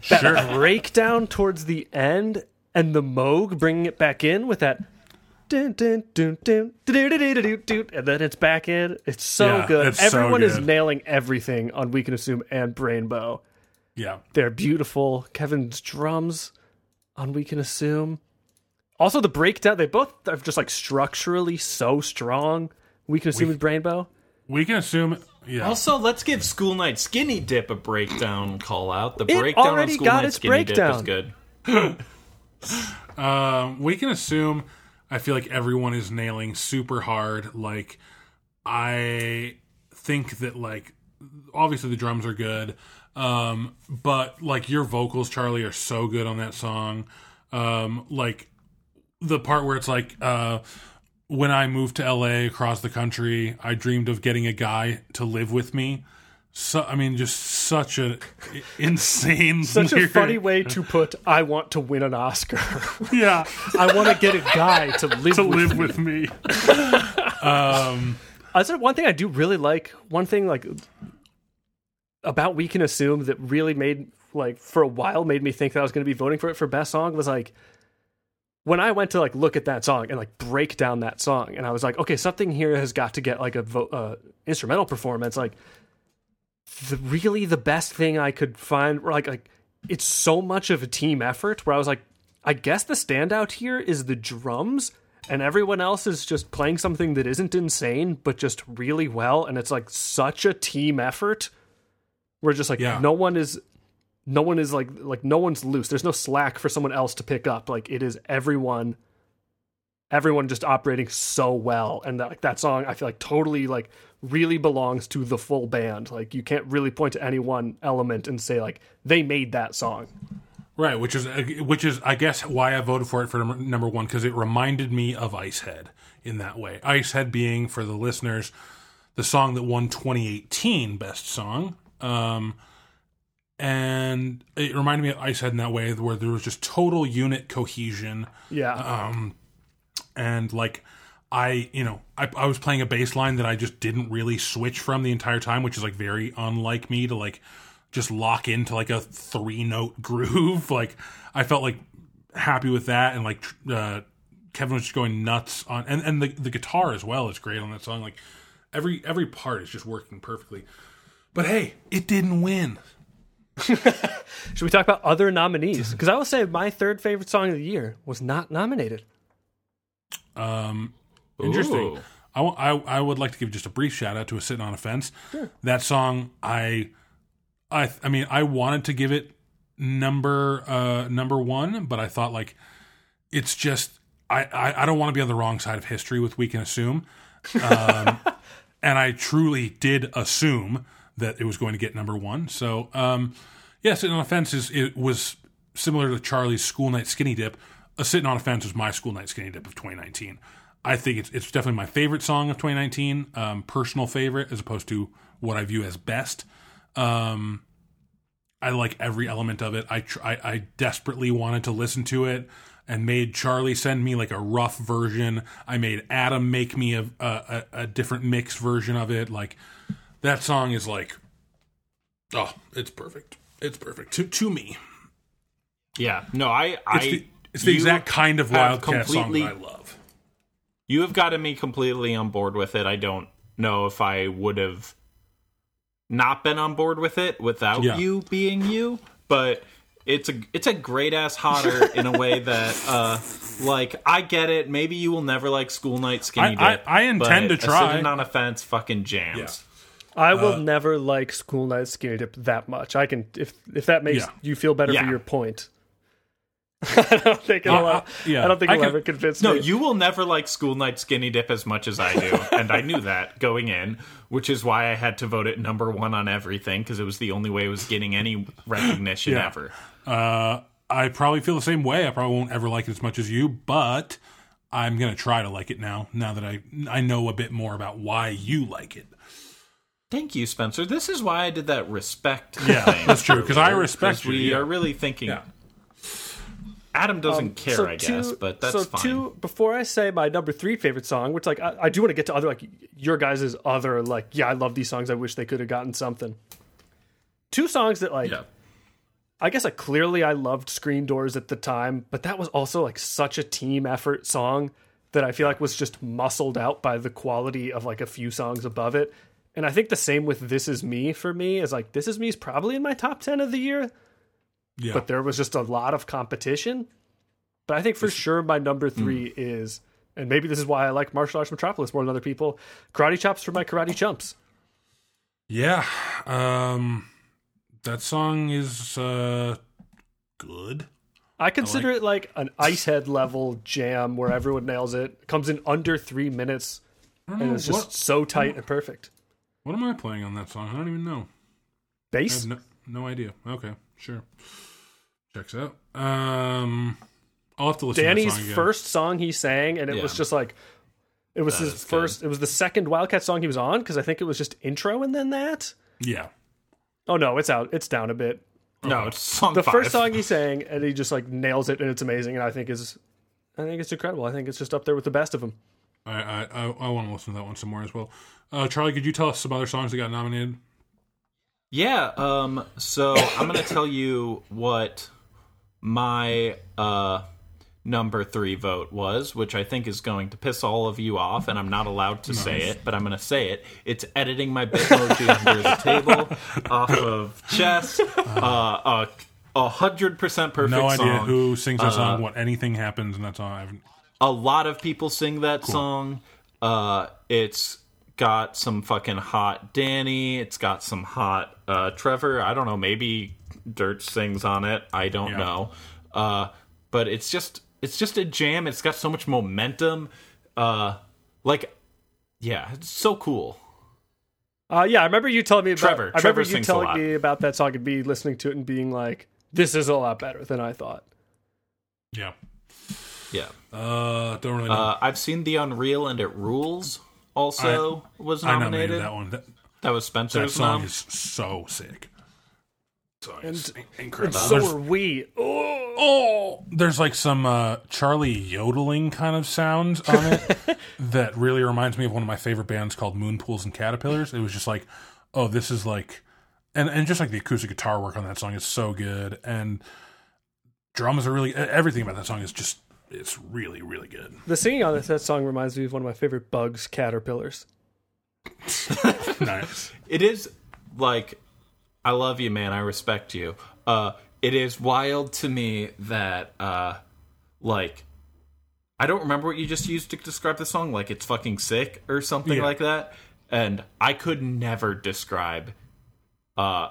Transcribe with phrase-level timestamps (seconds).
[0.09, 0.35] That Sure.
[0.53, 4.79] breakdown towards the end and the Moog bringing it back in with that.
[5.51, 5.75] And
[8.07, 8.97] then it's back in.
[9.05, 9.87] It's so Yeah, good.
[9.87, 13.41] it's so Everyone is nailing everything on We Can Assume and Brainbow.
[13.95, 15.27] yeah, They're beautiful.
[15.33, 16.51] Kevin's drums
[17.15, 18.19] on We Can Assume.
[18.99, 22.71] Also, the breakdown, they both are just like structurally so strong.
[23.07, 24.07] We Can Assume and Brainbow.
[24.47, 25.17] we can assume.
[25.45, 29.17] Yeah, Also, let's give School Night Skinny Dip a breakdown call out.
[29.17, 30.95] The It breakdown already on School got Night its Skinny Dip breakdown.
[30.95, 31.97] is good.
[33.17, 34.63] Um, we can assume.
[35.09, 37.53] I feel like everyone is nailing super hard.
[37.53, 37.99] Like,
[38.65, 39.57] I
[39.91, 40.93] think that like
[41.53, 42.75] obviously the drums are good,
[43.15, 47.07] um, but like your vocals, Charlie, are so good on that song.
[47.51, 48.49] Um, like
[49.21, 50.59] the part where it's like, uh,
[51.27, 55.25] when I moved to LA across the country, I dreamed of getting a guy to
[55.25, 56.05] live with me.
[56.55, 58.19] So I mean, just such a
[58.77, 62.59] insane, Such a funny way to put, I want to win an Oscar.
[63.11, 63.43] yeah.
[63.77, 66.27] I want to get a guy to live to with live with me.
[67.41, 70.67] Uh, so one thing I do really like, one thing like
[72.23, 75.79] about We Can Assume that really made like for a while made me think that
[75.79, 77.53] I was going to be voting for it for best song was like
[78.63, 81.55] when I went to like look at that song and like break down that song
[81.55, 84.15] and I was like, okay, something here has got to get like a vo- uh,
[84.45, 85.35] instrumental performance.
[85.35, 85.53] Like
[86.89, 89.49] the really the best thing I could find, like like
[89.89, 91.65] it's so much of a team effort.
[91.65, 92.01] Where I was like,
[92.43, 94.91] I guess the standout here is the drums,
[95.29, 99.45] and everyone else is just playing something that isn't insane, but just really well.
[99.45, 101.49] And it's like such a team effort.
[102.41, 102.99] We're just like Yeah.
[102.99, 103.59] no one is,
[104.25, 105.87] no one is like like no one's loose.
[105.89, 107.69] There's no slack for someone else to pick up.
[107.69, 108.95] Like it is everyone,
[110.11, 112.01] everyone just operating so well.
[112.05, 113.89] And that, like that song, I feel like totally like
[114.23, 116.09] really belongs to the full band.
[116.09, 119.75] Like you can't really point to any one element and say like they made that
[119.75, 120.07] song.
[120.75, 121.27] Right, which is
[121.61, 124.33] which is I guess why I voted for it for number, number one because it
[124.33, 125.87] reminded me of Icehead
[126.23, 126.79] in that way.
[126.83, 128.51] Icehead being for the listeners
[129.15, 132.55] the song that won 2018 best song, um,
[133.59, 137.47] and it reminded me of Icehead in that way where there was just total unit
[137.47, 138.73] cohesion Yeah.
[138.73, 139.35] um,
[140.15, 140.83] and like
[141.33, 144.37] I, you know, I, I was playing a bass line that I just didn't really
[144.37, 147.41] switch from the entire time, which is like very unlike me to like
[147.91, 150.69] just lock into like a three note groove.
[150.69, 150.95] Like
[151.33, 151.77] I felt like
[152.35, 154.01] happy with that, and like uh,
[154.53, 157.57] Kevin was just going nuts on, and and the the guitar as well is great
[157.57, 158.01] on that song.
[158.01, 158.17] Like
[158.71, 160.65] every every part is just working perfectly.
[161.33, 162.77] But hey, it didn't win.
[163.59, 165.93] Should we talk about other nominees?
[165.93, 169.03] Because I will say my third favorite song of the year was not nominated.
[170.35, 170.93] Um,
[171.41, 171.99] interesting.
[172.35, 174.41] I, wa- I, I would like to give just a brief shout out to a
[174.41, 175.11] sitting on a fence.
[175.63, 176.89] That song, I,
[177.71, 179.31] I, I mean, I wanted to give it
[179.75, 182.55] number uh number one, but I thought like
[183.31, 186.19] it's just I I, I don't want to be on the wrong side of history
[186.19, 187.05] with We Can Assume,
[187.61, 188.19] um,
[188.83, 190.85] and I truly did assume
[191.17, 192.47] that it was going to get number one.
[192.47, 193.33] So um,
[193.81, 195.37] yeah, sitting on a fence is it was
[195.73, 197.57] similar to Charlie's School Night Skinny Dip.
[197.97, 200.39] A sitting on a fence was my School Night Skinny Dip of 2019.
[200.85, 204.87] I think it's it's definitely my favorite song of 2019, um, personal favorite as opposed
[204.89, 206.45] to what I view as best.
[206.95, 207.63] Um,
[208.61, 209.85] I like every element of it.
[209.89, 212.49] I, tr- I I desperately wanted to listen to it
[212.87, 215.43] and made Charlie send me like a rough version.
[215.67, 219.29] I made Adam make me a a, a, different mix version of it.
[219.29, 219.57] Like
[220.21, 221.15] that song is like,
[222.33, 223.37] oh, it's perfect.
[223.61, 224.77] It's perfect to to me.
[225.97, 229.51] Yeah, no, I, I, It's the, it's the exact kind of Wildcat song that I
[229.51, 229.97] love.
[230.93, 232.85] You have gotten me completely on board with it.
[232.85, 234.93] I don't know if I would have
[236.07, 237.97] not been on board with it without Yeah.
[237.97, 239.63] you being you, but
[240.05, 243.17] it's a it's a great ass hotter in a way that uh
[243.61, 244.69] like I get it.
[244.69, 246.83] Maybe you will never like School Night Skinny I- I- Dip.
[246.85, 247.85] I intend but to try.
[247.87, 249.63] A sitting on a fence fucking jams.
[250.15, 250.21] Yeah.
[250.21, 252.95] I will never like School Night Skinny Dip that much.
[252.95, 254.29] I can if if that makes Yeah.
[254.43, 255.05] you feel better Yeah.
[255.05, 255.69] for your point.
[256.97, 257.85] I don't think it'll.
[257.85, 258.43] Uh, yeah.
[258.43, 259.61] I don't think it'll can- ever convince No, me.
[259.61, 262.81] you will never like School Night Skinny Dip as much as I do, and I
[262.81, 263.97] knew that going in,
[264.29, 267.17] which is why I had to vote it number one on everything because it was
[267.17, 269.47] the only way it was getting any recognition Yeah.
[269.47, 269.71] ever.
[270.05, 272.07] Uh, I probably feel the same way.
[272.07, 274.17] I probably won't ever like it as much as you, but
[274.71, 276.07] I'm gonna try to like it now.
[276.13, 279.07] Now that I I know a bit more about why you like it.
[280.11, 280.85] Thank you, Spencer.
[280.85, 282.59] This is why I did that respect.
[282.67, 285.29] Yeah, thing that's true, 'cause I respect We are really thinking.
[285.29, 285.41] Yeah.
[286.95, 289.01] Adam doesn't Um, care, so I two- guess, but that's so fine.
[289.01, 292.11] two before I say my number three favorite song, which like I, I do want
[292.11, 292.63] to get to other like
[292.95, 295.09] your guys' other like yeah I love these songs.
[295.09, 296.35] I wish they could have gotten something.
[297.51, 298.43] Two songs that like yeah.
[299.41, 302.81] I guess like clearly I loved Screen Doors at the time, but that was also
[302.83, 304.71] like such a team effort song
[305.11, 308.31] that I feel like was just muscled out by the quality of like a few
[308.31, 309.13] songs above it.
[309.55, 312.17] And I think the same with This Is Me for me is like This Is
[312.19, 313.91] Me is probably in my top 10 of the year,
[314.77, 316.87] Yeah, but there was just a lot of competition.
[317.67, 319.79] But I think for sure my number 3 is
[320.15, 322.59] and maybe this is why I like Martial Arts Metropolis more than other people.
[322.93, 324.35] Karate Chops for my Karate Chumps.
[325.49, 325.85] yeah.
[326.25, 327.09] Um,
[327.83, 329.57] that song is uh
[330.39, 330.87] good.
[331.39, 335.27] I consider it like an ice head level jam where everyone nails it.
[335.27, 336.81] Comes in under three minutes
[337.27, 339.09] and it's just what- so tight and perfect.
[339.63, 340.67] What am I playing on that song?
[340.69, 341.21] I don't even know.
[341.21, 341.25] I
[342.11, 342.41] Bass?
[342.45, 343.33] have no, no idea.
[343.47, 344.23] Okay, sure.
[345.33, 345.75] Checks out.
[345.95, 346.97] Um,
[347.57, 348.03] I'll have to listen.
[348.03, 348.55] to Danny's that song again.
[348.55, 350.53] first song he sang, and it was just like
[351.35, 351.89] it was That his is good.
[351.89, 352.23] first.
[352.23, 354.55] It was the second Wildcat song he was on because I think it was just
[354.61, 355.73] intro and then that.
[355.99, 356.27] Yeah.
[357.07, 357.69] Oh no, it's out.
[357.73, 358.45] It's down a bit.
[358.83, 359.71] No, it's song The five.
[359.71, 362.35] first song he sang, and he just like nails it, and it's amazing.
[362.35, 362.97] And I think is,
[363.57, 364.25] I think it's incredible.
[364.25, 365.53] I think it's just up there with the best of them.
[366.05, 368.11] I I I, I want to listen to that one some more as well.
[368.51, 370.57] Uh, Charlie, could you tell us some other songs that got nominated?
[371.75, 375.09] Yeah, um so I'm going to tell you what
[375.81, 377.23] my uh
[377.83, 381.47] number 3 vote was, which I think is going to piss all of you off
[381.47, 383.65] and I'm not allowed to say it, but I'm going to say it.
[383.85, 386.37] It's editing my Bitmoji under the table
[386.69, 387.99] off of chess.
[387.99, 389.07] Uh a
[389.55, 391.25] a hundred percent perfect No idea song.
[391.25, 392.21] who sings that song.
[392.21, 393.51] What anything happens in that song?
[393.51, 393.81] I haven't.
[394.21, 396.21] a lot of people sing that song.
[396.61, 397.79] Uh, it's
[398.17, 400.39] got some fucking hot Danny.
[400.39, 402.41] It's got some hot uh, Trevor.
[402.41, 402.77] I don't know.
[402.77, 403.35] Maybe
[403.71, 404.83] Dirt sings on it.
[404.93, 405.37] I don't Yeah.
[405.37, 405.71] know.
[406.13, 406.47] Uh,
[406.91, 408.67] but it's just it's just a jam.
[408.67, 410.09] It's got so much momentum.
[410.55, 410.97] Uh,
[411.43, 411.75] like,
[412.39, 413.59] yeah, it's so cool.
[414.69, 415.79] Uh, yeah, I remember you telling me about.
[415.81, 416.11] Trevor.
[416.15, 416.97] I Trevor you sings a telling lot.
[416.97, 419.95] me about that song and be listening to it and being like, "This is a
[419.95, 421.03] lot better than I thought."
[422.13, 422.33] Yeah.
[423.31, 423.47] Yeah.
[423.71, 424.75] Uh, don't really know.
[424.75, 426.99] Uh, I've seen the Unreal and it rules.
[427.35, 428.99] Also was I nominated.
[428.99, 429.29] nominated that one.
[429.31, 429.43] That,
[429.83, 430.83] That was that Spencer's song nom.
[430.85, 432.09] is so sick.
[433.21, 434.37] Song is And- incredible.
[434.39, 435.25] And so There's- are we.
[435.37, 440.57] Oh, Oh, there's like some uh, Charlie yodeling kind of sounds on it
[440.99, 444.33] that really reminds me of one of my favorite bands called Moon Pools and Caterpillars.
[444.33, 444.87] It was just like,
[445.35, 446.23] oh, this is like,
[446.73, 449.83] and and just like the acoustic guitar work on that song is so good, and
[450.95, 452.79] drums are really everything about that song is just
[453.11, 454.33] it's really really good.
[454.47, 457.67] the singing on this that song reminds me of one of my favorite bugs, caterpillars.
[459.41, 459.91] nice.
[460.07, 460.49] it is
[460.97, 461.39] like
[462.05, 462.73] I love you, man.
[462.73, 463.55] I respect you.
[463.87, 466.95] Uh, it is wild to me that uh,
[467.61, 468.03] like
[468.99, 470.91] I don't remember what you just used to describe the song.
[470.91, 472.63] Like it's fucking sick or something Yeah.
[472.63, 473.13] like that.
[473.49, 475.71] And I could never describe
[476.57, 476.89] uh,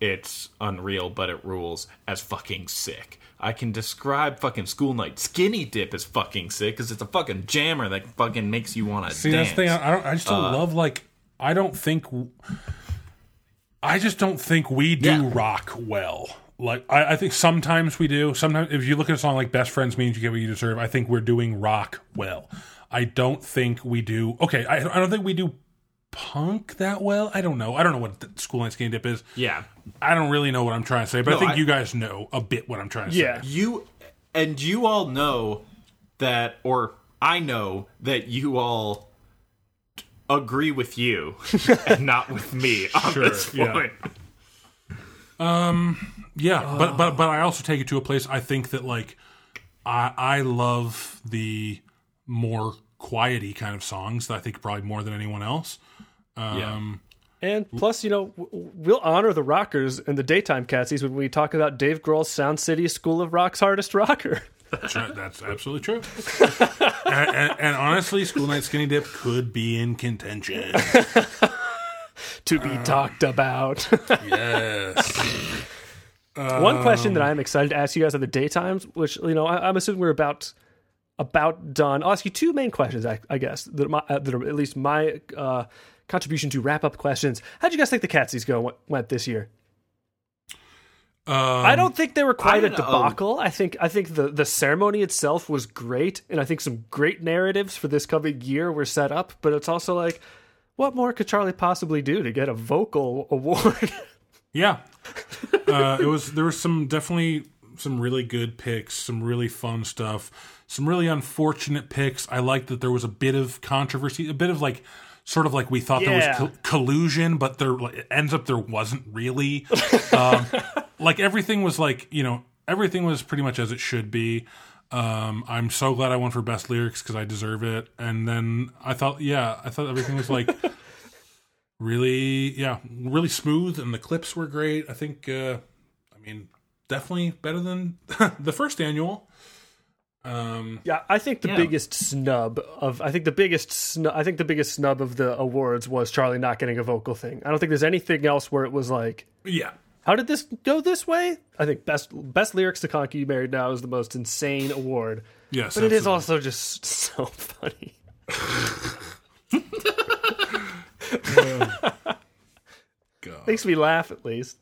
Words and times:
it's 0.00 0.48
unreal, 0.60 1.10
but 1.10 1.28
it 1.30 1.44
rules 1.44 1.86
as 2.08 2.20
fucking 2.20 2.68
sick. 2.68 3.19
I 3.40 3.52
can 3.52 3.72
describe 3.72 4.38
fucking 4.38 4.66
School 4.66 4.92
Night 4.94 5.18
Skinny 5.18 5.64
Dip 5.64 5.94
as 5.94 6.04
fucking 6.04 6.50
sick 6.50 6.76
because 6.76 6.90
it's 6.90 7.00
a 7.02 7.06
fucking 7.06 7.46
jammer 7.46 7.88
that 7.88 8.06
fucking 8.06 8.50
makes 8.50 8.76
you 8.76 8.84
want 8.86 9.08
to 9.08 9.14
See, 9.14 9.30
dance. 9.30 9.48
that's 9.48 9.56
the 9.56 9.62
thing. 9.62 9.70
I 9.70 9.90
don't. 9.92 10.06
I 10.06 10.14
just 10.14 10.26
don't 10.28 10.44
uh, 10.44 10.52
love 10.56 10.74
like. 10.74 11.04
I 11.38 11.54
don't 11.54 11.76
think. 11.76 12.04
I 13.82 13.98
just 13.98 14.18
don't 14.18 14.40
think 14.40 14.70
we 14.70 14.94
do 14.94 15.08
Yeah. 15.08 15.30
rock 15.32 15.72
well. 15.78 16.28
Like 16.58 16.84
I, 16.90 17.12
I 17.12 17.16
think 17.16 17.32
sometimes 17.32 17.98
we 17.98 18.06
do. 18.08 18.34
Sometimes 18.34 18.68
if 18.72 18.84
you 18.84 18.94
look 18.96 19.08
at 19.08 19.14
a 19.14 19.18
song 19.18 19.34
like 19.36 19.50
"Best 19.50 19.70
Friends 19.70 19.96
Means 19.96 20.16
You 20.16 20.22
Get 20.22 20.32
What 20.32 20.40
You 20.40 20.46
Deserve," 20.46 20.76
I 20.78 20.86
think 20.86 21.08
we're 21.08 21.22
doing 21.22 21.58
rock 21.58 22.02
well. 22.14 22.50
I 22.90 23.04
don't 23.04 23.42
think 23.42 23.82
we 23.84 24.02
do. 24.02 24.36
Okay, 24.40 24.66
I, 24.66 24.76
I 24.78 24.98
don't 24.98 25.08
think 25.08 25.24
we 25.24 25.32
do 25.32 25.54
punk 26.10 26.76
that 26.78 27.00
well. 27.02 27.30
I 27.34 27.40
don't 27.40 27.58
know. 27.58 27.74
I 27.76 27.82
don't 27.82 27.92
know 27.92 27.98
what 27.98 28.20
the 28.20 28.30
School 28.36 28.60
Night 28.60 28.72
Skinny 28.72 28.90
Dip 28.90 29.06
is. 29.06 29.22
yeah, 29.36 29.64
I 30.02 30.14
don't 30.14 30.30
really 30.30 30.50
know 30.50 30.64
what 30.64 30.72
I'm 30.74 30.82
trying 30.84 31.04
to 31.06 31.10
say, 31.10 31.22
but 31.22 31.34
I 31.34 31.38
think 31.38 31.52
I- 31.52 31.54
you 31.54 31.66
guys 31.66 31.94
know 31.94 32.28
a 32.32 32.40
bit 32.40 32.68
what 32.68 32.80
I'm 32.80 32.88
trying 32.88 33.10
to 33.10 33.16
Yeah. 33.16 33.40
say. 33.40 33.48
you 33.48 33.86
and 34.34 34.60
you 34.60 34.86
all 34.86 35.06
know 35.08 35.62
that 36.18 36.56
or 36.62 36.94
i 37.22 37.38
know 37.40 37.88
that 38.00 38.28
you 38.28 38.58
all 38.58 39.10
agree 40.28 40.70
with 40.70 40.96
you 40.98 41.34
and 41.86 42.06
not 42.06 42.30
with 42.30 42.52
me 42.54 42.88
on 42.94 43.12
Sure, 43.12 43.28
this 43.28 43.52
yeah. 43.54 43.72
point 43.72 43.92
um, 45.38 45.96
Yeah, 46.36 46.76
but 46.78 46.96
but 46.96 47.16
but 47.16 47.28
I 47.28 47.40
also 47.40 47.62
take 47.64 47.80
it 47.80 47.88
to 47.88 47.96
a 47.96 48.00
place. 48.00 48.26
I 48.28 48.40
think 48.40 48.70
that 48.70 48.84
like 48.84 49.16
I 49.86 50.12
I 50.16 50.40
love 50.42 51.20
the 51.24 51.80
more 52.26 52.74
quiety 52.98 53.52
kind 53.54 53.74
of 53.74 53.82
songs. 53.82 54.26
That 54.26 54.34
I 54.34 54.40
think 54.40 54.60
probably 54.60 54.82
more 54.82 55.02
than 55.02 55.14
anyone 55.14 55.42
else. 55.42 55.78
Um, 56.40 57.00
And 57.42 57.70
plus, 57.72 58.04
you 58.04 58.10
know, 58.10 58.26
w- 58.36 58.50
w- 58.50 58.70
we'll 58.74 59.00
honor 59.00 59.32
the 59.32 59.42
rockers 59.42 59.98
and 59.98 60.18
the 60.18 60.22
daytime 60.22 60.66
catsies 60.66 61.02
when 61.02 61.14
we 61.14 61.28
talk 61.28 61.54
about 61.54 61.78
Dave 61.78 62.02
Grohl's 62.02 62.28
Sound 62.30 62.60
City 62.60 62.86
School 62.88 63.22
of 63.22 63.32
Rock's 63.32 63.60
hardest 63.60 63.94
rocker. 63.94 64.42
Sure, 64.86 65.08
that's 65.08 65.42
absolutely 65.42 65.80
true. 65.80 66.00
and, 67.04 67.28
and, 67.34 67.56
and 67.58 67.76
honestly, 67.76 68.24
School 68.24 68.46
Night 68.46 68.62
Skinny 68.62 68.86
Dip 68.86 69.04
could 69.04 69.52
be 69.52 69.76
in 69.76 69.96
contention. 69.96 70.72
to 72.44 72.60
be 72.60 72.78
talked 72.84 73.24
about. 73.24 73.88
yes. 74.24 75.66
One 76.36 76.82
question 76.82 77.14
that 77.14 77.22
I'm 77.24 77.40
excited 77.40 77.70
to 77.70 77.76
ask 77.76 77.96
you 77.96 78.02
guys 78.04 78.14
at 78.14 78.20
the 78.20 78.28
daytimes, 78.28 78.84
which 78.94 79.16
you 79.16 79.34
know 79.34 79.44
I, 79.46 79.68
I'm 79.68 79.76
assuming 79.76 80.00
we're 80.00 80.10
about 80.10 80.52
about 81.18 81.74
done. 81.74 82.02
I'll 82.04 82.12
ask 82.12 82.24
you 82.24 82.30
two 82.30 82.52
main 82.52 82.70
questions, 82.70 83.04
I, 83.04 83.18
I 83.28 83.38
guess, 83.38 83.64
that, 83.64 83.86
are 83.86 83.88
my, 83.88 84.02
uh, 84.08 84.20
that 84.20 84.32
are 84.32 84.46
at 84.48 84.54
least 84.54 84.76
my 84.76 85.20
uh, 85.36 85.64
contribution 86.10 86.50
to 86.50 86.60
wrap 86.60 86.84
up 86.84 86.98
questions. 86.98 87.40
How'd 87.60 87.72
you 87.72 87.78
guys 87.78 87.88
think 87.88 88.02
the 88.02 88.08
Catsies 88.08 88.44
go 88.44 88.74
went, 88.88 89.08
this 89.08 89.26
year? 89.26 89.48
Um, 91.26 91.36
I 91.36 91.76
don't 91.76 91.94
think 91.94 92.14
they 92.14 92.24
were 92.24 92.34
quite 92.34 92.64
a 92.64 92.70
debacle. 92.70 93.38
I 93.38 93.50
think 93.50 93.76
I 93.80 93.88
think 93.88 94.14
the 94.14 94.28
the 94.28 94.44
ceremony 94.44 95.02
itself 95.02 95.48
was 95.48 95.66
great, 95.66 96.22
and 96.28 96.40
I 96.40 96.44
think 96.44 96.60
some 96.60 96.84
great 96.90 97.22
narratives 97.22 97.76
for 97.76 97.88
this 97.88 98.04
coming 98.04 98.40
year 98.40 98.72
were 98.72 98.84
set 98.84 99.12
up. 99.12 99.34
But 99.40 99.52
it's 99.52 99.68
also 99.68 99.94
like, 99.94 100.20
what 100.76 100.96
more 100.96 101.12
could 101.12 101.28
Charlie 101.28 101.52
possibly 101.52 102.02
do 102.02 102.22
to 102.22 102.32
get 102.32 102.48
a 102.48 102.54
vocal 102.54 103.28
award? 103.30 103.92
Yeah, 104.52 104.78
uh, 105.68 105.98
it 106.00 106.06
was. 106.06 106.32
There 106.32 106.44
was 106.44 106.58
some 106.60 106.88
definitely 106.88 107.44
some 107.76 108.00
really 108.00 108.24
good 108.24 108.58
picks, 108.58 108.94
some 108.94 109.22
really 109.22 109.48
fun 109.48 109.84
stuff, 109.84 110.64
some 110.66 110.88
really 110.88 111.06
unfortunate 111.06 111.88
picks. 111.88 112.26
I 112.30 112.40
liked 112.40 112.66
that 112.68 112.80
there 112.80 112.90
was 112.90 113.04
a 113.04 113.08
bit 113.08 113.34
of 113.34 113.60
controversy, 113.60 114.28
a 114.28 114.34
bit 114.34 114.50
of 114.50 114.60
like, 114.60 114.82
sort 115.24 115.46
of 115.46 115.54
like 115.54 115.70
we 115.70 115.80
thought 115.80 116.02
there 116.04 116.16
was 116.16 116.36
col- 116.36 116.52
collusion, 116.62 117.36
but 117.36 117.58
there 117.58 117.76
it 117.90 118.06
ends 118.10 118.34
up 118.34 118.46
there 118.46 118.58
wasn't 118.58 119.04
really. 119.12 119.66
um, 120.16 120.46
like 120.98 121.20
everything 121.20 121.62
was 121.62 121.78
like 121.78 122.06
you 122.10 122.22
know 122.22 122.44
everything 122.68 123.04
was 123.04 123.22
pretty 123.22 123.42
much 123.42 123.58
as 123.58 123.72
it 123.72 123.80
should 123.80 124.10
be. 124.10 124.46
Um, 124.92 125.44
I'm 125.46 125.70
so 125.70 125.94
glad 125.94 126.10
I 126.10 126.16
won 126.16 126.32
for 126.32 126.42
best 126.42 126.68
lyrics 126.68 127.00
because 127.00 127.14
I 127.14 127.24
deserve 127.24 127.62
it. 127.62 127.88
And 127.96 128.26
then 128.26 128.70
I 128.84 128.92
thought, 128.92 129.20
yeah, 129.20 129.60
I 129.64 129.70
thought 129.70 129.88
everything 129.88 130.16
was 130.16 130.28
like 130.28 130.50
really 131.80 132.52
yeah 132.60 132.78
really 133.02 133.28
smooth 133.28 133.78
and 133.78 133.92
the 133.92 133.98
clips 133.98 134.36
were 134.36 134.46
great 134.46 134.84
i 134.88 134.92
think 134.92 135.28
uh 135.28 135.56
i 136.14 136.18
mean 136.20 136.48
definitely 136.88 137.30
better 137.30 137.58
than 137.58 137.96
the 138.38 138.52
first 138.52 138.80
annual 138.80 139.28
um 140.24 140.80
Yeah, 140.84 141.00
I 141.08 141.18
think 141.18 141.40
the 141.40 141.48
Yeah. 141.48 141.56
biggest 141.56 141.94
snub 141.94 142.60
of 142.78 143.00
I 143.00 143.10
think 143.10 143.24
the 143.24 143.32
biggest 143.32 143.72
snub 143.72 144.12
I 144.14 144.22
think 144.22 144.36
the 144.38 144.44
biggest 144.44 144.74
snub 144.74 145.00
of 145.00 145.16
the 145.16 145.36
awards 145.38 145.88
was 145.88 146.10
Charlie 146.10 146.38
not 146.38 146.58
getting 146.58 146.78
a 146.78 146.82
vocal 146.82 147.14
thing. 147.14 147.42
I 147.44 147.50
don't 147.50 147.58
think 147.58 147.70
there's 147.70 147.82
anything 147.82 148.26
else 148.26 148.52
where 148.52 148.64
it 148.64 148.72
was 148.72 148.90
like, 148.90 149.26
yeah 149.44 149.70
how 150.02 150.16
did 150.16 150.26
this 150.26 150.42
go 150.64 150.80
this 150.80 151.06
way? 151.06 151.36
I 151.58 151.66
think 151.66 151.84
best 151.84 152.10
best 152.12 152.54
lyrics 152.54 152.80
to 152.80 152.88
Conky 152.88 153.24
Married 153.24 153.50
Now 153.50 153.70
is 153.70 153.80
the 153.82 153.88
most 153.88 154.14
insane 154.14 154.70
award, 154.72 155.22
yes 155.50 155.74
but 155.74 155.84
it 155.84 155.92
is 155.92 156.06
also 156.06 156.38
just 156.38 156.84
so 156.86 157.26
funny. 157.26 157.94
God. 163.22 163.46
Makes 163.46 163.64
me 163.66 163.74
laugh 163.74 164.10
at 164.10 164.24
least. 164.24 164.56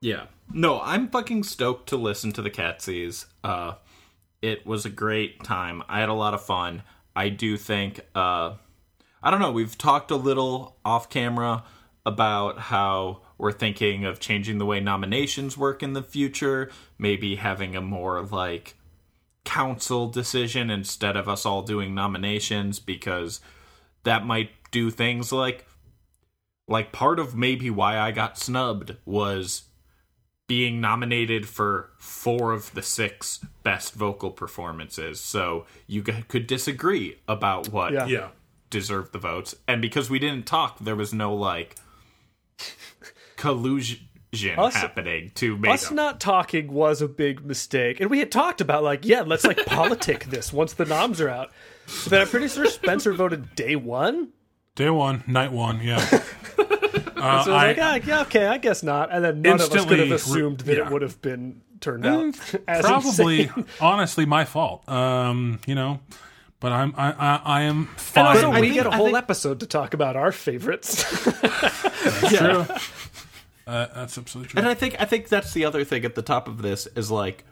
Yeah. 0.00 0.26
No, 0.52 0.80
I'm 0.80 1.08
fucking 1.08 1.44
stoked 1.44 1.88
to 1.88 1.96
listen 1.96 2.32
to 2.32 2.42
the 2.42 2.50
Catsies. 2.50 3.26
Uh 3.42 3.74
it 4.42 4.66
was 4.66 4.84
a 4.84 4.90
great 4.90 5.42
time. 5.42 5.82
I 5.88 6.00
had 6.00 6.10
a 6.10 6.14
lot 6.14 6.34
of 6.34 6.44
fun. 6.44 6.82
I 7.16 7.28
do 7.30 7.56
think 7.56 8.00
uh 8.14 8.54
I 9.22 9.30
don't 9.30 9.40
know, 9.40 9.52
we've 9.52 9.78
talked 9.78 10.10
a 10.10 10.16
little 10.16 10.76
off 10.84 11.08
camera 11.08 11.64
about 12.04 12.58
how 12.58 13.22
we're 13.38 13.52
thinking 13.52 14.04
of 14.04 14.20
changing 14.20 14.58
the 14.58 14.66
way 14.66 14.80
nominations 14.80 15.56
work 15.56 15.82
in 15.82 15.94
the 15.94 16.02
future, 16.02 16.70
maybe 16.98 17.36
having 17.36 17.74
a 17.74 17.80
more 17.80 18.22
like 18.22 18.74
council 19.44 20.08
decision 20.08 20.70
instead 20.70 21.16
of 21.16 21.28
us 21.28 21.44
all 21.46 21.62
doing 21.62 21.94
nominations 21.94 22.80
because 22.80 23.40
that 24.02 24.26
might 24.26 24.50
do 24.70 24.90
things 24.90 25.32
like 25.32 25.66
like 26.66 26.92
part 26.92 27.18
of 27.18 27.34
maybe 27.34 27.70
why 27.70 27.98
I 27.98 28.10
got 28.10 28.38
snubbed 28.38 28.96
was 29.04 29.64
being 30.46 30.80
nominated 30.80 31.48
for 31.48 31.90
four 31.98 32.52
of 32.52 32.72
the 32.74 32.82
six 32.82 33.38
best 33.62 33.94
vocal 33.94 34.30
performances. 34.30 35.18
So 35.20 35.64
you 35.86 36.02
g- 36.02 36.24
could 36.28 36.46
disagree 36.46 37.16
about 37.26 37.68
what 37.68 37.92
Yeah. 37.92 38.06
yeah 38.06 38.28
deserved 38.70 39.12
the 39.12 39.18
votes, 39.18 39.54
and 39.68 39.80
because 39.80 40.10
we 40.10 40.18
didn't 40.18 40.46
talk, 40.46 40.78
there 40.80 40.96
was 40.96 41.14
no 41.14 41.34
like 41.34 41.76
collusion 43.36 44.00
Us- 44.58 44.74
happening 44.74 45.30
to 45.36 45.56
make 45.56 45.70
Us 45.72 45.90
not 45.90 46.20
talking 46.20 46.72
was 46.72 47.00
a 47.00 47.08
big 47.08 47.44
mistake, 47.44 48.00
and 48.00 48.10
we 48.10 48.18
had 48.18 48.32
talked 48.32 48.60
about 48.60 48.82
like, 48.82 49.04
yeah, 49.04 49.22
let's 49.22 49.44
like 49.44 49.64
politic 49.66 50.24
this 50.30 50.52
once 50.52 50.72
the 50.74 50.84
noms 50.84 51.20
are 51.20 51.28
out. 51.28 51.52
But 52.08 52.20
I'm 52.22 52.28
pretty 52.28 52.48
sure 52.48 52.66
Spencer 52.66 53.12
voted 53.12 53.54
day 53.54 53.76
one. 53.76 54.30
day 54.74 54.90
one 54.90 55.22
night 55.26 55.52
one 55.52 55.80
yeah 55.82 56.04
uh, 57.24 57.44
So 57.44 57.52
I 57.54 57.68
was 57.68 57.76
like, 57.76 57.78
ah, 58.04 58.06
yeah, 58.06 58.20
okay, 58.22 58.46
I 58.46 58.58
guess 58.58 58.82
not. 58.82 59.12
And 59.12 59.24
then 59.24 59.42
none 59.42 59.60
of 59.60 59.72
us 59.72 59.84
could 59.84 59.98
have 59.98 60.10
assumed 60.12 60.60
that 60.60 60.76
yeah. 60.76 60.86
it 60.86 60.90
would 60.92 61.02
have 61.02 61.20
been 61.22 61.60
turned 61.80 62.06
out 62.06 62.34
as 62.68 62.84
probably 62.84 63.42
insane. 63.42 63.66
honestly 63.80 64.24
my 64.24 64.46
fault 64.46 64.88
um 64.88 65.58
you 65.66 65.74
know 65.74 66.00
but 66.60 66.72
i'm 66.72 66.94
i 66.96 67.12
i, 67.12 67.40
I 67.44 67.60
am 67.62 67.90
And 68.16 68.26
also, 68.26 68.58
we 68.58 68.70
get 68.70 68.86
a 68.86 68.90
whole 68.90 69.06
think- 69.06 69.18
episode 69.18 69.60
to 69.60 69.66
talk 69.66 69.92
about 69.92 70.16
our 70.16 70.32
favorites. 70.32 71.02
that's 71.42 72.38
true 72.38 72.64
uh, 73.66 73.86
that's 73.94 74.16
absolutely 74.16 74.50
true 74.50 74.58
And 74.58 74.68
I 74.68 74.72
think 74.74 74.96
I 74.98 75.04
think 75.04 75.28
that's 75.28 75.52
the 75.52 75.64
other 75.66 75.84
thing 75.84 76.04
at 76.06 76.14
the 76.14 76.22
top 76.22 76.48
of 76.48 76.62
this 76.62 76.86
is 76.96 77.10
like 77.10 77.44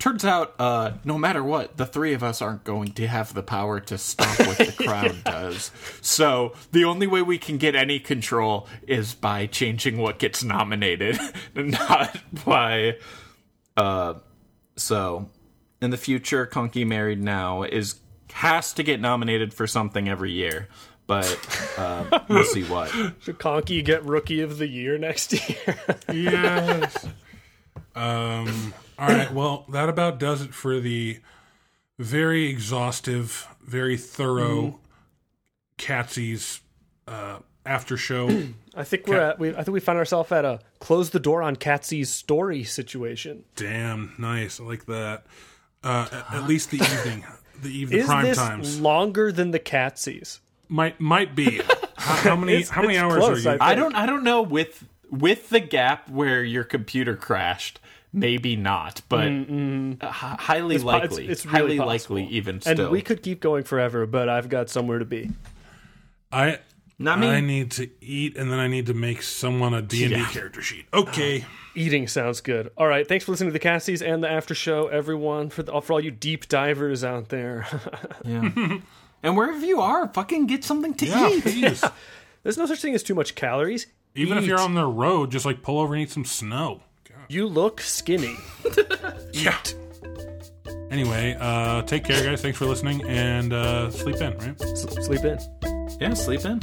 turns 0.00 0.24
out 0.24 0.54
uh 0.58 0.92
no 1.04 1.16
matter 1.16 1.44
what 1.44 1.76
the 1.76 1.86
three 1.86 2.12
of 2.14 2.22
us 2.24 2.42
aren't 2.42 2.64
going 2.64 2.90
to 2.92 3.06
have 3.06 3.32
the 3.34 3.42
power 3.42 3.78
to 3.78 3.96
stop 3.96 4.36
what 4.40 4.58
the 4.58 4.72
crowd 4.84 5.22
does. 5.22 5.70
So 6.00 6.54
the 6.72 6.84
only 6.84 7.06
way 7.06 7.22
we 7.22 7.38
can 7.38 7.58
get 7.58 7.76
any 7.76 8.00
control 8.00 8.66
is 8.88 9.14
by 9.14 9.46
changing 9.46 9.98
what 9.98 10.18
gets 10.18 10.42
nominated, 10.42 11.18
not 11.54 12.18
by 12.44 12.96
uh 13.76 14.14
so 14.76 15.28
in 15.80 15.90
the 15.90 15.96
future 15.96 16.46
Conky 16.46 16.84
Married 16.84 17.22
Now 17.22 17.62
is 17.62 18.00
has 18.32 18.72
to 18.74 18.82
get 18.82 19.00
nominated 19.00 19.52
for 19.54 19.66
something 19.66 20.08
every 20.08 20.32
year. 20.32 20.68
But 21.06 21.36
uh, 21.76 22.20
we'll 22.28 22.44
see 22.44 22.62
what. 22.62 22.88
Should 23.20 23.40
Conky 23.40 23.82
get 23.82 24.04
Rookie 24.04 24.42
of 24.42 24.58
the 24.58 24.68
Year 24.68 24.96
next 24.96 25.32
year? 25.32 25.74
yes. 26.12 27.04
Um. 27.96 28.72
All 29.00 29.08
right. 29.08 29.32
Well, 29.32 29.64
that 29.70 29.88
about 29.88 30.18
does 30.20 30.42
it 30.42 30.52
for 30.54 30.78
the 30.78 31.18
very 31.98 32.46
exhaustive, 32.48 33.48
very 33.62 33.96
thorough 33.96 34.78
Catsy's 35.78 36.60
uh, 37.08 37.38
after 37.64 37.96
show. 37.96 38.28
I 38.74 38.84
think 38.84 39.06
we're 39.06 39.20
at. 39.20 39.38
We, 39.38 39.50
I 39.50 39.62
think 39.62 39.70
we 39.70 39.80
found 39.80 39.98
ourselves 39.98 40.30
at 40.32 40.44
a 40.44 40.60
close 40.78 41.10
the 41.10 41.20
door 41.20 41.42
on 41.42 41.56
Catsy's 41.56 42.10
story 42.10 42.62
situation. 42.64 43.44
Damn, 43.56 44.14
nice. 44.18 44.60
I 44.60 44.64
like 44.64 44.86
that. 44.86 45.24
Uh, 45.82 46.08
at, 46.12 46.34
at 46.42 46.46
least 46.48 46.70
the 46.70 46.76
evening, 46.76 47.24
the 47.62 47.70
evening 47.70 48.00
Is 48.00 48.06
prime 48.06 48.24
this 48.24 48.36
times 48.36 48.80
longer 48.80 49.32
than 49.32 49.50
the 49.50 49.58
Catsy's? 49.58 50.40
might 50.68 51.00
might 51.00 51.34
be. 51.34 51.60
How, 51.96 52.14
how 52.16 52.36
many 52.36 52.52
It's- 52.52 52.68
how 52.70 52.82
many 52.82 52.94
it's 52.94 53.02
hours 53.02 53.18
close, 53.24 53.46
are 53.46 53.52
you? 53.54 53.58
I 53.60 53.70
I 53.72 53.74
don't 53.74 53.94
I 53.94 54.06
don't 54.06 54.24
know 54.24 54.42
with 54.42 54.86
with 55.10 55.48
the 55.48 55.60
gap 55.60 56.08
where 56.08 56.44
your 56.44 56.64
computer 56.64 57.16
crashed. 57.16 57.80
Maybe 58.12 58.56
not, 58.56 59.02
but 59.08 59.28
uh, 59.28 60.10
hi- 60.10 60.36
highly 60.38 60.74
it's- 60.76 60.84
likely. 60.84 61.28
it's 61.28 61.46
really 61.46 61.76
highly 61.76 61.78
possible. 61.78 62.16
likely, 62.16 62.36
even 62.36 62.60
still. 62.60 62.80
And 62.86 62.90
we 62.90 63.02
could 63.02 63.22
keep 63.22 63.40
going 63.40 63.62
forever, 63.64 64.04
but 64.06 64.28
I've 64.28 64.48
got 64.48 64.68
somewhere 64.68 64.98
to 64.98 65.04
be. 65.04 65.30
I 66.32 66.58
Not 66.98 67.18
me. 67.20 67.28
I 67.28 67.40
need 67.40 67.70
to 67.72 67.88
eat, 68.00 68.36
and 68.36 68.50
then 68.50 68.58
I 68.58 68.66
need 68.66 68.86
to 68.86 68.94
make 68.94 69.22
someone 69.22 69.74
a 69.74 69.82
D 69.82 70.04
and 70.04 70.14
D 70.14 70.24
character 70.32 70.60
sheet. 70.60 70.86
Okay. 70.92 71.44
Eating 71.76 72.08
sounds 72.08 72.40
good. 72.40 72.72
All 72.76 72.88
right, 72.88 73.06
thanks 73.06 73.24
for 73.24 73.30
listening 73.30 73.52
to 73.52 73.58
the 73.58 73.64
Catsies 73.64 74.04
and 74.04 74.24
the 74.24 74.28
after 74.28 74.56
show, 74.56 74.88
everyone. 74.88 75.48
For 75.50 75.62
the, 75.62 75.80
for 75.80 75.92
all 75.92 76.00
you 76.00 76.10
deep 76.10 76.48
divers 76.48 77.04
out 77.04 77.28
there, 77.28 77.64
Yeah. 78.24 78.78
and 79.22 79.36
wherever 79.36 79.64
you 79.64 79.80
are, 79.80 80.08
fucking 80.12 80.46
get 80.48 80.64
something 80.64 80.94
to 80.94 81.06
Yeah, 81.06 81.28
eat. 81.28 81.42
please. 81.42 81.84
there's 82.42 82.58
no 82.58 82.66
such 82.66 82.82
thing 82.82 82.94
as 82.96 83.04
too 83.04 83.14
much 83.14 83.36
calories. 83.36 83.86
Even 84.16 84.36
if 84.36 84.44
you're 84.46 84.58
on 84.58 84.74
the 84.74 84.84
road, 84.86 85.30
just 85.30 85.46
like 85.46 85.62
pull 85.62 85.78
over 85.78 85.94
and 85.94 86.02
eat 86.02 86.10
some 86.10 86.24
snow. 86.24 86.82
You 87.30 87.46
look 87.46 87.80
skinny. 87.80 88.34
Yeah. 89.32 89.56
Anyway, 90.90 91.36
uh, 91.38 91.82
take 91.82 92.02
care, 92.02 92.24
guys. 92.24 92.42
Thanks 92.42 92.58
for 92.58 92.66
listening, 92.66 93.00
and 93.06 93.52
uh, 93.52 93.88
sleep 93.92 94.16
in. 94.16 94.36
Right. 94.36 94.60
S- 94.60 95.06
sleep 95.06 95.24
in. 95.24 95.38
Yeah, 96.00 96.14
sleep 96.14 96.44
in. 96.44 96.58